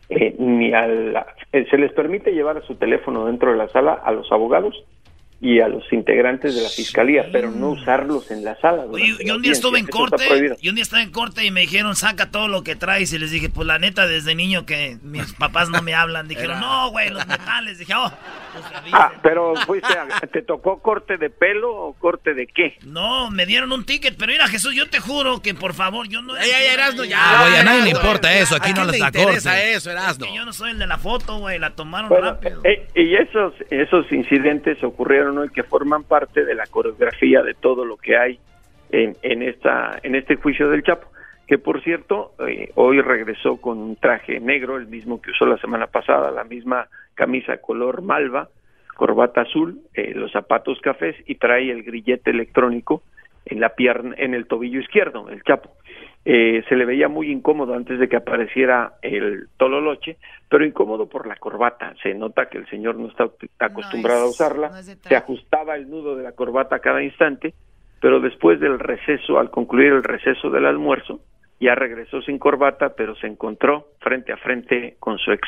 Eh, 0.08 0.34
ni 0.38 0.72
a 0.72 0.86
la- 0.86 1.26
eh, 1.52 1.66
se 1.70 1.78
les 1.78 1.92
permite 1.92 2.30
llevar 2.32 2.62
su 2.66 2.74
teléfono 2.76 3.26
dentro 3.26 3.50
de 3.50 3.56
la 3.56 3.68
sala 3.68 3.94
a 3.94 4.12
los 4.12 4.30
abogados 4.30 4.74
y 5.40 5.60
a 5.60 5.68
los 5.68 5.90
integrantes 5.92 6.54
de 6.54 6.62
la 6.62 6.68
fiscalía, 6.68 7.26
pero 7.32 7.50
no 7.50 7.70
usarlos 7.70 8.30
en 8.30 8.44
la 8.44 8.54
sala. 8.60 8.84
Oye, 8.88 9.14
yo 9.26 9.34
un 9.36 9.42
día 9.42 9.52
estuve 9.52 9.78
en 9.78 9.86
Eso 9.88 9.98
corte, 9.98 10.24
prohibido. 10.28 10.56
y 10.60 10.68
un 10.68 10.74
día 10.76 10.82
estaba 10.82 11.02
en 11.02 11.10
corte 11.10 11.44
y 11.44 11.50
me 11.50 11.62
dijeron, 11.62 11.96
saca 11.96 12.30
todo 12.30 12.48
lo 12.48 12.62
que 12.62 12.76
traes. 12.76 13.12
Y 13.12 13.18
les 13.18 13.30
dije, 13.30 13.50
pues 13.50 13.66
la 13.66 13.78
neta, 13.78 14.06
desde 14.06 14.34
niño 14.34 14.64
que 14.64 14.96
mis 15.02 15.32
papás 15.34 15.68
no 15.70 15.82
me 15.82 15.94
hablan. 15.94 16.28
Dijeron, 16.28 16.60
no, 16.60 16.90
güey, 16.92 17.10
los 17.10 17.26
metales. 17.26 17.78
Dije, 17.78 17.92
oh, 17.96 18.10
Ah, 18.92 19.12
pero 19.22 19.54
fuiste 19.66 19.94
¿te 20.32 20.42
tocó 20.42 20.80
corte 20.80 21.16
de 21.16 21.30
pelo 21.30 21.74
o 21.74 21.92
corte 21.94 22.34
de 22.34 22.46
qué? 22.46 22.76
No, 22.84 23.30
me 23.30 23.46
dieron 23.46 23.72
un 23.72 23.84
ticket, 23.84 24.16
pero 24.18 24.32
mira, 24.32 24.46
Jesús, 24.48 24.74
yo 24.74 24.88
te 24.88 25.00
juro 25.00 25.40
que 25.42 25.54
por 25.54 25.74
favor, 25.74 26.08
yo 26.08 26.22
no... 26.22 26.34
Ya, 26.36 26.46
ya, 26.46 26.72
Erasno, 26.74 27.04
ya. 27.04 27.18
Ah, 27.20 27.42
güey, 27.48 27.56
a 27.60 27.64
nadie 27.64 27.82
le 27.82 27.90
importa 27.90 28.32
eso, 28.38 28.56
aquí 28.56 28.72
no 28.72 28.84
le 28.84 28.92
les 28.92 29.00
da 29.00 29.06
interesa 29.08 29.50
corte. 29.50 29.72
eso, 29.72 29.90
Erasno. 29.90 30.26
yo 30.34 30.44
no 30.44 30.52
soy 30.52 30.70
el 30.70 30.78
de 30.78 30.86
la 30.86 30.98
foto, 30.98 31.38
güey, 31.38 31.58
la 31.58 31.70
tomaron 31.74 32.08
Bueno, 32.08 32.32
rápido. 32.32 32.60
eh, 32.64 32.86
y 32.94 33.14
esos, 33.14 33.54
esos 33.70 34.10
incidentes 34.12 34.82
ocurrieron 34.82 35.36
hoy 35.38 35.48
que 35.50 35.62
forman 35.62 36.04
parte 36.04 36.44
de 36.44 36.54
la 36.54 36.66
coreografía 36.66 37.42
de 37.42 37.54
todo 37.54 37.84
lo 37.84 37.96
que 37.96 38.16
hay 38.16 38.38
en, 38.90 39.16
en, 39.22 39.42
esta, 39.42 39.98
en 40.02 40.14
este 40.14 40.36
juicio 40.36 40.68
del 40.70 40.82
Chapo, 40.82 41.08
que 41.46 41.58
por 41.58 41.82
cierto, 41.82 42.32
eh, 42.46 42.70
hoy 42.74 43.00
regresó 43.00 43.58
con 43.60 43.78
un 43.78 43.96
traje 43.96 44.40
negro, 44.40 44.76
el 44.76 44.86
mismo 44.86 45.20
que 45.20 45.30
usó 45.30 45.46
la 45.46 45.58
semana 45.58 45.86
pasada, 45.86 46.30
la 46.30 46.44
misma 46.44 46.88
camisa 47.14 47.58
color 47.58 48.02
malva, 48.02 48.48
corbata 48.94 49.42
azul, 49.42 49.80
eh, 49.94 50.12
los 50.14 50.32
zapatos 50.32 50.80
cafés 50.80 51.16
y 51.26 51.34
trae 51.34 51.70
el 51.70 51.82
grillete 51.82 52.30
electrónico 52.30 53.02
en 53.44 53.60
la 53.60 53.70
pierna, 53.70 54.14
en 54.16 54.34
el 54.34 54.46
tobillo 54.46 54.80
izquierdo, 54.80 55.28
el 55.28 55.42
Chapo. 55.42 55.70
Eh, 56.26 56.64
se 56.70 56.76
le 56.76 56.86
veía 56.86 57.08
muy 57.08 57.30
incómodo 57.30 57.74
antes 57.74 57.98
de 57.98 58.08
que 58.08 58.16
apareciera 58.16 58.94
el 59.02 59.48
tololoche, 59.58 60.16
pero 60.48 60.64
incómodo 60.64 61.06
por 61.06 61.26
la 61.26 61.36
corbata. 61.36 61.94
Se 62.02 62.14
nota 62.14 62.48
que 62.48 62.56
el 62.56 62.66
señor 62.68 62.96
no 62.96 63.08
está 63.08 63.28
acostumbrado 63.58 64.24
a 64.24 64.28
usarla. 64.30 64.70
se 64.82 65.16
ajustaba 65.16 65.76
el 65.76 65.90
nudo 65.90 66.16
de 66.16 66.22
la 66.22 66.32
corbata 66.32 66.76
a 66.76 66.78
cada 66.78 67.02
instante, 67.02 67.52
pero 68.00 68.20
después 68.20 68.58
del 68.58 68.78
receso, 68.78 69.38
al 69.38 69.50
concluir 69.50 69.92
el 69.92 70.02
receso 70.02 70.48
del 70.48 70.64
almuerzo, 70.64 71.20
ya 71.60 71.74
regresó 71.74 72.20
sin 72.22 72.38
corbata, 72.38 72.94
pero 72.94 73.14
se 73.16 73.26
encontró 73.26 73.88
frente 74.00 74.32
a 74.32 74.36
frente 74.36 74.96
con 75.00 75.18
su 75.18 75.32
ex 75.32 75.46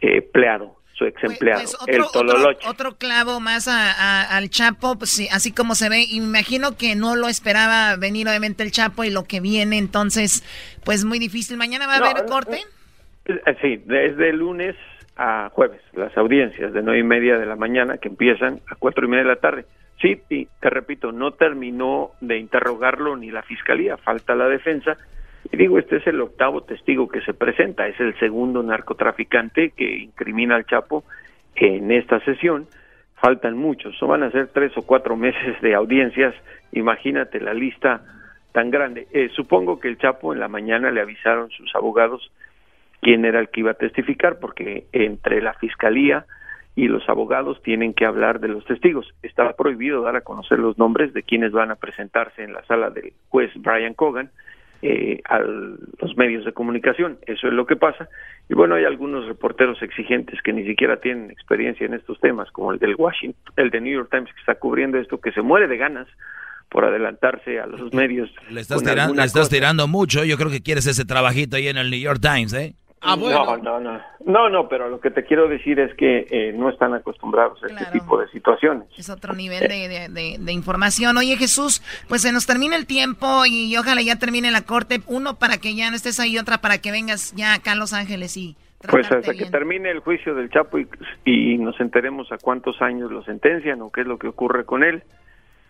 eh, 0.00 0.16
empleado, 0.18 0.76
su 0.94 1.04
ex 1.04 1.22
empleado, 1.24 1.60
Pues 1.60 1.76
otro, 1.80 2.06
otro, 2.14 2.50
otro 2.68 2.96
clavo 2.96 3.38
más 3.40 3.68
a- 3.68 3.92
a- 3.92 4.36
al 4.36 4.48
Chapo, 4.50 4.96
pues 4.98 5.10
sí, 5.10 5.28
así 5.30 5.52
como 5.52 5.74
se 5.74 5.88
ve. 5.88 6.02
Y 6.08 6.20
me 6.20 6.26
imagino 6.26 6.76
que 6.76 6.94
no 6.96 7.16
lo 7.16 7.28
esperaba 7.28 7.96
venir 7.96 8.28
obviamente 8.28 8.62
el 8.62 8.70
Chapo 8.72 9.04
y 9.04 9.10
lo 9.10 9.24
que 9.24 9.40
viene, 9.40 9.78
entonces, 9.78 10.42
pues 10.84 11.04
muy 11.04 11.18
difícil. 11.18 11.56
¿Mañana 11.56 11.86
va 11.86 11.96
a 11.96 11.98
No, 12.00 12.06
haber 12.06 12.24
no, 12.24 12.28
corte? 12.28 12.60
Eh, 13.26 13.40
Sí, 13.60 13.82
desde 13.84 14.32
lunes 14.32 14.74
a 15.16 15.50
jueves, 15.52 15.80
las 15.92 16.16
audiencias 16.16 16.72
de 16.72 16.82
nueve 16.82 17.00
y 17.00 17.04
media 17.04 17.36
de 17.38 17.44
la 17.44 17.56
mañana 17.56 17.98
que 17.98 18.08
empiezan 18.08 18.60
a 18.70 18.74
cuatro 18.76 19.04
y 19.04 19.08
media 19.08 19.24
de 19.24 19.28
la 19.28 19.36
tarde. 19.36 19.66
Sí, 20.00 20.22
y 20.30 20.46
te 20.60 20.70
repito, 20.70 21.12
no 21.12 21.32
terminó 21.32 22.12
de 22.20 22.38
interrogarlo 22.38 23.16
ni 23.16 23.30
la 23.30 23.42
fiscalía, 23.42 23.98
falta 23.98 24.34
la 24.34 24.48
defensa. 24.48 24.96
Y 25.52 25.56
digo, 25.56 25.78
este 25.78 25.96
es 25.96 26.06
el 26.06 26.20
octavo 26.20 26.62
testigo 26.62 27.08
que 27.08 27.20
se 27.20 27.34
presenta, 27.34 27.86
es 27.86 28.00
el 28.00 28.18
segundo 28.18 28.62
narcotraficante 28.62 29.70
que 29.70 29.98
incrimina 29.98 30.56
al 30.56 30.66
Chapo 30.66 31.04
en 31.54 31.90
esta 31.90 32.20
sesión. 32.20 32.66
Faltan 33.16 33.58
muchos, 33.58 33.94
so 33.98 34.06
van 34.06 34.22
a 34.22 34.30
ser 34.30 34.48
tres 34.48 34.72
o 34.78 34.82
cuatro 34.82 35.16
meses 35.16 35.60
de 35.60 35.74
audiencias. 35.74 36.34
Imagínate 36.72 37.38
la 37.40 37.52
lista 37.52 38.00
tan 38.52 38.70
grande. 38.70 39.06
Eh, 39.12 39.28
supongo 39.34 39.78
que 39.78 39.88
el 39.88 39.98
Chapo 39.98 40.32
en 40.32 40.40
la 40.40 40.48
mañana 40.48 40.90
le 40.90 41.02
avisaron 41.02 41.50
sus 41.50 41.74
abogados 41.74 42.30
quién 43.02 43.26
era 43.26 43.40
el 43.40 43.50
que 43.50 43.60
iba 43.60 43.72
a 43.72 43.74
testificar, 43.74 44.38
porque 44.38 44.84
entre 44.92 45.42
la 45.42 45.52
fiscalía 45.54 46.24
y 46.80 46.88
los 46.88 47.06
abogados 47.10 47.60
tienen 47.62 47.92
que 47.92 48.06
hablar 48.06 48.40
de 48.40 48.48
los 48.48 48.64
testigos. 48.64 49.06
Está 49.22 49.52
prohibido 49.52 50.00
dar 50.00 50.16
a 50.16 50.22
conocer 50.22 50.58
los 50.58 50.78
nombres 50.78 51.12
de 51.12 51.22
quienes 51.22 51.52
van 51.52 51.70
a 51.70 51.76
presentarse 51.76 52.42
en 52.42 52.54
la 52.54 52.64
sala 52.64 52.88
del 52.88 53.12
juez 53.28 53.50
Brian 53.56 53.92
Cogan 53.92 54.30
eh, 54.80 55.20
a 55.26 55.40
los 55.40 56.16
medios 56.16 56.46
de 56.46 56.54
comunicación. 56.54 57.18
Eso 57.26 57.48
es 57.48 57.52
lo 57.52 57.66
que 57.66 57.76
pasa. 57.76 58.08
Y 58.48 58.54
bueno, 58.54 58.76
hay 58.76 58.86
algunos 58.86 59.26
reporteros 59.26 59.82
exigentes 59.82 60.40
que 60.40 60.54
ni 60.54 60.64
siquiera 60.64 60.98
tienen 60.98 61.30
experiencia 61.30 61.84
en 61.84 61.92
estos 61.92 62.18
temas, 62.18 62.50
como 62.50 62.72
el 62.72 62.78
del 62.78 62.94
Washington, 62.96 63.52
el 63.56 63.68
de 63.68 63.82
New 63.82 63.92
York 63.92 64.08
Times 64.10 64.32
que 64.32 64.40
está 64.40 64.54
cubriendo 64.54 64.96
esto, 64.96 65.20
que 65.20 65.32
se 65.32 65.42
muere 65.42 65.68
de 65.68 65.76
ganas 65.76 66.08
por 66.70 66.86
adelantarse 66.86 67.60
a 67.60 67.66
los 67.66 67.92
medios. 67.92 68.30
Le 68.48 68.62
estás, 68.62 68.82
tirando, 68.82 69.14
le 69.14 69.24
estás 69.24 69.50
tirando 69.50 69.86
mucho. 69.86 70.24
Yo 70.24 70.38
creo 70.38 70.50
que 70.50 70.62
quieres 70.62 70.86
ese 70.86 71.04
trabajito 71.04 71.56
ahí 71.56 71.68
en 71.68 71.76
el 71.76 71.90
New 71.90 72.00
York 72.00 72.20
Times, 72.22 72.54
¿eh? 72.54 72.74
No, 73.02 73.56
no, 73.56 73.80
no. 73.80 74.00
No, 74.26 74.48
no, 74.50 74.68
pero 74.68 74.88
lo 74.90 75.00
que 75.00 75.10
te 75.10 75.24
quiero 75.24 75.48
decir 75.48 75.80
es 75.80 75.94
que 75.94 76.26
eh, 76.30 76.52
no 76.54 76.68
están 76.68 76.92
acostumbrados 76.94 77.62
a 77.62 77.66
este 77.68 77.86
tipo 77.92 78.18
de 78.18 78.28
situaciones. 78.28 78.88
Es 78.98 79.08
otro 79.08 79.32
nivel 79.32 79.60
de, 79.60 79.88
de- 79.88 80.08
de- 80.10 80.36
de 80.38 80.52
información. 80.52 81.16
Oye, 81.16 81.36
Jesús, 81.36 81.82
pues 82.08 82.20
se 82.22 82.32
nos 82.32 82.46
termina 82.46 82.76
el 82.76 82.86
tiempo 82.86 83.44
y 83.46 83.74
ojalá 83.76 84.02
ya 84.02 84.16
termine 84.16 84.50
la 84.50 84.62
corte. 84.62 85.00
Uno 85.06 85.38
para 85.38 85.56
que 85.58 85.74
ya 85.74 85.88
no 85.90 85.96
estés 85.96 86.20
ahí, 86.20 86.36
otra 86.38 86.58
para 86.58 86.78
que 86.78 86.90
vengas 86.92 87.32
ya 87.34 87.54
acá 87.54 87.72
a 87.72 87.76
Los 87.76 87.92
Ángeles 87.94 88.36
y 88.36 88.54
Pues 88.88 89.10
hasta 89.10 89.32
que 89.34 89.46
termine 89.46 89.90
el 89.90 90.00
juicio 90.00 90.34
del 90.34 90.50
Chapo 90.50 90.78
y, 90.78 90.86
y 91.24 91.56
nos 91.58 91.80
enteremos 91.80 92.30
a 92.32 92.38
cuántos 92.38 92.80
años 92.82 93.10
lo 93.10 93.22
sentencian 93.24 93.80
o 93.82 93.90
qué 93.90 94.02
es 94.02 94.06
lo 94.06 94.18
que 94.18 94.28
ocurre 94.28 94.64
con 94.66 94.82
él, 94.84 95.02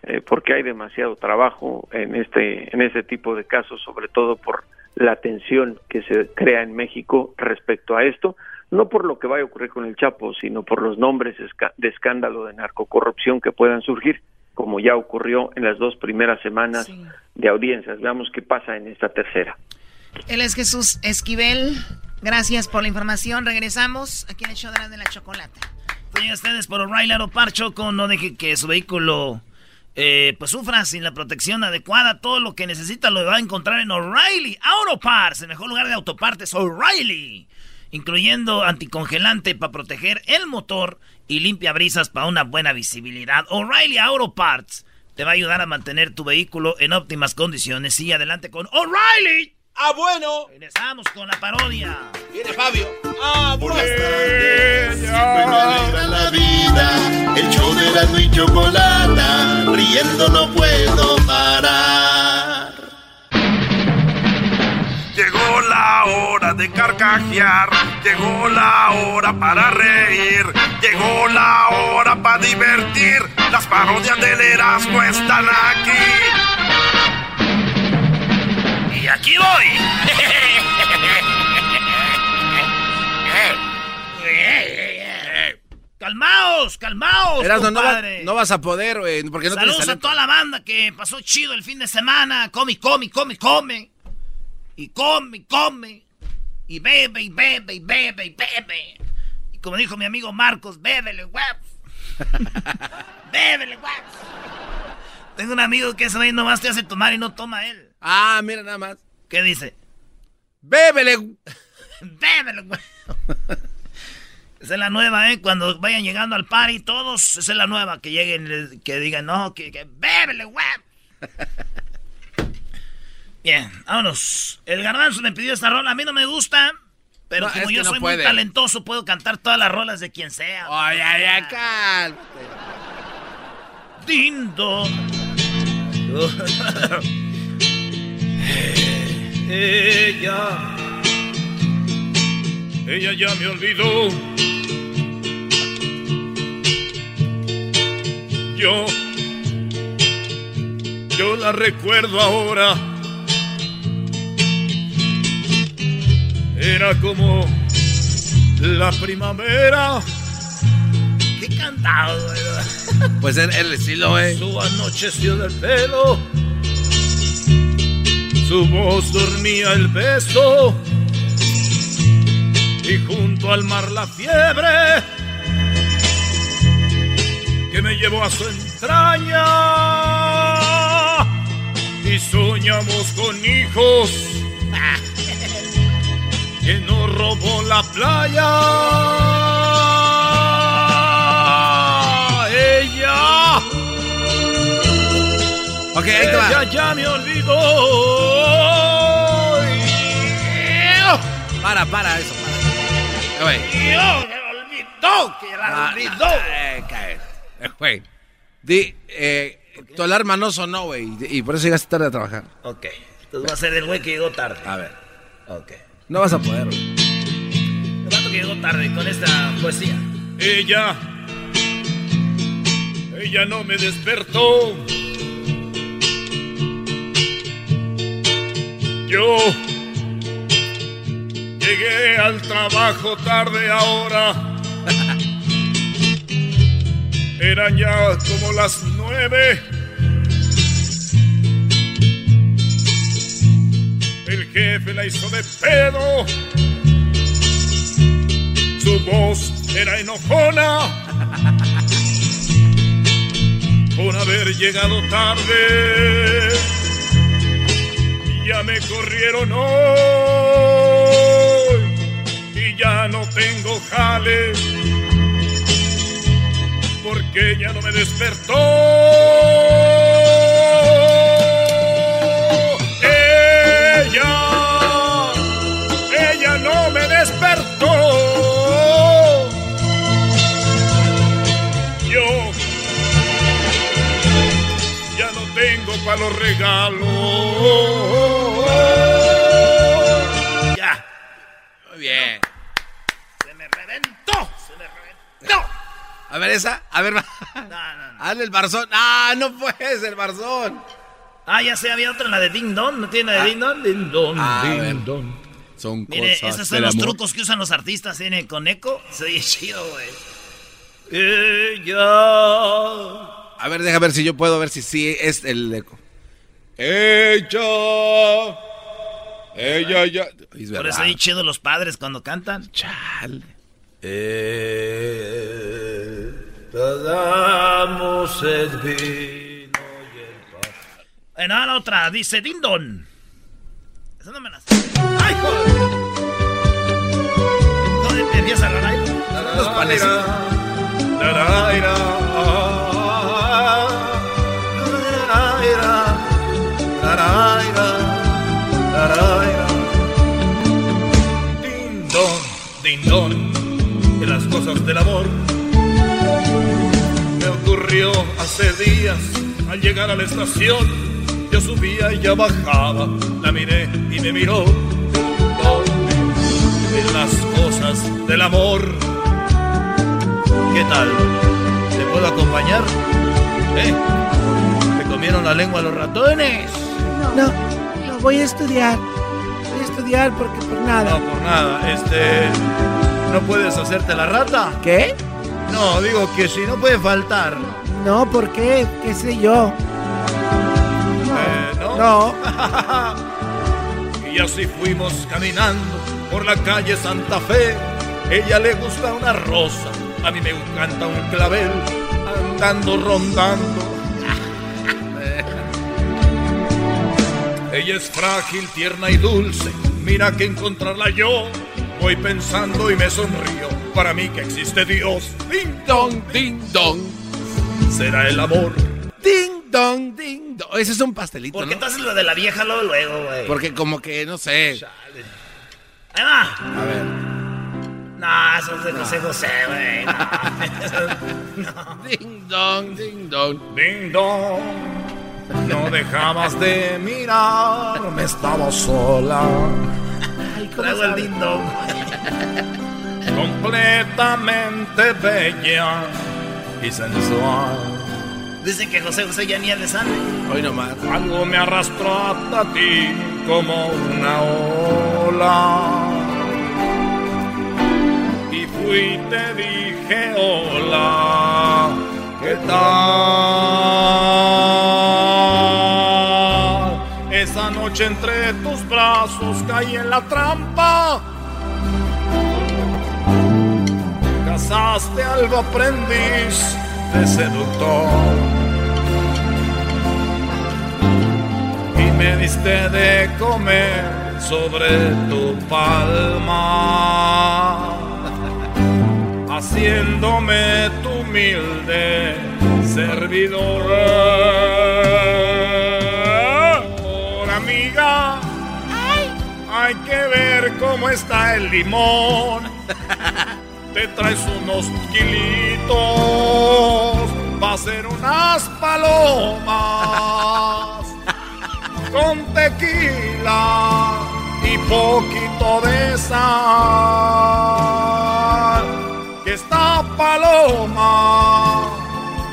eh, 0.02 0.20
porque 0.20 0.54
hay 0.54 0.62
demasiado 0.64 1.14
trabajo 1.16 1.88
en 1.92 2.16
este 2.16 2.74
en 2.74 2.82
ese 2.82 3.02
tipo 3.04 3.34
de 3.36 3.44
casos, 3.44 3.80
sobre 3.82 4.08
todo 4.08 4.36
por 4.36 4.64
la 4.94 5.16
tensión 5.16 5.78
que 5.88 6.02
se 6.02 6.28
crea 6.34 6.62
en 6.62 6.74
México 6.74 7.34
respecto 7.36 7.96
a 7.96 8.04
esto, 8.04 8.36
no 8.70 8.88
por 8.88 9.04
lo 9.04 9.18
que 9.18 9.26
vaya 9.26 9.42
a 9.42 9.46
ocurrir 9.46 9.70
con 9.70 9.84
el 9.84 9.96
Chapo, 9.96 10.32
sino 10.34 10.62
por 10.62 10.82
los 10.82 10.98
nombres 10.98 11.36
de 11.76 11.88
escándalo 11.88 12.44
de 12.44 12.54
narcocorrupción 12.54 13.40
que 13.40 13.52
puedan 13.52 13.82
surgir, 13.82 14.20
como 14.54 14.78
ya 14.80 14.96
ocurrió 14.96 15.50
en 15.56 15.64
las 15.64 15.78
dos 15.78 15.96
primeras 15.96 16.40
semanas 16.42 16.90
de 17.34 17.48
audiencias. 17.48 18.00
Veamos 18.00 18.30
qué 18.32 18.42
pasa 18.42 18.76
en 18.76 18.88
esta 18.88 19.08
tercera. 19.08 19.56
Él 20.28 20.40
es 20.40 20.54
Jesús 20.54 21.00
Esquivel. 21.02 21.76
Gracias 22.22 22.68
por 22.68 22.82
la 22.82 22.88
información. 22.88 23.46
Regresamos 23.46 24.26
aquí 24.30 24.44
en 24.44 24.50
el 24.50 24.56
show 24.56 24.72
de 24.72 24.78
la, 24.78 24.88
de 24.88 24.96
la 24.98 25.04
chocolate. 25.04 25.60
Oigan 26.16 26.32
ustedes 26.32 26.66
por 26.66 26.80
O'Reilly 26.80 27.12
Auto 27.12 27.28
Parts, 27.28 27.54
Choco, 27.54 27.92
no 27.92 28.08
deje 28.08 28.36
que 28.36 28.56
su 28.56 28.66
vehículo 28.66 29.40
eh, 29.96 30.36
pues 30.38 30.50
sufra 30.50 30.84
sin 30.84 31.02
la 31.02 31.14
protección 31.14 31.64
adecuada. 31.64 32.20
Todo 32.20 32.40
lo 32.40 32.54
que 32.54 32.66
necesita 32.66 33.10
lo 33.10 33.24
va 33.24 33.36
a 33.36 33.40
encontrar 33.40 33.80
en 33.80 33.90
O'Reilly 33.90 34.58
Auto 34.62 35.00
Parts, 35.00 35.42
el 35.42 35.48
mejor 35.48 35.68
lugar 35.68 35.86
de 35.88 35.94
autopartes, 35.94 36.54
O'Reilly. 36.54 37.48
Incluyendo 37.90 38.62
anticongelante 38.62 39.54
para 39.56 39.72
proteger 39.72 40.22
el 40.26 40.46
motor 40.46 41.00
y 41.26 41.40
limpia 41.40 41.72
brisas 41.72 42.08
para 42.08 42.26
una 42.26 42.44
buena 42.44 42.72
visibilidad. 42.72 43.44
O'Reilly 43.50 43.98
Auto 43.98 44.34
Parts 44.34 44.86
te 45.16 45.24
va 45.24 45.32
a 45.32 45.34
ayudar 45.34 45.60
a 45.60 45.66
mantener 45.66 46.14
tu 46.14 46.24
vehículo 46.24 46.76
en 46.78 46.92
óptimas 46.92 47.34
condiciones. 47.34 47.94
Sigue 47.94 48.14
adelante 48.14 48.50
con 48.50 48.68
O'Reilly. 48.72 49.59
Ah, 49.74 49.92
bueno. 49.96 50.46
Regresamos 50.48 51.06
con 51.14 51.26
la 51.26 51.38
parodia. 51.40 51.96
Viene 52.32 52.52
Fabio. 52.52 52.86
Ah, 53.22 53.56
bueno. 53.58 53.76
Siempre 53.80 55.46
me 55.46 55.56
alegra 55.56 56.06
la 56.06 56.30
vida, 56.30 57.36
el 57.36 57.50
show 57.50 57.74
de 57.74 57.90
la 57.90 58.20
y 58.20 58.30
chocolata, 58.30 59.64
riendo 59.72 60.28
no 60.28 60.52
puedo 60.54 61.16
parar. 61.26 62.72
Llegó 65.14 65.60
la 65.68 66.04
hora 66.04 66.54
de 66.54 66.70
carcajear, 66.70 67.68
llegó 68.04 68.48
la 68.48 68.90
hora 68.90 69.32
para 69.38 69.70
reír, 69.70 70.46
llegó 70.80 71.28
la 71.28 71.68
hora 71.68 72.16
para 72.22 72.38
divertir. 72.38 73.22
Las 73.50 73.66
parodias 73.66 74.18
del 74.20 74.40
Erasmo 74.40 75.02
están 75.02 75.46
aquí. 75.46 76.49
Aquí 79.12 79.36
voy. 79.36 79.66
Calmaos, 85.98 86.78
calmaos, 86.78 87.44
Erasno, 87.44 87.70
no, 87.70 87.80
va- 87.82 87.86
compadre. 87.88 88.24
no 88.24 88.34
vas 88.34 88.50
a 88.50 88.60
poder, 88.62 89.00
güey, 89.00 89.22
porque 89.24 89.50
no 89.50 89.54
Saludos 89.54 89.86
a 89.86 89.98
toda 89.98 90.14
la 90.14 90.26
banda 90.26 90.64
que 90.64 90.94
pasó 90.96 91.20
chido 91.20 91.52
el 91.52 91.62
fin 91.62 91.78
de 91.78 91.86
semana. 91.86 92.48
Come, 92.50 92.78
come, 92.78 93.10
come, 93.10 93.36
come. 93.36 93.90
Y 94.76 94.88
come, 94.88 95.36
y 95.38 95.44
come. 95.44 96.06
Y 96.68 96.78
bebe, 96.78 97.20
y 97.20 97.28
bebe, 97.28 97.74
y 97.74 97.80
bebe, 97.80 98.24
y 98.24 98.30
bebe. 98.30 98.96
Y 99.52 99.58
como 99.58 99.76
dijo 99.76 99.98
mi 99.98 100.06
amigo 100.06 100.32
Marcos, 100.32 100.80
bébele, 100.80 101.26
huevos. 101.26 101.66
bébele, 103.30 103.76
huevos. 103.76 104.16
Tengo 105.36 105.52
un 105.52 105.60
amigo 105.60 105.94
que 105.96 106.04
ese 106.04 106.16
güey 106.16 106.32
nomás 106.32 106.62
te 106.62 106.70
hace 106.70 106.82
tomar 106.82 107.12
y 107.12 107.18
no 107.18 107.34
toma 107.34 107.66
él. 107.66 107.89
Ah, 108.00 108.40
mira 108.42 108.62
nada 108.62 108.78
más. 108.78 108.96
¿Qué 109.28 109.42
dice? 109.42 109.74
Bébele. 110.62 111.16
Bébele, 112.00 112.62
huevos. 112.62 113.58
Esa 114.60 114.74
es 114.74 114.80
la 114.80 114.90
nueva, 114.90 115.32
¿eh? 115.32 115.40
Cuando 115.40 115.78
vayan 115.80 116.02
llegando 116.02 116.36
al 116.36 116.44
party 116.44 116.80
todos, 116.80 117.38
esa 117.38 117.52
es 117.52 117.56
la 117.56 117.66
nueva. 117.66 118.02
Que 118.02 118.10
lleguen, 118.10 118.78
que 118.84 119.00
digan, 119.00 119.24
no, 119.24 119.54
que, 119.54 119.72
que 119.72 119.84
bébele, 119.90 120.44
huevos. 120.44 120.84
Bien, 123.42 123.72
vámonos. 123.86 124.60
El 124.66 124.82
garbanzo 124.82 125.22
me 125.22 125.32
pidió 125.32 125.54
esta 125.54 125.70
rola. 125.70 125.92
A 125.92 125.94
mí 125.94 126.04
no 126.04 126.12
me 126.12 126.26
gusta, 126.26 126.72
pero 127.28 127.46
No, 127.46 127.52
como 127.54 127.70
yo 127.70 127.84
no 127.84 127.88
soy 127.90 128.00
puede. 128.00 128.16
muy 128.18 128.24
talentoso, 128.24 128.84
puedo 128.84 129.06
cantar 129.06 129.38
todas 129.38 129.58
las 129.58 129.72
rolas 129.72 129.98
de 129.98 130.10
quien 130.10 130.30
sea. 130.30 130.66
Ay, 130.68 130.98
ay, 131.00 131.22
ay, 131.24 131.42
cálmate. 131.48 132.20
Dindo. 134.06 134.84
Ella. 139.48 140.76
Ella 142.86 143.12
ya 143.12 143.34
me 143.36 143.46
olvidó. 143.46 144.08
Yo, 148.56 148.84
yo 151.16 151.36
la 151.36 151.52
recuerdo 151.52 152.20
ahora. 152.20 152.74
Era 156.58 156.94
como 157.00 157.46
la 158.60 158.90
primavera. 158.92 160.02
¿Qué 161.40 161.56
cantado, 161.56 162.28
¿verdad? 162.28 163.10
Pues 163.20 163.38
el, 163.38 163.50
el 163.50 163.72
estilo, 163.72 164.18
eh. 164.18 164.36
Su 164.36 164.60
anocheció 164.60 165.36
del 165.36 165.52
pelo. 165.52 166.18
Su 168.50 168.66
voz 168.66 169.12
dormía 169.12 169.74
el 169.74 169.86
beso. 169.86 170.74
Y 172.82 172.98
junto 173.06 173.52
al 173.52 173.62
mar 173.62 173.88
la 173.92 174.08
fiebre 174.08 175.04
que 177.70 177.80
me 177.80 177.94
llevó 177.94 178.24
a 178.24 178.28
su 178.28 178.42
entraña. 178.48 179.44
Y 182.04 182.18
soñamos 182.18 183.12
con 183.12 183.36
hijos 183.36 184.10
que 186.64 186.80
nos 186.80 187.14
robó 187.14 187.62
la 187.68 187.84
playa. 187.84 189.59
Ok, 196.00 196.06
ahí 196.08 196.26
te 196.30 196.36
va. 196.36 196.48
Ella 196.48 196.62
ya 196.64 196.94
me 196.94 197.06
olvidó. 197.06 197.56
Para, 201.62 201.84
para, 201.86 202.18
eso, 202.18 202.34
para. 202.34 203.42
Güey. 203.44 203.58
Dios, 203.70 204.26
me 204.26 204.40
olvidó 204.58 205.36
que 205.40 205.56
la 205.56 205.66
Ah, 205.66 205.90
olvidó. 205.92 206.12
no, 206.80 206.88
cae. 206.88 207.18
Güey. 207.78 208.02
Di, 208.62 208.94
eh, 209.08 209.60
tu 209.94 210.02
alarma 210.02 210.36
no 210.36 210.50
sonó, 210.50 210.84
güey. 210.86 211.08
Y 211.28 211.42
por 211.42 211.54
eso 211.54 211.64
llegaste 211.64 211.88
tarde 211.88 212.06
a 212.06 212.10
trabajar. 212.10 212.44
Ok. 212.62 212.86
Entonces 213.24 213.50
va 213.50 213.54
a 213.54 213.56
ser 213.56 213.74
el 213.74 213.84
güey 213.86 214.00
que 214.00 214.10
llegó 214.10 214.30
tarde. 214.30 214.58
A 214.66 214.76
ver. 214.76 214.92
Ok. 215.48 215.72
No 216.08 216.20
vas 216.20 216.32
a 216.32 216.38
poder, 216.38 216.64
güey. 216.66 216.94
El 216.94 218.08
que 218.08 218.28
llegó 218.30 218.54
tarde 218.60 218.92
con 218.94 219.06
esta 219.06 219.52
poesía. 219.62 219.94
Ella, 220.38 220.96
ella 223.20 223.44
no 223.44 223.62
me 223.64 223.76
despertó. 223.76 224.76
Yo 229.10 229.36
llegué 231.58 232.16
al 232.16 232.40
trabajo 232.42 233.16
tarde 233.16 233.68
ahora. 233.68 234.56
Eran 237.40 237.76
ya 237.76 238.16
como 238.18 238.52
las 238.52 238.84
nueve. 238.96 239.60
El 244.28 244.46
jefe 244.52 244.94
la 244.94 245.04
hizo 245.04 245.28
de 245.30 245.42
pedo. 245.60 246.24
Su 248.78 249.00
voz 249.10 249.52
era 249.74 249.98
enojona 249.98 250.78
por 253.96 254.16
haber 254.16 254.56
llegado 254.56 255.02
tarde. 255.08 256.79
Ya 258.44 258.62
me 258.62 258.80
corrieron 258.80 259.52
hoy 259.52 259.70
y 262.54 262.76
ya 262.76 263.08
no 263.08 263.20
tengo 263.28 263.80
jale 263.90 264.52
porque 267.04 267.56
ya 267.58 267.72
no 267.72 267.80
me 267.82 267.92
despertó. 267.92 268.54
Ella, 273.02 274.69
para 286.10 286.22
los 286.22 286.36
regalos. 286.40 287.08
Ya. 290.76 291.04
Muy 291.90 292.00
bien. 292.00 292.40
Se 293.46 293.54
me 293.54 293.68
reventó. 293.68 294.50
Se 294.66 294.72
me 294.76 294.88
reventó. 294.88 295.64
A 296.30 296.38
ver, 296.38 296.50
esa. 296.50 296.82
A 296.90 297.02
ver. 297.02 297.14
Hazle 298.18 298.42
el 298.44 298.50
barzón. 298.50 298.88
Ah, 298.90 299.34
no 299.36 299.56
puedes, 299.56 300.02
el 300.02 300.16
barzón. 300.16 300.82
Ah, 301.46 301.62
ya 301.62 301.76
sé, 301.76 301.92
había 301.92 302.10
otra, 302.10 302.26
la 302.28 302.40
de 302.40 302.50
Ding 302.50 302.74
Dong. 302.74 302.96
¿No 302.98 303.08
tiene 303.08 303.32
la 303.32 303.44
de 303.44 303.50
Ding 303.50 303.60
Dong? 303.60 303.82
Ding 303.84 304.10
Dong, 304.10 304.36
Ah, 304.40 304.62
Ding. 304.64 305.04
Dong. 305.04 305.32
Son 305.76 306.06
Mire, 306.08 306.38
cosas 306.40 306.56
esos 306.56 306.68
son 306.68 306.82
los 306.82 306.94
amor. 306.94 307.06
trucos 307.06 307.32
que 307.32 307.42
usan 307.42 307.58
los 307.60 307.70
artistas 307.70 308.18
¿tiene? 308.18 308.48
con 308.48 308.66
eco. 308.66 309.00
Se 309.12 309.24
oye 309.26 309.40
chido, 309.44 309.80
güey. 309.90 310.08
Ella. 311.12 311.98
A 313.62 313.68
ver, 313.68 313.82
deja 313.82 313.98
ver 314.00 314.10
si 314.12 314.24
yo 314.24 314.34
puedo 314.36 314.58
ver 314.58 314.70
si 314.70 314.82
sí 314.82 315.16
es 315.20 315.44
el 315.44 315.72
eco. 315.72 315.98
Ella. 316.82 318.58
Ella 319.54 320.06
ya. 320.06 320.24
Es 320.58 320.70
Por 320.72 320.86
eso 320.86 321.02
oye 321.02 321.14
chido 321.14 321.42
los 321.42 321.58
padres 321.58 321.98
cuando 321.98 322.22
cantan. 322.22 322.72
Chale. 322.72 323.42
Eh, 324.00 324.72
damos 326.72 328.42
el 328.42 328.68
vino 328.78 328.88
y 328.88 330.18
el 330.18 330.32
pan. 330.50 330.70
Bueno, 331.36 331.66
la 331.66 331.76
otra 331.76 332.10
dice 332.10 332.40
Ding 332.40 332.62
Dong. 332.62 333.04
Esa 334.18 334.30
no 334.30 334.40
me 334.40 334.48
la 334.48 334.58
sé. 334.60 334.74
¡Ay, 335.22 335.34
joder! 335.42 335.90
¿Dónde 338.04 338.24
te 338.32 338.38
empieza 338.38 338.70
la 338.70 338.80
baila? 338.80 339.54
Los 339.54 339.68
panecitos. 339.68 340.50
Las 354.40 354.44
cosas 354.44 354.86
del 354.86 354.96
amor. 354.96 355.26
Me 357.38 357.46
ocurrió 357.46 358.10
hace 358.38 358.72
días 358.84 359.18
al 359.68 359.80
llegar 359.80 360.10
a 360.10 360.16
la 360.16 360.22
estación. 360.22 360.86
Yo 361.50 361.60
subía 361.60 362.12
y 362.12 362.16
ella 362.16 362.34
bajaba, 362.34 363.08
la 363.42 363.52
miré 363.52 363.84
y 364.10 364.20
me 364.20 364.32
miró. 364.32 364.64
De 366.90 367.12
las 367.12 367.30
cosas 367.60 368.26
del 368.26 368.40
amor. 368.40 368.80
¿Qué 370.72 370.84
tal? 370.84 371.08
¿Te 371.96 372.04
puedo 372.12 372.26
acompañar? 372.28 372.82
¿Eh? 373.76 373.94
¿Te 374.98 375.10
comieron 375.10 375.44
la 375.44 375.54
lengua 375.54 375.82
los 375.82 375.94
ratones? 375.94 376.89
No, 377.36 377.46
no, 378.06 378.18
voy 378.20 378.40
a 378.40 378.44
estudiar. 378.44 378.98
Voy 378.98 379.80
a 379.80 379.84
estudiar 379.84 380.32
porque 380.36 380.58
por 380.66 380.80
nada. 380.80 381.10
No, 381.10 381.18
por 381.18 381.42
nada. 381.42 381.92
Este. 381.92 382.48
¿No 383.32 383.40
puedes 383.42 383.76
hacerte 383.76 384.14
la 384.14 384.26
rata? 384.26 384.72
¿Qué? 384.82 385.14
No, 385.72 386.00
digo 386.00 386.28
que 386.34 386.48
si 386.48 386.60
no 386.62 386.76
puede 386.76 386.98
faltar. 386.98 387.56
No, 388.04 388.28
¿por 388.30 388.50
qué? 388.50 388.86
¿Qué 389.04 389.14
sé 389.14 389.38
yo? 389.38 389.72
Eh, 391.28 391.78
¿no? 391.78 391.96
No. 391.96 392.34
y 394.32 394.38
así 394.38 394.66
fuimos 394.66 395.26
caminando 395.30 395.96
por 396.30 396.44
la 396.44 396.56
calle 396.56 396.96
Santa 396.96 397.38
Fe. 397.40 397.76
Ella 398.30 398.58
le 398.58 398.74
gusta 398.74 399.12
una 399.12 399.32
rosa, 399.32 399.90
a 400.24 400.30
mí 400.30 400.40
me 400.40 400.50
encanta 400.50 401.06
un 401.06 401.20
clavel, 401.30 401.70
andando 402.52 402.96
rondando. 402.96 403.89
Ella 407.80 407.96
es 407.96 408.10
frágil, 408.10 408.68
tierna 408.74 409.08
y 409.10 409.16
dulce. 409.16 409.72
Mira 410.04 410.30
que 410.36 410.44
encontrarla 410.44 411.08
yo. 411.08 411.48
Voy 411.98 412.14
pensando 412.14 412.90
y 412.90 412.96
me 412.96 413.08
sonrío. 413.08 413.70
Para 413.94 414.12
mí 414.12 414.28
que 414.28 414.42
existe 414.42 414.84
Dios. 414.84 415.30
Ding 415.50 415.86
dong, 415.86 416.22
ding 416.30 416.60
dong. 416.74 417.00
Será 417.90 418.28
el 418.28 418.38
amor. 418.38 418.74
Ding 419.22 419.70
dong, 419.70 420.14
ding 420.14 420.58
dong. 420.58 420.78
Ese 420.78 420.92
es 420.92 421.00
un 421.00 421.14
pastelito, 421.14 421.58
¿Por 421.58 421.66
qué 421.70 421.74
¿no? 421.74 421.80
tú 421.80 421.86
haces 421.86 422.00
lo 422.00 422.12
de 422.12 422.22
la 422.22 422.34
vieja 422.34 422.64
luego, 422.64 422.82
luego, 422.82 423.24
güey? 423.24 423.46
Porque 423.46 423.72
como 423.72 423.98
que, 423.98 424.26
no 424.26 424.36
sé. 424.36 424.78
Ahí 426.12 426.22
va. 426.22 426.42
A 426.52 426.84
ver. 426.84 427.04
No, 428.18 428.58
eso 428.58 428.76
es 428.76 428.84
de 428.84 428.92
José 428.92 429.20
José, 429.20 429.48
güey. 429.68 430.04
No. 431.56 431.98
Ding 432.06 432.46
dong, 432.46 432.94
ding 432.94 433.30
dong. 433.30 433.74
Ding 433.74 434.12
dong. 434.12 435.09
No 435.68 435.90
dejabas 435.90 436.58
de 436.58 436.98
mirarme, 436.98 438.24
estaba 438.24 438.70
sola. 438.70 439.42
Traigo 440.76 441.04
el 441.04 441.14
ding 441.14 441.38
dong. 441.38 441.62
Completamente 443.36 445.12
bella 445.22 446.02
y 446.82 446.90
sensual. 446.90 448.00
Dicen 448.64 448.90
que 448.90 449.00
José 449.00 449.24
José 449.24 449.46
ya 449.46 449.58
ni 449.58 449.68
le 449.68 449.88
sale. 449.88 450.10
Hoy 450.52 450.62
nomás. 450.62 450.94
Algo 451.10 451.46
me 451.46 451.56
arrastró 451.56 452.12
hasta 452.12 452.64
ti 452.72 453.08
como 453.46 453.88
una 453.88 454.42
ola. 455.26 455.80
Y 458.52 458.66
fui 458.66 459.14
y 459.14 459.18
te 459.30 459.54
dije 459.54 460.34
hola. 460.36 461.88
¿Qué 462.42 462.56
tal? 462.66 464.00
Entre 467.98 468.54
tus 468.62 468.88
brazos 468.88 469.62
caí 469.66 469.96
en 469.96 470.08
la 470.08 470.20
trampa. 470.22 471.20
Casaste 474.46 475.22
al 475.22 475.52
aprendiz 475.52 476.76
de 477.12 477.26
seductor. 477.26 478.08
Y 481.98 482.10
me 482.12 482.36
diste 482.36 482.88
de 482.90 483.28
comer 483.38 484.40
sobre 484.40 484.88
tu 485.28 485.58
palma, 485.68 486.58
haciéndome 489.50 490.90
tu 491.02 491.10
humilde 491.10 492.36
servidor. 492.84 494.89
Hay 499.90 499.96
que 499.96 500.26
ver 500.28 500.78
cómo 500.78 501.08
está 501.08 501.56
el 501.56 501.68
limón 501.68 502.62
te 503.94 504.06
traes 504.08 504.38
unos 504.62 504.86
kilitos 505.10 505.96
va 507.60 507.72
a 507.72 507.76
ser 507.76 508.06
unas 508.06 508.68
palomas 508.80 509.70
con 512.12 512.44
tequila 512.54 514.12
y 514.62 514.78
poquito 514.78 515.80
de 515.80 516.16
sal. 516.18 516.38
Que 519.44 519.54
esta 519.54 520.04
paloma 520.16 521.82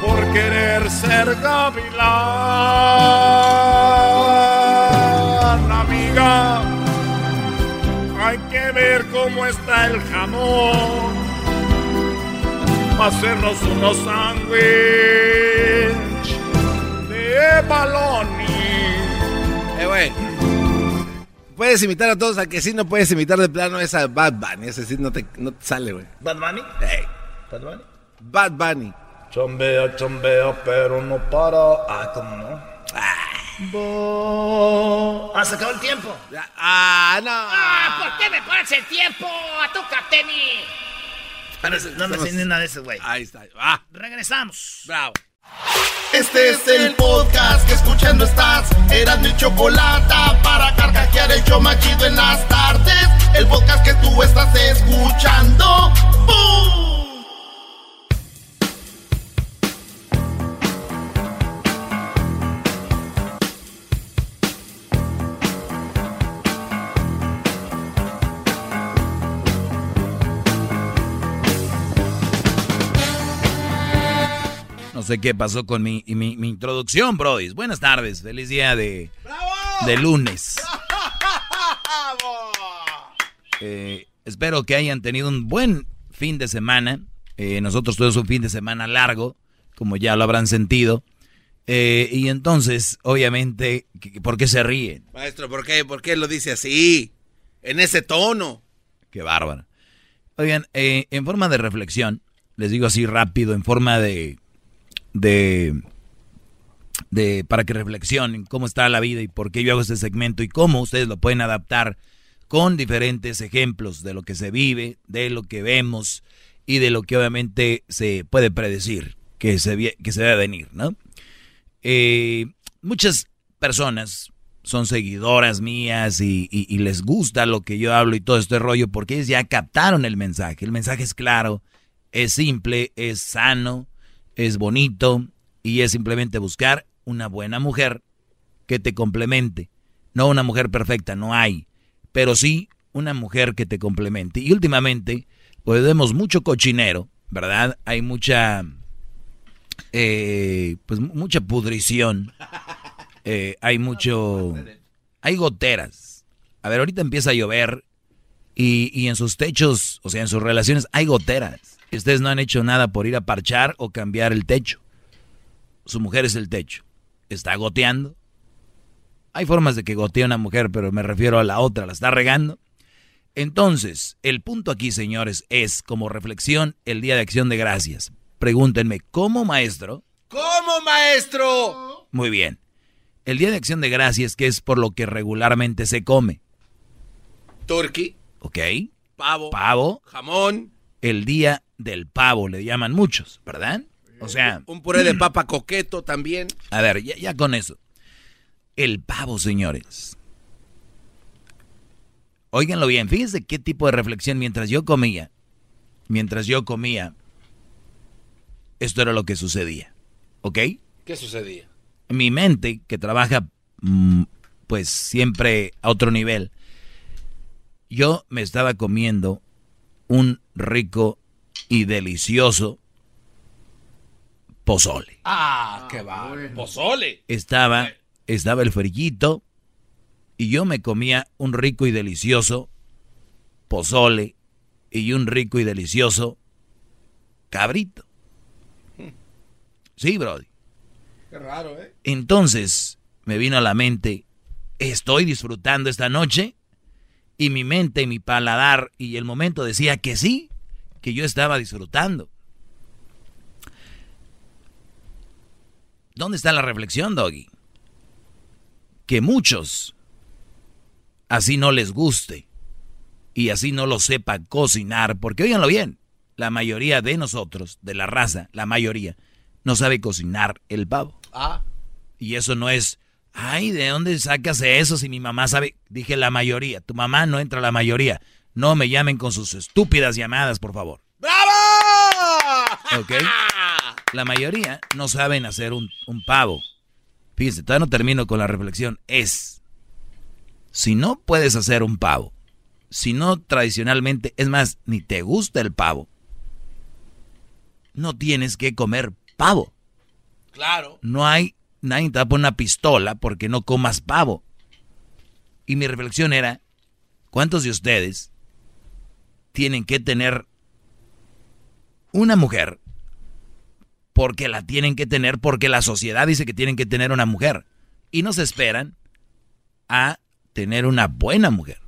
por 0.04 0.20
querer 0.34 0.90
ser 0.90 1.36
gavilán, 1.42 1.98
cómo 9.28 9.46
está 9.46 9.88
el 9.88 10.00
jamón 10.04 11.14
para 12.98 13.08
hacernos 13.08 13.62
unos 13.62 13.98
sándwich 13.98 14.56
de 17.10 17.62
baloni. 17.68 18.46
Eh, 19.80 19.86
güey. 19.86 20.12
Puedes 21.58 21.84
imitar 21.84 22.10
a 22.10 22.16
todos, 22.16 22.38
a 22.38 22.46
que 22.46 22.62
sí 22.62 22.74
no 22.74 22.86
puedes 22.86 23.12
imitar 23.12 23.38
de 23.38 23.50
plano 23.50 23.80
esa 23.82 24.08
Bad 24.08 24.34
Bunny. 24.34 24.68
Ese 24.68 24.86
sí 24.86 24.96
no 24.98 25.12
te, 25.12 25.26
no 25.38 25.52
te 25.52 25.66
sale, 25.66 25.92
güey. 25.92 26.06
¿Bad 26.22 26.38
Bunny? 26.38 26.62
Hey. 26.80 27.04
¿Bad 27.52 27.62
Bunny? 27.62 27.82
Bad 28.22 28.52
Bunny. 28.52 28.94
Chombea, 29.32 29.96
chombea, 29.98 30.64
pero 30.64 31.02
no 31.02 31.18
para. 31.30 31.58
Ah, 31.90 32.12
¿cómo 32.14 32.38
no? 32.38 32.77
Bo- 33.60 35.34
Ah, 35.36 35.44
se 35.46 35.56
acabó 35.56 35.72
el 35.72 35.80
tiempo. 35.80 36.16
Ah, 36.58 37.20
no. 37.24 37.30
Ah, 37.32 37.98
¿por 38.00 38.18
qué 38.18 38.30
me 38.30 38.42
pones 38.44 38.72
el 38.72 38.86
tiempo? 38.86 39.28
A 39.28 39.72
tu 39.74 39.80
Teni. 40.10 40.64
No, 41.98 42.08
no 42.08 42.18
me 42.18 42.18
sé 42.30 42.32
ni 42.36 42.44
una 42.44 42.60
de 42.60 42.66
esas, 42.66 42.84
güey. 42.84 43.00
Ahí 43.04 43.24
está. 43.24 43.44
Ah, 43.60 43.82
Regresamos. 43.92 44.82
bravo. 44.86 45.14
Este 46.14 46.52
es 46.52 46.68
el 46.68 46.94
podcast 46.96 47.66
que 47.68 47.74
escuchando 47.74 48.26
estás. 48.26 48.70
Eran 48.92 49.22
mi 49.22 49.36
chocolate 49.38 50.14
para 50.44 50.76
carcajear 50.76 51.32
el 51.32 51.44
yo 51.46 51.60
machido 51.60 52.06
en 52.06 52.16
las 52.16 52.48
tardes. 52.48 53.08
El 53.34 53.48
podcast 53.48 53.84
que 53.84 53.94
tú 53.96 54.22
estás 54.24 54.54
escuchando. 54.56 55.92
¡Bum! 56.26 56.97
Sé 75.08 75.20
qué 75.20 75.34
pasó 75.34 75.66
con 75.66 75.82
mi, 75.82 76.04
mi, 76.08 76.38
mi 76.38 76.50
introducción, 76.50 77.18
Brody. 77.18 77.50
Buenas 77.50 77.80
tardes, 77.80 78.22
feliz 78.22 78.50
día 78.50 78.76
de, 78.76 79.10
de 79.86 79.98
lunes. 79.98 80.58
Eh, 83.60 84.08
espero 84.26 84.64
que 84.64 84.76
hayan 84.76 85.02
tenido 85.02 85.30
un 85.30 85.48
buen 85.48 85.88
fin 86.12 86.38
de 86.38 86.48
semana. 86.48 87.00
Eh, 87.38 87.60
nosotros 87.62 87.96
tuvimos 87.98 88.16
un 88.16 88.28
fin 88.28 88.42
de 88.42 88.50
semana 88.50 88.86
largo, 88.88 89.36
como 89.76 89.98
ya 89.98 90.16
lo 90.16 90.24
habrán 90.24 90.46
sentido. 90.48 91.04
Eh, 91.66 92.08
y 92.12 92.30
entonces, 92.30 92.98
obviamente, 93.04 93.88
¿qué- 94.00 94.22
¿por 94.22 94.38
qué 94.38 94.48
se 94.48 94.62
ríen? 94.64 95.06
Maestro, 95.14 95.50
¿por 95.50 95.66
qué? 95.66 95.84
¿Por 95.86 96.02
qué 96.02 96.16
lo 96.16 96.28
dice 96.28 96.52
así? 96.52 97.14
En 97.64 97.80
ese 97.80 98.02
tono. 98.04 98.62
Qué 99.10 99.22
bárbaro. 99.24 99.66
Oigan, 100.38 100.68
eh, 100.74 101.08
en 101.10 101.26
forma 101.26 101.50
de 101.50 101.58
reflexión, 101.58 102.22
les 102.58 102.70
digo 102.72 102.86
así 102.86 103.06
rápido, 103.08 103.54
en 103.56 103.64
forma 103.64 103.98
de, 104.00 104.38
de, 105.20 105.82
de, 107.12 107.44
para 107.48 107.64
que 107.64 107.74
reflexionen 107.74 108.46
cómo 108.46 108.66
está 108.66 108.88
la 108.90 109.00
vida 109.00 109.22
y 109.22 109.28
por 109.28 109.52
qué 109.52 109.64
yo 109.64 109.72
hago 109.74 109.82
este 109.82 109.96
segmento 109.96 110.44
y 110.44 110.48
cómo 110.48 110.82
ustedes 110.82 111.08
lo 111.08 111.18
pueden 111.18 111.42
adaptar 111.42 111.98
con 112.48 112.78
diferentes 112.78 113.42
ejemplos 113.42 114.04
de 114.04 114.14
lo 114.14 114.24
que 114.24 114.36
se 114.36 114.52
vive, 114.52 114.98
de 115.08 115.30
lo 115.30 115.44
que 115.44 115.62
vemos 115.62 116.24
y 116.66 116.80
de 116.80 116.92
lo 116.92 117.02
que 117.04 117.18
obviamente 117.18 117.84
se 117.90 118.26
puede 118.30 118.52
predecir 118.52 119.18
que 119.38 119.60
se, 119.60 119.96
que 120.02 120.12
se 120.12 120.36
venir, 120.36 120.70
¿no? 120.72 120.96
Eh, 121.84 122.48
muchas 122.82 123.28
personas 123.60 124.32
son 124.64 124.86
seguidoras 124.86 125.62
mías 125.62 126.20
y, 126.20 126.50
y- 126.52 126.66
y 126.74 126.80
les 126.80 127.04
gusta 127.04 127.46
lo 127.46 127.62
que 127.62 127.78
yo 127.78 127.94
hablo 127.94 128.16
y 128.16 128.20
todo 128.22 128.38
este 128.38 128.60
rollo 128.60 128.88
porque 128.90 129.16
ellos 129.16 129.28
ya 129.28 129.44
captaron 129.46 130.04
el 130.04 130.18
mensaje. 130.18 130.66
El 130.66 130.72
mensaje 130.72 131.04
es 131.04 131.14
claro, 131.14 131.62
es 132.12 132.34
simple, 132.34 132.92
es 132.96 133.22
sano, 133.22 133.88
es 134.38 134.58
bonito 134.58 135.28
y 135.64 135.82
es 135.82 135.92
simplemente 135.92 136.38
buscar 136.38 136.86
una 137.04 137.28
buena 137.28 137.60
mujer 137.60 138.04
que 138.68 138.80
te 138.80 138.94
complemente. 138.94 139.70
No 140.14 140.28
una 140.28 140.44
mujer 140.44 140.70
perfecta, 140.70 141.16
no 141.16 141.34
hay, 141.34 141.68
pero 142.12 142.36
sí 142.36 142.70
una 142.94 143.14
mujer 143.14 143.56
que 143.56 143.66
te 143.66 143.80
complemente. 143.80 144.40
Y 144.40 144.52
últimamente, 144.54 145.28
pues 145.64 145.84
vemos 145.84 146.14
mucho 146.14 146.42
cochinero, 146.42 147.10
¿verdad? 147.30 147.78
Hay 147.86 148.02
mucha, 148.02 148.64
eh, 149.92 150.78
pues 150.86 151.00
mucha 151.00 151.42
pudrición. 151.42 152.32
Eh, 153.30 153.58
hay 153.60 153.78
mucho, 153.78 154.54
hay 155.20 155.36
goteras. 155.36 156.24
A 156.62 156.70
ver, 156.70 156.80
ahorita 156.80 157.02
empieza 157.02 157.32
a 157.32 157.34
llover 157.34 157.84
y, 158.56 158.90
y 158.98 159.10
en 159.10 159.18
sus 159.18 159.36
techos, 159.36 160.00
o 160.02 160.10
sea, 160.10 160.22
en 160.22 160.30
sus 160.30 160.42
relaciones 160.42 160.88
hay 160.94 161.08
goteras. 161.08 161.77
Y 161.92 161.98
ustedes 161.98 162.22
no 162.22 162.30
han 162.30 162.40
hecho 162.40 162.64
nada 162.64 162.90
por 162.90 163.08
ir 163.08 163.16
a 163.16 163.22
parchar 163.22 163.76
o 163.78 163.92
cambiar 163.92 164.34
el 164.34 164.46
techo. 164.46 164.82
Su 165.86 166.00
mujer 166.00 166.26
es 166.26 166.36
el 166.36 166.50
techo. 166.50 166.84
Está 167.30 167.56
goteando. 167.56 168.16
Hay 169.34 169.46
formas 169.46 169.76
de 169.76 169.84
que 169.84 169.96
gotee 169.96 170.26
una 170.26 170.38
mujer, 170.38 170.70
pero 170.72 170.92
me 170.92 171.04
refiero 171.04 171.40
a 171.40 171.44
la 171.44 171.60
otra, 171.60 171.86
la 171.86 171.94
está 171.94 172.12
regando. 172.12 172.60
Entonces, 173.36 174.18
el 174.24 174.42
punto 174.42 174.72
aquí, 174.72 174.92
señores, 174.92 175.46
es 175.50 175.84
como 175.84 176.10
reflexión 176.10 176.76
el 176.86 177.02
Día 177.02 177.16
de 177.16 177.22
Acción 177.22 177.50
de 177.50 177.58
Gracias. 177.58 178.12
Pregúntenme, 178.40 179.00
¿cómo 179.12 179.46
maestro? 179.46 180.04
¿Cómo, 180.28 180.82
maestro? 180.84 182.08
Muy 182.12 182.30
bien. 182.30 182.60
El 183.26 183.38
Día 183.38 183.52
de 183.52 183.58
Acción 183.58 183.80
de 183.80 183.90
Gracias, 183.90 184.36
que 184.36 184.48
es 184.48 184.62
por 184.62 184.78
lo 184.80 184.92
que 184.92 185.06
regularmente 185.06 185.86
se 185.86 186.04
come. 186.04 186.42
Turkey, 187.66 188.16
¿Ok? 188.40 188.58
pavo, 189.16 189.50
Pavo. 189.50 190.02
jamón, 190.06 190.72
El 191.02 191.26
Día 191.26 191.64
del 191.78 192.08
Pavo, 192.08 192.48
le 192.50 192.64
llaman 192.64 192.94
muchos, 192.94 193.42
¿verdad? 193.46 193.84
O 194.20 194.28
sea, 194.28 194.64
un 194.66 194.82
puré 194.82 195.04
de 195.04 195.14
papa 195.16 195.46
coqueto 195.46 196.04
también. 196.04 196.48
a 196.72 196.82
ver, 196.82 197.04
ya, 197.04 197.16
ya 197.16 197.36
con 197.36 197.54
eso. 197.54 197.78
El 198.76 199.02
pavo, 199.02 199.40
señores. 199.40 200.18
Óiganlo 202.50 202.88
bien, 202.88 203.10
fíjense 203.10 203.44
qué 203.44 203.60
tipo 203.60 203.88
de 203.88 203.92
reflexión 203.92 204.38
mientras 204.40 204.70
yo 204.70 204.86
comía. 204.86 205.32
Mientras 206.08 206.46
yo 206.46 206.64
comía, 206.64 207.16
esto 208.80 209.02
era 209.02 209.14
lo 209.14 209.24
que 209.24 209.36
sucedía. 209.36 209.94
¿Ok? 210.42 210.60
¿Qué 211.06 211.16
sucedía? 211.16 211.68
mi 212.10 212.32
mente, 212.32 212.82
que 212.88 212.98
trabaja 212.98 213.48
mm, 213.82 214.24
pues 214.68 214.90
siempre 214.90 215.74
a 215.82 215.90
otro 215.90 216.12
nivel, 216.12 216.52
yo 217.90 218.26
me 218.30 218.42
estaba 218.42 218.74
comiendo 218.74 219.42
un 220.08 220.42
rico 220.56 221.20
y 221.70 221.86
delicioso 221.86 222.80
pozole. 224.64 225.20
Ah, 225.24 225.88
qué 225.90 226.02
va. 226.02 226.34
Pozole. 226.54 227.24
Estaba, 227.28 227.90
estaba 228.28 228.62
el 228.62 228.72
frillito 228.72 229.44
y 230.38 230.50
yo 230.50 230.66
me 230.66 230.82
comía 230.82 231.28
un 231.38 231.54
rico 231.54 231.88
y 231.88 231.92
delicioso 231.92 232.70
pozole 233.68 234.36
y 234.92 235.14
un 235.14 235.28
rico 235.28 235.60
y 235.60 235.64
delicioso 235.64 236.38
cabrito. 237.50 238.06
Sí, 239.96 240.18
Brody. 240.18 240.46
Qué 241.30 241.40
raro, 241.40 241.82
¿eh? 241.82 241.94
Entonces 242.04 243.00
me 243.26 243.38
vino 243.38 243.58
a 243.58 243.62
la 243.62 243.74
mente, 243.74 244.26
estoy 244.80 245.26
disfrutando 245.26 245.90
esta 245.90 246.08
noche 246.08 246.56
y 247.38 247.50
mi 247.50 247.64
mente 247.64 248.04
y 248.04 248.08
mi 248.08 248.20
paladar 248.20 248.92
y 248.98 249.18
el 249.18 249.26
momento 249.26 249.64
decía 249.64 249.98
que 249.98 250.16
sí, 250.16 250.50
que 251.08 251.14
yo 251.14 251.24
estaba 251.24 251.58
disfrutando. 251.58 252.30
¿Dónde 256.16 256.36
está 256.36 256.52
la 256.52 256.62
reflexión, 256.62 257.16
Doggy? 257.16 257.48
Que 259.06 259.22
muchos 259.22 259.96
así 261.30 261.56
no 261.56 261.72
les 261.72 261.94
guste 261.94 262.50
y 263.34 263.52
así 263.52 263.72
no 263.72 263.86
lo 263.86 264.02
sepan 264.02 264.44
cocinar, 264.50 265.18
porque 265.18 265.44
óiganlo 265.44 265.68
bien, 265.68 265.98
la 266.36 266.50
mayoría 266.50 267.02
de 267.02 267.16
nosotros, 267.16 267.80
de 267.82 267.94
la 267.94 268.06
raza, 268.06 268.50
la 268.52 268.66
mayoría, 268.66 269.16
no 269.64 269.78
sabe 269.78 270.02
cocinar 270.02 270.60
el 270.68 270.90
pavo. 270.90 271.18
Ah. 271.32 271.64
Y 272.20 272.36
eso 272.36 272.54
no 272.56 272.70
es, 272.70 273.00
ay, 273.32 273.72
¿de 273.72 273.88
dónde 273.88 274.20
sacas 274.20 274.60
eso 274.60 274.98
si 274.98 275.08
mi 275.08 275.22
mamá 275.22 275.48
sabe? 275.48 275.78
Dije 275.88 276.18
la 276.18 276.32
mayoría, 276.32 276.82
tu 276.82 276.94
mamá 276.94 277.26
no 277.28 277.40
entra 277.40 277.62
la 277.62 277.72
mayoría. 277.72 278.20
No 278.58 278.76
me 278.76 278.90
llamen 278.90 279.20
con 279.20 279.32
sus 279.32 279.54
estúpidas 279.54 280.16
llamadas, 280.16 280.58
por 280.58 280.74
favor. 280.74 281.00
¡Bravo! 281.20 282.66
¿Ok? 283.00 283.12
La 284.14 284.26
mayoría 284.26 284.80
no 284.96 285.08
saben 285.08 285.46
hacer 285.46 285.74
un, 285.74 285.92
un 286.08 286.26
pavo. 286.26 286.64
Fíjense, 287.36 287.62
todavía 287.62 287.86
no 287.86 287.90
termino 287.92 288.26
con 288.26 288.40
la 288.40 288.48
reflexión. 288.48 289.00
Es, 289.06 289.62
si 290.72 290.96
no 290.96 291.22
puedes 291.24 291.56
hacer 291.56 291.84
un 291.84 292.00
pavo, 292.00 292.34
si 292.90 293.14
no 293.14 293.40
tradicionalmente, 293.40 294.34
es 294.38 294.50
más, 294.50 294.80
ni 294.86 295.02
te 295.02 295.22
gusta 295.22 295.62
el 295.62 295.72
pavo, 295.72 296.10
no 297.94 298.18
tienes 298.18 298.58
que 298.58 298.74
comer 298.74 299.14
pavo. 299.36 299.72
Claro. 300.50 300.98
No 301.04 301.28
hay, 301.28 301.54
nadie 301.82 302.10
te 302.10 302.18
va 302.18 302.24
a 302.24 302.28
poner 302.28 302.48
una 302.48 302.58
pistola 302.58 303.14
porque 303.14 303.50
no 303.50 303.62
comas 303.62 304.02
pavo. 304.02 304.44
Y 305.68 305.76
mi 305.76 305.86
reflexión 305.86 306.34
era, 306.34 306.62
¿cuántos 307.30 307.62
de 307.62 307.70
ustedes 307.70 308.32
tienen 309.58 309.86
que 309.86 310.00
tener 310.00 310.46
una 312.12 312.36
mujer 312.36 312.80
porque 314.14 314.50
la 314.50 314.62
tienen 314.62 314.96
que 314.96 315.08
tener, 315.08 315.40
porque 315.40 315.68
la 315.68 315.82
sociedad 315.82 316.28
dice 316.28 316.46
que 316.46 316.54
tienen 316.54 316.76
que 316.76 316.86
tener 316.86 317.12
una 317.12 317.26
mujer? 317.26 317.66
Y 318.12 318.22
no 318.22 318.34
se 318.34 318.44
esperan 318.44 318.98
a 319.90 320.20
tener 320.54 320.86
una 320.86 321.08
buena 321.08 321.50
mujer. 321.50 321.80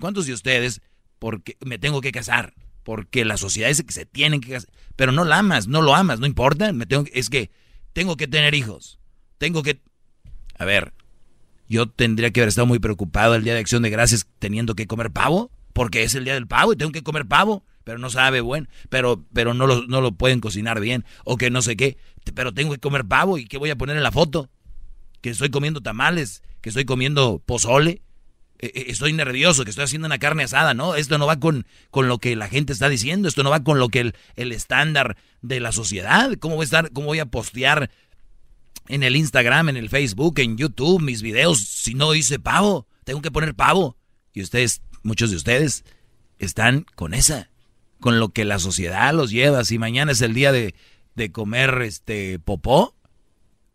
¿Cuántos 0.00 0.26
de 0.26 0.32
ustedes, 0.32 0.82
porque 1.20 1.56
me 1.64 1.78
tengo 1.78 2.00
que 2.00 2.10
casar? 2.10 2.54
Porque 2.82 3.24
la 3.24 3.36
sociedad 3.36 3.68
dice 3.68 3.86
que 3.86 3.92
se 3.92 4.04
tienen 4.04 4.40
que 4.40 4.50
casar. 4.50 4.70
Pero 4.96 5.12
no 5.12 5.22
la 5.22 5.38
amas, 5.38 5.68
no 5.68 5.82
lo 5.82 5.94
amas, 5.94 6.18
no 6.18 6.26
importa. 6.26 6.72
Me 6.72 6.86
tengo, 6.86 7.04
es 7.12 7.30
que 7.30 7.52
tengo 7.92 8.16
que 8.16 8.26
tener 8.26 8.56
hijos. 8.56 8.98
Tengo 9.38 9.62
que... 9.62 9.80
A 10.58 10.64
ver, 10.64 10.92
yo 11.68 11.88
tendría 11.88 12.32
que 12.32 12.40
haber 12.40 12.48
estado 12.48 12.66
muy 12.66 12.80
preocupado 12.80 13.36
el 13.36 13.44
día 13.44 13.54
de 13.54 13.60
acción 13.60 13.82
de 13.82 13.90
gracias 13.90 14.26
teniendo 14.40 14.74
que 14.74 14.88
comer 14.88 15.12
pavo. 15.12 15.52
Porque 15.72 16.02
es 16.02 16.14
el 16.14 16.24
día 16.24 16.34
del 16.34 16.46
pavo 16.46 16.72
y 16.72 16.76
tengo 16.76 16.92
que 16.92 17.02
comer 17.02 17.26
pavo. 17.26 17.64
Pero 17.84 17.98
no 17.98 18.10
sabe 18.10 18.40
bueno. 18.40 18.66
Pero, 18.88 19.24
pero 19.32 19.54
no, 19.54 19.66
lo, 19.66 19.86
no 19.86 20.00
lo 20.00 20.12
pueden 20.12 20.40
cocinar 20.40 20.80
bien. 20.80 21.04
O 21.24 21.36
que 21.36 21.50
no 21.50 21.62
sé 21.62 21.76
qué. 21.76 21.96
Pero 22.34 22.52
tengo 22.52 22.72
que 22.72 22.80
comer 22.80 23.04
pavo. 23.04 23.38
¿Y 23.38 23.46
qué 23.46 23.58
voy 23.58 23.70
a 23.70 23.76
poner 23.76 23.96
en 23.96 24.02
la 24.02 24.12
foto? 24.12 24.50
Que 25.20 25.30
estoy 25.30 25.50
comiendo 25.50 25.80
tamales. 25.80 26.42
Que 26.60 26.68
estoy 26.68 26.84
comiendo 26.84 27.42
pozole 27.44 28.02
estoy 28.60 29.12
nervioso, 29.12 29.64
que 29.64 29.70
estoy 29.70 29.84
haciendo 29.84 30.06
una 30.06 30.18
carne 30.18 30.44
asada, 30.44 30.74
¿no? 30.74 30.94
Esto 30.94 31.18
no 31.18 31.26
va 31.26 31.40
con, 31.40 31.66
con 31.90 32.08
lo 32.08 32.18
que 32.18 32.36
la 32.36 32.48
gente 32.48 32.72
está 32.72 32.88
diciendo, 32.88 33.28
esto 33.28 33.42
no 33.42 33.50
va 33.50 33.64
con 33.64 33.78
lo 33.78 33.88
que 33.88 34.00
el, 34.00 34.14
el 34.36 34.52
estándar 34.52 35.16
de 35.40 35.60
la 35.60 35.72
sociedad. 35.72 36.32
¿Cómo 36.38 36.56
voy 36.56 36.64
a 36.64 36.64
estar, 36.64 36.92
cómo 36.92 37.06
voy 37.06 37.20
a 37.20 37.26
postear 37.26 37.90
en 38.88 39.02
el 39.02 39.16
Instagram, 39.16 39.70
en 39.70 39.76
el 39.76 39.88
Facebook, 39.88 40.38
en 40.40 40.58
YouTube 40.58 41.00
mis 41.00 41.22
videos 41.22 41.60
si 41.60 41.94
no 41.94 42.14
hice 42.14 42.38
pavo? 42.38 42.86
Tengo 43.04 43.22
que 43.22 43.30
poner 43.30 43.54
pavo. 43.54 43.96
Y 44.32 44.42
ustedes, 44.42 44.82
muchos 45.02 45.30
de 45.30 45.36
ustedes, 45.36 45.84
están 46.38 46.86
con 46.94 47.14
esa, 47.14 47.50
con 48.00 48.18
lo 48.18 48.30
que 48.30 48.44
la 48.44 48.58
sociedad 48.58 49.12
los 49.14 49.30
lleva. 49.30 49.64
Si 49.64 49.78
mañana 49.78 50.12
es 50.12 50.22
el 50.22 50.34
día 50.34 50.52
de, 50.52 50.74
de 51.14 51.32
comer 51.32 51.82
este 51.82 52.38
popó, 52.38 52.94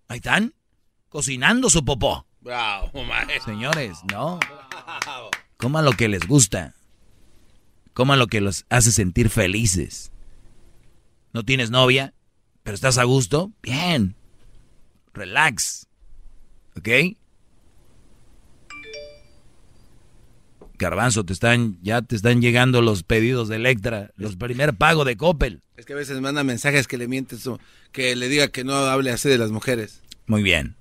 ahí 0.08 0.18
están, 0.18 0.54
cocinando 1.10 1.70
su 1.70 1.86
popó. 1.86 2.26
Bravo, 2.42 2.92
Señores, 3.44 3.98
no. 4.12 4.40
Coman 5.58 5.86
lo 5.86 5.94
que 5.94 6.08
les 6.08 6.28
gusta. 6.28 6.76
Coman 7.94 8.20
lo 8.20 8.28
que 8.28 8.42
los 8.42 8.66
hace 8.70 8.92
sentir 8.92 9.30
felices. 9.30 10.12
¿No 11.34 11.44
tienes 11.44 11.72
novia? 11.72 12.14
¿Pero 12.62 12.76
estás 12.76 12.98
a 12.98 13.04
gusto? 13.04 13.52
Bien. 13.62 14.16
Relax. 15.14 15.88
¿Ok? 16.78 17.18
Garbanzo, 20.78 21.26
te 21.26 21.34
están, 21.34 21.78
ya 21.82 22.02
te 22.02 22.16
están 22.16 22.42
llegando 22.42 22.82
los 22.82 23.04
pedidos 23.04 23.50
de 23.50 23.58
Electra, 23.58 24.12
los 24.16 24.36
primer 24.36 24.76
pago 24.76 25.06
de 25.06 25.18
Coppel. 25.18 25.62
Es 25.78 25.86
que 25.86 25.94
a 25.94 25.98
veces 25.98 26.20
manda 26.22 26.44
mensajes 26.44 26.88
que 26.88 26.98
le 26.98 27.08
mientes 27.08 27.46
o 27.48 27.60
que 27.92 28.16
le 28.16 28.30
diga 28.30 28.48
que 28.48 28.64
no 28.64 28.76
hable 28.76 29.12
así 29.12 29.30
de 29.30 29.38
las 29.38 29.52
mujeres. 29.52 30.02
Muy 30.26 30.42
bien. 30.44 30.76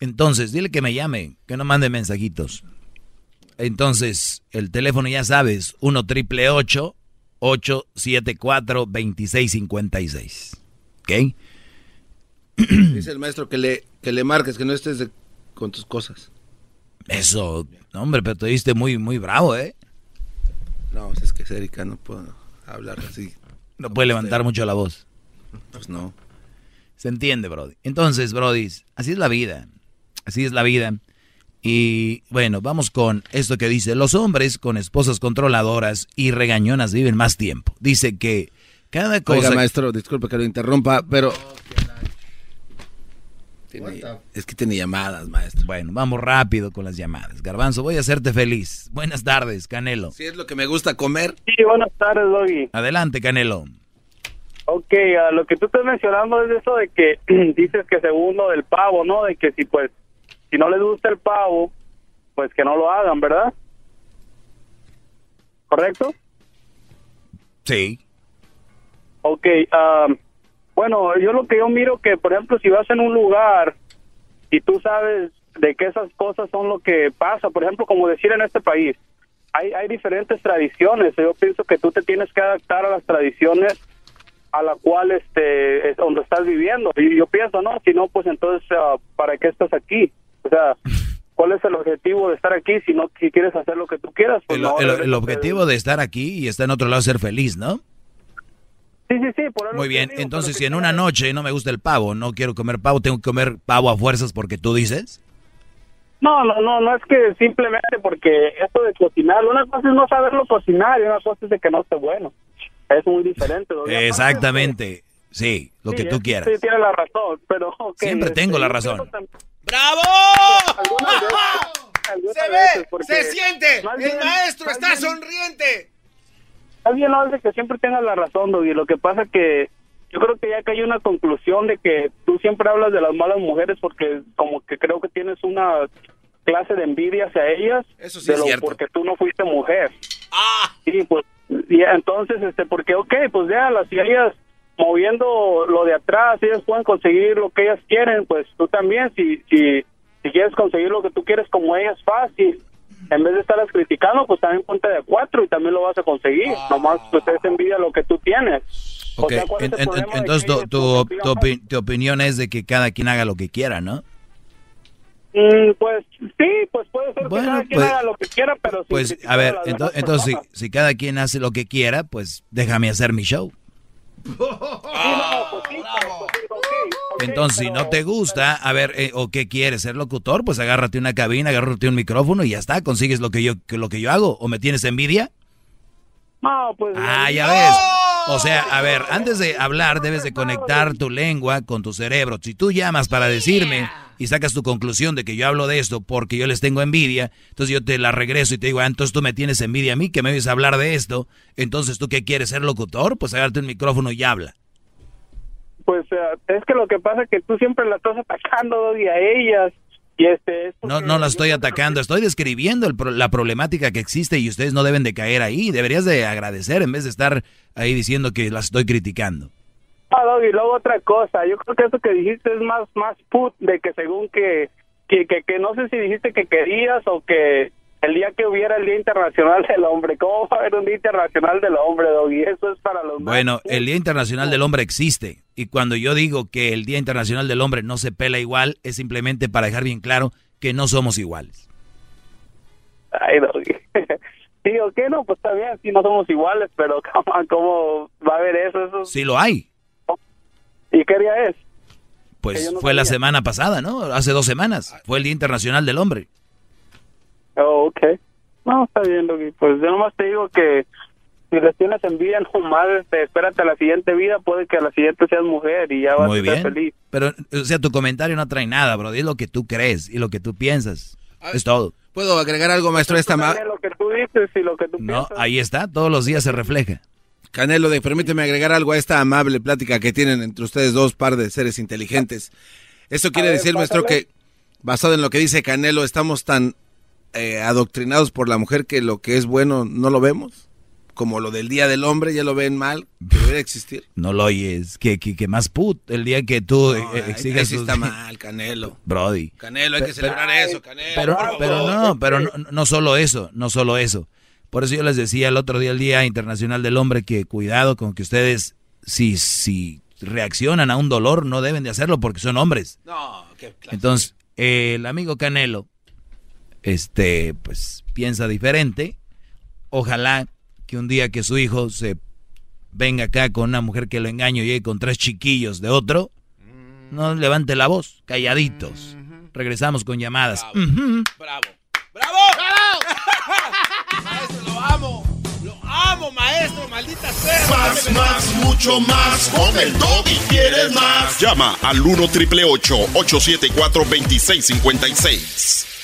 Entonces, 0.00 0.52
dile 0.52 0.70
que 0.70 0.82
me 0.82 0.94
llame, 0.94 1.36
que 1.46 1.56
no 1.56 1.64
mande 1.64 1.90
mensajitos. 1.90 2.62
Entonces, 3.56 4.42
el 4.52 4.70
teléfono 4.70 5.08
ya 5.08 5.24
sabes, 5.24 5.74
1 5.80 6.06
triple 6.06 6.48
874 6.50 8.86
2656. 8.86 10.56
¿Ok? 11.00 11.12
Dice 12.56 13.10
el 13.10 13.18
maestro 13.18 13.48
que 13.48 13.58
le, 13.58 13.84
que 14.02 14.12
le 14.12 14.22
marques, 14.24 14.58
que 14.58 14.64
no 14.64 14.72
estés 14.72 15.08
con 15.54 15.72
tus 15.72 15.84
cosas. 15.84 16.30
Eso, 17.08 17.66
hombre, 17.94 18.22
pero 18.22 18.36
te 18.36 18.46
diste 18.46 18.74
muy, 18.74 18.98
muy 18.98 19.18
bravo, 19.18 19.56
¿eh? 19.56 19.74
No, 20.92 21.08
pues 21.08 21.22
es 21.22 21.32
que 21.32 21.42
Erika, 21.54 21.84
no 21.84 21.96
puedo 21.96 22.34
hablar 22.66 23.00
así. 23.00 23.32
No 23.78 23.90
puede 23.90 24.08
levantar 24.08 24.44
mucho 24.44 24.64
la 24.66 24.74
voz. 24.74 25.06
Pues 25.72 25.88
no. 25.88 26.12
Se 26.96 27.08
entiende, 27.08 27.48
Brody. 27.48 27.74
Entonces, 27.82 28.32
Brody, 28.32 28.68
así 28.96 29.12
es 29.12 29.18
la 29.18 29.28
vida. 29.28 29.68
Así 30.24 30.44
es 30.44 30.52
la 30.52 30.62
vida. 30.62 30.94
Y 31.62 32.22
bueno, 32.30 32.60
vamos 32.60 32.90
con 32.90 33.24
esto 33.32 33.56
que 33.56 33.68
dice, 33.68 33.94
los 33.94 34.14
hombres 34.14 34.58
con 34.58 34.76
esposas 34.76 35.20
controladoras 35.20 36.06
y 36.14 36.30
regañonas 36.30 36.92
viven 36.92 37.16
más 37.16 37.36
tiempo. 37.36 37.74
Dice 37.80 38.16
que 38.16 38.52
cada 38.90 39.20
cosa... 39.22 39.38
Oiga, 39.38 39.50
maestro, 39.52 39.92
disculpe 39.92 40.28
que 40.28 40.38
lo 40.38 40.44
interrumpa, 40.44 41.02
pero... 41.08 41.32
es 44.34 44.46
que 44.46 44.54
tiene 44.54 44.76
llamadas, 44.76 45.28
maestro. 45.28 45.66
Bueno, 45.66 45.90
vamos 45.92 46.20
rápido 46.20 46.70
con 46.70 46.84
las 46.84 46.96
llamadas. 46.96 47.42
Garbanzo, 47.42 47.82
voy 47.82 47.96
a 47.96 48.00
hacerte 48.00 48.32
feliz. 48.32 48.90
Buenas 48.92 49.24
tardes, 49.24 49.68
Canelo. 49.68 50.10
Si 50.10 50.24
es 50.24 50.36
lo 50.36 50.46
que 50.46 50.54
me 50.54 50.66
gusta 50.66 50.94
comer. 50.94 51.34
Sí, 51.44 51.64
buenas 51.64 51.92
tardes, 51.98 52.24
Doggy. 52.24 52.70
Adelante, 52.72 53.20
Canelo. 53.20 53.64
Ok, 54.64 54.94
a 55.18 55.32
lo 55.32 55.44
que 55.46 55.56
tú 55.56 55.66
estás 55.66 55.84
mencionando 55.84 56.42
es 56.44 56.60
eso 56.60 56.76
de 56.76 56.88
que 56.88 57.18
dices 57.56 57.86
que 57.88 58.00
según 58.00 58.36
lo 58.36 58.50
del 58.50 58.64
pavo, 58.64 59.04
¿no? 59.04 59.24
De 59.24 59.36
que 59.36 59.52
si 59.52 59.64
pues 59.64 59.90
si 60.50 60.56
no 60.56 60.68
les 60.70 60.80
gusta 60.80 61.08
el 61.08 61.18
pavo, 61.18 61.72
pues 62.34 62.52
que 62.54 62.64
no 62.64 62.76
lo 62.76 62.90
hagan, 62.90 63.20
¿verdad? 63.20 63.52
¿Correcto? 65.66 66.14
Sí. 67.64 67.98
Ok, 69.22 69.46
um, 70.06 70.16
bueno, 70.78 71.18
yo 71.18 71.32
lo 71.32 71.48
que 71.48 71.58
yo 71.58 71.68
miro 71.68 71.98
que, 71.98 72.16
por 72.16 72.32
ejemplo, 72.32 72.56
si 72.60 72.68
vas 72.68 72.88
en 72.88 73.00
un 73.00 73.12
lugar 73.12 73.74
y 74.48 74.60
tú 74.60 74.78
sabes 74.78 75.32
de 75.58 75.74
que 75.74 75.86
esas 75.86 76.08
cosas 76.14 76.48
son 76.50 76.68
lo 76.68 76.78
que 76.78 77.10
pasa, 77.10 77.50
por 77.50 77.64
ejemplo, 77.64 77.84
como 77.84 78.06
decir 78.06 78.30
en 78.30 78.42
este 78.42 78.60
país, 78.60 78.96
hay, 79.52 79.72
hay 79.72 79.88
diferentes 79.88 80.40
tradiciones, 80.40 81.14
yo 81.16 81.34
pienso 81.34 81.64
que 81.64 81.78
tú 81.78 81.90
te 81.90 82.02
tienes 82.02 82.32
que 82.32 82.42
adaptar 82.42 82.86
a 82.86 82.90
las 82.90 83.02
tradiciones 83.02 83.76
a 84.52 84.62
la 84.62 84.76
cual 84.76 85.10
este 85.10 85.90
es 85.90 85.96
donde 85.96 86.20
estás 86.20 86.46
viviendo. 86.46 86.92
Y 86.94 87.16
yo 87.16 87.26
pienso 87.26 87.60
no 87.60 87.80
si 87.84 87.92
no 87.92 88.06
pues 88.06 88.28
entonces 88.28 88.64
uh, 88.70 89.00
para 89.16 89.36
qué 89.36 89.48
estás 89.48 89.72
aquí 89.72 90.12
o 90.44 90.48
sea, 90.48 90.76
¿cuál 91.34 91.52
es 91.52 91.64
el 91.64 91.74
objetivo 91.74 92.28
de 92.28 92.36
estar 92.36 92.52
aquí 92.52 92.80
si 92.86 92.94
no 92.94 93.10
si 93.18 93.32
quieres 93.32 93.54
hacer 93.56 93.76
lo 93.76 93.88
que 93.88 93.98
tú 93.98 94.12
quieras? 94.12 94.44
Pues 94.46 94.60
el, 94.60 95.14
objetivo 95.14 95.66
de 95.66 95.74
estar 95.74 95.98
aquí 95.98 96.38
y 96.38 96.46
estar 96.48 96.64
en 96.64 96.70
otro 96.70 96.86
lado 96.88 97.02
ser 97.02 97.18
feliz, 97.18 97.56
¿no? 97.56 97.80
Sí, 99.08 99.16
sí, 99.18 99.26
sí. 99.36 99.42
Muy 99.74 99.88
bien, 99.88 100.10
entonces 100.16 100.56
si 100.56 100.66
en 100.66 100.74
una 100.74 100.92
noche 100.92 101.32
no 101.32 101.42
me 101.42 101.50
gusta 101.50 101.70
el 101.70 101.78
pavo, 101.78 102.14
no 102.14 102.32
quiero 102.32 102.54
comer 102.54 102.78
pavo, 102.78 103.00
tengo 103.00 103.16
que 103.16 103.22
comer 103.22 103.56
pavo 103.64 103.90
a 103.90 103.96
fuerzas 103.96 104.32
porque 104.32 104.58
tú 104.58 104.74
dices. 104.74 105.20
No, 106.20 106.44
no, 106.44 106.60
no, 106.60 106.80
no 106.80 106.96
es 106.96 107.02
que 107.04 107.34
simplemente 107.38 107.98
porque 108.02 108.48
esto 108.62 108.82
de 108.82 108.92
cocinar, 108.94 109.44
una 109.44 109.64
cosa 109.66 109.88
es 109.88 109.94
no 109.94 110.06
saberlo 110.08 110.44
cocinar 110.46 111.00
y 111.00 111.04
una 111.04 111.20
cosa 111.20 111.38
es 111.44 111.50
de 111.50 111.58
que 111.58 111.70
no 111.70 111.80
esté 111.82 111.96
bueno. 111.96 112.32
Es 112.88 113.06
muy 113.06 113.22
diferente. 113.22 113.74
Exactamente. 113.88 115.04
Sí, 115.30 115.70
lo 115.84 115.92
que 115.92 116.04
tú 116.04 116.20
quieras. 116.20 116.48
Sí, 116.52 116.58
tiene 116.60 116.78
la 116.78 116.90
razón, 116.92 117.40
pero... 117.46 117.74
Siempre 117.96 118.28
este, 118.30 118.40
tengo 118.40 118.58
la 118.58 118.68
razón. 118.68 119.08
¡Bravo! 119.64 120.00
veces- 120.96 121.28
Se 122.34 122.50
ve, 122.50 122.86
se 123.06 123.22
siente. 123.32 123.80
El 123.80 123.88
bien- 123.98 124.18
maestro 124.24 124.70
está 124.70 124.88
bien- 124.88 125.00
sonriente. 125.00 125.90
Alguien 126.84 127.10
no 127.10 127.20
hace 127.20 127.40
que 127.40 127.52
siempre 127.52 127.78
tengas 127.78 128.02
la 128.02 128.14
razón, 128.14 128.50
Doggy. 128.52 128.72
Lo 128.74 128.86
que 128.86 128.96
pasa 128.96 129.26
que 129.26 129.68
yo 130.10 130.20
creo 130.20 130.36
que 130.36 130.48
ya 130.48 130.62
que 130.62 130.72
hay 130.72 130.82
una 130.82 131.00
conclusión 131.00 131.66
de 131.66 131.76
que 131.78 132.10
tú 132.24 132.38
siempre 132.38 132.68
hablas 132.70 132.92
de 132.92 133.00
las 133.00 133.14
malas 133.14 133.38
mujeres 133.38 133.78
porque 133.80 134.22
como 134.36 134.60
que 134.60 134.78
creo 134.78 135.00
que 135.00 135.08
tienes 135.08 135.42
una 135.44 135.86
clase 136.44 136.74
de 136.74 136.84
envidia 136.84 137.26
hacia 137.26 137.46
ellas. 137.50 137.84
Eso 137.98 138.20
sí 138.20 138.28
de 138.28 138.32
es 138.34 138.38
lo- 138.38 138.44
cierto. 138.46 138.64
Porque 138.66 138.86
tú 138.92 139.04
no 139.04 139.16
fuiste 139.16 139.44
mujer. 139.44 139.90
Ah. 140.32 140.70
Sí, 140.84 141.04
pues, 141.08 141.24
y 141.68 141.82
entonces, 141.82 142.42
este, 142.42 142.64
porque, 142.64 142.94
ok, 142.94 143.14
pues 143.30 143.48
déjalas, 143.48 143.86
si 143.88 143.98
ellas 143.98 144.34
moviendo 144.78 145.66
lo 145.66 145.84
de 145.84 145.94
atrás, 145.94 146.42
ellas 146.42 146.62
pueden 146.62 146.84
conseguir 146.84 147.36
lo 147.36 147.50
que 147.50 147.62
ellas 147.64 147.80
quieren, 147.88 148.24
pues 148.26 148.46
tú 148.56 148.68
también, 148.68 149.12
si, 149.14 149.38
si, 149.50 149.84
si 150.22 150.30
quieres 150.30 150.54
conseguir 150.54 150.88
lo 150.88 151.02
que 151.02 151.10
tú 151.10 151.24
quieres 151.24 151.48
como 151.48 151.76
ellas, 151.76 152.02
fácil. 152.04 152.62
En 153.10 153.24
vez 153.24 153.34
de 153.34 153.40
estarlas 153.40 153.68
criticando, 153.72 154.26
pues 154.26 154.40
también 154.40 154.62
ponte 154.64 154.88
de 154.88 155.02
cuatro 155.04 155.42
y 155.44 155.48
también 155.48 155.74
lo 155.74 155.82
vas 155.82 155.96
a 155.98 156.02
conseguir. 156.02 156.48
Nomás 156.70 157.00
pues 157.10 157.24
es 157.26 157.44
envidia 157.44 157.78
lo 157.78 157.90
que 157.92 158.04
tú 158.04 158.18
tienes. 158.18 158.62
O 159.16 159.22
Ok, 159.24 159.30
sea, 159.32 159.44
¿cuál 159.46 159.64
es 159.64 159.72
en- 159.72 159.74
el 159.74 159.80
en- 159.80 159.86
problema 159.88 160.12
de 160.12 160.18
entonces 160.18 160.46
tu, 160.46 160.60
tu, 160.68 161.04
tu 161.22 161.28
opi- 161.34 161.66
tu 161.68 161.78
opinión 161.78 162.20
es 162.20 162.36
de 162.36 162.48
que 162.48 162.64
cada 162.64 162.90
quien 162.90 163.08
haga 163.08 163.24
lo 163.24 163.34
que 163.34 163.48
quiera, 163.48 163.80
¿no? 163.80 164.02
Mm, 165.34 165.72
pues 165.78 166.04
sí, 166.20 166.48
pues 166.72 166.88
puede 166.90 167.12
ser 167.14 167.28
Bueno, 167.28 167.44
que 167.44 167.50
cada 167.50 167.64
quien 167.64 167.80
pues- 167.80 167.90
haga 167.92 168.02
lo 168.02 168.14
que 168.14 168.26
quiera, 168.26 168.56
pero 168.62 168.84
Pues 168.84 169.18
a 169.26 169.36
ver, 169.36 169.54
ento- 169.66 169.76
demás 169.78 169.92
entonces 169.94 170.36
si, 170.52 170.58
si 170.64 170.70
cada 170.70 170.94
quien 170.94 171.18
hace 171.18 171.38
lo 171.40 171.50
que 171.50 171.66
quiera, 171.66 172.04
pues 172.04 172.44
déjame 172.50 172.88
hacer 172.90 173.12
mi 173.12 173.22
show. 173.22 173.52
Sí, 174.24 174.30
no, 174.38 174.46
pues 175.50 175.62
sí, 175.70 175.76
pues, 175.76 176.60
sí, 176.62 176.76
Entonces, 177.20 177.58
si 177.58 177.70
no 177.70 177.88
te 177.88 178.02
gusta, 178.02 178.54
a 178.54 178.72
ver, 178.72 178.92
eh, 178.96 179.10
o 179.14 179.28
qué 179.28 179.48
quieres, 179.48 179.82
ser 179.82 179.96
locutor, 179.96 180.44
pues 180.44 180.58
agárrate 180.58 180.98
una 180.98 181.14
cabina, 181.14 181.50
agárrate 181.50 181.88
un 181.88 181.94
micrófono 181.94 182.44
y 182.44 182.50
ya 182.50 182.58
está, 182.58 182.82
consigues 182.82 183.20
lo 183.20 183.30
que 183.30 183.42
yo, 183.42 183.54
lo 183.68 183.88
que 183.88 184.00
yo 184.00 184.10
hago. 184.10 184.36
¿O 184.38 184.48
me 184.48 184.58
tienes 184.58 184.84
envidia? 184.84 185.30
No, 186.40 186.74
pues. 186.78 186.96
Ah, 186.96 187.30
ya 187.30 187.48
ves. 187.48 187.76
O 188.30 188.38
sea, 188.38 188.60
a 188.60 188.82
ver, 188.82 189.02
antes 189.10 189.38
de 189.38 189.56
hablar 189.56 190.02
debes 190.02 190.22
de 190.22 190.34
conectar 190.34 190.92
tu 190.94 191.08
lengua 191.08 191.62
con 191.62 191.82
tu 191.82 191.94
cerebro. 191.94 192.38
Si 192.42 192.54
tú 192.54 192.70
llamas 192.70 193.08
para 193.08 193.26
decirme 193.26 193.88
y 194.18 194.26
sacas 194.26 194.52
tu 194.52 194.62
conclusión 194.62 195.14
de 195.14 195.24
que 195.24 195.34
yo 195.34 195.48
hablo 195.48 195.66
de 195.66 195.78
esto 195.78 196.02
porque 196.02 196.36
yo 196.36 196.46
les 196.46 196.60
tengo 196.60 196.82
envidia, 196.82 197.32
entonces 197.48 197.72
yo 197.72 197.82
te 197.82 197.96
la 197.96 198.12
regreso 198.12 198.54
y 198.54 198.58
te 198.58 198.66
digo, 198.66 198.80
ah, 198.80 198.86
entonces 198.86 199.14
tú 199.14 199.22
me 199.22 199.32
tienes 199.32 199.62
envidia 199.62 199.94
a 199.94 199.96
mí, 199.96 200.10
que 200.10 200.22
me 200.22 200.30
oyes 200.30 200.46
hablar 200.46 200.76
de 200.76 200.94
esto, 200.94 201.26
entonces 201.56 201.96
tú 201.96 202.08
qué 202.08 202.22
quieres 202.22 202.50
ser 202.50 202.60
locutor, 202.62 203.16
pues 203.16 203.32
agárrate 203.32 203.60
un 203.60 203.66
micrófono 203.66 204.12
y 204.12 204.22
habla. 204.22 204.54
Pues 205.88 206.04
eh, 206.12 206.16
es 206.48 206.62
que 206.66 206.74
lo 206.74 206.86
que 206.86 206.98
pasa 206.98 207.22
es 207.22 207.30
que 207.30 207.40
tú 207.40 207.56
siempre 207.56 207.88
la 207.88 207.96
estás 207.96 208.18
atacando 208.18 208.76
Doggy, 208.76 209.06
a 209.08 209.18
ellas. 209.18 209.72
Y 210.18 210.26
este, 210.26 210.68
es 210.68 210.74
No, 210.82 211.00
no 211.00 211.18
la 211.18 211.28
estoy 211.28 211.50
atacando, 211.50 211.98
estoy 211.98 212.20
describiendo 212.20 212.86
el 212.86 212.94
pro- 212.94 213.10
la 213.10 213.30
problemática 213.30 213.90
que 213.90 213.98
existe 214.00 214.38
y 214.38 214.50
ustedes 214.50 214.74
no 214.74 214.82
deben 214.82 215.02
de 215.02 215.14
caer 215.14 215.40
ahí. 215.40 215.70
Deberías 215.70 216.04
de 216.04 216.26
agradecer 216.26 216.82
en 216.82 216.92
vez 216.92 217.04
de 217.04 217.10
estar 217.10 217.42
ahí 217.74 217.94
diciendo 217.94 218.32
que 218.34 218.50
las 218.50 218.66
estoy 218.66 218.84
criticando. 218.84 219.48
Ah, 220.10 220.24
Doggy, 220.26 220.52
luego 220.52 220.74
otra 220.74 221.00
cosa. 221.00 221.46
Yo 221.46 221.56
creo 221.56 221.74
que 221.74 221.84
eso 221.86 221.98
que 222.00 222.12
dijiste 222.12 222.52
es 222.52 222.60
más 222.60 222.86
más 222.94 223.16
put 223.30 223.54
de 223.58 223.80
que 223.80 223.94
según 223.94 224.28
que, 224.28 224.68
que, 225.08 225.24
que, 225.26 225.42
que 225.42 225.58
no 225.58 225.74
sé 225.74 225.88
si 225.88 225.96
dijiste 225.96 226.34
que 226.34 226.44
querías 226.44 227.02
o 227.06 227.22
que 227.24 227.72
el 228.02 228.14
día 228.14 228.32
que 228.36 228.46
hubiera 228.46 228.76
el 228.76 228.86
Día 228.86 228.96
Internacional 228.96 229.64
del 229.68 229.84
Hombre. 229.84 230.16
¿Cómo 230.16 230.48
va 230.48 230.58
a 230.58 230.60
haber 230.60 230.74
un 230.76 230.84
Día 230.84 230.96
Internacional 230.96 231.60
del 231.60 231.74
Hombre, 231.76 232.08
Doggy? 232.10 232.42
Eso 232.42 232.72
es 232.72 232.78
para 232.80 233.02
los 233.02 233.22
Bueno, 233.22 233.60
el 233.64 233.86
Día 233.86 233.96
Internacional 233.96 234.50
del 234.50 234.62
Hombre 234.62 234.82
existe 234.82 235.42
y 235.54 235.66
cuando 235.66 235.96
yo 235.96 236.14
digo 236.14 236.48
que 236.50 236.72
el 236.72 236.84
Día 236.84 236.98
Internacional 236.98 237.48
del 237.48 237.60
Hombre 237.60 237.82
no 237.82 237.96
se 237.96 238.12
pela 238.12 238.38
igual, 238.38 238.78
es 238.82 238.96
simplemente 238.96 239.48
para 239.48 239.66
dejar 239.66 239.84
bien 239.84 240.00
claro 240.00 240.32
que 240.60 240.72
no 240.72 240.86
somos 240.88 241.18
iguales. 241.18 241.68
Ay, 243.12 243.40
Doggy. 243.40 243.74
Sí, 244.64 244.78
o 244.80 244.90
qué 244.92 245.08
no, 245.08 245.24
pues 245.24 245.38
está 245.38 245.54
bien, 245.54 245.78
sí, 245.80 245.92
no 245.92 246.02
somos 246.02 246.28
iguales, 246.28 246.68
pero 246.76 247.00
¿cómo, 247.12 247.46
cómo 247.48 248.10
va 248.28 248.34
a 248.34 248.38
haber 248.38 248.56
eso? 248.56 248.84
eso? 248.84 249.04
Sí 249.06 249.24
lo 249.24 249.38
hay. 249.38 249.70
¿Y 250.90 251.04
qué 251.04 251.18
día 251.18 251.44
es? 251.48 251.56
Pues 252.40 252.72
no 252.72 252.80
fue 252.80 252.92
la 252.92 253.04
sabía. 253.04 253.16
semana 253.16 253.42
pasada, 253.42 253.80
¿no? 253.80 254.02
Hace 254.02 254.32
dos 254.32 254.44
semanas. 254.44 254.94
Fue 255.06 255.18
el 255.18 255.24
Día 255.24 255.32
Internacional 255.32 255.86
del 255.86 255.96
Hombre. 255.96 256.28
Oh, 257.58 257.86
ok. 257.86 258.18
No, 258.64 258.84
está 258.84 259.00
bien, 259.02 259.26
Doggy. 259.26 259.50
Pues 259.52 259.80
yo 259.80 259.90
nomás 259.90 260.14
te 260.16 260.24
digo 260.24 260.48
que 260.48 260.86
si 261.50 261.56
les 261.60 261.74
tienes 261.76 262.02
envidia 262.04 262.38
nomás, 262.54 262.86
este, 263.00 263.22
espérate 263.22 263.62
a 263.62 263.64
la 263.64 263.76
siguiente 263.76 264.14
vida, 264.14 264.38
puede 264.38 264.66
que 264.66 264.76
a 264.76 264.80
la 264.80 264.90
siguiente 264.92 265.26
seas 265.28 265.42
mujer 265.42 265.90
y 265.90 266.02
ya 266.02 266.14
vas 266.14 266.28
Muy 266.28 266.40
a 266.40 266.42
bien. 266.42 266.62
feliz. 266.62 266.94
Pero, 267.10 267.32
o 267.52 267.64
sea, 267.64 267.78
tu 267.78 267.90
comentario 267.90 268.36
no 268.36 268.46
trae 268.46 268.66
nada, 268.66 268.94
bro. 268.96 269.12
Es 269.14 269.24
lo 269.24 269.34
que 269.36 269.46
tú 269.48 269.66
crees 269.66 270.08
y 270.10 270.18
lo 270.18 270.28
que 270.28 270.40
tú 270.40 270.54
piensas. 270.54 271.16
Es 271.54 271.64
todo. 271.64 271.94
¿Puedo 272.12 272.38
agregar 272.38 272.70
algo, 272.70 272.90
maestro, 272.92 273.16
esta 273.16 273.36
ma- 273.36 273.54
lo 273.64 273.78
que 273.78 273.90
tú 273.96 274.10
dices 274.10 274.50
y 274.54 274.60
lo 274.60 274.76
que 274.76 274.88
tú 274.88 274.98
No, 274.98 275.26
piensas. 275.26 275.38
ahí 275.38 275.58
está. 275.58 275.86
Todos 275.88 276.10
los 276.10 276.24
días 276.26 276.42
se 276.44 276.52
refleja. 276.52 277.00
Canelo, 277.52 277.88
de, 277.88 278.00
permíteme 278.02 278.42
agregar 278.42 278.72
algo 278.72 278.92
a 278.92 278.98
esta 278.98 279.20
amable 279.20 279.60
plática 279.60 280.00
que 280.00 280.12
tienen 280.12 280.42
entre 280.42 280.64
ustedes 280.64 280.92
dos 280.92 281.14
par 281.14 281.36
de 281.36 281.48
seres 281.50 281.78
inteligentes. 281.78 282.52
Eso 283.08 283.30
quiere 283.32 283.48
ver, 283.48 283.58
decir, 283.58 283.72
maestro, 283.74 284.04
que 284.04 284.26
basado 284.82 285.14
en 285.14 285.22
lo 285.22 285.30
que 285.30 285.38
dice 285.38 285.62
Canelo, 285.62 286.04
estamos 286.04 286.44
tan 286.44 286.74
eh, 287.32 287.60
adoctrinados 287.60 288.30
por 288.30 288.48
la 288.48 288.58
mujer 288.58 288.86
que 288.86 289.00
lo 289.00 289.18
que 289.18 289.36
es 289.36 289.46
bueno 289.46 289.84
no 289.84 290.10
lo 290.10 290.20
vemos. 290.20 290.64
Como 291.14 291.40
lo 291.40 291.50
del 291.50 291.68
Día 291.68 291.88
del 291.88 292.04
Hombre, 292.04 292.32
ya 292.32 292.44
lo 292.44 292.54
ven 292.54 292.76
mal, 292.76 293.08
debería 293.18 293.58
existir. 293.58 294.04
No 294.14 294.32
lo 294.32 294.44
oyes. 294.44 294.98
Que, 294.98 295.18
que, 295.18 295.34
que 295.34 295.48
más 295.48 295.68
put. 295.68 296.08
El 296.10 296.24
día 296.24 296.42
que 296.44 296.60
tú 296.60 296.94
eh, 296.94 297.02
exigas 297.26 297.66
sí 297.66 297.74
tus- 297.74 297.82
está 297.82 297.96
mal, 297.96 298.38
Canelo. 298.38 298.98
Brody. 299.04 299.50
Canelo, 299.56 299.96
hay 299.96 300.04
que 300.04 300.12
celebrar 300.12 300.48
eso, 300.50 300.80
Canelo. 300.80 301.14
Pero, 301.16 301.36
pero 301.58 301.86
no, 301.90 302.18
pero 302.20 302.38
no, 302.40 302.50
no 302.70 302.86
solo 302.86 303.16
eso, 303.16 303.50
no 303.52 303.68
solo 303.68 303.98
eso. 303.98 304.28
Por 304.70 304.84
eso 304.84 304.94
yo 304.94 305.02
les 305.02 305.16
decía 305.16 305.48
el 305.48 305.56
otro 305.56 305.80
día, 305.80 305.90
el 305.90 305.98
Día 305.98 306.24
Internacional 306.24 306.84
del 306.84 306.96
Hombre, 306.98 307.24
que 307.24 307.44
cuidado 307.46 307.96
con 307.96 308.12
que 308.14 308.22
ustedes, 308.22 308.76
si, 309.02 309.38
si 309.38 310.02
reaccionan 310.20 310.90
a 310.92 310.96
un 310.96 311.08
dolor, 311.08 311.46
no 311.46 311.62
deben 311.62 311.82
de 311.82 311.90
hacerlo 311.90 312.20
porque 312.20 312.38
son 312.38 312.56
hombres. 312.58 313.00
No, 313.04 313.44
qué 313.56 313.74
clase. 313.80 313.94
Entonces, 313.96 314.34
eh, 314.56 314.92
el 314.96 315.06
amigo 315.06 315.36
Canelo, 315.36 315.88
este, 316.82 317.54
pues 317.54 318.04
piensa 318.14 318.48
diferente. 318.48 319.16
Ojalá 319.90 320.46
que 320.86 320.98
un 320.98 321.08
día 321.08 321.28
que 321.28 321.42
su 321.42 321.58
hijo 321.58 321.90
se 321.90 322.16
venga 322.92 323.24
acá 323.24 323.50
con 323.50 323.64
una 323.70 323.80
mujer 323.80 324.08
que 324.08 324.20
lo 324.20 324.28
engaño 324.28 324.62
y 324.62 324.66
llegue 324.66 324.82
con 324.82 324.98
tres 324.98 325.18
chiquillos 325.18 325.80
de 325.80 325.88
otro, 325.88 326.30
no 327.10 327.34
levante 327.34 327.76
la 327.76 327.86
voz, 327.86 328.22
calladitos. 328.26 329.16
Regresamos 329.54 330.04
con 330.04 330.18
llamadas. 330.18 330.64
Ujú. 330.74 331.24
Bravo. 331.38 331.62
¡Bravo! 332.14 332.38
maestro, 334.24 334.60
lo 334.66 334.80
amo. 334.80 335.40
Lo 335.64 335.76
amo, 335.82 336.30
maestro, 336.32 336.88
maldita 336.88 337.32
sea. 337.32 337.66
Más, 337.68 338.10
más, 338.12 338.54
mucho 338.56 339.00
más. 339.00 339.48
Con 339.48 339.78
el 339.78 339.94
y 340.26 340.36
quieres 340.48 340.92
más. 340.92 341.40
Llama 341.40 341.76
al 341.82 342.00
1 342.00 342.28
triple 342.28 342.64
874 342.64 344.04
2656. 344.04 345.97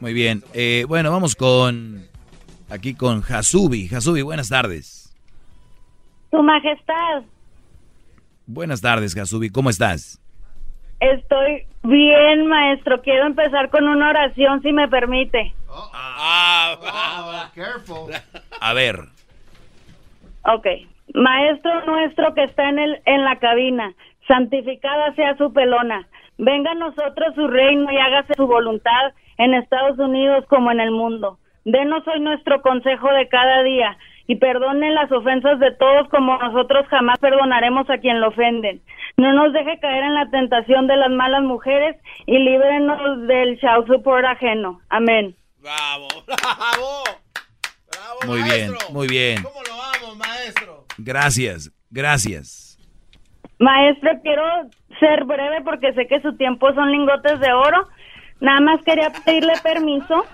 Muy 0.00 0.12
bien. 0.14 0.42
Eh, 0.54 0.84
bueno, 0.88 1.10
vamos 1.10 1.36
con 1.36 2.06
aquí 2.70 2.94
con 2.94 3.22
Hasubi. 3.22 3.88
Hasubi, 3.94 4.22
buenas 4.22 4.48
tardes. 4.48 5.14
Tu 6.30 6.42
Majestad, 6.42 7.22
Buenas 8.46 8.80
tardes, 8.80 9.16
Hasubi. 9.16 9.50
¿Cómo 9.50 9.70
estás? 9.70 10.20
estoy 10.98 11.64
bien, 11.82 12.46
maestro. 12.46 13.00
Quiero 13.00 13.26
empezar 13.26 13.70
con 13.70 13.88
una 13.88 14.10
oración, 14.10 14.60
si 14.62 14.72
me 14.72 14.88
permite. 14.88 15.54
Ah, 15.94 17.50
careful. 17.54 18.12
A 18.60 18.72
ver. 18.74 18.96
Ok. 20.44 20.66
Maestro 21.14 21.86
nuestro 21.86 22.34
que 22.34 22.44
está 22.44 22.68
en, 22.68 22.78
el, 22.78 23.00
en 23.06 23.24
la 23.24 23.38
cabina, 23.38 23.94
santificada 24.28 25.14
sea 25.14 25.36
su 25.36 25.52
pelona. 25.52 26.06
Venga 26.38 26.72
a 26.72 26.74
nosotros 26.74 27.34
su 27.34 27.46
reino 27.48 27.90
y 27.90 27.96
hágase 27.96 28.34
su 28.34 28.46
voluntad 28.46 29.12
en 29.40 29.54
Estados 29.54 29.98
Unidos 29.98 30.44
como 30.48 30.70
en 30.70 30.80
el 30.80 30.90
mundo. 30.90 31.38
Denos 31.64 32.06
hoy 32.06 32.20
nuestro 32.20 32.60
consejo 32.62 33.10
de 33.12 33.28
cada 33.28 33.62
día 33.62 33.96
y 34.26 34.36
perdone 34.36 34.90
las 34.92 35.10
ofensas 35.10 35.58
de 35.58 35.72
todos 35.72 36.08
como 36.10 36.36
nosotros 36.38 36.86
jamás 36.88 37.18
perdonaremos 37.18 37.88
a 37.90 37.98
quien 37.98 38.20
lo 38.20 38.28
ofenden. 38.28 38.80
No 39.16 39.32
nos 39.32 39.52
deje 39.52 39.78
caer 39.80 40.04
en 40.04 40.14
la 40.14 40.30
tentación 40.30 40.86
de 40.86 40.96
las 40.96 41.10
malas 41.10 41.42
mujeres 41.42 41.96
y 42.26 42.38
líbrenos 42.38 43.26
del 43.26 43.56
shout 43.56 43.86
support 43.86 44.24
ajeno. 44.26 44.80
Amén. 44.90 45.34
Bravo, 45.60 46.08
bravo. 46.26 47.04
Bravo, 47.90 48.18
Muy 48.26 48.42
bien, 48.42 48.70
maestro. 48.70 48.90
muy 48.92 49.08
bien. 49.08 49.42
¿Cómo 49.42 49.60
lo 49.62 50.06
amo, 50.06 50.14
maestro? 50.16 50.84
Gracias, 50.98 51.72
gracias. 51.90 52.78
Maestro, 53.58 54.10
quiero 54.22 54.44
ser 55.00 55.24
breve 55.24 55.62
porque 55.64 55.92
sé 55.94 56.06
que 56.06 56.20
su 56.20 56.36
tiempo 56.36 56.72
son 56.74 56.90
lingotes 56.92 57.40
de 57.40 57.52
oro. 57.52 57.88
Nada 58.40 58.60
más 58.60 58.82
quería 58.82 59.12
pedirle 59.24 59.52
permiso 59.62 60.24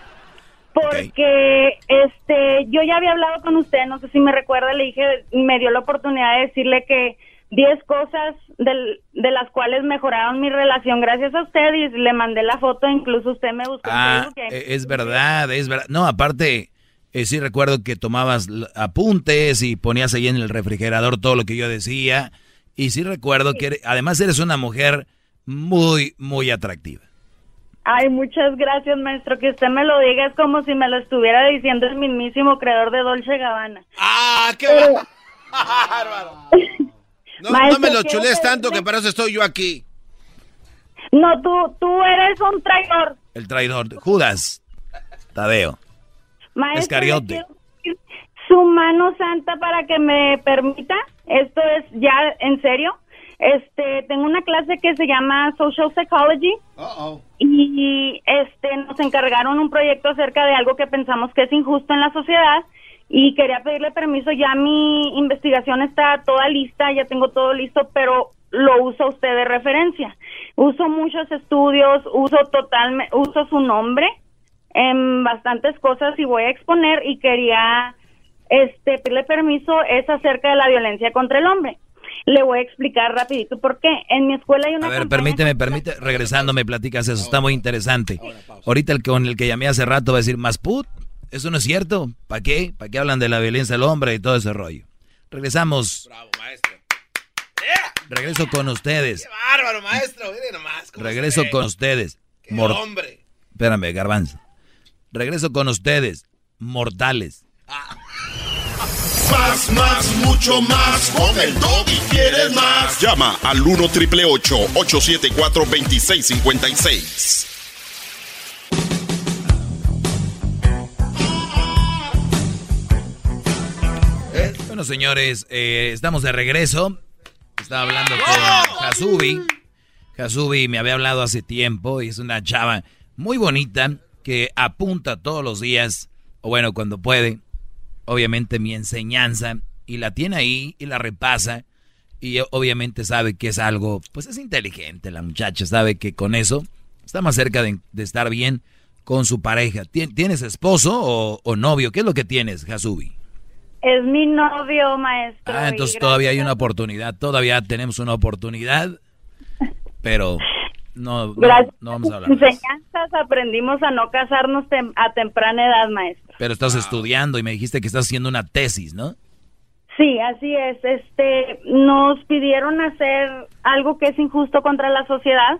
porque 0.73 1.79
este 1.89 2.67
yo 2.69 2.83
ya 2.87 2.97
había 2.97 3.13
hablado 3.13 3.43
con 3.43 3.57
usted, 3.57 3.87
no 3.87 3.99
sé 3.99 4.09
si 4.09 4.21
me 4.21 4.33
recuerda, 4.33 4.75
le 4.75 4.85
dije, 4.85 5.25
me 5.33 5.59
dio 5.59 5.71
la 5.71 5.81
oportunidad 5.81 6.37
de 6.37 6.47
decirle 6.49 6.85
que 6.87 7.17
10 7.51 7.85
cosas 7.85 8.35
del, 8.59 9.01
de 9.13 9.31
las 9.31 9.51
cuales 9.51 9.85
mejoraron 9.85 10.41
mi 10.41 10.51
relación 10.51 11.01
gracias 11.01 11.35
a 11.35 11.43
usted 11.43 11.75
y 11.75 11.89
le 11.97 12.13
mandé 12.13 12.43
la 12.43 12.59
foto, 12.59 12.89
incluso 12.89 13.31
usted 13.33 13.53
me 13.53 13.65
buscó 13.67 13.89
ah, 13.91 14.29
e, 14.51 14.75
Es 14.75 14.87
verdad, 14.87 15.51
es 15.53 15.69
verdad. 15.69 15.87
No, 15.89 16.07
aparte, 16.07 16.71
eh, 17.13 17.25
sí 17.25 17.39
recuerdo 17.41 17.83
que 17.83 17.97
tomabas 17.97 18.49
apuntes 18.75 19.63
y 19.63 19.77
ponías 19.77 20.13
ahí 20.15 20.29
en 20.29 20.37
el 20.37 20.49
refrigerador 20.49 21.19
todo 21.19 21.37
lo 21.37 21.45
que 21.45 21.57
yo 21.57 21.69
decía. 21.69 22.33
Y 22.75 22.91
sí 22.91 23.03
recuerdo 23.03 23.55
que 23.55 23.81
además 23.85 24.21
eres 24.21 24.39
una 24.39 24.57
mujer 24.57 25.07
muy, 25.47 26.15
muy 26.19 26.51
atractiva. 26.51 27.03
Ay, 27.89 28.09
muchas 28.09 28.57
gracias, 28.57 28.99
maestro. 28.99 29.39
Que 29.39 29.51
usted 29.51 29.69
me 29.69 29.85
lo 29.85 30.01
diga 30.01 30.27
es 30.27 30.35
como 30.35 30.61
si 30.65 30.75
me 30.75 30.89
lo 30.89 30.99
estuviera 30.99 31.47
diciendo 31.47 31.87
el 31.87 31.95
mismísimo 31.95 32.59
creador 32.59 32.91
de 32.91 32.99
Dolce 32.99 33.39
Gabbana. 33.39 33.81
¡Ah, 33.97 34.51
qué 34.59 34.67
bárbaro! 35.53 36.33
No, 37.39 37.51
me 37.79 37.91
lo 37.91 38.03
chules 38.03 38.41
tanto 38.41 38.71
que 38.71 38.83
para 38.83 38.97
eso 38.97 39.09
estoy 39.09 39.35
yo 39.35 39.43
aquí. 39.43 39.85
No, 41.13 41.39
tú, 41.43 41.77
tú 41.79 42.03
eres 42.03 42.41
un 42.41 42.63
traidor. 42.63 43.17
El 43.35 43.47
traidor. 43.47 43.95
Judas. 43.97 44.63
Tadeo. 45.35 45.79
Maestro, 46.55 46.99
su 48.49 48.63
mano 48.63 49.15
santa 49.19 49.57
para 49.57 49.87
que 49.87 49.99
me 49.99 50.39
permita. 50.45 50.95
Esto 51.27 51.61
es 51.77 51.85
ya 51.93 52.35
en 52.41 52.61
serio. 52.63 52.97
Este, 53.39 54.03
tengo 54.09 54.25
una 54.25 54.43
clase 54.43 54.79
que 54.79 54.97
se 54.97 55.07
llama 55.07 55.55
Social 55.57 55.93
Psychology. 55.95 56.53
Y 57.39 58.23
este 58.25 58.77
nos 58.79 58.99
encargaron 59.01 59.59
un 59.59 59.71
proyecto 59.71 60.09
acerca 60.09 60.47
de 60.47 60.55
algo 60.55 60.77
que 60.77 60.87
pensamos 60.87 61.33
que 61.35 61.43
es 61.43 61.53
injusto 61.53 61.93
en 61.93 62.01
la 62.01 62.13
sociedad. 62.13 62.65
Y 63.09 63.35
quería 63.35 63.63
pedirle 63.63 63.93
permiso, 63.93 64.33
ya 64.33 64.55
mi 64.57 65.17
investigación 65.17 65.83
está 65.83 66.23
toda 66.25 66.49
lista, 66.49 66.91
ya 66.93 67.05
tengo 67.05 67.29
todo 67.29 67.53
listo, 67.53 67.89
pero 67.93 68.31
lo 68.51 68.83
usa 68.83 69.07
usted 69.07 69.29
de 69.29 69.45
referencia. 69.45 70.17
Uso 70.57 70.89
muchos 70.89 71.31
estudios, 71.31 72.03
uso 72.13 72.37
totalmente, 72.51 73.15
uso 73.15 73.47
su 73.47 73.61
nombre 73.61 74.07
en 74.75 75.23
bastantes 75.23 75.79
cosas 75.79 76.19
y 76.19 76.25
voy 76.25 76.45
a 76.45 76.51
exponer. 76.51 77.07
Y 77.07 77.19
quería 77.19 77.95
este 78.49 78.99
pedirle 78.99 79.25
permiso 79.25 79.83
es 79.83 80.09
acerca 80.09 80.51
de 80.51 80.57
la 80.57 80.69
violencia 80.69 81.13
contra 81.13 81.39
el 81.39 81.47
hombre. 81.47 81.79
Le 82.27 82.43
voy 82.43 82.59
a 82.59 82.63
explicar 82.63 83.15
rapidito 83.15 83.61
por 83.61 83.79
qué. 83.79 83.89
En 84.09 84.27
mi 84.27 84.35
escuela 84.35 84.67
hay 84.67 84.75
una... 84.75 84.89
A 84.89 84.91
ver, 84.91 85.09
permíteme, 85.09 85.55
permíteme, 85.55 85.97
regresando 86.01 86.53
me 86.53 86.65
platicas 86.65 87.07
eso, 87.07 87.23
está 87.23 87.41
muy 87.41 87.55
interesante. 87.55 88.21
Ahorita 88.67 88.93
el 88.93 89.03
con 89.03 89.27
el 89.27 89.37
que 89.37 89.47
llamé 89.47 89.69
hace 89.69 89.85
rato 89.85 90.13
va 90.13 90.19
a 90.19 90.21
decir, 90.21 90.37
más 90.37 90.59
put, 90.59 90.89
eso 91.31 91.51
no 91.51 91.59
es 91.59 91.63
cierto. 91.63 92.11
¿Para 92.27 92.41
qué? 92.41 92.75
¿Para 92.77 92.89
qué 92.91 92.99
hablan 92.99 93.21
de 93.21 93.29
la 93.29 93.39
violencia 93.39 93.75
del 93.75 93.85
hombre 93.85 94.15
y 94.15 94.19
todo 94.19 94.37
ese 94.37 94.53
rollo? 94.53 94.87
Regresamos. 95.31 96.07
Bravo, 96.09 96.31
maestro. 96.39 96.73
Regreso 98.09 98.49
con 98.49 98.69
ustedes. 98.69 99.23
Qué 99.23 99.29
bárbaro, 99.57 99.83
maestro. 99.83 100.27
Regreso 100.95 101.45
con 101.51 101.65
ustedes. 101.65 102.19
Qué 102.43 102.55
hombre. 102.55 103.25
Espérame, 103.53 103.93
garbanzo. 103.93 104.41
Regreso 105.13 105.53
con 105.53 105.69
ustedes. 105.69 106.25
Mortales. 106.59 107.45
Más, 109.31 109.71
más, 109.71 110.17
mucho 110.17 110.61
más. 110.63 111.11
Con 111.11 111.39
el 111.41 111.55
y 111.55 111.99
quieres 112.11 112.55
más. 112.55 113.01
Llama 113.01 113.39
al 113.43 113.61
1 113.61 113.89
triple 113.89 114.25
874 114.25 115.65
2656. 115.65 117.47
Bueno, 124.67 124.85
señores, 124.85 125.47
eh, 125.49 125.91
estamos 125.95 126.23
de 126.23 126.33
regreso. 126.33 126.99
Estaba 127.59 127.83
hablando 127.83 128.13
con 128.15 128.85
Hasubi. 128.85 129.41
Hasubi 130.19 130.69
me 130.69 130.79
había 130.79 130.95
hablado 130.95 131.23
hace 131.23 131.41
tiempo 131.41 132.03
y 132.03 132.09
es 132.09 132.19
una 132.19 132.43
chava 132.43 132.85
muy 133.17 133.39
bonita 133.39 133.97
que 134.23 134.51
apunta 134.55 135.17
todos 135.17 135.43
los 135.43 135.61
días, 135.61 136.11
o 136.43 136.49
bueno, 136.49 136.75
cuando 136.75 136.99
puede, 136.99 137.39
obviamente 138.07 138.59
mi 138.59 138.75
enseñanza, 138.75 139.59
y 139.87 139.99
la 139.99 140.13
tiene 140.13 140.37
ahí 140.37 140.75
y 140.79 140.87
la 140.87 140.99
repasa. 140.99 141.65
Y 142.21 142.39
obviamente 142.51 143.05
sabe 143.05 143.35
que 143.35 143.49
es 143.49 143.59
algo, 143.59 144.01
pues 144.13 144.27
es 144.27 144.39
inteligente 144.39 145.11
la 145.11 145.23
muchacha, 145.23 145.67
sabe 145.67 145.97
que 145.97 146.15
con 146.15 146.35
eso 146.35 146.65
está 147.05 147.23
más 147.23 147.35
cerca 147.35 147.63
de, 147.63 147.79
estar 147.99 148.31
bien 148.31 148.63
con 149.05 149.27
su 149.27 149.41
pareja. 149.41 149.85
¿Tienes 149.85 150.43
esposo 150.43 150.99
o, 151.01 151.41
o 151.45 151.57
novio? 151.57 151.93
¿Qué 151.93 152.01
es 152.01 152.07
lo 152.07 152.15
que 152.15 152.25
tienes, 152.25 152.69
Hasubi? 152.69 153.13
Es 153.83 154.03
mi 154.03 154.27
novio, 154.27 154.99
maestro. 154.99 155.55
Ah, 155.55 155.69
entonces 155.69 155.99
todavía 156.01 156.31
hay 156.31 156.41
una 156.41 156.53
oportunidad, 156.53 157.15
todavía 157.15 157.61
tenemos 157.61 157.99
una 158.01 158.15
oportunidad, 158.15 158.99
pero 160.03 160.39
no, 160.97 161.29
no, 161.29 161.91
vamos 161.91 162.11
a 162.11 162.17
hablar. 162.17 162.31
Enseñanzas 162.31 163.15
aprendimos 163.21 163.83
a 163.83 163.91
no 163.91 164.11
casarnos 164.11 164.65
a 164.97 165.13
temprana 165.13 165.67
edad, 165.67 165.89
maestro. 165.91 166.35
Pero 166.39 166.53
estás 166.53 166.75
estudiando 166.75 167.39
y 167.39 167.43
me 167.43 167.53
dijiste 167.53 167.81
que 167.81 167.87
estás 167.87 168.07
haciendo 168.07 168.29
una 168.29 168.45
tesis, 168.45 168.95
¿no? 168.95 169.15
Sí, 169.97 170.19
así 170.19 170.55
es. 170.55 170.79
Este, 170.85 171.61
nos 171.65 172.23
pidieron 172.27 172.81
hacer 172.81 173.47
algo 173.63 173.99
que 173.99 174.07
es 174.07 174.19
injusto 174.19 174.63
contra 174.63 174.91
la 174.91 175.07
sociedad 175.07 175.59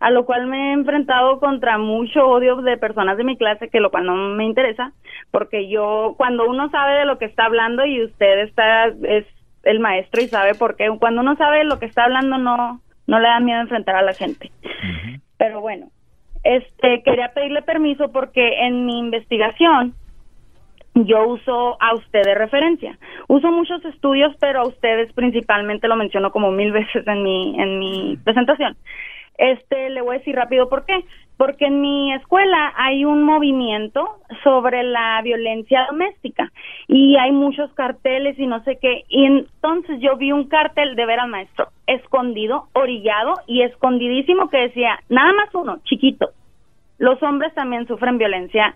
a 0.00 0.10
lo 0.10 0.24
cual 0.26 0.46
me 0.46 0.70
he 0.70 0.72
enfrentado 0.72 1.38
contra 1.38 1.78
mucho 1.78 2.26
odio 2.26 2.56
de 2.56 2.76
personas 2.76 3.16
de 3.16 3.24
mi 3.24 3.36
clase, 3.36 3.68
que 3.68 3.80
lo 3.80 3.90
cual 3.90 4.06
no 4.06 4.14
me 4.14 4.44
interesa, 4.44 4.92
porque 5.30 5.68
yo, 5.68 6.14
cuando 6.16 6.46
uno 6.48 6.70
sabe 6.70 6.98
de 6.98 7.04
lo 7.04 7.18
que 7.18 7.24
está 7.24 7.46
hablando 7.46 7.84
y 7.86 8.04
usted 8.04 8.40
está, 8.40 8.86
es 8.86 9.26
el 9.62 9.80
maestro 9.80 10.22
y 10.22 10.28
sabe 10.28 10.54
por 10.54 10.76
qué, 10.76 10.88
cuando 10.98 11.22
uno 11.22 11.36
sabe 11.36 11.58
de 11.58 11.64
lo 11.64 11.78
que 11.78 11.86
está 11.86 12.04
hablando 12.04 12.38
no, 12.38 12.80
no 13.06 13.18
le 13.18 13.28
da 13.28 13.40
miedo 13.40 13.60
enfrentar 13.60 13.96
a 13.96 14.02
la 14.02 14.14
gente. 14.14 14.50
Pero 15.38 15.60
bueno, 15.60 15.90
este, 16.44 17.02
quería 17.02 17.32
pedirle 17.34 17.62
permiso 17.62 18.12
porque 18.12 18.66
en 18.66 18.86
mi 18.86 18.98
investigación, 18.98 19.94
yo 20.94 21.26
uso 21.28 21.76
a 21.80 21.94
usted 21.94 22.22
de 22.22 22.34
referencia. 22.34 22.98
Uso 23.28 23.50
muchos 23.50 23.84
estudios, 23.84 24.34
pero 24.40 24.60
a 24.60 24.66
ustedes 24.66 25.12
principalmente 25.12 25.88
lo 25.88 25.96
menciono 25.96 26.30
como 26.30 26.50
mil 26.50 26.72
veces 26.72 27.06
en 27.06 27.22
mi, 27.22 27.60
en 27.60 27.78
mi 27.78 28.16
presentación. 28.24 28.76
Este, 29.36 29.90
le 29.90 30.00
voy 30.00 30.16
a 30.16 30.18
decir 30.20 30.34
rápido 30.34 30.68
por 30.68 30.86
qué. 30.86 31.04
Porque 31.36 31.66
en 31.66 31.82
mi 31.82 32.14
escuela 32.14 32.72
hay 32.76 33.04
un 33.04 33.22
movimiento 33.22 34.06
sobre 34.42 34.82
la 34.82 35.20
violencia 35.22 35.86
doméstica 35.90 36.50
y 36.88 37.16
hay 37.16 37.30
muchos 37.32 37.72
carteles 37.74 38.38
y 38.38 38.46
no 38.46 38.62
sé 38.64 38.78
qué. 38.80 39.04
Y 39.08 39.26
entonces 39.26 40.00
yo 40.00 40.16
vi 40.16 40.32
un 40.32 40.48
cartel 40.48 40.96
de 40.96 41.04
ver 41.04 41.20
al 41.20 41.28
maestro 41.28 41.68
escondido, 41.86 42.68
orillado 42.72 43.34
y 43.46 43.62
escondidísimo 43.62 44.48
que 44.48 44.58
decía, 44.58 44.98
nada 45.08 45.32
más 45.34 45.54
uno, 45.54 45.78
chiquito. 45.84 46.30
Los 46.98 47.22
hombres 47.22 47.54
también 47.54 47.86
sufren 47.86 48.18
violencia 48.18 48.74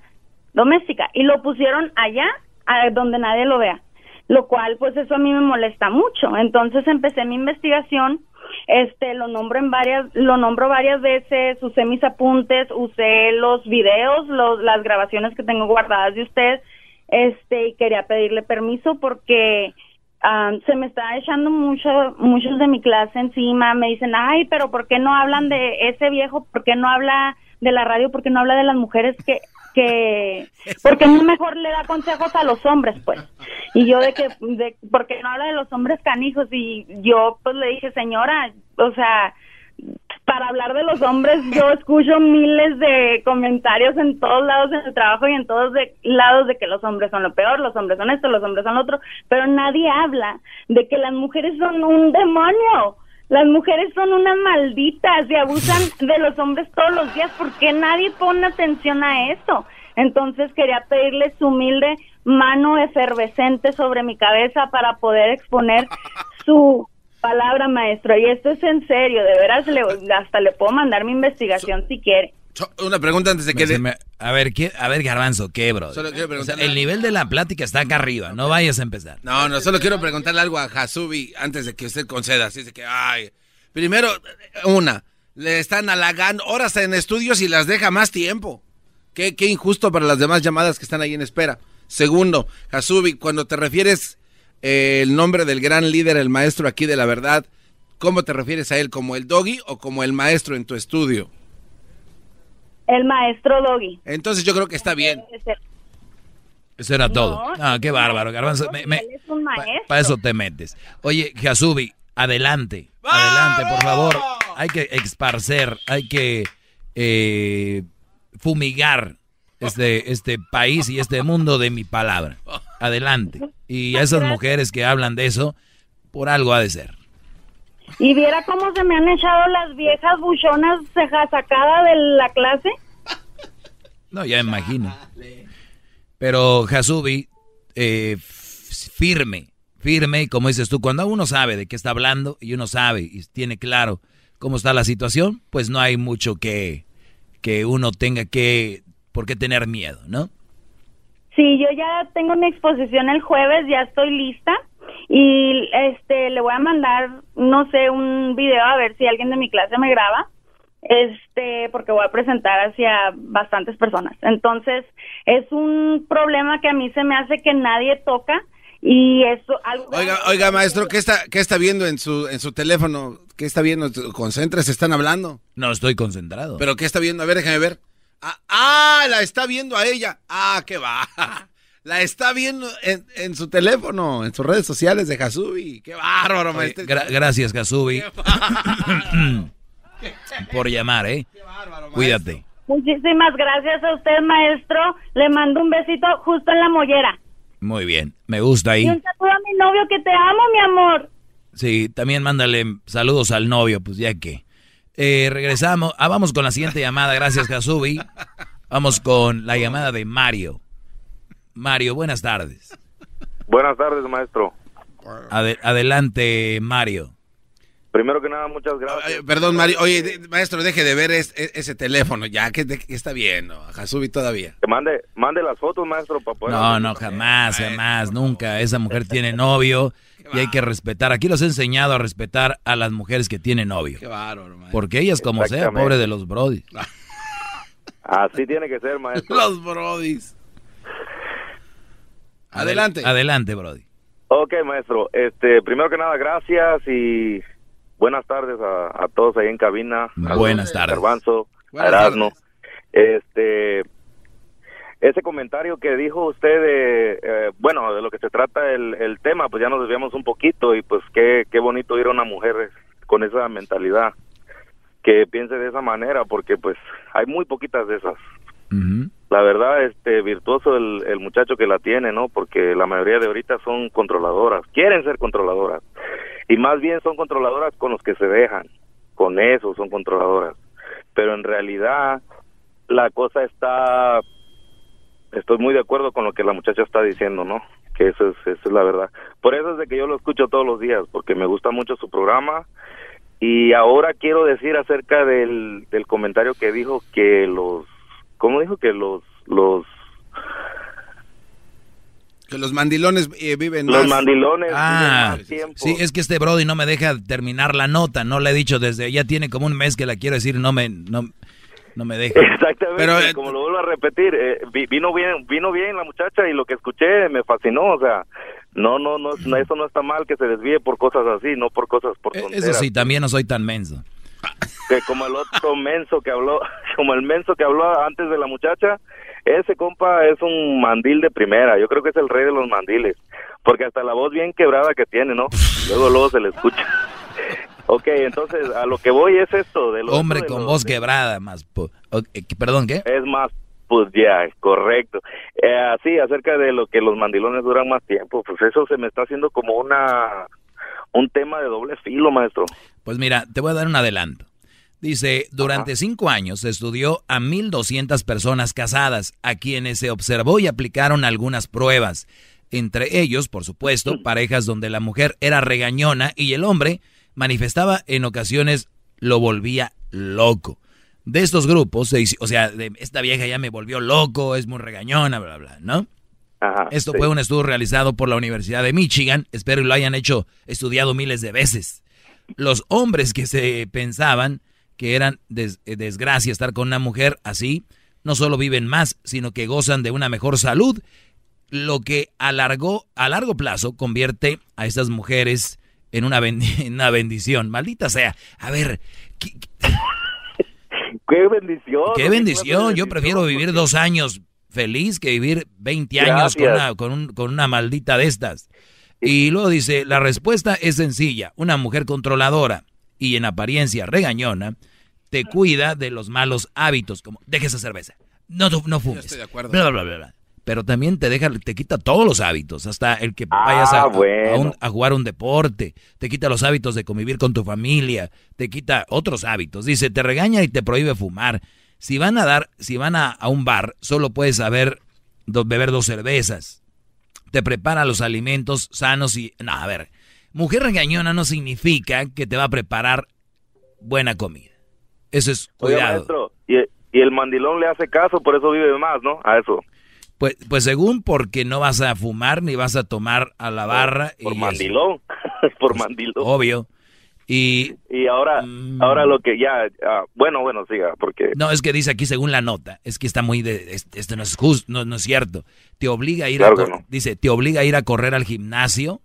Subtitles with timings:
[0.53, 2.27] doméstica y lo pusieron allá
[2.67, 3.81] a donde nadie lo vea.
[4.29, 6.37] Lo cual, pues eso a mí me molesta mucho.
[6.37, 8.21] Entonces empecé mi investigación
[8.67, 14.27] este lo nombro en varias lo nombro varias veces usé mis apuntes usé los videos
[14.29, 16.61] los, las grabaciones que tengo guardadas de usted
[17.09, 19.75] este y quería pedirle permiso porque
[20.67, 21.89] se me está echando mucho
[22.19, 26.11] muchos de mi clase encima me dicen ay pero por qué no hablan de ese
[26.11, 29.17] viejo por qué no habla de la radio por qué no habla de las mujeres
[29.25, 29.39] que
[29.81, 30.49] que
[30.83, 33.21] porque no mejor le da consejos a los hombres pues
[33.75, 37.57] y yo de que de porque no habla de los hombres canijos y yo pues
[37.57, 39.35] le dije señora o sea
[40.25, 44.95] para hablar de los hombres yo escucho miles de comentarios en todos lados en el
[44.95, 47.99] trabajo y en todos de, lados de que los hombres son lo peor, los hombres
[47.99, 50.39] son esto, los hombres son lo otro, pero nadie habla
[50.69, 52.97] de que las mujeres son un demonio.
[53.31, 57.31] Las mujeres son unas malditas y abusan de los hombres todos los días.
[57.39, 59.65] porque nadie pone atención a eso?
[59.97, 61.95] Entonces quería pedirle su humilde
[62.25, 65.87] mano efervescente sobre mi cabeza para poder exponer
[66.45, 66.87] su
[67.21, 68.17] palabra, maestro.
[68.17, 69.83] Y esto es en serio, de veras, le,
[70.13, 72.35] hasta le puedo mandar mi investigación si quiere.
[72.79, 73.79] Una pregunta antes de que...
[73.79, 75.95] Me- a ver, ¿qué, a ver, Garbanzo, ¿qué, bro?
[75.95, 78.79] Solo quiero O sea, preguntarle- el nivel de la plática está acá arriba, no vayas
[78.79, 79.19] a empezar.
[79.23, 82.47] No, no, solo quiero preguntarle algo a Hasubi antes de que usted conceda.
[82.47, 83.31] Así que, ay.
[83.73, 84.09] Primero,
[84.65, 85.05] una,
[85.37, 88.63] le están halagando horas en estudios y las deja más tiempo.
[89.15, 91.59] Qué, qué injusto para las demás llamadas que están ahí en espera.
[91.87, 94.19] Segundo, Hasubi, cuando te refieres
[94.63, 97.47] eh, el nombre del gran líder, el maestro aquí de la verdad,
[97.99, 98.91] ¿cómo te refieres a él?
[98.91, 101.31] ¿Como el doggy o como el maestro en tu estudio?
[102.91, 104.01] El maestro Doggy.
[104.05, 105.23] Entonces yo creo que está bien.
[106.77, 107.57] Eso era todo.
[107.57, 108.71] No, Ah, qué bárbaro, Garbanzo.
[108.73, 109.73] me- me- Él es un maestro.
[109.87, 110.77] Para eso te metes.
[111.03, 112.89] Oye, Hasubi, adelante.
[113.03, 114.17] Adelante, por favor.
[114.57, 116.45] Hay que esparcer, hay que
[116.95, 117.83] eh,
[118.39, 119.17] fumigar
[119.61, 122.39] este, este país y este mundo de mi palabra.
[122.81, 123.41] Adelante.
[123.69, 125.55] Y a esas mujeres que hablan de eso,
[126.11, 126.97] por algo ha de ser.
[127.99, 132.71] Y viera cómo se me han echado las viejas buchonas ceja sacada de la clase.
[134.11, 134.95] No, ya imagino.
[136.19, 137.29] Pero Hasubi,
[137.75, 139.49] eh, firme,
[139.79, 143.03] firme, y como dices tú, cuando uno sabe de qué está hablando y uno sabe
[143.03, 144.01] y tiene claro
[144.39, 146.85] cómo está la situación, pues no hay mucho que,
[147.41, 150.29] que uno tenga que, por qué tener miedo, ¿no?
[151.37, 154.53] Sí, yo ya tengo mi exposición el jueves, ya estoy lista
[155.13, 159.37] y este le voy a mandar, no sé, un video a ver si alguien de
[159.37, 160.29] mi clase me graba.
[160.83, 164.17] Este, porque voy a presentar hacia bastantes personas.
[164.23, 164.85] Entonces,
[165.27, 168.41] es un problema que a mí se me hace que nadie toca
[168.81, 172.53] y eso algo Oiga, oiga, maestro, ¿qué está, qué está viendo en su, en su
[172.53, 173.19] teléfono?
[173.37, 173.91] ¿Qué está viendo?
[174.13, 175.41] Concéntrese, están hablando.
[175.57, 176.57] No, estoy concentrado.
[176.57, 177.25] ¿Pero qué está viendo?
[177.25, 177.81] A ver, déjame ver.
[178.23, 180.21] Ah, ah, la está viendo a ella.
[180.29, 181.03] Ah, qué va.
[181.91, 185.81] La está viendo en, en su teléfono, en sus redes sociales de Hasubi.
[185.81, 186.85] Qué bárbaro, Oye, maestro.
[186.85, 188.01] gra- gracias, Hasubi,
[190.53, 191.27] por llamar, ¿eh?
[191.93, 192.45] Cuídate.
[192.69, 194.79] Muchísimas gracias a usted, maestro.
[195.15, 197.19] Le mando un besito justo en la mollera.
[197.59, 198.85] Muy bien, me gusta ahí.
[198.85, 201.11] Y un saludo a mi novio que te amo, mi amor.
[201.55, 204.45] Sí, también mándale saludos al novio, pues ya que.
[204.95, 205.93] Eh, regresamos.
[205.99, 207.15] Ah, vamos con la siguiente llamada.
[207.15, 208.01] Gracias, Kazubi.
[208.69, 210.61] Vamos con la llamada de Mario.
[211.55, 212.77] Mario, buenas tardes.
[213.47, 214.53] Buenas tardes, maestro.
[215.31, 217.15] Ade- adelante, Mario.
[217.91, 219.03] Primero que nada, muchas gracias.
[219.05, 219.79] Ay, Perdón, Mario.
[219.81, 222.53] Oye, de- maestro, deje de ver es- es- ese teléfono ya.
[222.53, 223.61] ¿Qué, qué está viendo?
[223.75, 224.55] Hasubi todavía.
[224.63, 226.55] Que mande, mande las fotos, maestro, para poder...
[226.55, 228.61] No, no, jamás, jamás, nunca.
[228.61, 229.93] Esa mujer tiene novio
[230.33, 231.11] y hay que respetar.
[231.11, 233.99] Aquí los he enseñado a respetar a las mujeres que tienen novio.
[233.99, 234.71] Qué bárbaro, maestro.
[234.71, 236.63] Porque ellas, como sea, pobre de los brody.
[238.05, 239.35] Así tiene que ser, maestro.
[239.37, 240.37] Los brodis.
[242.51, 243.03] Adelante.
[243.05, 243.85] Adelante, brody.
[244.29, 245.09] Ok, maestro.
[245.13, 247.41] Este, primero que nada, gracias y
[247.99, 250.09] buenas tardes a, a todos ahí en cabina.
[250.17, 250.97] Buenas tardes.
[250.97, 252.33] Garbanzo, Erasmo.
[252.93, 253.81] Este,
[255.01, 259.19] ese comentario que dijo usted de, eh, bueno, de lo que se trata el, el
[259.21, 262.25] tema, pues ya nos desviamos un poquito y pues qué, qué bonito ir a una
[262.25, 262.71] mujer
[263.07, 264.13] con esa mentalidad
[265.03, 266.77] que piense de esa manera, porque pues
[267.15, 268.15] hay muy poquitas de esas.
[269.31, 272.29] La verdad, este, virtuoso el, el muchacho que la tiene, ¿no?
[272.29, 275.83] Porque la mayoría de ahorita son controladoras, quieren ser controladoras.
[276.49, 278.67] Y más bien son controladoras con los que se dejan.
[279.15, 280.57] Con eso son controladoras.
[281.15, 282.23] Pero en realidad,
[282.89, 284.21] la cosa está...
[285.31, 287.63] Estoy muy de acuerdo con lo que la muchacha está diciendo, ¿no?
[287.95, 289.11] Que eso es, eso es la verdad.
[289.41, 291.95] Por eso es de que yo lo escucho todos los días, porque me gusta mucho
[291.95, 292.67] su programa.
[293.39, 297.87] Y ahora quiero decir acerca del, del comentario que dijo que los...
[298.41, 298.77] ¿Cómo dijo?
[298.79, 299.23] Que los...
[299.47, 299.85] los
[302.49, 304.09] Que los mandilones eh, viven Los más.
[304.09, 305.75] mandilones Ah, viven más tiempo.
[305.77, 308.25] sí, es que este Brody no me deja terminar la nota.
[308.25, 310.73] No le he dicho desde, ya tiene como un mes que la quiero decir, no
[310.73, 311.29] me, no,
[311.95, 312.41] no me deja.
[312.41, 316.05] Exactamente, Pero, eh, como lo vuelvo a repetir, eh, vi- vino bien, vino bien la
[316.05, 318.25] muchacha y lo que escuché me fascinó, o sea,
[318.75, 321.69] no, no, no, no, eso no está mal que se desvíe por cosas así, no
[321.71, 322.79] por cosas por Eso tonteras.
[322.79, 324.03] sí, también no soy tan menso.
[324.89, 326.61] Que como el otro menso que habló,
[326.97, 328.99] como el menso que habló antes de la muchacha,
[329.45, 332.69] ese compa es un mandil de primera, yo creo que es el rey de los
[332.69, 333.17] mandiles,
[333.63, 335.47] porque hasta la voz bien quebrada que tiene, ¿no?
[335.89, 336.85] Luego, luego se le escucha.
[337.93, 340.85] Ok, entonces a lo que voy es esto de los Hombre de con los- voz
[340.85, 341.67] quebrada, más.
[342.57, 343.03] Perdón, ¿qué?
[343.05, 343.51] Es más,
[343.89, 345.19] pues ya, correcto.
[345.61, 349.09] Eh, así, acerca de lo que los mandilones duran más tiempo, pues eso se me
[349.09, 350.47] está haciendo como una
[351.13, 352.65] un tema de doble filo, maestro.
[353.03, 354.47] Pues mira, te voy a dar un adelanto.
[355.01, 360.67] Dice, durante cinco años se estudió a 1.200 personas casadas, a quienes se observó y
[360.67, 362.27] aplicaron algunas pruebas.
[362.71, 367.01] Entre ellos, por supuesto, parejas donde la mujer era regañona y el hombre
[367.35, 370.79] manifestaba en ocasiones lo volvía loco.
[371.25, 375.39] de estos grupos, o sea, de esta vieja ya me volvió loco, es muy regañona,
[375.39, 376.07] bla, bla, ¿no?
[376.61, 377.19] Ajá, Esto sí.
[377.19, 381.15] fue un estudio realizado por la Universidad de Michigan, espero que lo hayan hecho, estudiado
[381.15, 382.03] miles de veces.
[382.57, 384.61] Los hombres que se pensaban
[384.97, 387.85] que eran des- eh, desgracia estar con una mujer así,
[388.23, 391.01] no solo viven más, sino que gozan de una mejor salud,
[391.71, 395.79] lo que a largo, a largo plazo convierte a estas mujeres
[396.13, 397.71] en una, bendi- en una bendición.
[397.71, 398.37] Maldita sea.
[398.59, 399.01] A ver,
[401.29, 402.03] Qué bendición.
[402.17, 402.95] qué bendición.
[402.95, 407.51] Yo prefiero vivir dos años feliz que vivir 20 años con una, con, un- con
[407.53, 408.69] una maldita de estas.
[409.21, 411.53] Y luego dice, la respuesta es sencilla.
[411.57, 412.85] Una mujer controladora
[413.19, 414.77] y en apariencia regañona
[415.29, 418.15] te cuida de los malos hábitos, como deje esa cerveza,
[418.49, 419.71] no, tu- no fumes, estoy de acuerdo.
[419.71, 420.35] bla, bla, bla, bla.
[420.65, 424.05] Pero también te deja, te quita todos los hábitos, hasta el que vayas a, Ah,
[424.05, 424.51] a- bueno.
[424.51, 428.31] a un- a jugar un deporte, te quita los hábitos de convivir con tu familia,
[428.57, 429.85] te quita otros hábitos.
[429.85, 431.61] Dice, te regaña y te prohíbe fumar.
[431.99, 435.01] Si van a dar, si van a, a un bar, solo puedes saber
[435.47, 436.80] do- beber dos cervezas.
[437.51, 439.55] Te prepara los alimentos sanos y...
[439.59, 440.11] No, a ver,
[440.53, 443.27] mujer regañona no significa que te va a preparar
[444.01, 444.71] buena comida.
[445.33, 446.15] Eso es cuidado.
[446.15, 446.77] maestro, y,
[447.13, 449.41] y el mandilón le hace caso, por eso vive más, ¿no?
[449.45, 449.81] A eso.
[450.39, 454.33] Pues, pues según porque no vas a fumar ni vas a tomar a la barra.
[454.43, 455.21] Por y mandilón.
[455.79, 456.33] por mandilón.
[456.39, 456.87] Obvio.
[457.53, 459.03] Y Y ahora, Mm.
[459.03, 462.53] ahora lo que ya, ah, bueno, bueno, siga, porque no, es que dice aquí según
[462.53, 465.23] la nota, es que está muy de, es- esto no es justo, no, no es
[465.23, 465.65] cierto.
[465.99, 467.05] Te obliga a ir Claro a, no.
[467.09, 469.21] dice, te obliga a ir a correr al gimnasio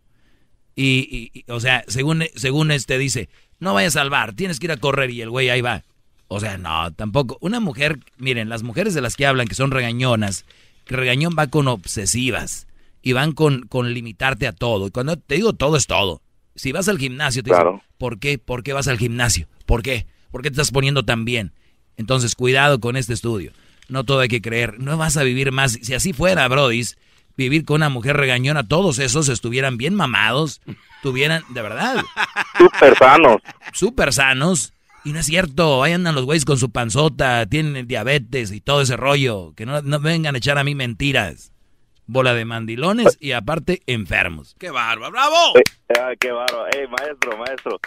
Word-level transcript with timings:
y, 0.76 1.32
y- 1.34 1.40
y, 1.40 1.52
o 1.52 1.60
sea, 1.60 1.84
según, 1.88 2.24
según 2.36 2.72
este 2.72 2.98
dice, 2.98 3.30
no 3.60 3.76
vayas 3.76 3.96
al 3.96 4.10
bar, 4.10 4.34
tienes 4.34 4.60
que 4.60 4.66
ir 4.66 4.72
a 4.72 4.78
correr 4.78 5.12
y 5.12 5.22
el 5.22 5.30
güey 5.30 5.50
ahí 5.52 5.62
va. 5.62 5.84
O 6.28 6.40
sea, 6.40 6.58
no, 6.58 6.92
tampoco. 6.94 7.38
Una 7.42 7.60
mujer, 7.60 8.00
miren, 8.18 8.50
las 8.50 8.64
mujeres 8.64 8.96
de 8.96 9.02
las 9.02 9.16
que 9.16 9.28
hablan 9.28 9.48
que 9.48 9.54
son 9.54 9.70
regañonas, 9.70 10.46
que 10.86 10.96
regañón 10.96 11.36
va 11.38 11.46
con 11.48 11.68
obsesivas 11.68 12.68
y 13.04 13.14
van 13.14 13.34
con, 13.34 13.68
con 13.68 13.94
limitarte 13.94 14.48
a 14.48 14.52
todo. 14.52 14.88
Y 14.88 14.92
cuando 14.92 15.16
te 15.18 15.36
digo 15.36 15.54
todo 15.54 15.78
es 15.78 15.86
todo. 15.86 16.22
Si 16.56 16.72
vas 16.72 16.88
al 16.88 16.98
gimnasio, 16.98 17.44
te 17.44 17.50
Claro. 17.52 17.74
dicen, 17.74 17.88
¿por 17.98 18.20
qué? 18.20 18.38
¿Por 18.38 18.64
qué 18.64 18.74
vas 18.74 18.88
al 18.88 18.98
gimnasio? 18.98 19.48
¿Por 19.66 19.82
qué? 19.84 20.06
¿Por 20.32 20.42
qué 20.42 20.50
te 20.50 20.54
estás 20.56 20.72
poniendo 20.72 21.04
tan 21.04 21.26
bien? 21.26 21.52
Entonces, 21.98 22.36
cuidado 22.36 22.80
con 22.80 22.96
este 22.98 23.14
estudio. 23.14 23.52
No 23.88 24.04
todo 24.04 24.20
hay 24.20 24.28
que 24.30 24.42
creer. 24.42 24.80
No 24.80 24.98
vas 24.98 25.18
a 25.18 25.24
vivir 25.24 25.52
más. 25.52 25.74
Si 25.82 25.94
así 25.94 26.12
fuera, 26.14 26.48
Brodis, 26.48 26.98
vivir 27.38 27.66
con 27.66 27.76
una 27.78 27.90
mujer 27.90 28.18
regañona, 28.18 28.68
todos 28.68 29.00
esos 29.00 29.30
estuvieran 29.30 29.78
bien 29.78 29.94
mamados, 29.96 30.62
tuvieran, 31.04 31.44
de 31.50 31.62
verdad, 31.62 32.04
súper 32.58 32.98
sanos. 32.98 33.42
súper 33.74 34.14
sanos. 34.14 34.72
Y 35.04 35.12
no 35.14 35.20
es 35.20 35.28
cierto, 35.28 35.84
ahí 35.84 35.94
andan 35.94 36.16
los 36.16 36.26
güeyes 36.26 36.46
con 36.46 36.58
su 36.58 36.72
panzota, 36.72 37.46
tienen 37.46 37.86
diabetes 37.88 38.52
y 38.52 38.60
todo 38.60 38.82
ese 38.82 38.98
rollo. 38.98 39.54
Que 39.56 39.66
no, 39.68 39.82
no 39.84 40.00
vengan 40.00 40.34
a 40.34 40.38
echar 40.40 40.58
a 40.58 40.64
mí 40.64 40.74
mentiras. 40.74 41.52
Bola 42.08 42.34
de 42.34 42.46
mandilones 42.46 43.18
y 43.20 43.32
aparte 43.32 43.82
enfermos. 43.88 44.56
¡Qué 44.60 44.70
bárbaro! 44.70 45.12
¡Bravo! 45.12 45.36
Eh, 45.56 45.94
ah, 46.00 46.12
qué 46.20 46.32
bárbaro. 46.32 46.68
Ey, 46.68 46.88
maestro, 46.88 47.38
maestro. 47.38 47.80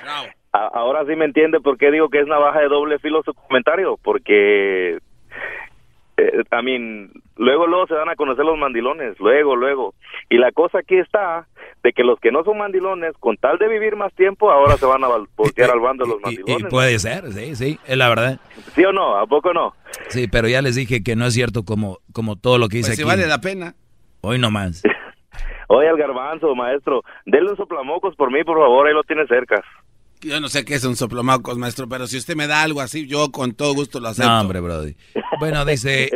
A- 0.52 0.70
ahora 0.74 1.04
sí 1.06 1.14
me 1.14 1.24
entiende 1.26 1.60
por 1.60 1.78
qué 1.78 1.90
digo 1.90 2.08
que 2.08 2.20
es 2.20 2.26
navaja 2.26 2.60
de 2.60 2.68
doble 2.68 2.98
filo 2.98 3.22
su 3.22 3.32
comentario, 3.34 3.96
porque 4.02 4.98
eh, 6.16 6.42
I 6.50 6.62
mean, 6.64 7.12
luego, 7.36 7.66
luego 7.68 7.86
se 7.86 7.94
van 7.94 8.08
a 8.08 8.16
conocer 8.16 8.44
los 8.44 8.58
mandilones, 8.58 9.18
luego, 9.20 9.54
luego. 9.54 9.94
Y 10.28 10.38
la 10.38 10.50
cosa 10.50 10.78
aquí 10.78 10.96
está 10.98 11.46
de 11.84 11.92
que 11.92 12.02
los 12.02 12.18
que 12.18 12.32
no 12.32 12.42
son 12.42 12.58
mandilones, 12.58 13.12
con 13.20 13.36
tal 13.36 13.56
de 13.58 13.68
vivir 13.68 13.94
más 13.94 14.12
tiempo, 14.14 14.50
ahora 14.50 14.76
se 14.78 14.86
van 14.86 15.04
a 15.04 15.08
voltear 15.36 15.70
al 15.72 15.78
bando 15.80 16.04
de 16.04 16.10
los 16.10 16.20
Y 16.20 16.24
mandilones. 16.24 16.66
puede 16.70 16.98
ser, 16.98 17.32
sí, 17.32 17.54
sí, 17.54 17.78
es 17.86 17.96
la 17.96 18.08
verdad. 18.08 18.40
¿Sí 18.74 18.84
o 18.84 18.92
no? 18.92 19.16
¿A 19.16 19.26
poco 19.28 19.52
no? 19.52 19.74
Sí, 20.08 20.26
pero 20.26 20.48
ya 20.48 20.60
les 20.60 20.74
dije 20.74 21.04
que 21.04 21.14
no 21.14 21.26
es 21.26 21.34
cierto 21.34 21.64
como, 21.64 21.98
como 22.12 22.34
todo 22.34 22.58
lo 22.58 22.68
que 22.68 22.78
dice 22.78 22.88
Pues 22.88 22.96
si 22.96 23.02
aquí. 23.02 23.08
vale 23.08 23.26
la 23.28 23.40
pena. 23.40 23.74
Hoy 24.20 24.38
no 24.38 24.50
más. 24.50 24.82
Oye, 25.68 25.88
al 25.88 25.98
garbanzo, 25.98 26.54
maestro, 26.54 27.02
denle 27.26 27.50
un 27.50 27.56
soplamocos 27.56 28.16
por 28.16 28.32
mí, 28.32 28.42
por 28.42 28.58
favor, 28.58 28.86
ahí 28.86 28.94
lo 28.94 29.02
tiene 29.04 29.26
cerca. 29.26 29.62
Yo 30.20 30.40
no 30.40 30.48
sé 30.48 30.64
qué 30.64 30.74
es 30.74 30.84
un 30.84 30.96
soplomacos, 30.96 31.58
maestro, 31.58 31.88
pero 31.88 32.06
si 32.06 32.16
usted 32.16 32.34
me 32.34 32.46
da 32.46 32.62
algo 32.62 32.80
así, 32.80 33.06
yo 33.06 33.30
con 33.30 33.52
todo 33.52 33.74
gusto 33.74 34.00
lo 34.00 34.08
acepto. 34.08 34.30
No, 34.30 34.40
hombre, 34.40 34.60
Brody. 34.60 34.96
Bueno, 35.38 35.64
dice, 35.64 36.10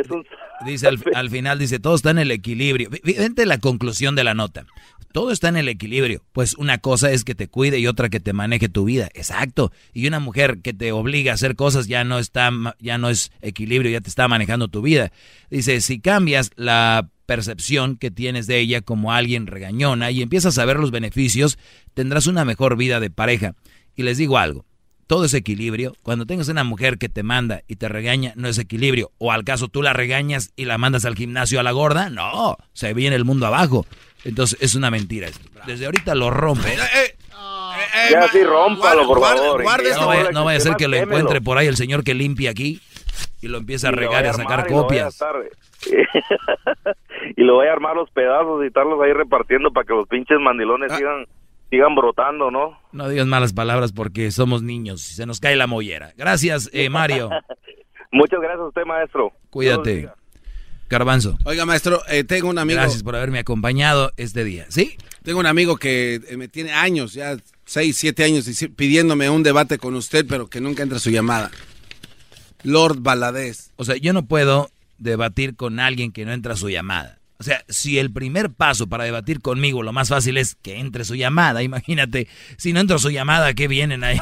dice 0.65 0.89
al, 0.89 0.99
al 1.15 1.31
final, 1.31 1.59
dice, 1.59 1.79
todo 1.79 1.95
está 1.95 2.11
en 2.11 2.19
el 2.19 2.33
equilibrio. 2.33 2.91
Fíjate 2.91 3.47
la 3.47 3.59
conclusión 3.59 4.17
de 4.17 4.25
la 4.25 4.35
nota. 4.35 4.67
Todo 5.13 5.31
está 5.31 5.49
en 5.49 5.57
el 5.57 5.69
equilibrio. 5.69 6.23
Pues 6.33 6.55
una 6.55 6.79
cosa 6.79 7.13
es 7.13 7.23
que 7.23 7.37
te 7.37 7.47
cuide 7.47 7.79
y 7.79 7.87
otra 7.87 8.09
que 8.09 8.19
te 8.19 8.33
maneje 8.33 8.69
tu 8.69 8.85
vida. 8.85 9.09
Exacto. 9.15 9.71
Y 9.93 10.09
una 10.09 10.19
mujer 10.19 10.59
que 10.63 10.73
te 10.73 10.91
obliga 10.91 11.31
a 11.31 11.35
hacer 11.35 11.55
cosas 11.55 11.87
ya 11.87 12.03
no 12.03 12.19
está, 12.19 12.51
ya 12.81 12.99
no 12.99 13.11
es 13.11 13.31
equilibrio, 13.43 13.93
ya 13.93 14.01
te 14.01 14.09
está 14.09 14.27
manejando 14.27 14.67
tu 14.67 14.83
vida. 14.83 15.13
Dice, 15.51 15.81
si 15.81 16.01
cambias 16.01 16.51
la 16.57 17.09
percepción 17.33 17.97
que 17.97 18.11
tienes 18.11 18.47
de 18.47 18.59
ella 18.59 18.83
como 18.83 19.15
alguien 19.15 19.47
regañona 19.47 20.11
y 20.11 20.21
empiezas 20.21 20.59
a 20.59 20.67
ver 20.67 20.79
los 20.79 20.91
beneficios, 20.91 21.59
tendrás 21.95 22.27
una 22.27 22.45
mejor 22.45 22.77
vida 22.77 23.01
de 23.01 23.09
pareja. 23.09 23.55
Y 23.97 24.03
les 24.03 24.19
digo 24.19 24.37
algo, 24.37 24.67
todo 25.07 25.25
es 25.25 25.33
equilibrio. 25.33 25.97
Cuando 26.03 26.27
tengas 26.27 26.49
una 26.49 26.63
mujer 26.63 26.99
que 26.99 27.09
te 27.09 27.23
manda 27.23 27.63
y 27.67 27.77
te 27.77 27.89
regaña, 27.89 28.35
no 28.37 28.49
es 28.49 28.59
equilibrio. 28.59 29.13
O 29.17 29.33
al 29.33 29.45
caso 29.45 29.69
tú 29.69 29.81
la 29.81 29.95
regañas 29.95 30.51
y 30.57 30.67
la 30.67 30.77
mandas 30.77 31.07
al 31.07 31.17
gimnasio 31.17 31.59
a 31.59 31.63
la 31.63 31.73
gorda, 31.73 32.11
no, 32.11 32.59
se 32.75 32.93
viene 32.93 33.17
el 33.17 33.25
mundo 33.25 33.47
abajo. 33.47 33.87
Entonces 34.25 34.59
es 34.61 34.75
una 34.75 34.91
mentira 34.91 35.29
esto. 35.29 35.49
Desde 35.67 35.87
ahorita 35.87 36.15
lo 36.15 36.29
rompe. 36.29 36.77
Ya 38.11 38.29
sí, 38.29 38.45
rómpalo, 38.45 39.07
por 39.07 39.21
favor. 39.23 39.63
este 39.63 39.95
No 39.95 40.01
ya 40.01 40.05
vaya, 40.05 40.31
no 40.33 40.45
vaya 40.45 40.59
a 40.59 40.61
ser 40.61 40.77
que 40.77 40.87
lo 40.87 40.99
encuentre 40.99 41.41
por 41.41 41.57
ahí 41.57 41.67
el 41.67 41.77
señor 41.77 42.05
que 42.05 42.13
limpia 42.13 42.51
aquí 42.51 42.83
y 43.41 43.49
lo 43.49 43.59
empieza 43.59 43.89
a 43.89 43.93
Y 43.93 43.95
regar 43.97 44.25
y 44.25 44.29
a 44.29 44.33
sacar 44.33 44.61
armar 44.61 44.71
y 44.71 44.73
lo 44.75 44.87
vaya 44.87 45.07
a 45.07 45.11
copias. 45.11 45.19
y 47.37 47.43
lo 47.43 47.55
voy 47.55 47.67
a 47.67 47.73
armar 47.73 47.97
los 47.97 48.11
pedazos 48.11 48.63
y 48.63 48.67
estarlos 48.69 49.01
ahí 49.03 49.13
repartiendo 49.13 49.73
para 49.73 49.85
que 49.87 49.95
los 49.95 50.07
pinches 50.09 50.39
mandilones 50.41 50.91
Ah. 50.93 50.97
sigan 50.97 51.27
sigan 51.71 51.95
brotando, 51.95 52.51
¿no? 52.51 52.79
No 52.93 53.09
digas 53.09 53.27
malas 53.27 53.55
palabras 53.55 53.93
porque 53.93 54.31
somos 54.31 54.63
niños 54.63 55.11
y 55.11 55.15
se 55.15 55.25
nos 55.25 55.41
cae 55.41 55.57
la 55.57 55.67
mollera. 55.67 56.13
Gracias, 56.19 56.69
eh, 56.75 56.91
Mario. 56.91 57.31
Muchas 58.13 58.41
gracias 58.41 58.61
a 58.61 58.67
usted, 58.69 58.85
maestro. 58.85 59.33
Cuídate. 59.49 60.11
Garbanzo. 60.91 61.39
Oiga, 61.47 61.65
maestro, 61.65 62.03
eh, 62.11 62.25
tengo 62.25 62.51
un 62.51 62.59
amigo. 62.59 62.79
Gracias 62.79 63.03
por 63.03 63.17
haberme 63.17 63.39
acompañado 63.39 64.13
este 64.19 64.45
día. 64.45 64.67
¿Sí? 64.69 64.99
Tengo 65.23 65.41
un 65.41 65.47
amigo 65.47 65.79
que 65.79 66.17
eh, 66.29 66.37
me 66.37 66.49
tiene 66.49 66.73
años, 66.73 67.15
ya 67.15 67.39
seis, 67.65 67.97
siete 67.97 68.25
años, 68.25 68.47
dici- 68.47 68.75
pidiéndome 68.77 69.31
un 69.31 69.43
debate 69.43 69.79
con 69.79 69.95
usted, 69.95 70.27
pero 70.29 70.49
que 70.51 70.61
nunca 70.61 70.83
entra 70.83 70.99
su 70.99 71.09
llamada. 71.09 71.51
Lord 72.65 72.99
Valadez. 73.01 73.71
O 73.77 73.85
sea, 73.85 73.97
yo 73.97 74.13
no 74.13 74.27
puedo 74.27 74.71
debatir 74.99 75.57
con 75.57 75.81
alguien 75.81 76.13
que 76.13 76.25
no 76.25 76.33
entra 76.33 76.57
su 76.57 76.71
llamada. 76.71 77.19
O 77.39 77.45
sea, 77.45 77.65
si 77.69 77.99
el 77.99 78.13
primer 78.13 78.51
paso 78.51 78.87
para 78.87 79.03
debatir 79.03 79.41
conmigo, 79.41 79.83
lo 79.83 79.93
más 79.93 80.09
fácil 80.09 80.39
es 80.39 80.55
que 80.55 80.79
entre 80.79 81.05
su 81.05 81.17
llamada, 81.17 81.63
imagínate, 81.63 82.29
si 82.57 82.73
no 82.73 82.79
entra 82.79 82.99
su 82.99 83.11
llamada, 83.11 83.53
¿qué 83.55 83.67
vienen 83.67 84.05
ahí? 84.05 84.21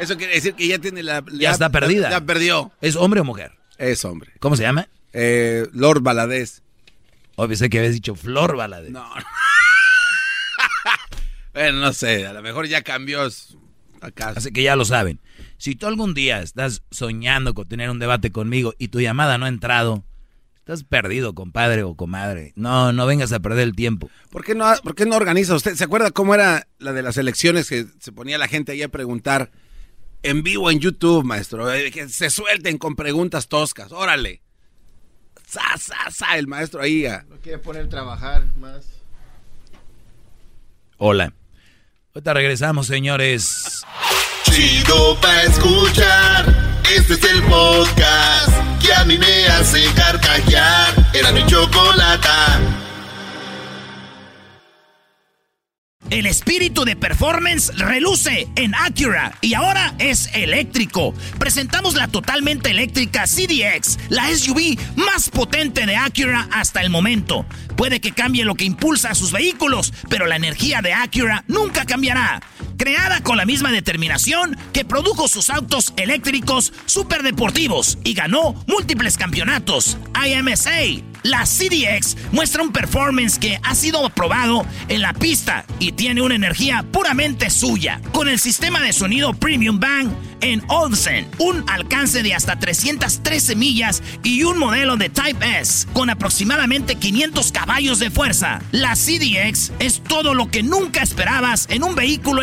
Eso 0.00 0.16
quiere 0.16 0.34
decir 0.34 0.54
que 0.54 0.66
ya 0.66 0.78
tiene 0.78 1.04
la... 1.04 1.22
Ya 1.32 1.52
está 1.52 1.70
perdida. 1.70 2.10
Ya, 2.10 2.20
perdió. 2.22 2.72
¿Es 2.80 2.96
hombre 2.96 3.20
o 3.20 3.24
mujer? 3.24 3.52
Es 3.78 4.04
hombre. 4.04 4.32
¿Cómo 4.40 4.56
se 4.56 4.62
llama? 4.62 4.88
Eh, 5.12 5.66
Lord 5.72 6.02
Valadez. 6.02 6.62
O 7.36 7.46
pensé 7.46 7.70
que 7.70 7.78
habías 7.78 7.94
dicho 7.94 8.16
Flor 8.16 8.56
Valadez. 8.56 8.90
No. 8.90 9.08
bueno, 11.54 11.78
no 11.78 11.92
sé, 11.92 12.26
a 12.26 12.32
lo 12.32 12.42
mejor 12.42 12.66
ya 12.66 12.82
cambió 12.82 13.28
acá. 14.00 14.32
Así 14.34 14.50
que 14.50 14.62
ya 14.62 14.74
lo 14.74 14.84
saben. 14.84 15.20
Si 15.60 15.76
tú 15.76 15.86
algún 15.86 16.14
día 16.14 16.40
estás 16.40 16.82
soñando 16.90 17.52
con 17.52 17.68
tener 17.68 17.90
un 17.90 17.98
debate 17.98 18.32
conmigo 18.32 18.72
y 18.78 18.88
tu 18.88 18.98
llamada 18.98 19.36
no 19.36 19.44
ha 19.44 19.50
entrado, 19.50 20.04
estás 20.56 20.84
perdido, 20.84 21.34
compadre 21.34 21.82
o 21.82 21.94
comadre. 21.96 22.54
No, 22.56 22.94
no 22.94 23.04
vengas 23.04 23.30
a 23.32 23.40
perder 23.40 23.64
el 23.64 23.76
tiempo. 23.76 24.08
¿Por 24.30 24.42
qué, 24.42 24.54
no, 24.54 24.72
¿Por 24.82 24.94
qué 24.94 25.04
no 25.04 25.16
organiza 25.16 25.54
usted? 25.54 25.74
¿Se 25.74 25.84
acuerda 25.84 26.12
cómo 26.12 26.34
era 26.34 26.66
la 26.78 26.94
de 26.94 27.02
las 27.02 27.18
elecciones 27.18 27.68
que 27.68 27.84
se 27.98 28.10
ponía 28.10 28.38
la 28.38 28.48
gente 28.48 28.72
ahí 28.72 28.82
a 28.82 28.88
preguntar 28.88 29.50
en 30.22 30.42
vivo 30.42 30.70
en 30.70 30.80
YouTube, 30.80 31.24
maestro. 31.24 31.70
Eh, 31.70 31.90
que 31.90 32.08
se 32.08 32.30
suelten 32.30 32.78
con 32.78 32.96
preguntas 32.96 33.46
toscas. 33.46 33.92
Órale. 33.92 34.40
Sa, 35.46 35.76
sa, 35.76 36.10
sa, 36.10 36.38
el 36.38 36.46
maestro 36.46 36.80
ahí. 36.80 37.04
ah. 37.04 37.26
No 37.28 37.36
quiere 37.36 37.58
poner 37.58 37.84
a 37.84 37.88
trabajar 37.90 38.46
más. 38.56 38.86
Hola. 40.96 41.34
Ahorita 42.14 42.32
regresamos, 42.32 42.86
señores. 42.86 43.84
Chido 44.50 45.16
pa' 45.20 45.42
escuchar. 45.42 46.80
Este 46.94 47.14
es 47.14 47.24
el 47.24 47.42
podcast 47.44 48.50
que 48.80 48.92
a 48.92 49.04
mí 49.04 49.16
me 49.16 49.46
hace. 49.46 49.80
Era 51.12 51.32
mi. 51.32 51.40
El 56.10 56.26
espíritu 56.26 56.84
de 56.84 56.96
performance 56.96 57.72
reluce 57.76 58.48
en 58.56 58.74
Acura 58.74 59.32
y 59.40 59.54
ahora 59.54 59.94
es 59.98 60.28
eléctrico. 60.34 61.14
Presentamos 61.38 61.94
la 61.94 62.08
totalmente 62.08 62.70
eléctrica 62.70 63.26
CDX, 63.26 63.98
la 64.08 64.28
SUV 64.28 64.76
más 64.96 65.30
potente 65.30 65.86
de 65.86 65.96
Acura 65.96 66.48
hasta 66.52 66.80
el 66.80 66.90
momento. 66.90 67.46
Puede 67.76 68.00
que 68.00 68.12
cambie 68.12 68.44
lo 68.44 68.56
que 68.56 68.64
impulsa 68.64 69.10
a 69.10 69.14
sus 69.14 69.30
vehículos, 69.30 69.92
pero 70.08 70.26
la 70.26 70.36
energía 70.36 70.82
de 70.82 70.92
Acura 70.92 71.44
nunca 71.46 71.84
cambiará. 71.84 72.40
Creada 72.80 73.22
con 73.22 73.36
la 73.36 73.44
misma 73.44 73.70
determinación 73.72 74.56
que 74.72 74.86
produjo 74.86 75.28
sus 75.28 75.50
autos 75.50 75.92
eléctricos 75.98 76.72
superdeportivos 76.86 77.98
y 78.04 78.14
ganó 78.14 78.54
múltiples 78.66 79.18
campeonatos. 79.18 79.98
IMSA, 80.14 81.02
la 81.22 81.44
CDX 81.44 82.16
muestra 82.32 82.62
un 82.62 82.72
performance 82.72 83.38
que 83.38 83.60
ha 83.62 83.74
sido 83.74 84.06
aprobado 84.06 84.64
en 84.88 85.02
la 85.02 85.12
pista 85.12 85.66
y 85.78 85.92
tiene 85.92 86.22
una 86.22 86.36
energía 86.36 86.82
puramente 86.90 87.50
suya. 87.50 88.00
Con 88.12 88.30
el 88.30 88.38
sistema 88.38 88.80
de 88.80 88.94
sonido 88.94 89.34
Premium 89.34 89.78
Bang 89.78 90.10
en 90.40 90.62
Olsen, 90.68 91.28
un 91.38 91.68
alcance 91.68 92.22
de 92.22 92.34
hasta 92.34 92.58
313 92.58 93.56
millas 93.56 94.02
y 94.22 94.42
un 94.44 94.58
modelo 94.58 94.96
de 94.96 95.10
Type 95.10 95.60
S 95.60 95.86
con 95.92 96.08
aproximadamente 96.08 96.94
500 96.94 97.52
caballos 97.52 97.98
de 97.98 98.10
fuerza. 98.10 98.62
La 98.72 98.94
CDX 98.94 99.72
es 99.78 100.02
todo 100.02 100.32
lo 100.32 100.50
que 100.50 100.62
nunca 100.62 101.02
esperabas 101.02 101.66
en 101.68 101.82
un 101.84 101.94
vehículo 101.94 102.42